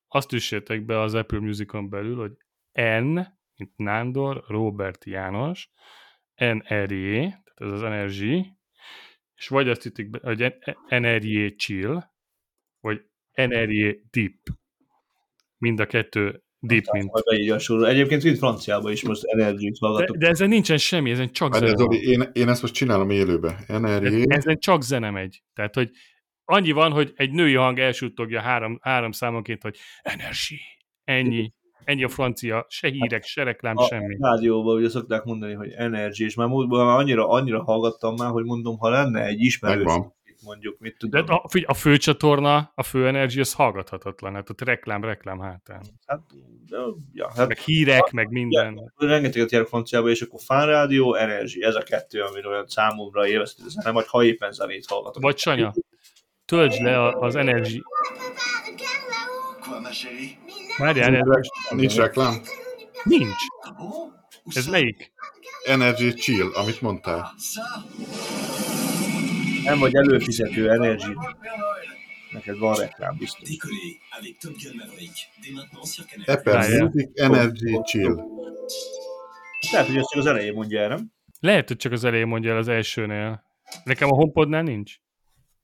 azt 0.08 0.34
üssétek 0.34 0.86
be 0.86 1.00
az 1.00 1.14
Apple 1.14 1.40
Musicon 1.40 1.90
belül, 1.90 2.16
hogy 2.16 2.32
N, 3.04 3.20
mint 3.56 3.72
Nándor, 3.76 4.44
Robert 4.48 5.06
János, 5.06 5.70
NRJ, 6.36 7.16
tehát 7.54 7.54
ez 7.56 7.72
az 7.72 7.84
Energy, 7.84 8.54
és 9.36 9.48
vagy 9.48 9.70
azt 9.70 9.86
ütik 9.86 10.10
be, 10.10 10.20
hogy 10.24 10.54
NRJ 10.90 11.56
Chill, 11.56 12.04
vagy 12.80 13.02
NRJ 13.34 13.90
Deep. 14.12 14.34
Mind 15.58 15.80
a 15.80 15.86
kettő 15.86 16.44
deep, 16.60 16.84
mint. 16.92 17.12
Egyébként 17.86 18.24
itt 18.24 18.38
franciában 18.38 18.92
is 18.92 19.04
most 19.04 19.24
Energy-t 19.24 19.80
De, 19.80 19.88
hallgatok. 19.88 20.18
de 20.18 20.28
ezen 20.28 20.50
nincsen 20.50 20.78
semmi, 20.78 21.12
ezen 21.12 21.32
csak 21.32 21.54
zene. 21.56 21.76
Zoli, 21.76 22.10
én, 22.10 22.30
én 22.34 22.50
ezt 22.50 22.62
most 22.62 22.74
csinálom 22.74 23.10
élőbe. 23.10 23.64
NRJ, 23.68 24.24
Ezen 24.28 24.60
csak 24.60 24.82
zene 24.84 25.10
megy. 25.10 25.44
Tehát, 25.54 25.76
hogy 25.76 25.92
annyi 26.46 26.72
van, 26.72 26.92
hogy 26.92 27.14
egy 27.16 27.32
női 27.32 27.54
hang 27.54 27.80
elsuttogja 27.80 28.42
három, 28.42 28.80
három 28.82 29.12
számonként, 29.12 29.62
hogy 29.62 29.78
energy. 30.02 30.60
Ennyi. 31.04 31.54
Ennyi 31.86 32.04
a 32.04 32.08
francia, 32.08 32.66
se 32.70 32.88
hírek, 32.90 33.24
se 33.24 33.44
reklám, 33.44 33.78
A 33.78 33.84
semmi. 33.84 34.18
rádióban 34.20 34.76
ugye 34.78 34.90
szokták 34.90 35.24
mondani, 35.24 35.54
hogy 35.54 35.72
Energy, 35.72 36.24
és 36.24 36.36
már 36.36 36.48
múltban 36.48 36.86
már 36.86 36.98
annyira, 36.98 37.30
annyira 37.30 37.64
hallgattam 37.64 38.16
már, 38.16 38.32
hogy 38.32 38.44
mondom, 38.44 38.78
ha 38.78 38.90
lenne 38.90 39.26
egy 39.26 39.42
ismerős, 39.42 39.84
Megvan. 39.86 40.14
mondjuk, 40.44 40.80
mit 40.80 40.96
De 41.10 41.20
tudom, 41.20 41.36
a, 41.44 41.50
figy- 41.50 41.66
a 41.68 41.74
főcsatorna, 41.74 42.72
a 42.76 42.84
fő 42.84 43.08
energy, 43.08 43.40
az 43.40 43.54
hallgathatatlan. 43.54 44.34
Hát 44.34 44.50
ott 44.50 44.62
reklám, 44.62 45.04
reklám 45.04 45.40
hátán. 45.40 45.82
hát, 46.06 46.22
de, 46.70 46.78
ja, 47.14 47.32
hát 47.36 47.48
Meg 47.48 47.58
hírek, 47.58 48.12
meg 48.12 48.30
minden. 48.32 48.94
rengeteget 48.98 49.52
járok 49.52 49.68
franciába, 49.68 50.10
és 50.10 50.22
akkor 50.22 50.40
Fan 50.46 50.66
Rádió, 50.66 51.14
Energy, 51.16 51.62
ez 51.62 51.76
a 51.76 51.82
kettő, 51.82 52.22
ami 52.22 52.46
olyan 52.48 52.68
számomra 52.68 53.28
élvezhető 53.28 53.70
zene, 53.70 53.92
vagy 53.92 54.08
ha 54.08 54.24
éppen 54.24 54.52
zenét 54.52 54.86
hallgatok. 54.86 55.22
Vagy 55.24 55.38
Sanya, 55.38 55.74
töltsd 56.46 56.82
le 56.82 57.00
a- 57.02 57.20
az 57.20 57.36
energy. 57.36 57.82
Ma 59.82 59.90
chérie 59.90 60.38
Várjál, 60.78 61.16
erről 61.16 61.42
nincs 61.70 61.96
reklám. 61.96 62.42
nincs. 63.04 63.42
Ez 64.56 64.68
melyik? 64.68 65.12
Energy 65.66 66.14
Chill, 66.14 66.52
amit 66.54 66.82
mondtál. 66.82 67.34
Nem 69.64 69.80
vagy 69.80 69.96
előfizető 69.96 70.70
Energy, 70.70 71.14
neked 72.32 72.58
van 72.58 72.76
reklám 72.76 73.18
biztos. 73.18 73.50
Apple. 76.26 76.82
Music 76.84 77.22
Energy 77.22 77.82
Chill. 77.84 78.16
Lehet, 79.72 79.88
hogy 79.88 79.98
ezt 79.98 80.10
csak 80.10 80.20
az 80.20 80.26
elején 80.26 80.54
mondja 80.54 80.82
el, 80.82 80.88
nem? 80.88 81.12
Lehet, 81.40 81.68
hogy 81.68 81.78
csak 81.78 81.92
az 81.92 82.04
elején 82.04 82.28
mondja 82.28 82.52
el 82.52 82.58
az 82.58 82.68
elsőnél. 82.68 83.44
Nekem 83.84 84.12
a 84.12 84.16
HomePodnál 84.16 84.64
nincs. 84.64 84.96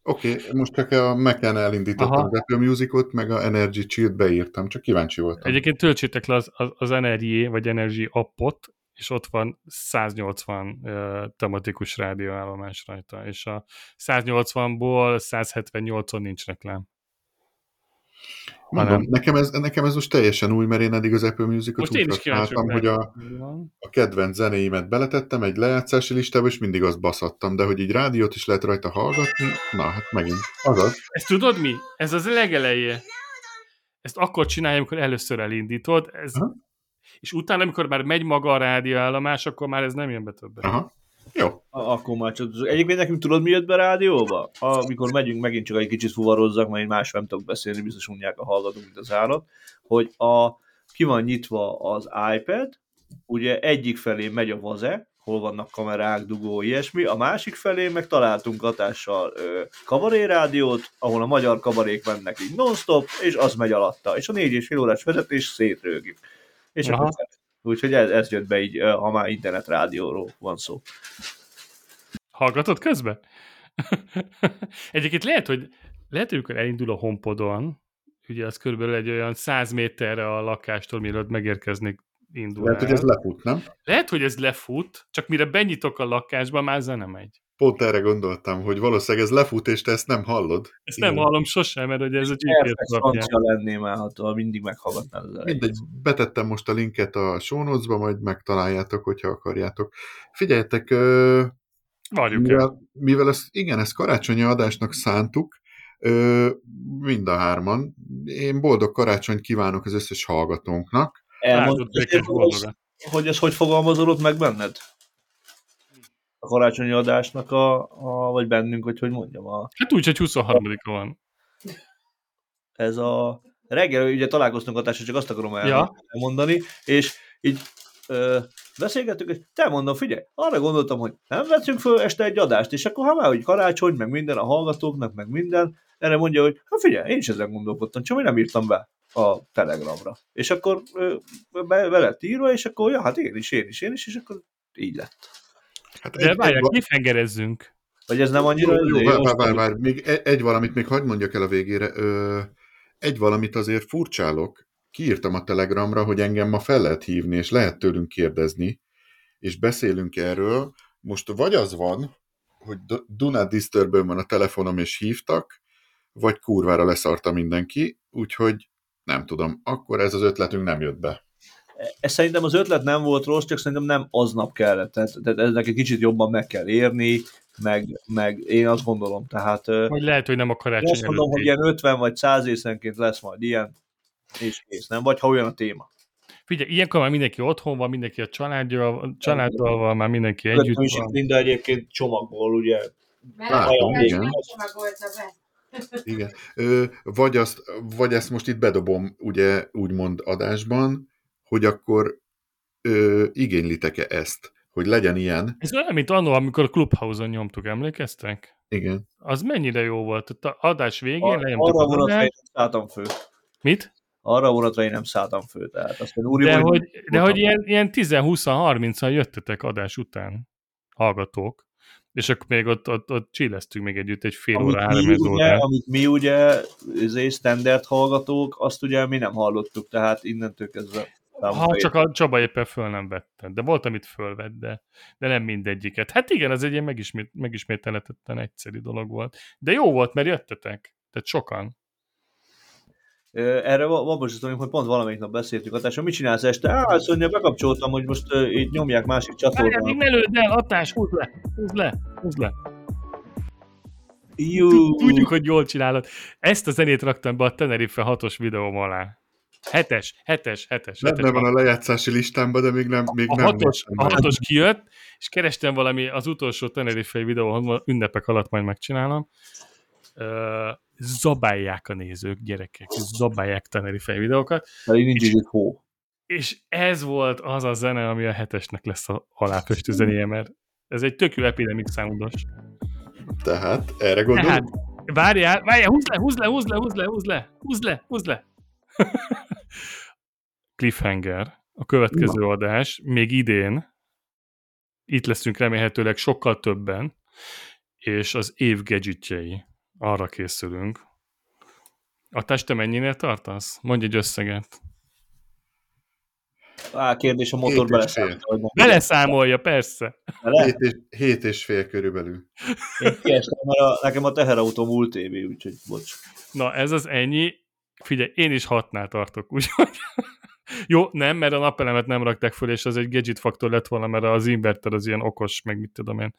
Oké, 0.03 0.33
okay, 0.33 0.45
most 0.53 0.73
csak 0.73 0.91
a 0.91 1.15
Mac-en 1.15 1.57
elindítottam 1.57 2.11
Aha. 2.11 2.23
az 2.23 2.39
Apple 2.39 2.57
Musicot, 2.57 3.11
meg 3.13 3.31
a 3.31 3.43
Energy 3.43 3.85
Chill-t 3.85 4.15
beírtam, 4.15 4.67
csak 4.67 4.81
kíváncsi 4.81 5.21
voltam. 5.21 5.49
Egyébként 5.51 5.77
töltsétek 5.77 6.25
le 6.25 6.35
az, 6.35 6.51
az, 6.53 6.69
az 6.77 6.89
NRJ 6.89 7.45
vagy 7.45 7.67
Energy 7.67 8.07
appot, 8.11 8.67
és 8.93 9.09
ott 9.09 9.25
van 9.25 9.59
180 9.65 10.79
uh, 10.81 11.25
tematikus 11.35 11.97
rádióállomás 11.97 12.83
rajta, 12.87 13.25
és 13.25 13.45
a 13.45 13.65
180-ból 13.97 15.19
178-on 15.29 16.21
nincs 16.21 16.45
reklám. 16.45 16.87
Mondom, 18.69 18.93
hanem- 18.93 19.09
nekem 19.09 19.35
ez, 19.35 19.49
nekem 19.49 19.85
ez 19.85 19.95
most 19.95 20.09
teljesen 20.09 20.51
új, 20.51 20.65
mert 20.65 20.81
én 20.81 20.93
eddig 20.93 21.13
az 21.13 21.23
Apple 21.23 21.45
Musicot 21.45 21.77
Most 21.77 21.91
úgy 21.91 22.07
használtam, 22.07 22.69
hogy 22.69 22.85
a, 22.85 23.13
a 23.79 23.89
kedvenc 23.89 24.35
zenéimet 24.35 24.89
beletettem 24.89 25.43
egy 25.43 25.57
lejátszási 25.57 26.13
listába, 26.13 26.47
és 26.47 26.57
mindig 26.57 26.83
azt 26.83 26.99
baszattam, 26.99 27.55
de 27.55 27.63
hogy 27.65 27.79
így 27.79 27.91
rádiót 27.91 28.35
is 28.35 28.45
lehet 28.45 28.63
rajta 28.63 28.89
hallgatni, 28.89 29.47
na 29.71 29.83
hát 29.83 30.11
megint, 30.11 30.39
azaz. 30.63 30.97
Ezt 31.07 31.27
tudod 31.27 31.59
mi? 31.59 31.73
Ez 31.95 32.13
az 32.13 32.27
legeleje. 32.27 33.01
Ezt 34.01 34.17
akkor 34.17 34.45
csinálja, 34.45 34.77
amikor 34.77 34.97
először 34.97 35.39
elindítod, 35.39 36.09
ez, 36.13 36.35
Aha. 36.35 36.53
és 37.19 37.33
utána, 37.33 37.63
amikor 37.63 37.87
már 37.87 38.01
megy 38.01 38.23
maga 38.23 38.53
a 38.53 38.57
rádióállomás, 38.57 39.45
akkor 39.45 39.67
már 39.67 39.83
ez 39.83 39.93
nem 39.93 40.09
jön 40.09 40.23
be 40.23 40.31
többet. 40.31 40.63
Aha, 40.65 40.93
jó. 41.33 41.63
Akkor 41.69 42.17
már 42.17 42.31
csak... 42.31 42.51
Egyébként 42.67 42.97
nekünk 42.97 43.19
tudod, 43.19 43.41
mi 43.41 43.49
jött 43.49 43.65
be 43.65 43.75
rádióba? 43.75 44.51
Amikor 44.59 45.11
megyünk, 45.11 45.41
megint 45.41 45.65
csak 45.65 45.77
egy 45.77 45.87
kicsit 45.87 46.11
fuvarozzak, 46.11 46.69
mert 46.69 46.81
én 46.81 46.87
más 46.87 47.11
nem 47.11 47.27
tudok 47.27 47.45
beszélni, 47.45 47.81
biztos 47.81 48.07
unják 48.07 48.39
a 48.39 48.45
hallgatók, 48.45 48.83
mint 48.83 48.97
az 48.97 49.11
állat, 49.11 49.45
hogy 49.81 50.11
a, 50.17 50.49
ki 50.93 51.03
van 51.03 51.23
nyitva 51.23 51.79
az 51.79 52.09
iPad, 52.35 52.69
ugye 53.25 53.59
egyik 53.59 53.97
felé 53.97 54.27
megy 54.27 54.51
a 54.51 54.59
vaze, 54.59 55.07
hol 55.23 55.39
vannak 55.39 55.71
kamerák, 55.71 56.25
dugó, 56.25 56.61
ilyesmi, 56.61 57.03
a 57.03 57.15
másik 57.15 57.55
felé 57.55 57.87
meg 57.87 58.07
találtunk 58.07 58.61
hatással 58.61 59.33
ö, 59.35 59.61
kabarérádiót, 59.85 60.91
ahol 60.99 61.21
a 61.21 61.25
magyar 61.25 61.59
kabarék 61.59 62.05
mennek 62.05 62.39
így 62.39 62.55
non-stop, 62.55 63.07
és 63.21 63.35
az 63.35 63.55
megy 63.55 63.71
alatta, 63.71 64.17
és 64.17 64.29
a 64.29 64.33
négy 64.33 64.53
és 64.53 64.67
fél 64.67 64.77
órás 64.77 65.03
vezetés 65.03 65.45
szétrőgik. 65.45 66.19
És 66.73 66.87
Aha. 66.87 67.03
akkor 67.03 67.27
Úgyhogy 67.69 67.93
ez, 67.93 68.09
ez 68.09 68.31
jött 68.31 68.47
be 68.47 68.61
így, 68.61 68.79
ha 68.79 69.11
már 69.11 69.29
internetrádióról 69.29 70.29
van 70.39 70.57
szó. 70.57 70.81
Hallgatod 72.31 72.79
közben? 72.79 73.19
Egyébként 74.91 75.23
lehet, 75.23 75.47
hogy 75.47 75.69
lehet, 76.09 76.29
hogy 76.29 76.37
amikor 76.37 76.57
elindul 76.57 76.91
a 76.91 76.95
HomePodon, 76.95 77.81
ugye 78.27 78.45
az 78.45 78.57
körülbelül 78.57 78.95
egy 78.95 79.09
olyan 79.09 79.33
100 79.33 79.71
méterre 79.71 80.35
a 80.35 80.41
lakástól, 80.41 80.99
mielőtt 80.99 81.29
megérkeznék 81.29 81.99
indul 82.33 82.63
Lehet, 82.63 82.81
hogy 82.81 82.91
ez 82.91 83.01
lefut, 83.01 83.43
nem? 83.43 83.63
lehet, 83.83 84.09
hogy 84.09 84.23
ez 84.23 84.39
lefut, 84.39 85.07
csak 85.11 85.27
mire 85.27 85.45
benyitok 85.45 85.99
a 85.99 86.05
lakásba, 86.05 86.61
már 86.61 86.81
zene 86.81 87.05
megy. 87.05 87.41
Pont 87.59 87.81
erre 87.81 87.99
gondoltam, 87.99 88.63
hogy 88.63 88.79
valószínűleg 88.79 89.27
ez 89.27 89.33
lefut, 89.33 89.67
és 89.67 89.81
te 89.81 89.91
ezt 89.91 90.07
nem 90.07 90.23
hallod. 90.23 90.69
Ezt 90.83 90.99
nem 90.99 91.11
Igen. 91.11 91.23
hallom 91.23 91.43
sosem, 91.43 91.87
mert 91.87 92.01
ugye 92.01 92.19
ez 92.19 92.29
a 92.29 92.35
GPS 92.35 93.25
lennél 93.29 93.79
már, 93.79 93.97
ha 94.15 94.33
mindig 94.33 94.61
meghallgatnád 94.61 95.23
az 95.23 95.35
elejét. 95.35 95.59
Mindegy, 95.59 95.77
betettem 96.03 96.47
most 96.47 96.69
a 96.69 96.73
linket 96.73 97.15
a 97.15 97.39
show 97.39 97.63
notes-ba, 97.63 97.97
majd 97.97 98.21
megtaláljátok, 98.21 99.03
hogyha 99.03 99.27
akarjátok. 99.27 99.93
Figyeljetek, 100.31 100.89
Várjuk 100.89 101.51
el. 102.15 102.39
mivel, 102.39 102.81
mivel 102.91 103.27
ezt, 103.27 103.47
igen, 103.51 103.79
ezt 103.79 103.93
karácsonyi 103.93 104.41
adásnak 104.41 104.93
szántuk, 104.93 105.59
ö, 105.99 106.49
mind 106.99 107.27
a 107.27 107.35
hárman. 107.35 107.95
Én 108.25 108.61
boldog 108.61 108.91
karácsonyt 108.91 109.41
kívánok 109.41 109.85
az 109.85 109.93
összes 109.93 110.25
hallgatónknak. 110.25 111.23
Elmondod, 111.39 111.89
boldogat. 112.25 112.77
hogy 113.11 113.27
ez 113.27 113.39
hogy 113.39 113.53
fogalmazódott 113.53 114.21
meg 114.21 114.37
benned? 114.37 114.75
Karácsonyi 116.49 116.91
adásnak 116.91 117.51
a, 117.51 117.79
a 117.91 118.31
vagy 118.31 118.47
bennünk, 118.47 118.83
hogy 118.83 118.99
hogy 118.99 119.09
mondjam, 119.09 119.47
a, 119.47 119.69
Hát 119.75 119.93
úgy, 119.93 120.05
hogy 120.05 120.17
23-a 120.19 120.91
van. 120.91 121.19
ez 122.73 122.97
a 122.97 123.41
reggel 123.67 124.05
ugye 124.11 124.27
találkoztunk 124.27 124.77
a 124.77 124.81
társa, 124.81 125.03
csak 125.03 125.15
azt 125.15 125.29
akarom 125.29 125.55
el- 125.55 125.67
Ja. 125.67 125.95
elmondani, 126.07 126.61
és 126.85 127.13
így 127.41 127.59
ö, 128.07 128.39
beszélgettük, 128.79 129.29
és 129.29 129.37
te 129.53 129.69
mondom, 129.69 129.95
figyelj, 129.95 130.21
arra 130.35 130.59
gondoltam, 130.59 130.99
hogy 130.99 131.13
nem 131.27 131.47
veszünk 131.47 131.79
föl 131.79 131.99
este 132.01 132.23
egy 132.23 132.37
adást, 132.37 132.73
és 132.73 132.85
akkor 132.85 133.05
ha 133.07 133.13
már, 133.13 133.27
hogy 133.27 133.43
karácsony, 133.43 133.93
meg 133.95 134.09
minden 134.09 134.37
a 134.37 134.43
hallgatóknak, 134.45 135.13
meg 135.13 135.27
minden, 135.27 135.77
erre 135.97 136.17
mondja, 136.17 136.41
hogy 136.41 136.61
hát 136.65 136.79
figyelj, 136.81 137.11
én 137.11 137.17
is 137.17 137.29
ezen 137.29 137.51
gondolkodtam, 137.51 138.03
csak 138.03 138.17
én 138.17 138.23
nem 138.23 138.37
írtam 138.37 138.67
be 138.67 138.89
a 139.13 139.51
Telegramra. 139.51 140.17
És 140.33 140.49
akkor 140.51 140.81
ö, 140.93 141.15
be, 141.51 141.89
be 141.89 141.97
lett 141.99 142.23
írva, 142.23 142.51
és 142.51 142.65
akkor, 142.65 142.91
ja, 142.91 143.01
hát 143.01 143.17
én 143.17 143.35
is, 143.35 143.51
én 143.51 143.67
is, 143.67 143.81
én 143.81 143.91
is, 143.91 144.07
és 144.07 144.15
akkor 144.15 144.41
így 144.77 144.95
lett. 144.95 145.29
Hát 146.01 146.15
De 146.15 146.29
egy- 146.29 146.35
várják, 146.37 146.63
egy- 146.63 146.69
cliffhangerezzünk. 146.69 147.77
Vagy 148.05 148.21
ez 148.21 148.29
nem 148.31 148.41
Jó, 148.41 148.47
annyira... 148.47 148.73
jó, 148.87 149.03
vár, 149.03 149.17
jó? 149.17 149.23
vár, 149.23 149.35
vár, 149.35 149.53
vár. 149.53 149.73
Még 149.73 149.99
egy, 149.99 150.21
egy 150.23 150.41
valamit 150.41 150.73
még 150.73 150.87
hagyd 150.87 151.05
mondjak 151.05 151.33
el 151.33 151.41
a 151.41 151.47
végére. 151.47 151.89
Ö, 151.93 152.39
egy 152.97 153.17
valamit 153.17 153.55
azért 153.55 153.89
furcsálok. 153.89 154.67
Kiírtam 154.91 155.33
a 155.33 155.43
Telegramra, 155.43 156.03
hogy 156.03 156.21
engem 156.21 156.49
ma 156.49 156.59
fel 156.59 156.81
lehet 156.81 157.03
hívni, 157.03 157.35
és 157.35 157.49
lehet 157.51 157.79
tőlünk 157.79 158.07
kérdezni, 158.07 158.81
és 159.39 159.59
beszélünk 159.59 160.15
erről. 160.15 160.73
Most 160.99 161.31
vagy 161.31 161.53
az 161.55 161.75
van, 161.75 162.15
hogy 162.47 162.77
D- 162.77 163.03
Do 163.07 163.29
Not 163.29 163.49
disturb 163.49 163.95
van 164.05 164.17
a 164.17 164.23
telefonom, 164.23 164.77
és 164.77 164.97
hívtak, 164.97 165.61
vagy 166.11 166.39
kurvára 166.39 166.85
leszarta 166.85 167.31
mindenki, 167.31 167.99
úgyhogy 168.09 168.69
nem 169.03 169.25
tudom, 169.25 169.61
akkor 169.63 169.99
ez 169.99 170.13
az 170.13 170.21
ötletünk 170.21 170.63
nem 170.63 170.81
jött 170.81 170.99
be. 170.99 171.25
Ez 171.99 172.11
szerintem 172.11 172.43
az 172.43 172.53
ötlet 172.53 172.83
nem 172.83 173.03
volt 173.03 173.25
rossz, 173.25 173.45
csak 173.45 173.57
szerintem 173.57 173.83
nem 173.83 174.07
aznap 174.11 174.53
kellett. 174.53 174.91
Tehát, 174.91 175.17
tehát 175.23 175.39
eznek 175.39 175.67
egy 175.67 175.73
kicsit 175.73 175.99
jobban 175.99 176.29
meg 176.29 176.47
kell 176.47 176.67
érni, 176.67 177.21
meg, 177.61 178.01
meg 178.05 178.39
én 178.39 178.67
azt 178.67 178.83
gondolom. 178.83 179.27
Tehát 179.27 179.65
Vagy 179.65 180.01
lehet, 180.01 180.27
hogy 180.27 180.35
nem 180.35 180.49
a 180.49 180.55
karácsony 180.55 180.91
azt 180.91 181.05
mondom, 181.05 181.31
hogy 181.31 181.41
ilyen 181.41 181.65
50 181.65 181.99
vagy 181.99 182.15
100 182.15 182.45
részenként 182.45 182.97
lesz 182.97 183.21
majd 183.21 183.41
ilyen, 183.41 183.75
és 184.39 184.63
kész, 184.67 184.87
nem? 184.87 185.03
Vagy 185.03 185.19
ha 185.19 185.27
olyan 185.27 185.45
a 185.45 185.53
téma. 185.53 185.89
Figyelj, 186.45 186.69
ilyenkor 186.69 186.99
már 186.99 187.09
mindenki 187.09 187.41
otthon 187.41 187.77
van, 187.77 187.89
mindenki 187.89 188.21
a 188.21 188.27
családjal, 188.27 189.15
családdal 189.19 189.77
van, 189.77 189.97
már 189.97 190.09
mindenki 190.09 190.49
együtt 190.49 190.63
Együtt 190.63 190.83
is 190.83 190.97
van. 190.97 191.09
Linda 191.11 191.37
egyébként 191.37 191.91
csomagból, 191.91 192.55
ugye. 192.55 192.79
Látom, 193.37 193.93
Olyan 193.93 194.03
igen. 194.03 194.29
Csomagolta 194.47 195.07
be. 195.15 195.33
Igen. 196.03 196.31
Ö, 196.55 196.83
vagy, 197.03 197.37
azt, 197.37 197.61
vagy 197.95 198.13
ezt 198.13 198.29
most 198.29 198.47
itt 198.47 198.57
bedobom, 198.57 199.15
ugye, 199.19 199.67
úgymond 199.71 200.21
adásban, 200.23 201.09
hogy 201.49 201.65
akkor 201.65 202.17
ö, 202.81 203.25
igénylitek-e 203.31 204.05
ezt, 204.09 204.51
hogy 204.69 204.85
legyen 204.85 205.15
ilyen? 205.15 205.55
Ez 205.59 205.73
olyan, 205.73 205.93
mint 205.93 206.09
annó, 206.09 206.31
amikor 206.31 206.63
a 206.63 206.67
Clubhouse-on 206.69 207.29
nyomtuk, 207.29 207.65
emlékeztek? 207.65 208.57
Igen. 208.67 209.07
Az 209.17 209.41
mennyire 209.41 209.81
jó 209.81 210.03
volt. 210.03 210.29
A 210.29 210.57
adás 210.59 210.99
végén 210.99 211.21
Ar- 211.21 211.41
lenyomtuk 211.41 211.75
arra 211.75 211.85
vonatra 211.85 212.13
én 212.13 212.17
nem 212.19 212.49
szálltam 212.53 212.87
fő. 212.87 213.03
Mit? 213.61 213.93
Arra 214.21 214.51
vonatra 214.51 214.83
én 214.83 214.91
nem 214.91 215.03
szálltam 215.03 215.41
fő. 215.41 215.67
Tehát 215.67 215.99
azt 215.99 216.15
mondja, 216.15 216.33
úri, 216.33 216.45
De 216.45 216.59
hogy, 216.59 216.89
de 217.11 217.19
hogy 217.19 217.37
ilyen, 217.37 217.63
ilyen 217.65 217.89
10-20-30-an 217.93 219.11
jöttetek 219.11 219.63
adás 219.63 219.97
után, 219.97 220.47
hallgatók, 220.95 221.67
és 222.13 222.29
akkor 222.29 222.45
még 222.47 222.65
ott, 222.65 222.89
ott, 222.89 223.11
ott 223.11 223.31
csilleztünk 223.31 223.85
még 223.85 223.97
együtt 223.97 224.23
egy 224.23 224.33
fél 224.33 224.55
amit 224.55 224.67
óra, 224.67 224.81
három 224.81 225.05
ugye, 225.07 225.29
órát. 225.29 225.61
amit 225.61 225.87
mi 225.87 226.07
ugye, 226.07 226.61
izé, 226.95 227.29
standard 227.29 227.85
hallgatók, 227.85 228.55
azt 228.59 228.83
ugye 228.83 229.05
mi 229.05 229.17
nem 229.17 229.33
hallottuk, 229.33 229.87
tehát 229.87 230.23
innentől 230.23 230.69
kezdve 230.69 231.07
Ha 231.39 231.75
csak 231.77 231.93
a 231.93 232.11
Csaba 232.11 232.39
éppen 232.39 232.65
föl 232.65 232.89
nem 232.89 233.07
vette. 233.07 233.49
De 233.49 233.61
volt, 233.61 233.85
amit 233.85 234.05
fölvett, 234.05 234.59
de, 234.59 234.83
de 235.17 235.27
nem 235.27 235.43
mindegyiket. 235.43 236.11
Hát 236.11 236.29
igen, 236.29 236.51
ez 236.51 236.63
egy 236.63 236.71
ilyen 236.71 236.83
megismét, 236.83 237.29
megismételhetetlen 237.33 238.39
egyszerű 238.39 238.79
dolog 238.79 239.09
volt. 239.09 239.37
De 239.59 239.71
jó 239.71 239.91
volt, 239.91 240.13
mert 240.13 240.27
jöttetek. 240.27 240.95
Tehát 241.11 241.27
sokan. 241.27 241.77
Erre 243.31 243.85
van 243.85 244.17
most 244.17 244.39
tudom, 244.39 244.57
hogy 244.57 244.69
pont 244.69 244.87
valamelyik 244.87 245.19
nap 245.19 245.31
beszéltünk, 245.31 245.73
a 245.73 245.79
társadalom, 245.79 246.05
mit 246.05 246.15
csinálsz 246.15 246.43
este? 246.43 246.69
Á, 246.69 246.85
mondja, 247.07 247.29
bekapcsoltam, 247.29 247.91
hogy 247.91 248.05
most 248.05 248.33
uh, 248.33 248.55
így 248.55 248.71
nyomják 248.71 249.05
másik 249.05 249.33
Várjál, 249.41 249.63
még 249.63 249.71
csatornán. 249.71 249.97
ne 249.97 250.09
lőd 250.09 250.29
el, 250.31 250.51
Atás, 250.51 250.91
húzd 250.91 251.13
le, 251.13 251.29
húzd 251.55 251.75
le, 251.75 251.93
húzd 252.21 252.37
le. 252.37 252.53
Jú, 254.35 254.95
Tudjuk, 254.95 255.27
hogy 255.27 255.45
jól 255.45 255.65
csinálod. 255.65 256.05
Ezt 256.39 256.67
a 256.67 256.71
zenét 256.71 257.01
raktam 257.01 257.37
be 257.37 257.43
a 257.43 257.55
Tenerife 257.55 258.03
6-os 258.05 258.35
videóm 258.37 258.77
alá. 258.77 259.18
Hetes, 259.61 260.15
hetes, 260.23 260.65
hetes. 260.69 261.01
Benne 261.01 261.15
hetes 261.15 261.31
van 261.31 261.45
a 261.45 261.51
lejátszási 261.51 262.11
listámban, 262.11 262.61
de 262.61 262.71
még 262.71 262.87
nem, 262.87 263.03
még 263.13 263.25
a 263.29 263.35
nem 263.35 263.45
hatos, 263.45 263.83
a 263.95 264.03
hatos 264.03 264.37
kijött, 264.39 264.83
és 265.17 265.29
kerestem 265.29 265.73
valami 265.73 266.07
az 266.07 266.27
utolsó 266.27 266.67
Tenerife 266.67 267.23
videó, 267.23 267.81
ünnepek 267.85 268.27
alatt 268.27 268.49
majd 268.49 268.63
megcsinálom. 268.63 269.29
Ö, 270.13 270.69
zabálják 270.97 271.87
a 271.87 271.93
nézők, 271.93 272.37
gyerekek, 272.43 272.87
zabálják 273.17 273.65
Tenerife 273.65 274.13
videókat, 274.13 274.67
pedig 274.85 275.05
nincs 275.05 275.23
így 275.23 275.45
hó. 275.49 275.83
és 276.25 276.57
ez 276.69 277.03
volt 277.03 277.39
az 277.39 277.63
a 277.63 277.73
zene, 277.73 278.09
ami 278.09 278.25
a 278.25 278.31
hetesnek 278.31 278.85
lesz 278.85 279.09
a 279.09 279.27
aláfestő 279.33 279.91
zenéje, 279.91 280.25
mert 280.25 280.51
ez 280.87 281.03
egy 281.03 281.15
tök 281.15 281.35
jó 281.35 281.43
epidemic 281.43 281.93
soundos. 281.93 282.33
Tehát 283.43 283.93
erre 283.99 284.13
Tehát, 284.13 284.25
gondolunk? 284.25 284.69
várjál, 285.13 285.61
várjál, 285.61 285.89
húzd 285.89 286.07
le, 286.09 286.17
húzd 286.17 286.39
le, 286.39 286.45
húzd 286.47 286.67
le, 286.69 286.75
húzd 286.77 286.95
le, 286.95 287.05
húzd 287.05 287.25
le, 287.25 287.49
húzd 287.59 287.83
le, 287.83 288.03
húzd 288.07 288.25
le. 288.25 288.47
Cliffhanger, 290.79 291.57
a 291.73 291.85
következő 291.85 292.41
adás, 292.41 293.01
még 293.03 293.31
idén, 293.31 293.95
itt 295.05 295.25
leszünk 295.25 295.57
remélhetőleg 295.57 296.17
sokkal 296.17 296.59
többen, 296.59 297.15
és 297.97 298.35
az 298.35 298.53
év 298.55 298.83
gadgetjei, 298.83 299.63
arra 299.97 300.25
készülünk. 300.25 300.99
A 302.29 302.43
teste 302.43 302.73
mennyinél 302.73 303.13
tartasz? 303.13 303.79
Mondj 303.81 304.05
egy 304.05 304.15
összeget. 304.15 304.81
Á, 306.93 307.15
kérdés, 307.15 307.53
a 307.53 307.57
motor 307.57 307.89
mondja. 307.89 308.69
Beleszámolja, 308.73 309.57
persze. 309.57 310.15
Bele? 310.43 310.63
Hét 310.63 310.79
és, 310.79 310.93
hét 311.17 311.43
és 311.43 311.65
fél 311.65 311.87
körülbelül. 311.87 312.45
Én 312.99 313.17
kiestem, 313.23 313.59
mert 313.65 313.79
a, 313.79 313.99
nekem 314.01 314.23
a 314.23 314.31
teherautó 314.31 314.85
múlt 314.85 315.15
évi, 315.15 315.43
úgyhogy 315.43 315.73
bocs. 315.87 316.13
Na, 316.51 316.73
ez 316.73 316.91
az 316.91 317.07
ennyi. 317.07 317.53
Figyelj, 318.03 318.31
én 318.35 318.51
is 318.51 318.65
hatnál 318.65 319.07
tartok, 319.07 319.53
úgyhogy... 319.53 319.89
Jó, 320.87 321.09
nem, 321.11 321.37
mert 321.37 321.53
a 321.53 321.59
napelemet 321.59 322.05
nem 322.05 322.23
rakták 322.23 322.53
föl, 322.53 322.69
és 322.69 322.85
az 322.85 322.97
egy 322.97 323.09
gadget 323.09 323.39
faktor 323.39 323.71
lett 323.71 323.87
volna, 323.87 324.07
mert 324.07 324.23
az 324.23 324.47
inverter 324.47 324.93
az 324.93 325.07
ilyen 325.07 325.21
okos, 325.21 325.61
meg 325.61 325.79
mit 325.79 325.91
tudom 325.91 326.19
én. 326.19 326.35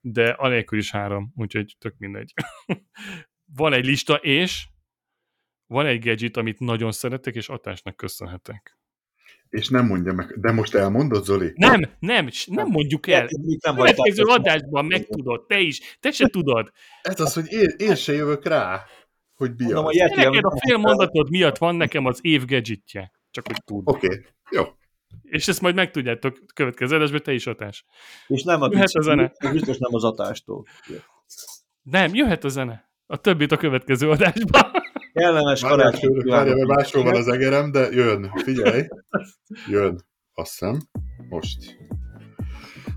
De 0.00 0.28
anélkül 0.28 0.78
is 0.78 0.90
három, 0.90 1.32
úgyhogy 1.36 1.76
tök 1.78 1.94
mindegy. 1.98 2.32
van 3.56 3.72
egy 3.72 3.84
lista, 3.84 4.14
és 4.14 4.66
van 5.66 5.86
egy 5.86 6.04
gadget, 6.04 6.36
amit 6.36 6.58
nagyon 6.58 6.92
szeretek, 6.92 7.34
és 7.34 7.48
atásnak 7.48 7.96
köszönhetek. 7.96 8.78
És 9.48 9.68
nem 9.68 9.86
mondja 9.86 10.12
meg, 10.12 10.40
de 10.40 10.52
most 10.52 10.74
elmondod, 10.74 11.24
Zoli? 11.24 11.52
Nem, 11.54 11.80
nem, 11.98 12.28
nem 12.46 12.68
mondjuk 12.68 13.06
el. 13.06 13.28
Nem 13.60 13.74
Következő 13.74 14.22
adásban 14.22 14.84
megtudod, 14.84 15.46
te 15.46 15.58
is, 15.58 15.98
te 16.00 16.10
se 16.10 16.26
tudod. 16.28 16.72
Ez 17.02 17.20
az, 17.20 17.34
hogy 17.34 17.52
én, 17.52 17.68
én 17.76 17.94
se 17.94 18.12
jövök 18.12 18.46
rá, 18.46 18.84
hogy 19.34 19.52
mi 19.56 19.72
az. 19.72 19.84
A 20.40 20.58
fél 20.66 20.76
mondatod 20.76 21.30
miatt 21.30 21.58
van 21.58 21.76
nekem 21.76 22.06
az 22.06 22.18
év 22.22 22.44
gadgetje. 22.44 23.12
Csak 23.34 23.46
hogy 23.46 23.64
tud. 23.64 23.82
Oké, 23.84 24.06
okay. 24.06 24.24
jó. 24.50 24.62
És 25.22 25.48
ezt 25.48 25.60
majd 25.60 25.74
megtudjátok 25.74 26.38
következő 26.54 26.96
adásban, 26.96 27.22
te 27.22 27.32
is 27.32 27.46
atás. 27.46 27.84
És 28.26 28.42
nem 28.42 28.62
a 28.62 28.68
Jöhet 28.70 28.94
a 28.94 29.02
zene. 29.02 29.32
biztos 29.50 29.78
nem 29.78 29.94
az 29.94 30.04
atástól. 30.04 30.64
Nem, 31.82 32.14
jöhet 32.14 32.44
a 32.44 32.48
zene. 32.48 32.90
A 33.06 33.16
többit 33.16 33.52
a 33.52 33.56
következő 33.56 34.10
adásban. 34.10 34.70
Kellemes 35.12 35.60
karácsony. 35.60 36.22
várjál, 36.24 36.54
mert 36.54 36.68
máshol 36.68 37.02
van 37.02 37.16
az 37.16 37.28
egerem, 37.28 37.70
de 37.70 37.88
jön, 37.90 38.30
figyelj. 38.34 38.86
Jön, 39.68 40.00
azt 40.34 40.50
hiszem, 40.50 40.78
most. 41.28 41.78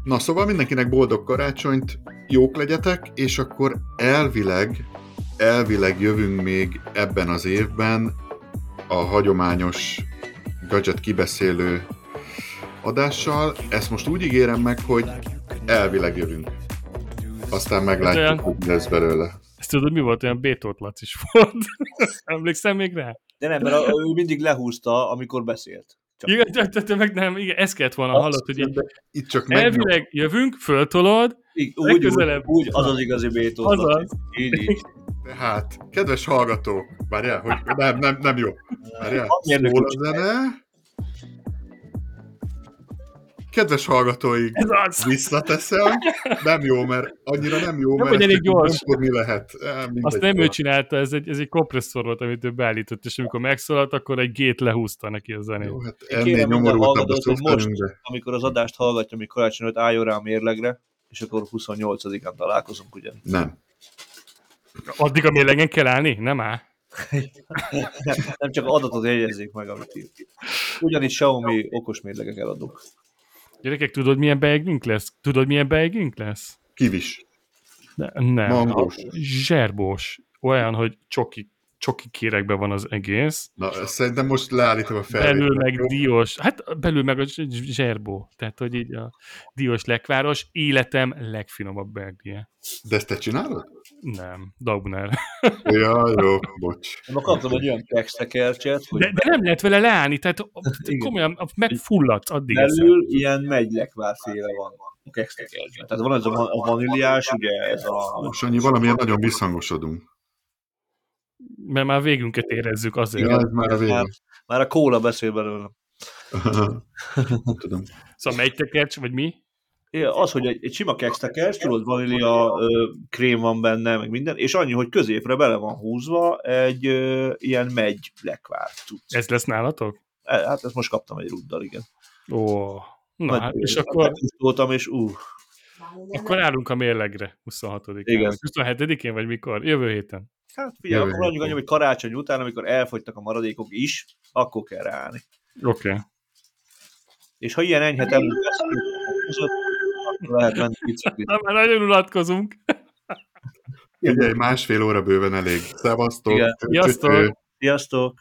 Na, 0.03 0.19
szóval 0.19 0.45
mindenkinek 0.45 0.89
boldog 0.89 1.23
karácsonyt, 1.23 1.99
jók 2.27 2.57
legyetek, 2.57 3.11
és 3.13 3.37
akkor 3.37 3.75
elvileg, 3.95 4.85
elvileg 5.37 6.01
jövünk 6.01 6.41
még 6.41 6.81
ebben 6.93 7.29
az 7.29 7.45
évben 7.45 8.25
a 8.87 8.95
hagyományos 8.95 10.01
gadget 10.69 10.99
kibeszélő 10.99 11.87
adással. 12.81 13.55
Ezt 13.69 13.89
most 13.91 14.07
úgy 14.07 14.21
ígérem 14.21 14.61
meg, 14.61 14.79
hogy 14.85 15.05
elvileg 15.65 16.17
jövünk. 16.17 16.49
Aztán 17.49 17.83
meglátjuk, 17.83 18.23
olyan- 18.23 18.39
hogy 18.39 18.55
mi 18.59 18.65
lesz 18.65 18.87
belőle. 18.87 19.31
Ezt 19.57 19.69
tudod, 19.69 19.91
mi 19.91 19.99
volt? 19.99 20.23
Olyan 20.23 20.39
Bétót 20.39 20.79
Lac 20.79 21.01
is 21.01 21.15
volt. 21.31 21.53
Emlékszem 22.25 22.75
még 22.75 22.93
rá? 22.93 23.17
De 23.37 23.47
nem, 23.47 23.61
mert 23.61 23.75
a, 23.75 23.89
ő 23.89 24.13
mindig 24.13 24.39
lehúzta, 24.39 25.11
amikor 25.11 25.43
beszélt. 25.43 25.97
Csak 26.17 26.29
Igen, 26.29 26.51
te, 26.51 26.67
te, 26.67 26.83
te 26.83 26.95
meg 26.95 27.13
nem, 27.13 27.37
igen, 27.37 27.55
ezt 27.55 27.75
kellett 27.75 27.93
volna 27.93 28.13
hallod, 28.13 28.45
hogy 28.45 28.57
így 28.59 28.79
Itt 29.11 29.27
csak 29.27 29.47
meg... 29.47 29.63
elvileg 29.63 30.07
jövünk, 30.11 30.55
föltolod, 30.55 31.37
úgy, 31.75 32.05
úgy, 32.05 32.41
úgy, 32.45 32.67
az 32.71 32.85
az 32.85 32.99
igazi 32.99 33.27
Bétó. 33.27 33.65
Azaz. 33.67 34.09
Így, 34.39 34.61
így. 34.61 34.81
Hát, 35.37 35.77
kedves 35.89 36.25
hallgatók, 36.25 36.85
várjál, 37.09 37.39
hogy 37.41 37.75
nem, 37.75 37.97
nem, 37.97 38.17
nem 38.21 38.37
jó. 38.37 38.49
Várjál, 38.99 39.27
szól 39.41 39.85
a 39.85 39.89
zene. 40.05 40.65
kedves 43.51 43.85
hallgatóink, 43.85 44.51
Ez 44.55 44.69
az. 44.85 45.05
visszateszem, 45.05 45.91
nem 46.43 46.61
jó, 46.61 46.85
mert 46.85 47.13
annyira 47.23 47.59
nem 47.59 47.79
jó, 47.79 47.97
Nem 47.97 48.07
mert 48.09 48.21
elég 48.21 48.41
gyors. 48.41 48.81
nyomkodni 48.83 49.11
lehet. 49.17 49.51
Eh, 49.59 49.85
mindegy, 49.85 50.03
Azt 50.05 50.19
nem 50.19 50.37
ő 50.37 50.47
csinálta, 50.47 50.97
ez 50.97 51.13
egy, 51.13 51.29
ez 51.29 51.39
egy 51.39 51.49
kompresszor 51.49 52.03
volt, 52.03 52.21
amit 52.21 52.43
ő 52.43 52.51
beállított, 52.51 53.05
és 53.05 53.19
amikor 53.19 53.39
megszólalt, 53.39 53.93
akkor 53.93 54.19
egy 54.19 54.31
gét 54.31 54.59
lehúzta 54.59 55.09
neki 55.09 55.33
a 55.33 55.41
zenét. 55.41 55.67
Jó, 55.67 55.81
hát 55.81 55.95
ennél 56.07 56.45
nyomorultabb 56.45 57.09
a 57.09 57.35
most- 57.41 57.79
Amikor 58.01 58.33
az 58.33 58.43
adást 58.43 58.75
hallgatja, 58.75 59.17
amikor 59.17 59.35
karácsony 59.41 59.67
előtt 59.67 59.79
álljon 59.81 60.03
rá 60.03 60.15
a 60.15 60.21
mérlegre, 60.21 60.81
és 61.09 61.21
akkor 61.21 61.47
28-án 61.51 62.35
találkozunk 62.35 62.95
ugyan. 62.95 63.19
nem. 63.23 63.57
Addig 64.97 65.25
a 65.25 65.31
mérlegen 65.31 65.67
kell 65.67 65.87
állni? 65.87 66.13
Nem 66.13 66.39
áll? 66.39 66.59
Nem, 67.71 67.89
nem 68.37 68.51
csak 68.51 68.65
adatot 68.67 69.05
jegyezzék 69.05 69.51
meg, 69.51 69.69
amit 69.69 69.95
írt. 69.95 70.11
Ugyanis 70.79 71.13
Xiaomi 71.13 71.67
okos 71.69 72.01
mérlegek 72.01 72.37
eladunk. 72.37 72.81
Gyerekek, 73.61 73.91
tudod 73.91 74.17
milyen 74.17 74.39
beegünk 74.39 74.83
lesz? 74.83 75.13
Tudod 75.21 75.47
milyen 75.47 75.67
beegünk 75.67 76.17
lesz? 76.17 76.57
Kivis. 76.73 77.25
Ne, 77.95 78.09
nem. 78.13 78.49
Mangós. 78.49 78.95
Zserbós. 79.11 80.21
Olyan, 80.41 80.73
hogy 80.73 80.97
csoki, 81.07 81.51
csoki 81.77 82.09
kérekbe 82.09 82.53
van 82.53 82.71
az 82.71 82.87
egész. 82.89 83.49
Na, 83.53 83.71
szerintem 83.85 84.25
most 84.25 84.51
leállítom 84.51 84.97
a 84.97 85.03
felvételt. 85.03 85.37
Belül 85.37 85.55
meg 85.55 85.73
jó? 85.73 85.85
diós, 85.85 86.37
hát 86.39 86.79
belül 86.79 87.03
meg 87.03 87.19
a 87.19 87.23
zs- 87.25 87.51
zs- 87.51 87.63
zserbó. 87.73 88.29
Tehát, 88.35 88.59
hogy 88.59 88.73
így 88.73 88.95
a 88.95 89.11
diós 89.53 89.85
lekváros 89.85 90.47
életem 90.51 91.13
legfinomabb 91.19 91.91
belgie. 91.91 92.49
De 92.89 92.95
ezt 92.95 93.07
te 93.07 93.17
csinálod? 93.17 93.65
Nem, 93.99 94.53
Daubner. 94.59 95.09
Ja, 95.63 96.13
jó, 96.21 96.37
bocs. 96.59 96.99
Ma 97.13 97.21
kaptam 97.21 97.51
egy 97.51 97.63
olyan 97.67 97.83
textekercset, 97.85 98.85
hogy 98.85 98.99
De, 99.01 99.11
de 99.13 99.29
nem 99.29 99.43
lehet 99.43 99.61
vele 99.61 99.79
leállni, 99.79 100.17
tehát 100.17 100.37
Igen. 100.83 100.99
komolyan 100.99 101.37
megfulladsz 101.55 102.31
addig 102.31 102.57
eszel. 102.57 102.75
belül 102.85 103.05
ilyen 103.07 103.41
megylekvárféle 103.41 104.53
van 104.57 104.71
a 105.03 105.09
textekercset. 105.11 105.87
Tehát 105.87 106.03
van 106.03 106.13
ez 106.13 106.25
a, 106.25 106.29
van- 106.29 106.47
a 106.51 106.65
vaníliás, 106.69 107.31
ugye 107.31 107.49
ez 107.49 107.83
a... 107.85 108.31
Sanyi, 108.33 108.59
valamiért 108.59 108.97
nagyon 108.97 109.19
visszhangosodunk. 109.19 110.15
Mert 111.65 111.85
már 111.85 112.01
végünket 112.01 112.45
érezzük 112.45 112.95
azért. 112.95 113.29
Ja, 113.29 113.37
ez 113.37 113.51
már 113.51 113.71
a 113.71 113.77
vége. 113.77 113.93
Már, 113.93 114.05
már 114.45 114.61
a 114.61 114.67
kóla 114.67 114.99
beszél 114.99 115.31
belőle. 115.31 115.69
Tudom. 117.61 117.83
Szóval 118.15 118.39
megy 118.39 118.53
tekercs, 118.53 118.99
vagy 118.99 119.11
mi? 119.11 119.33
Igen, 119.89 120.11
Az, 120.11 120.31
hogy 120.31 120.45
egy, 120.45 120.65
egy 120.65 120.73
sima 120.73 120.95
kextekercs, 120.95 121.57
tudod, 121.57 121.83
vanília 121.83 122.57
ö, 122.59 122.91
krém 123.09 123.39
van 123.39 123.61
benne, 123.61 123.97
meg 123.97 124.09
minden, 124.09 124.37
és 124.37 124.53
annyi, 124.53 124.71
hogy 124.73 124.89
középre 124.89 125.35
bele 125.35 125.55
van 125.55 125.75
húzva 125.75 126.37
egy 126.37 126.85
ö, 126.85 127.33
ilyen 127.37 127.71
megy 127.73 128.11
lekvár. 128.21 128.69
Ez 129.07 129.27
lesz 129.27 129.43
nálatok? 129.43 130.01
E, 130.23 130.47
Hát 130.47 130.63
ezt 130.63 130.73
most 130.75 130.89
kaptam 130.89 131.17
egy 131.17 131.29
ruddal, 131.29 131.63
igen. 131.63 131.81
Ó, 132.31 132.73
na, 133.15 133.25
Nagy- 133.25 133.39
hát, 133.39 133.53
és 133.53 133.75
akkor, 133.75 134.11
Voltam, 134.37 134.71
és 134.71 134.87
uh, 134.87 135.11
akkor 136.09 136.39
állunk 136.39 136.69
a 136.69 136.75
mérlegre 136.75 137.39
26-án. 137.51 138.01
Igen. 138.03 138.33
27-én, 138.47 139.13
vagy 139.13 139.27
mikor? 139.27 139.65
Jövő 139.65 139.91
héten. 139.91 140.31
Hát 140.57 140.75
figyelj, 140.81 141.01
akkor 141.01 141.19
mondjuk 141.19 141.43
annyi, 141.43 141.51
hogy 141.51 141.63
karácsony 141.63 142.13
után, 142.13 142.41
amikor 142.41 142.67
elfogytak 142.67 143.15
a 143.15 143.21
maradékok 143.21 143.67
is, 143.69 144.05
akkor 144.31 144.63
kell 144.63 144.83
ráállni. 144.83 145.21
Oké. 145.63 145.89
Okay. 145.89 146.01
És 147.37 147.53
ha 147.53 147.61
ilyen 147.61 147.81
enyhe 147.81 148.03
akkor 148.03 148.19
lehet 150.19 150.55
menni 150.57 150.73
biciklit. 150.85 151.27
Na, 151.27 151.39
már 151.43 151.53
nagyon 151.53 151.81
unatkozunk. 151.81 152.55
Ugye, 153.99 154.35
másfél 154.35 154.81
óra 154.81 155.01
bőven 155.01 155.33
elég. 155.33 155.59
Szevasztok! 155.59 156.55
Sziasztok! 156.57 157.37
Sziasztok! 157.57 158.19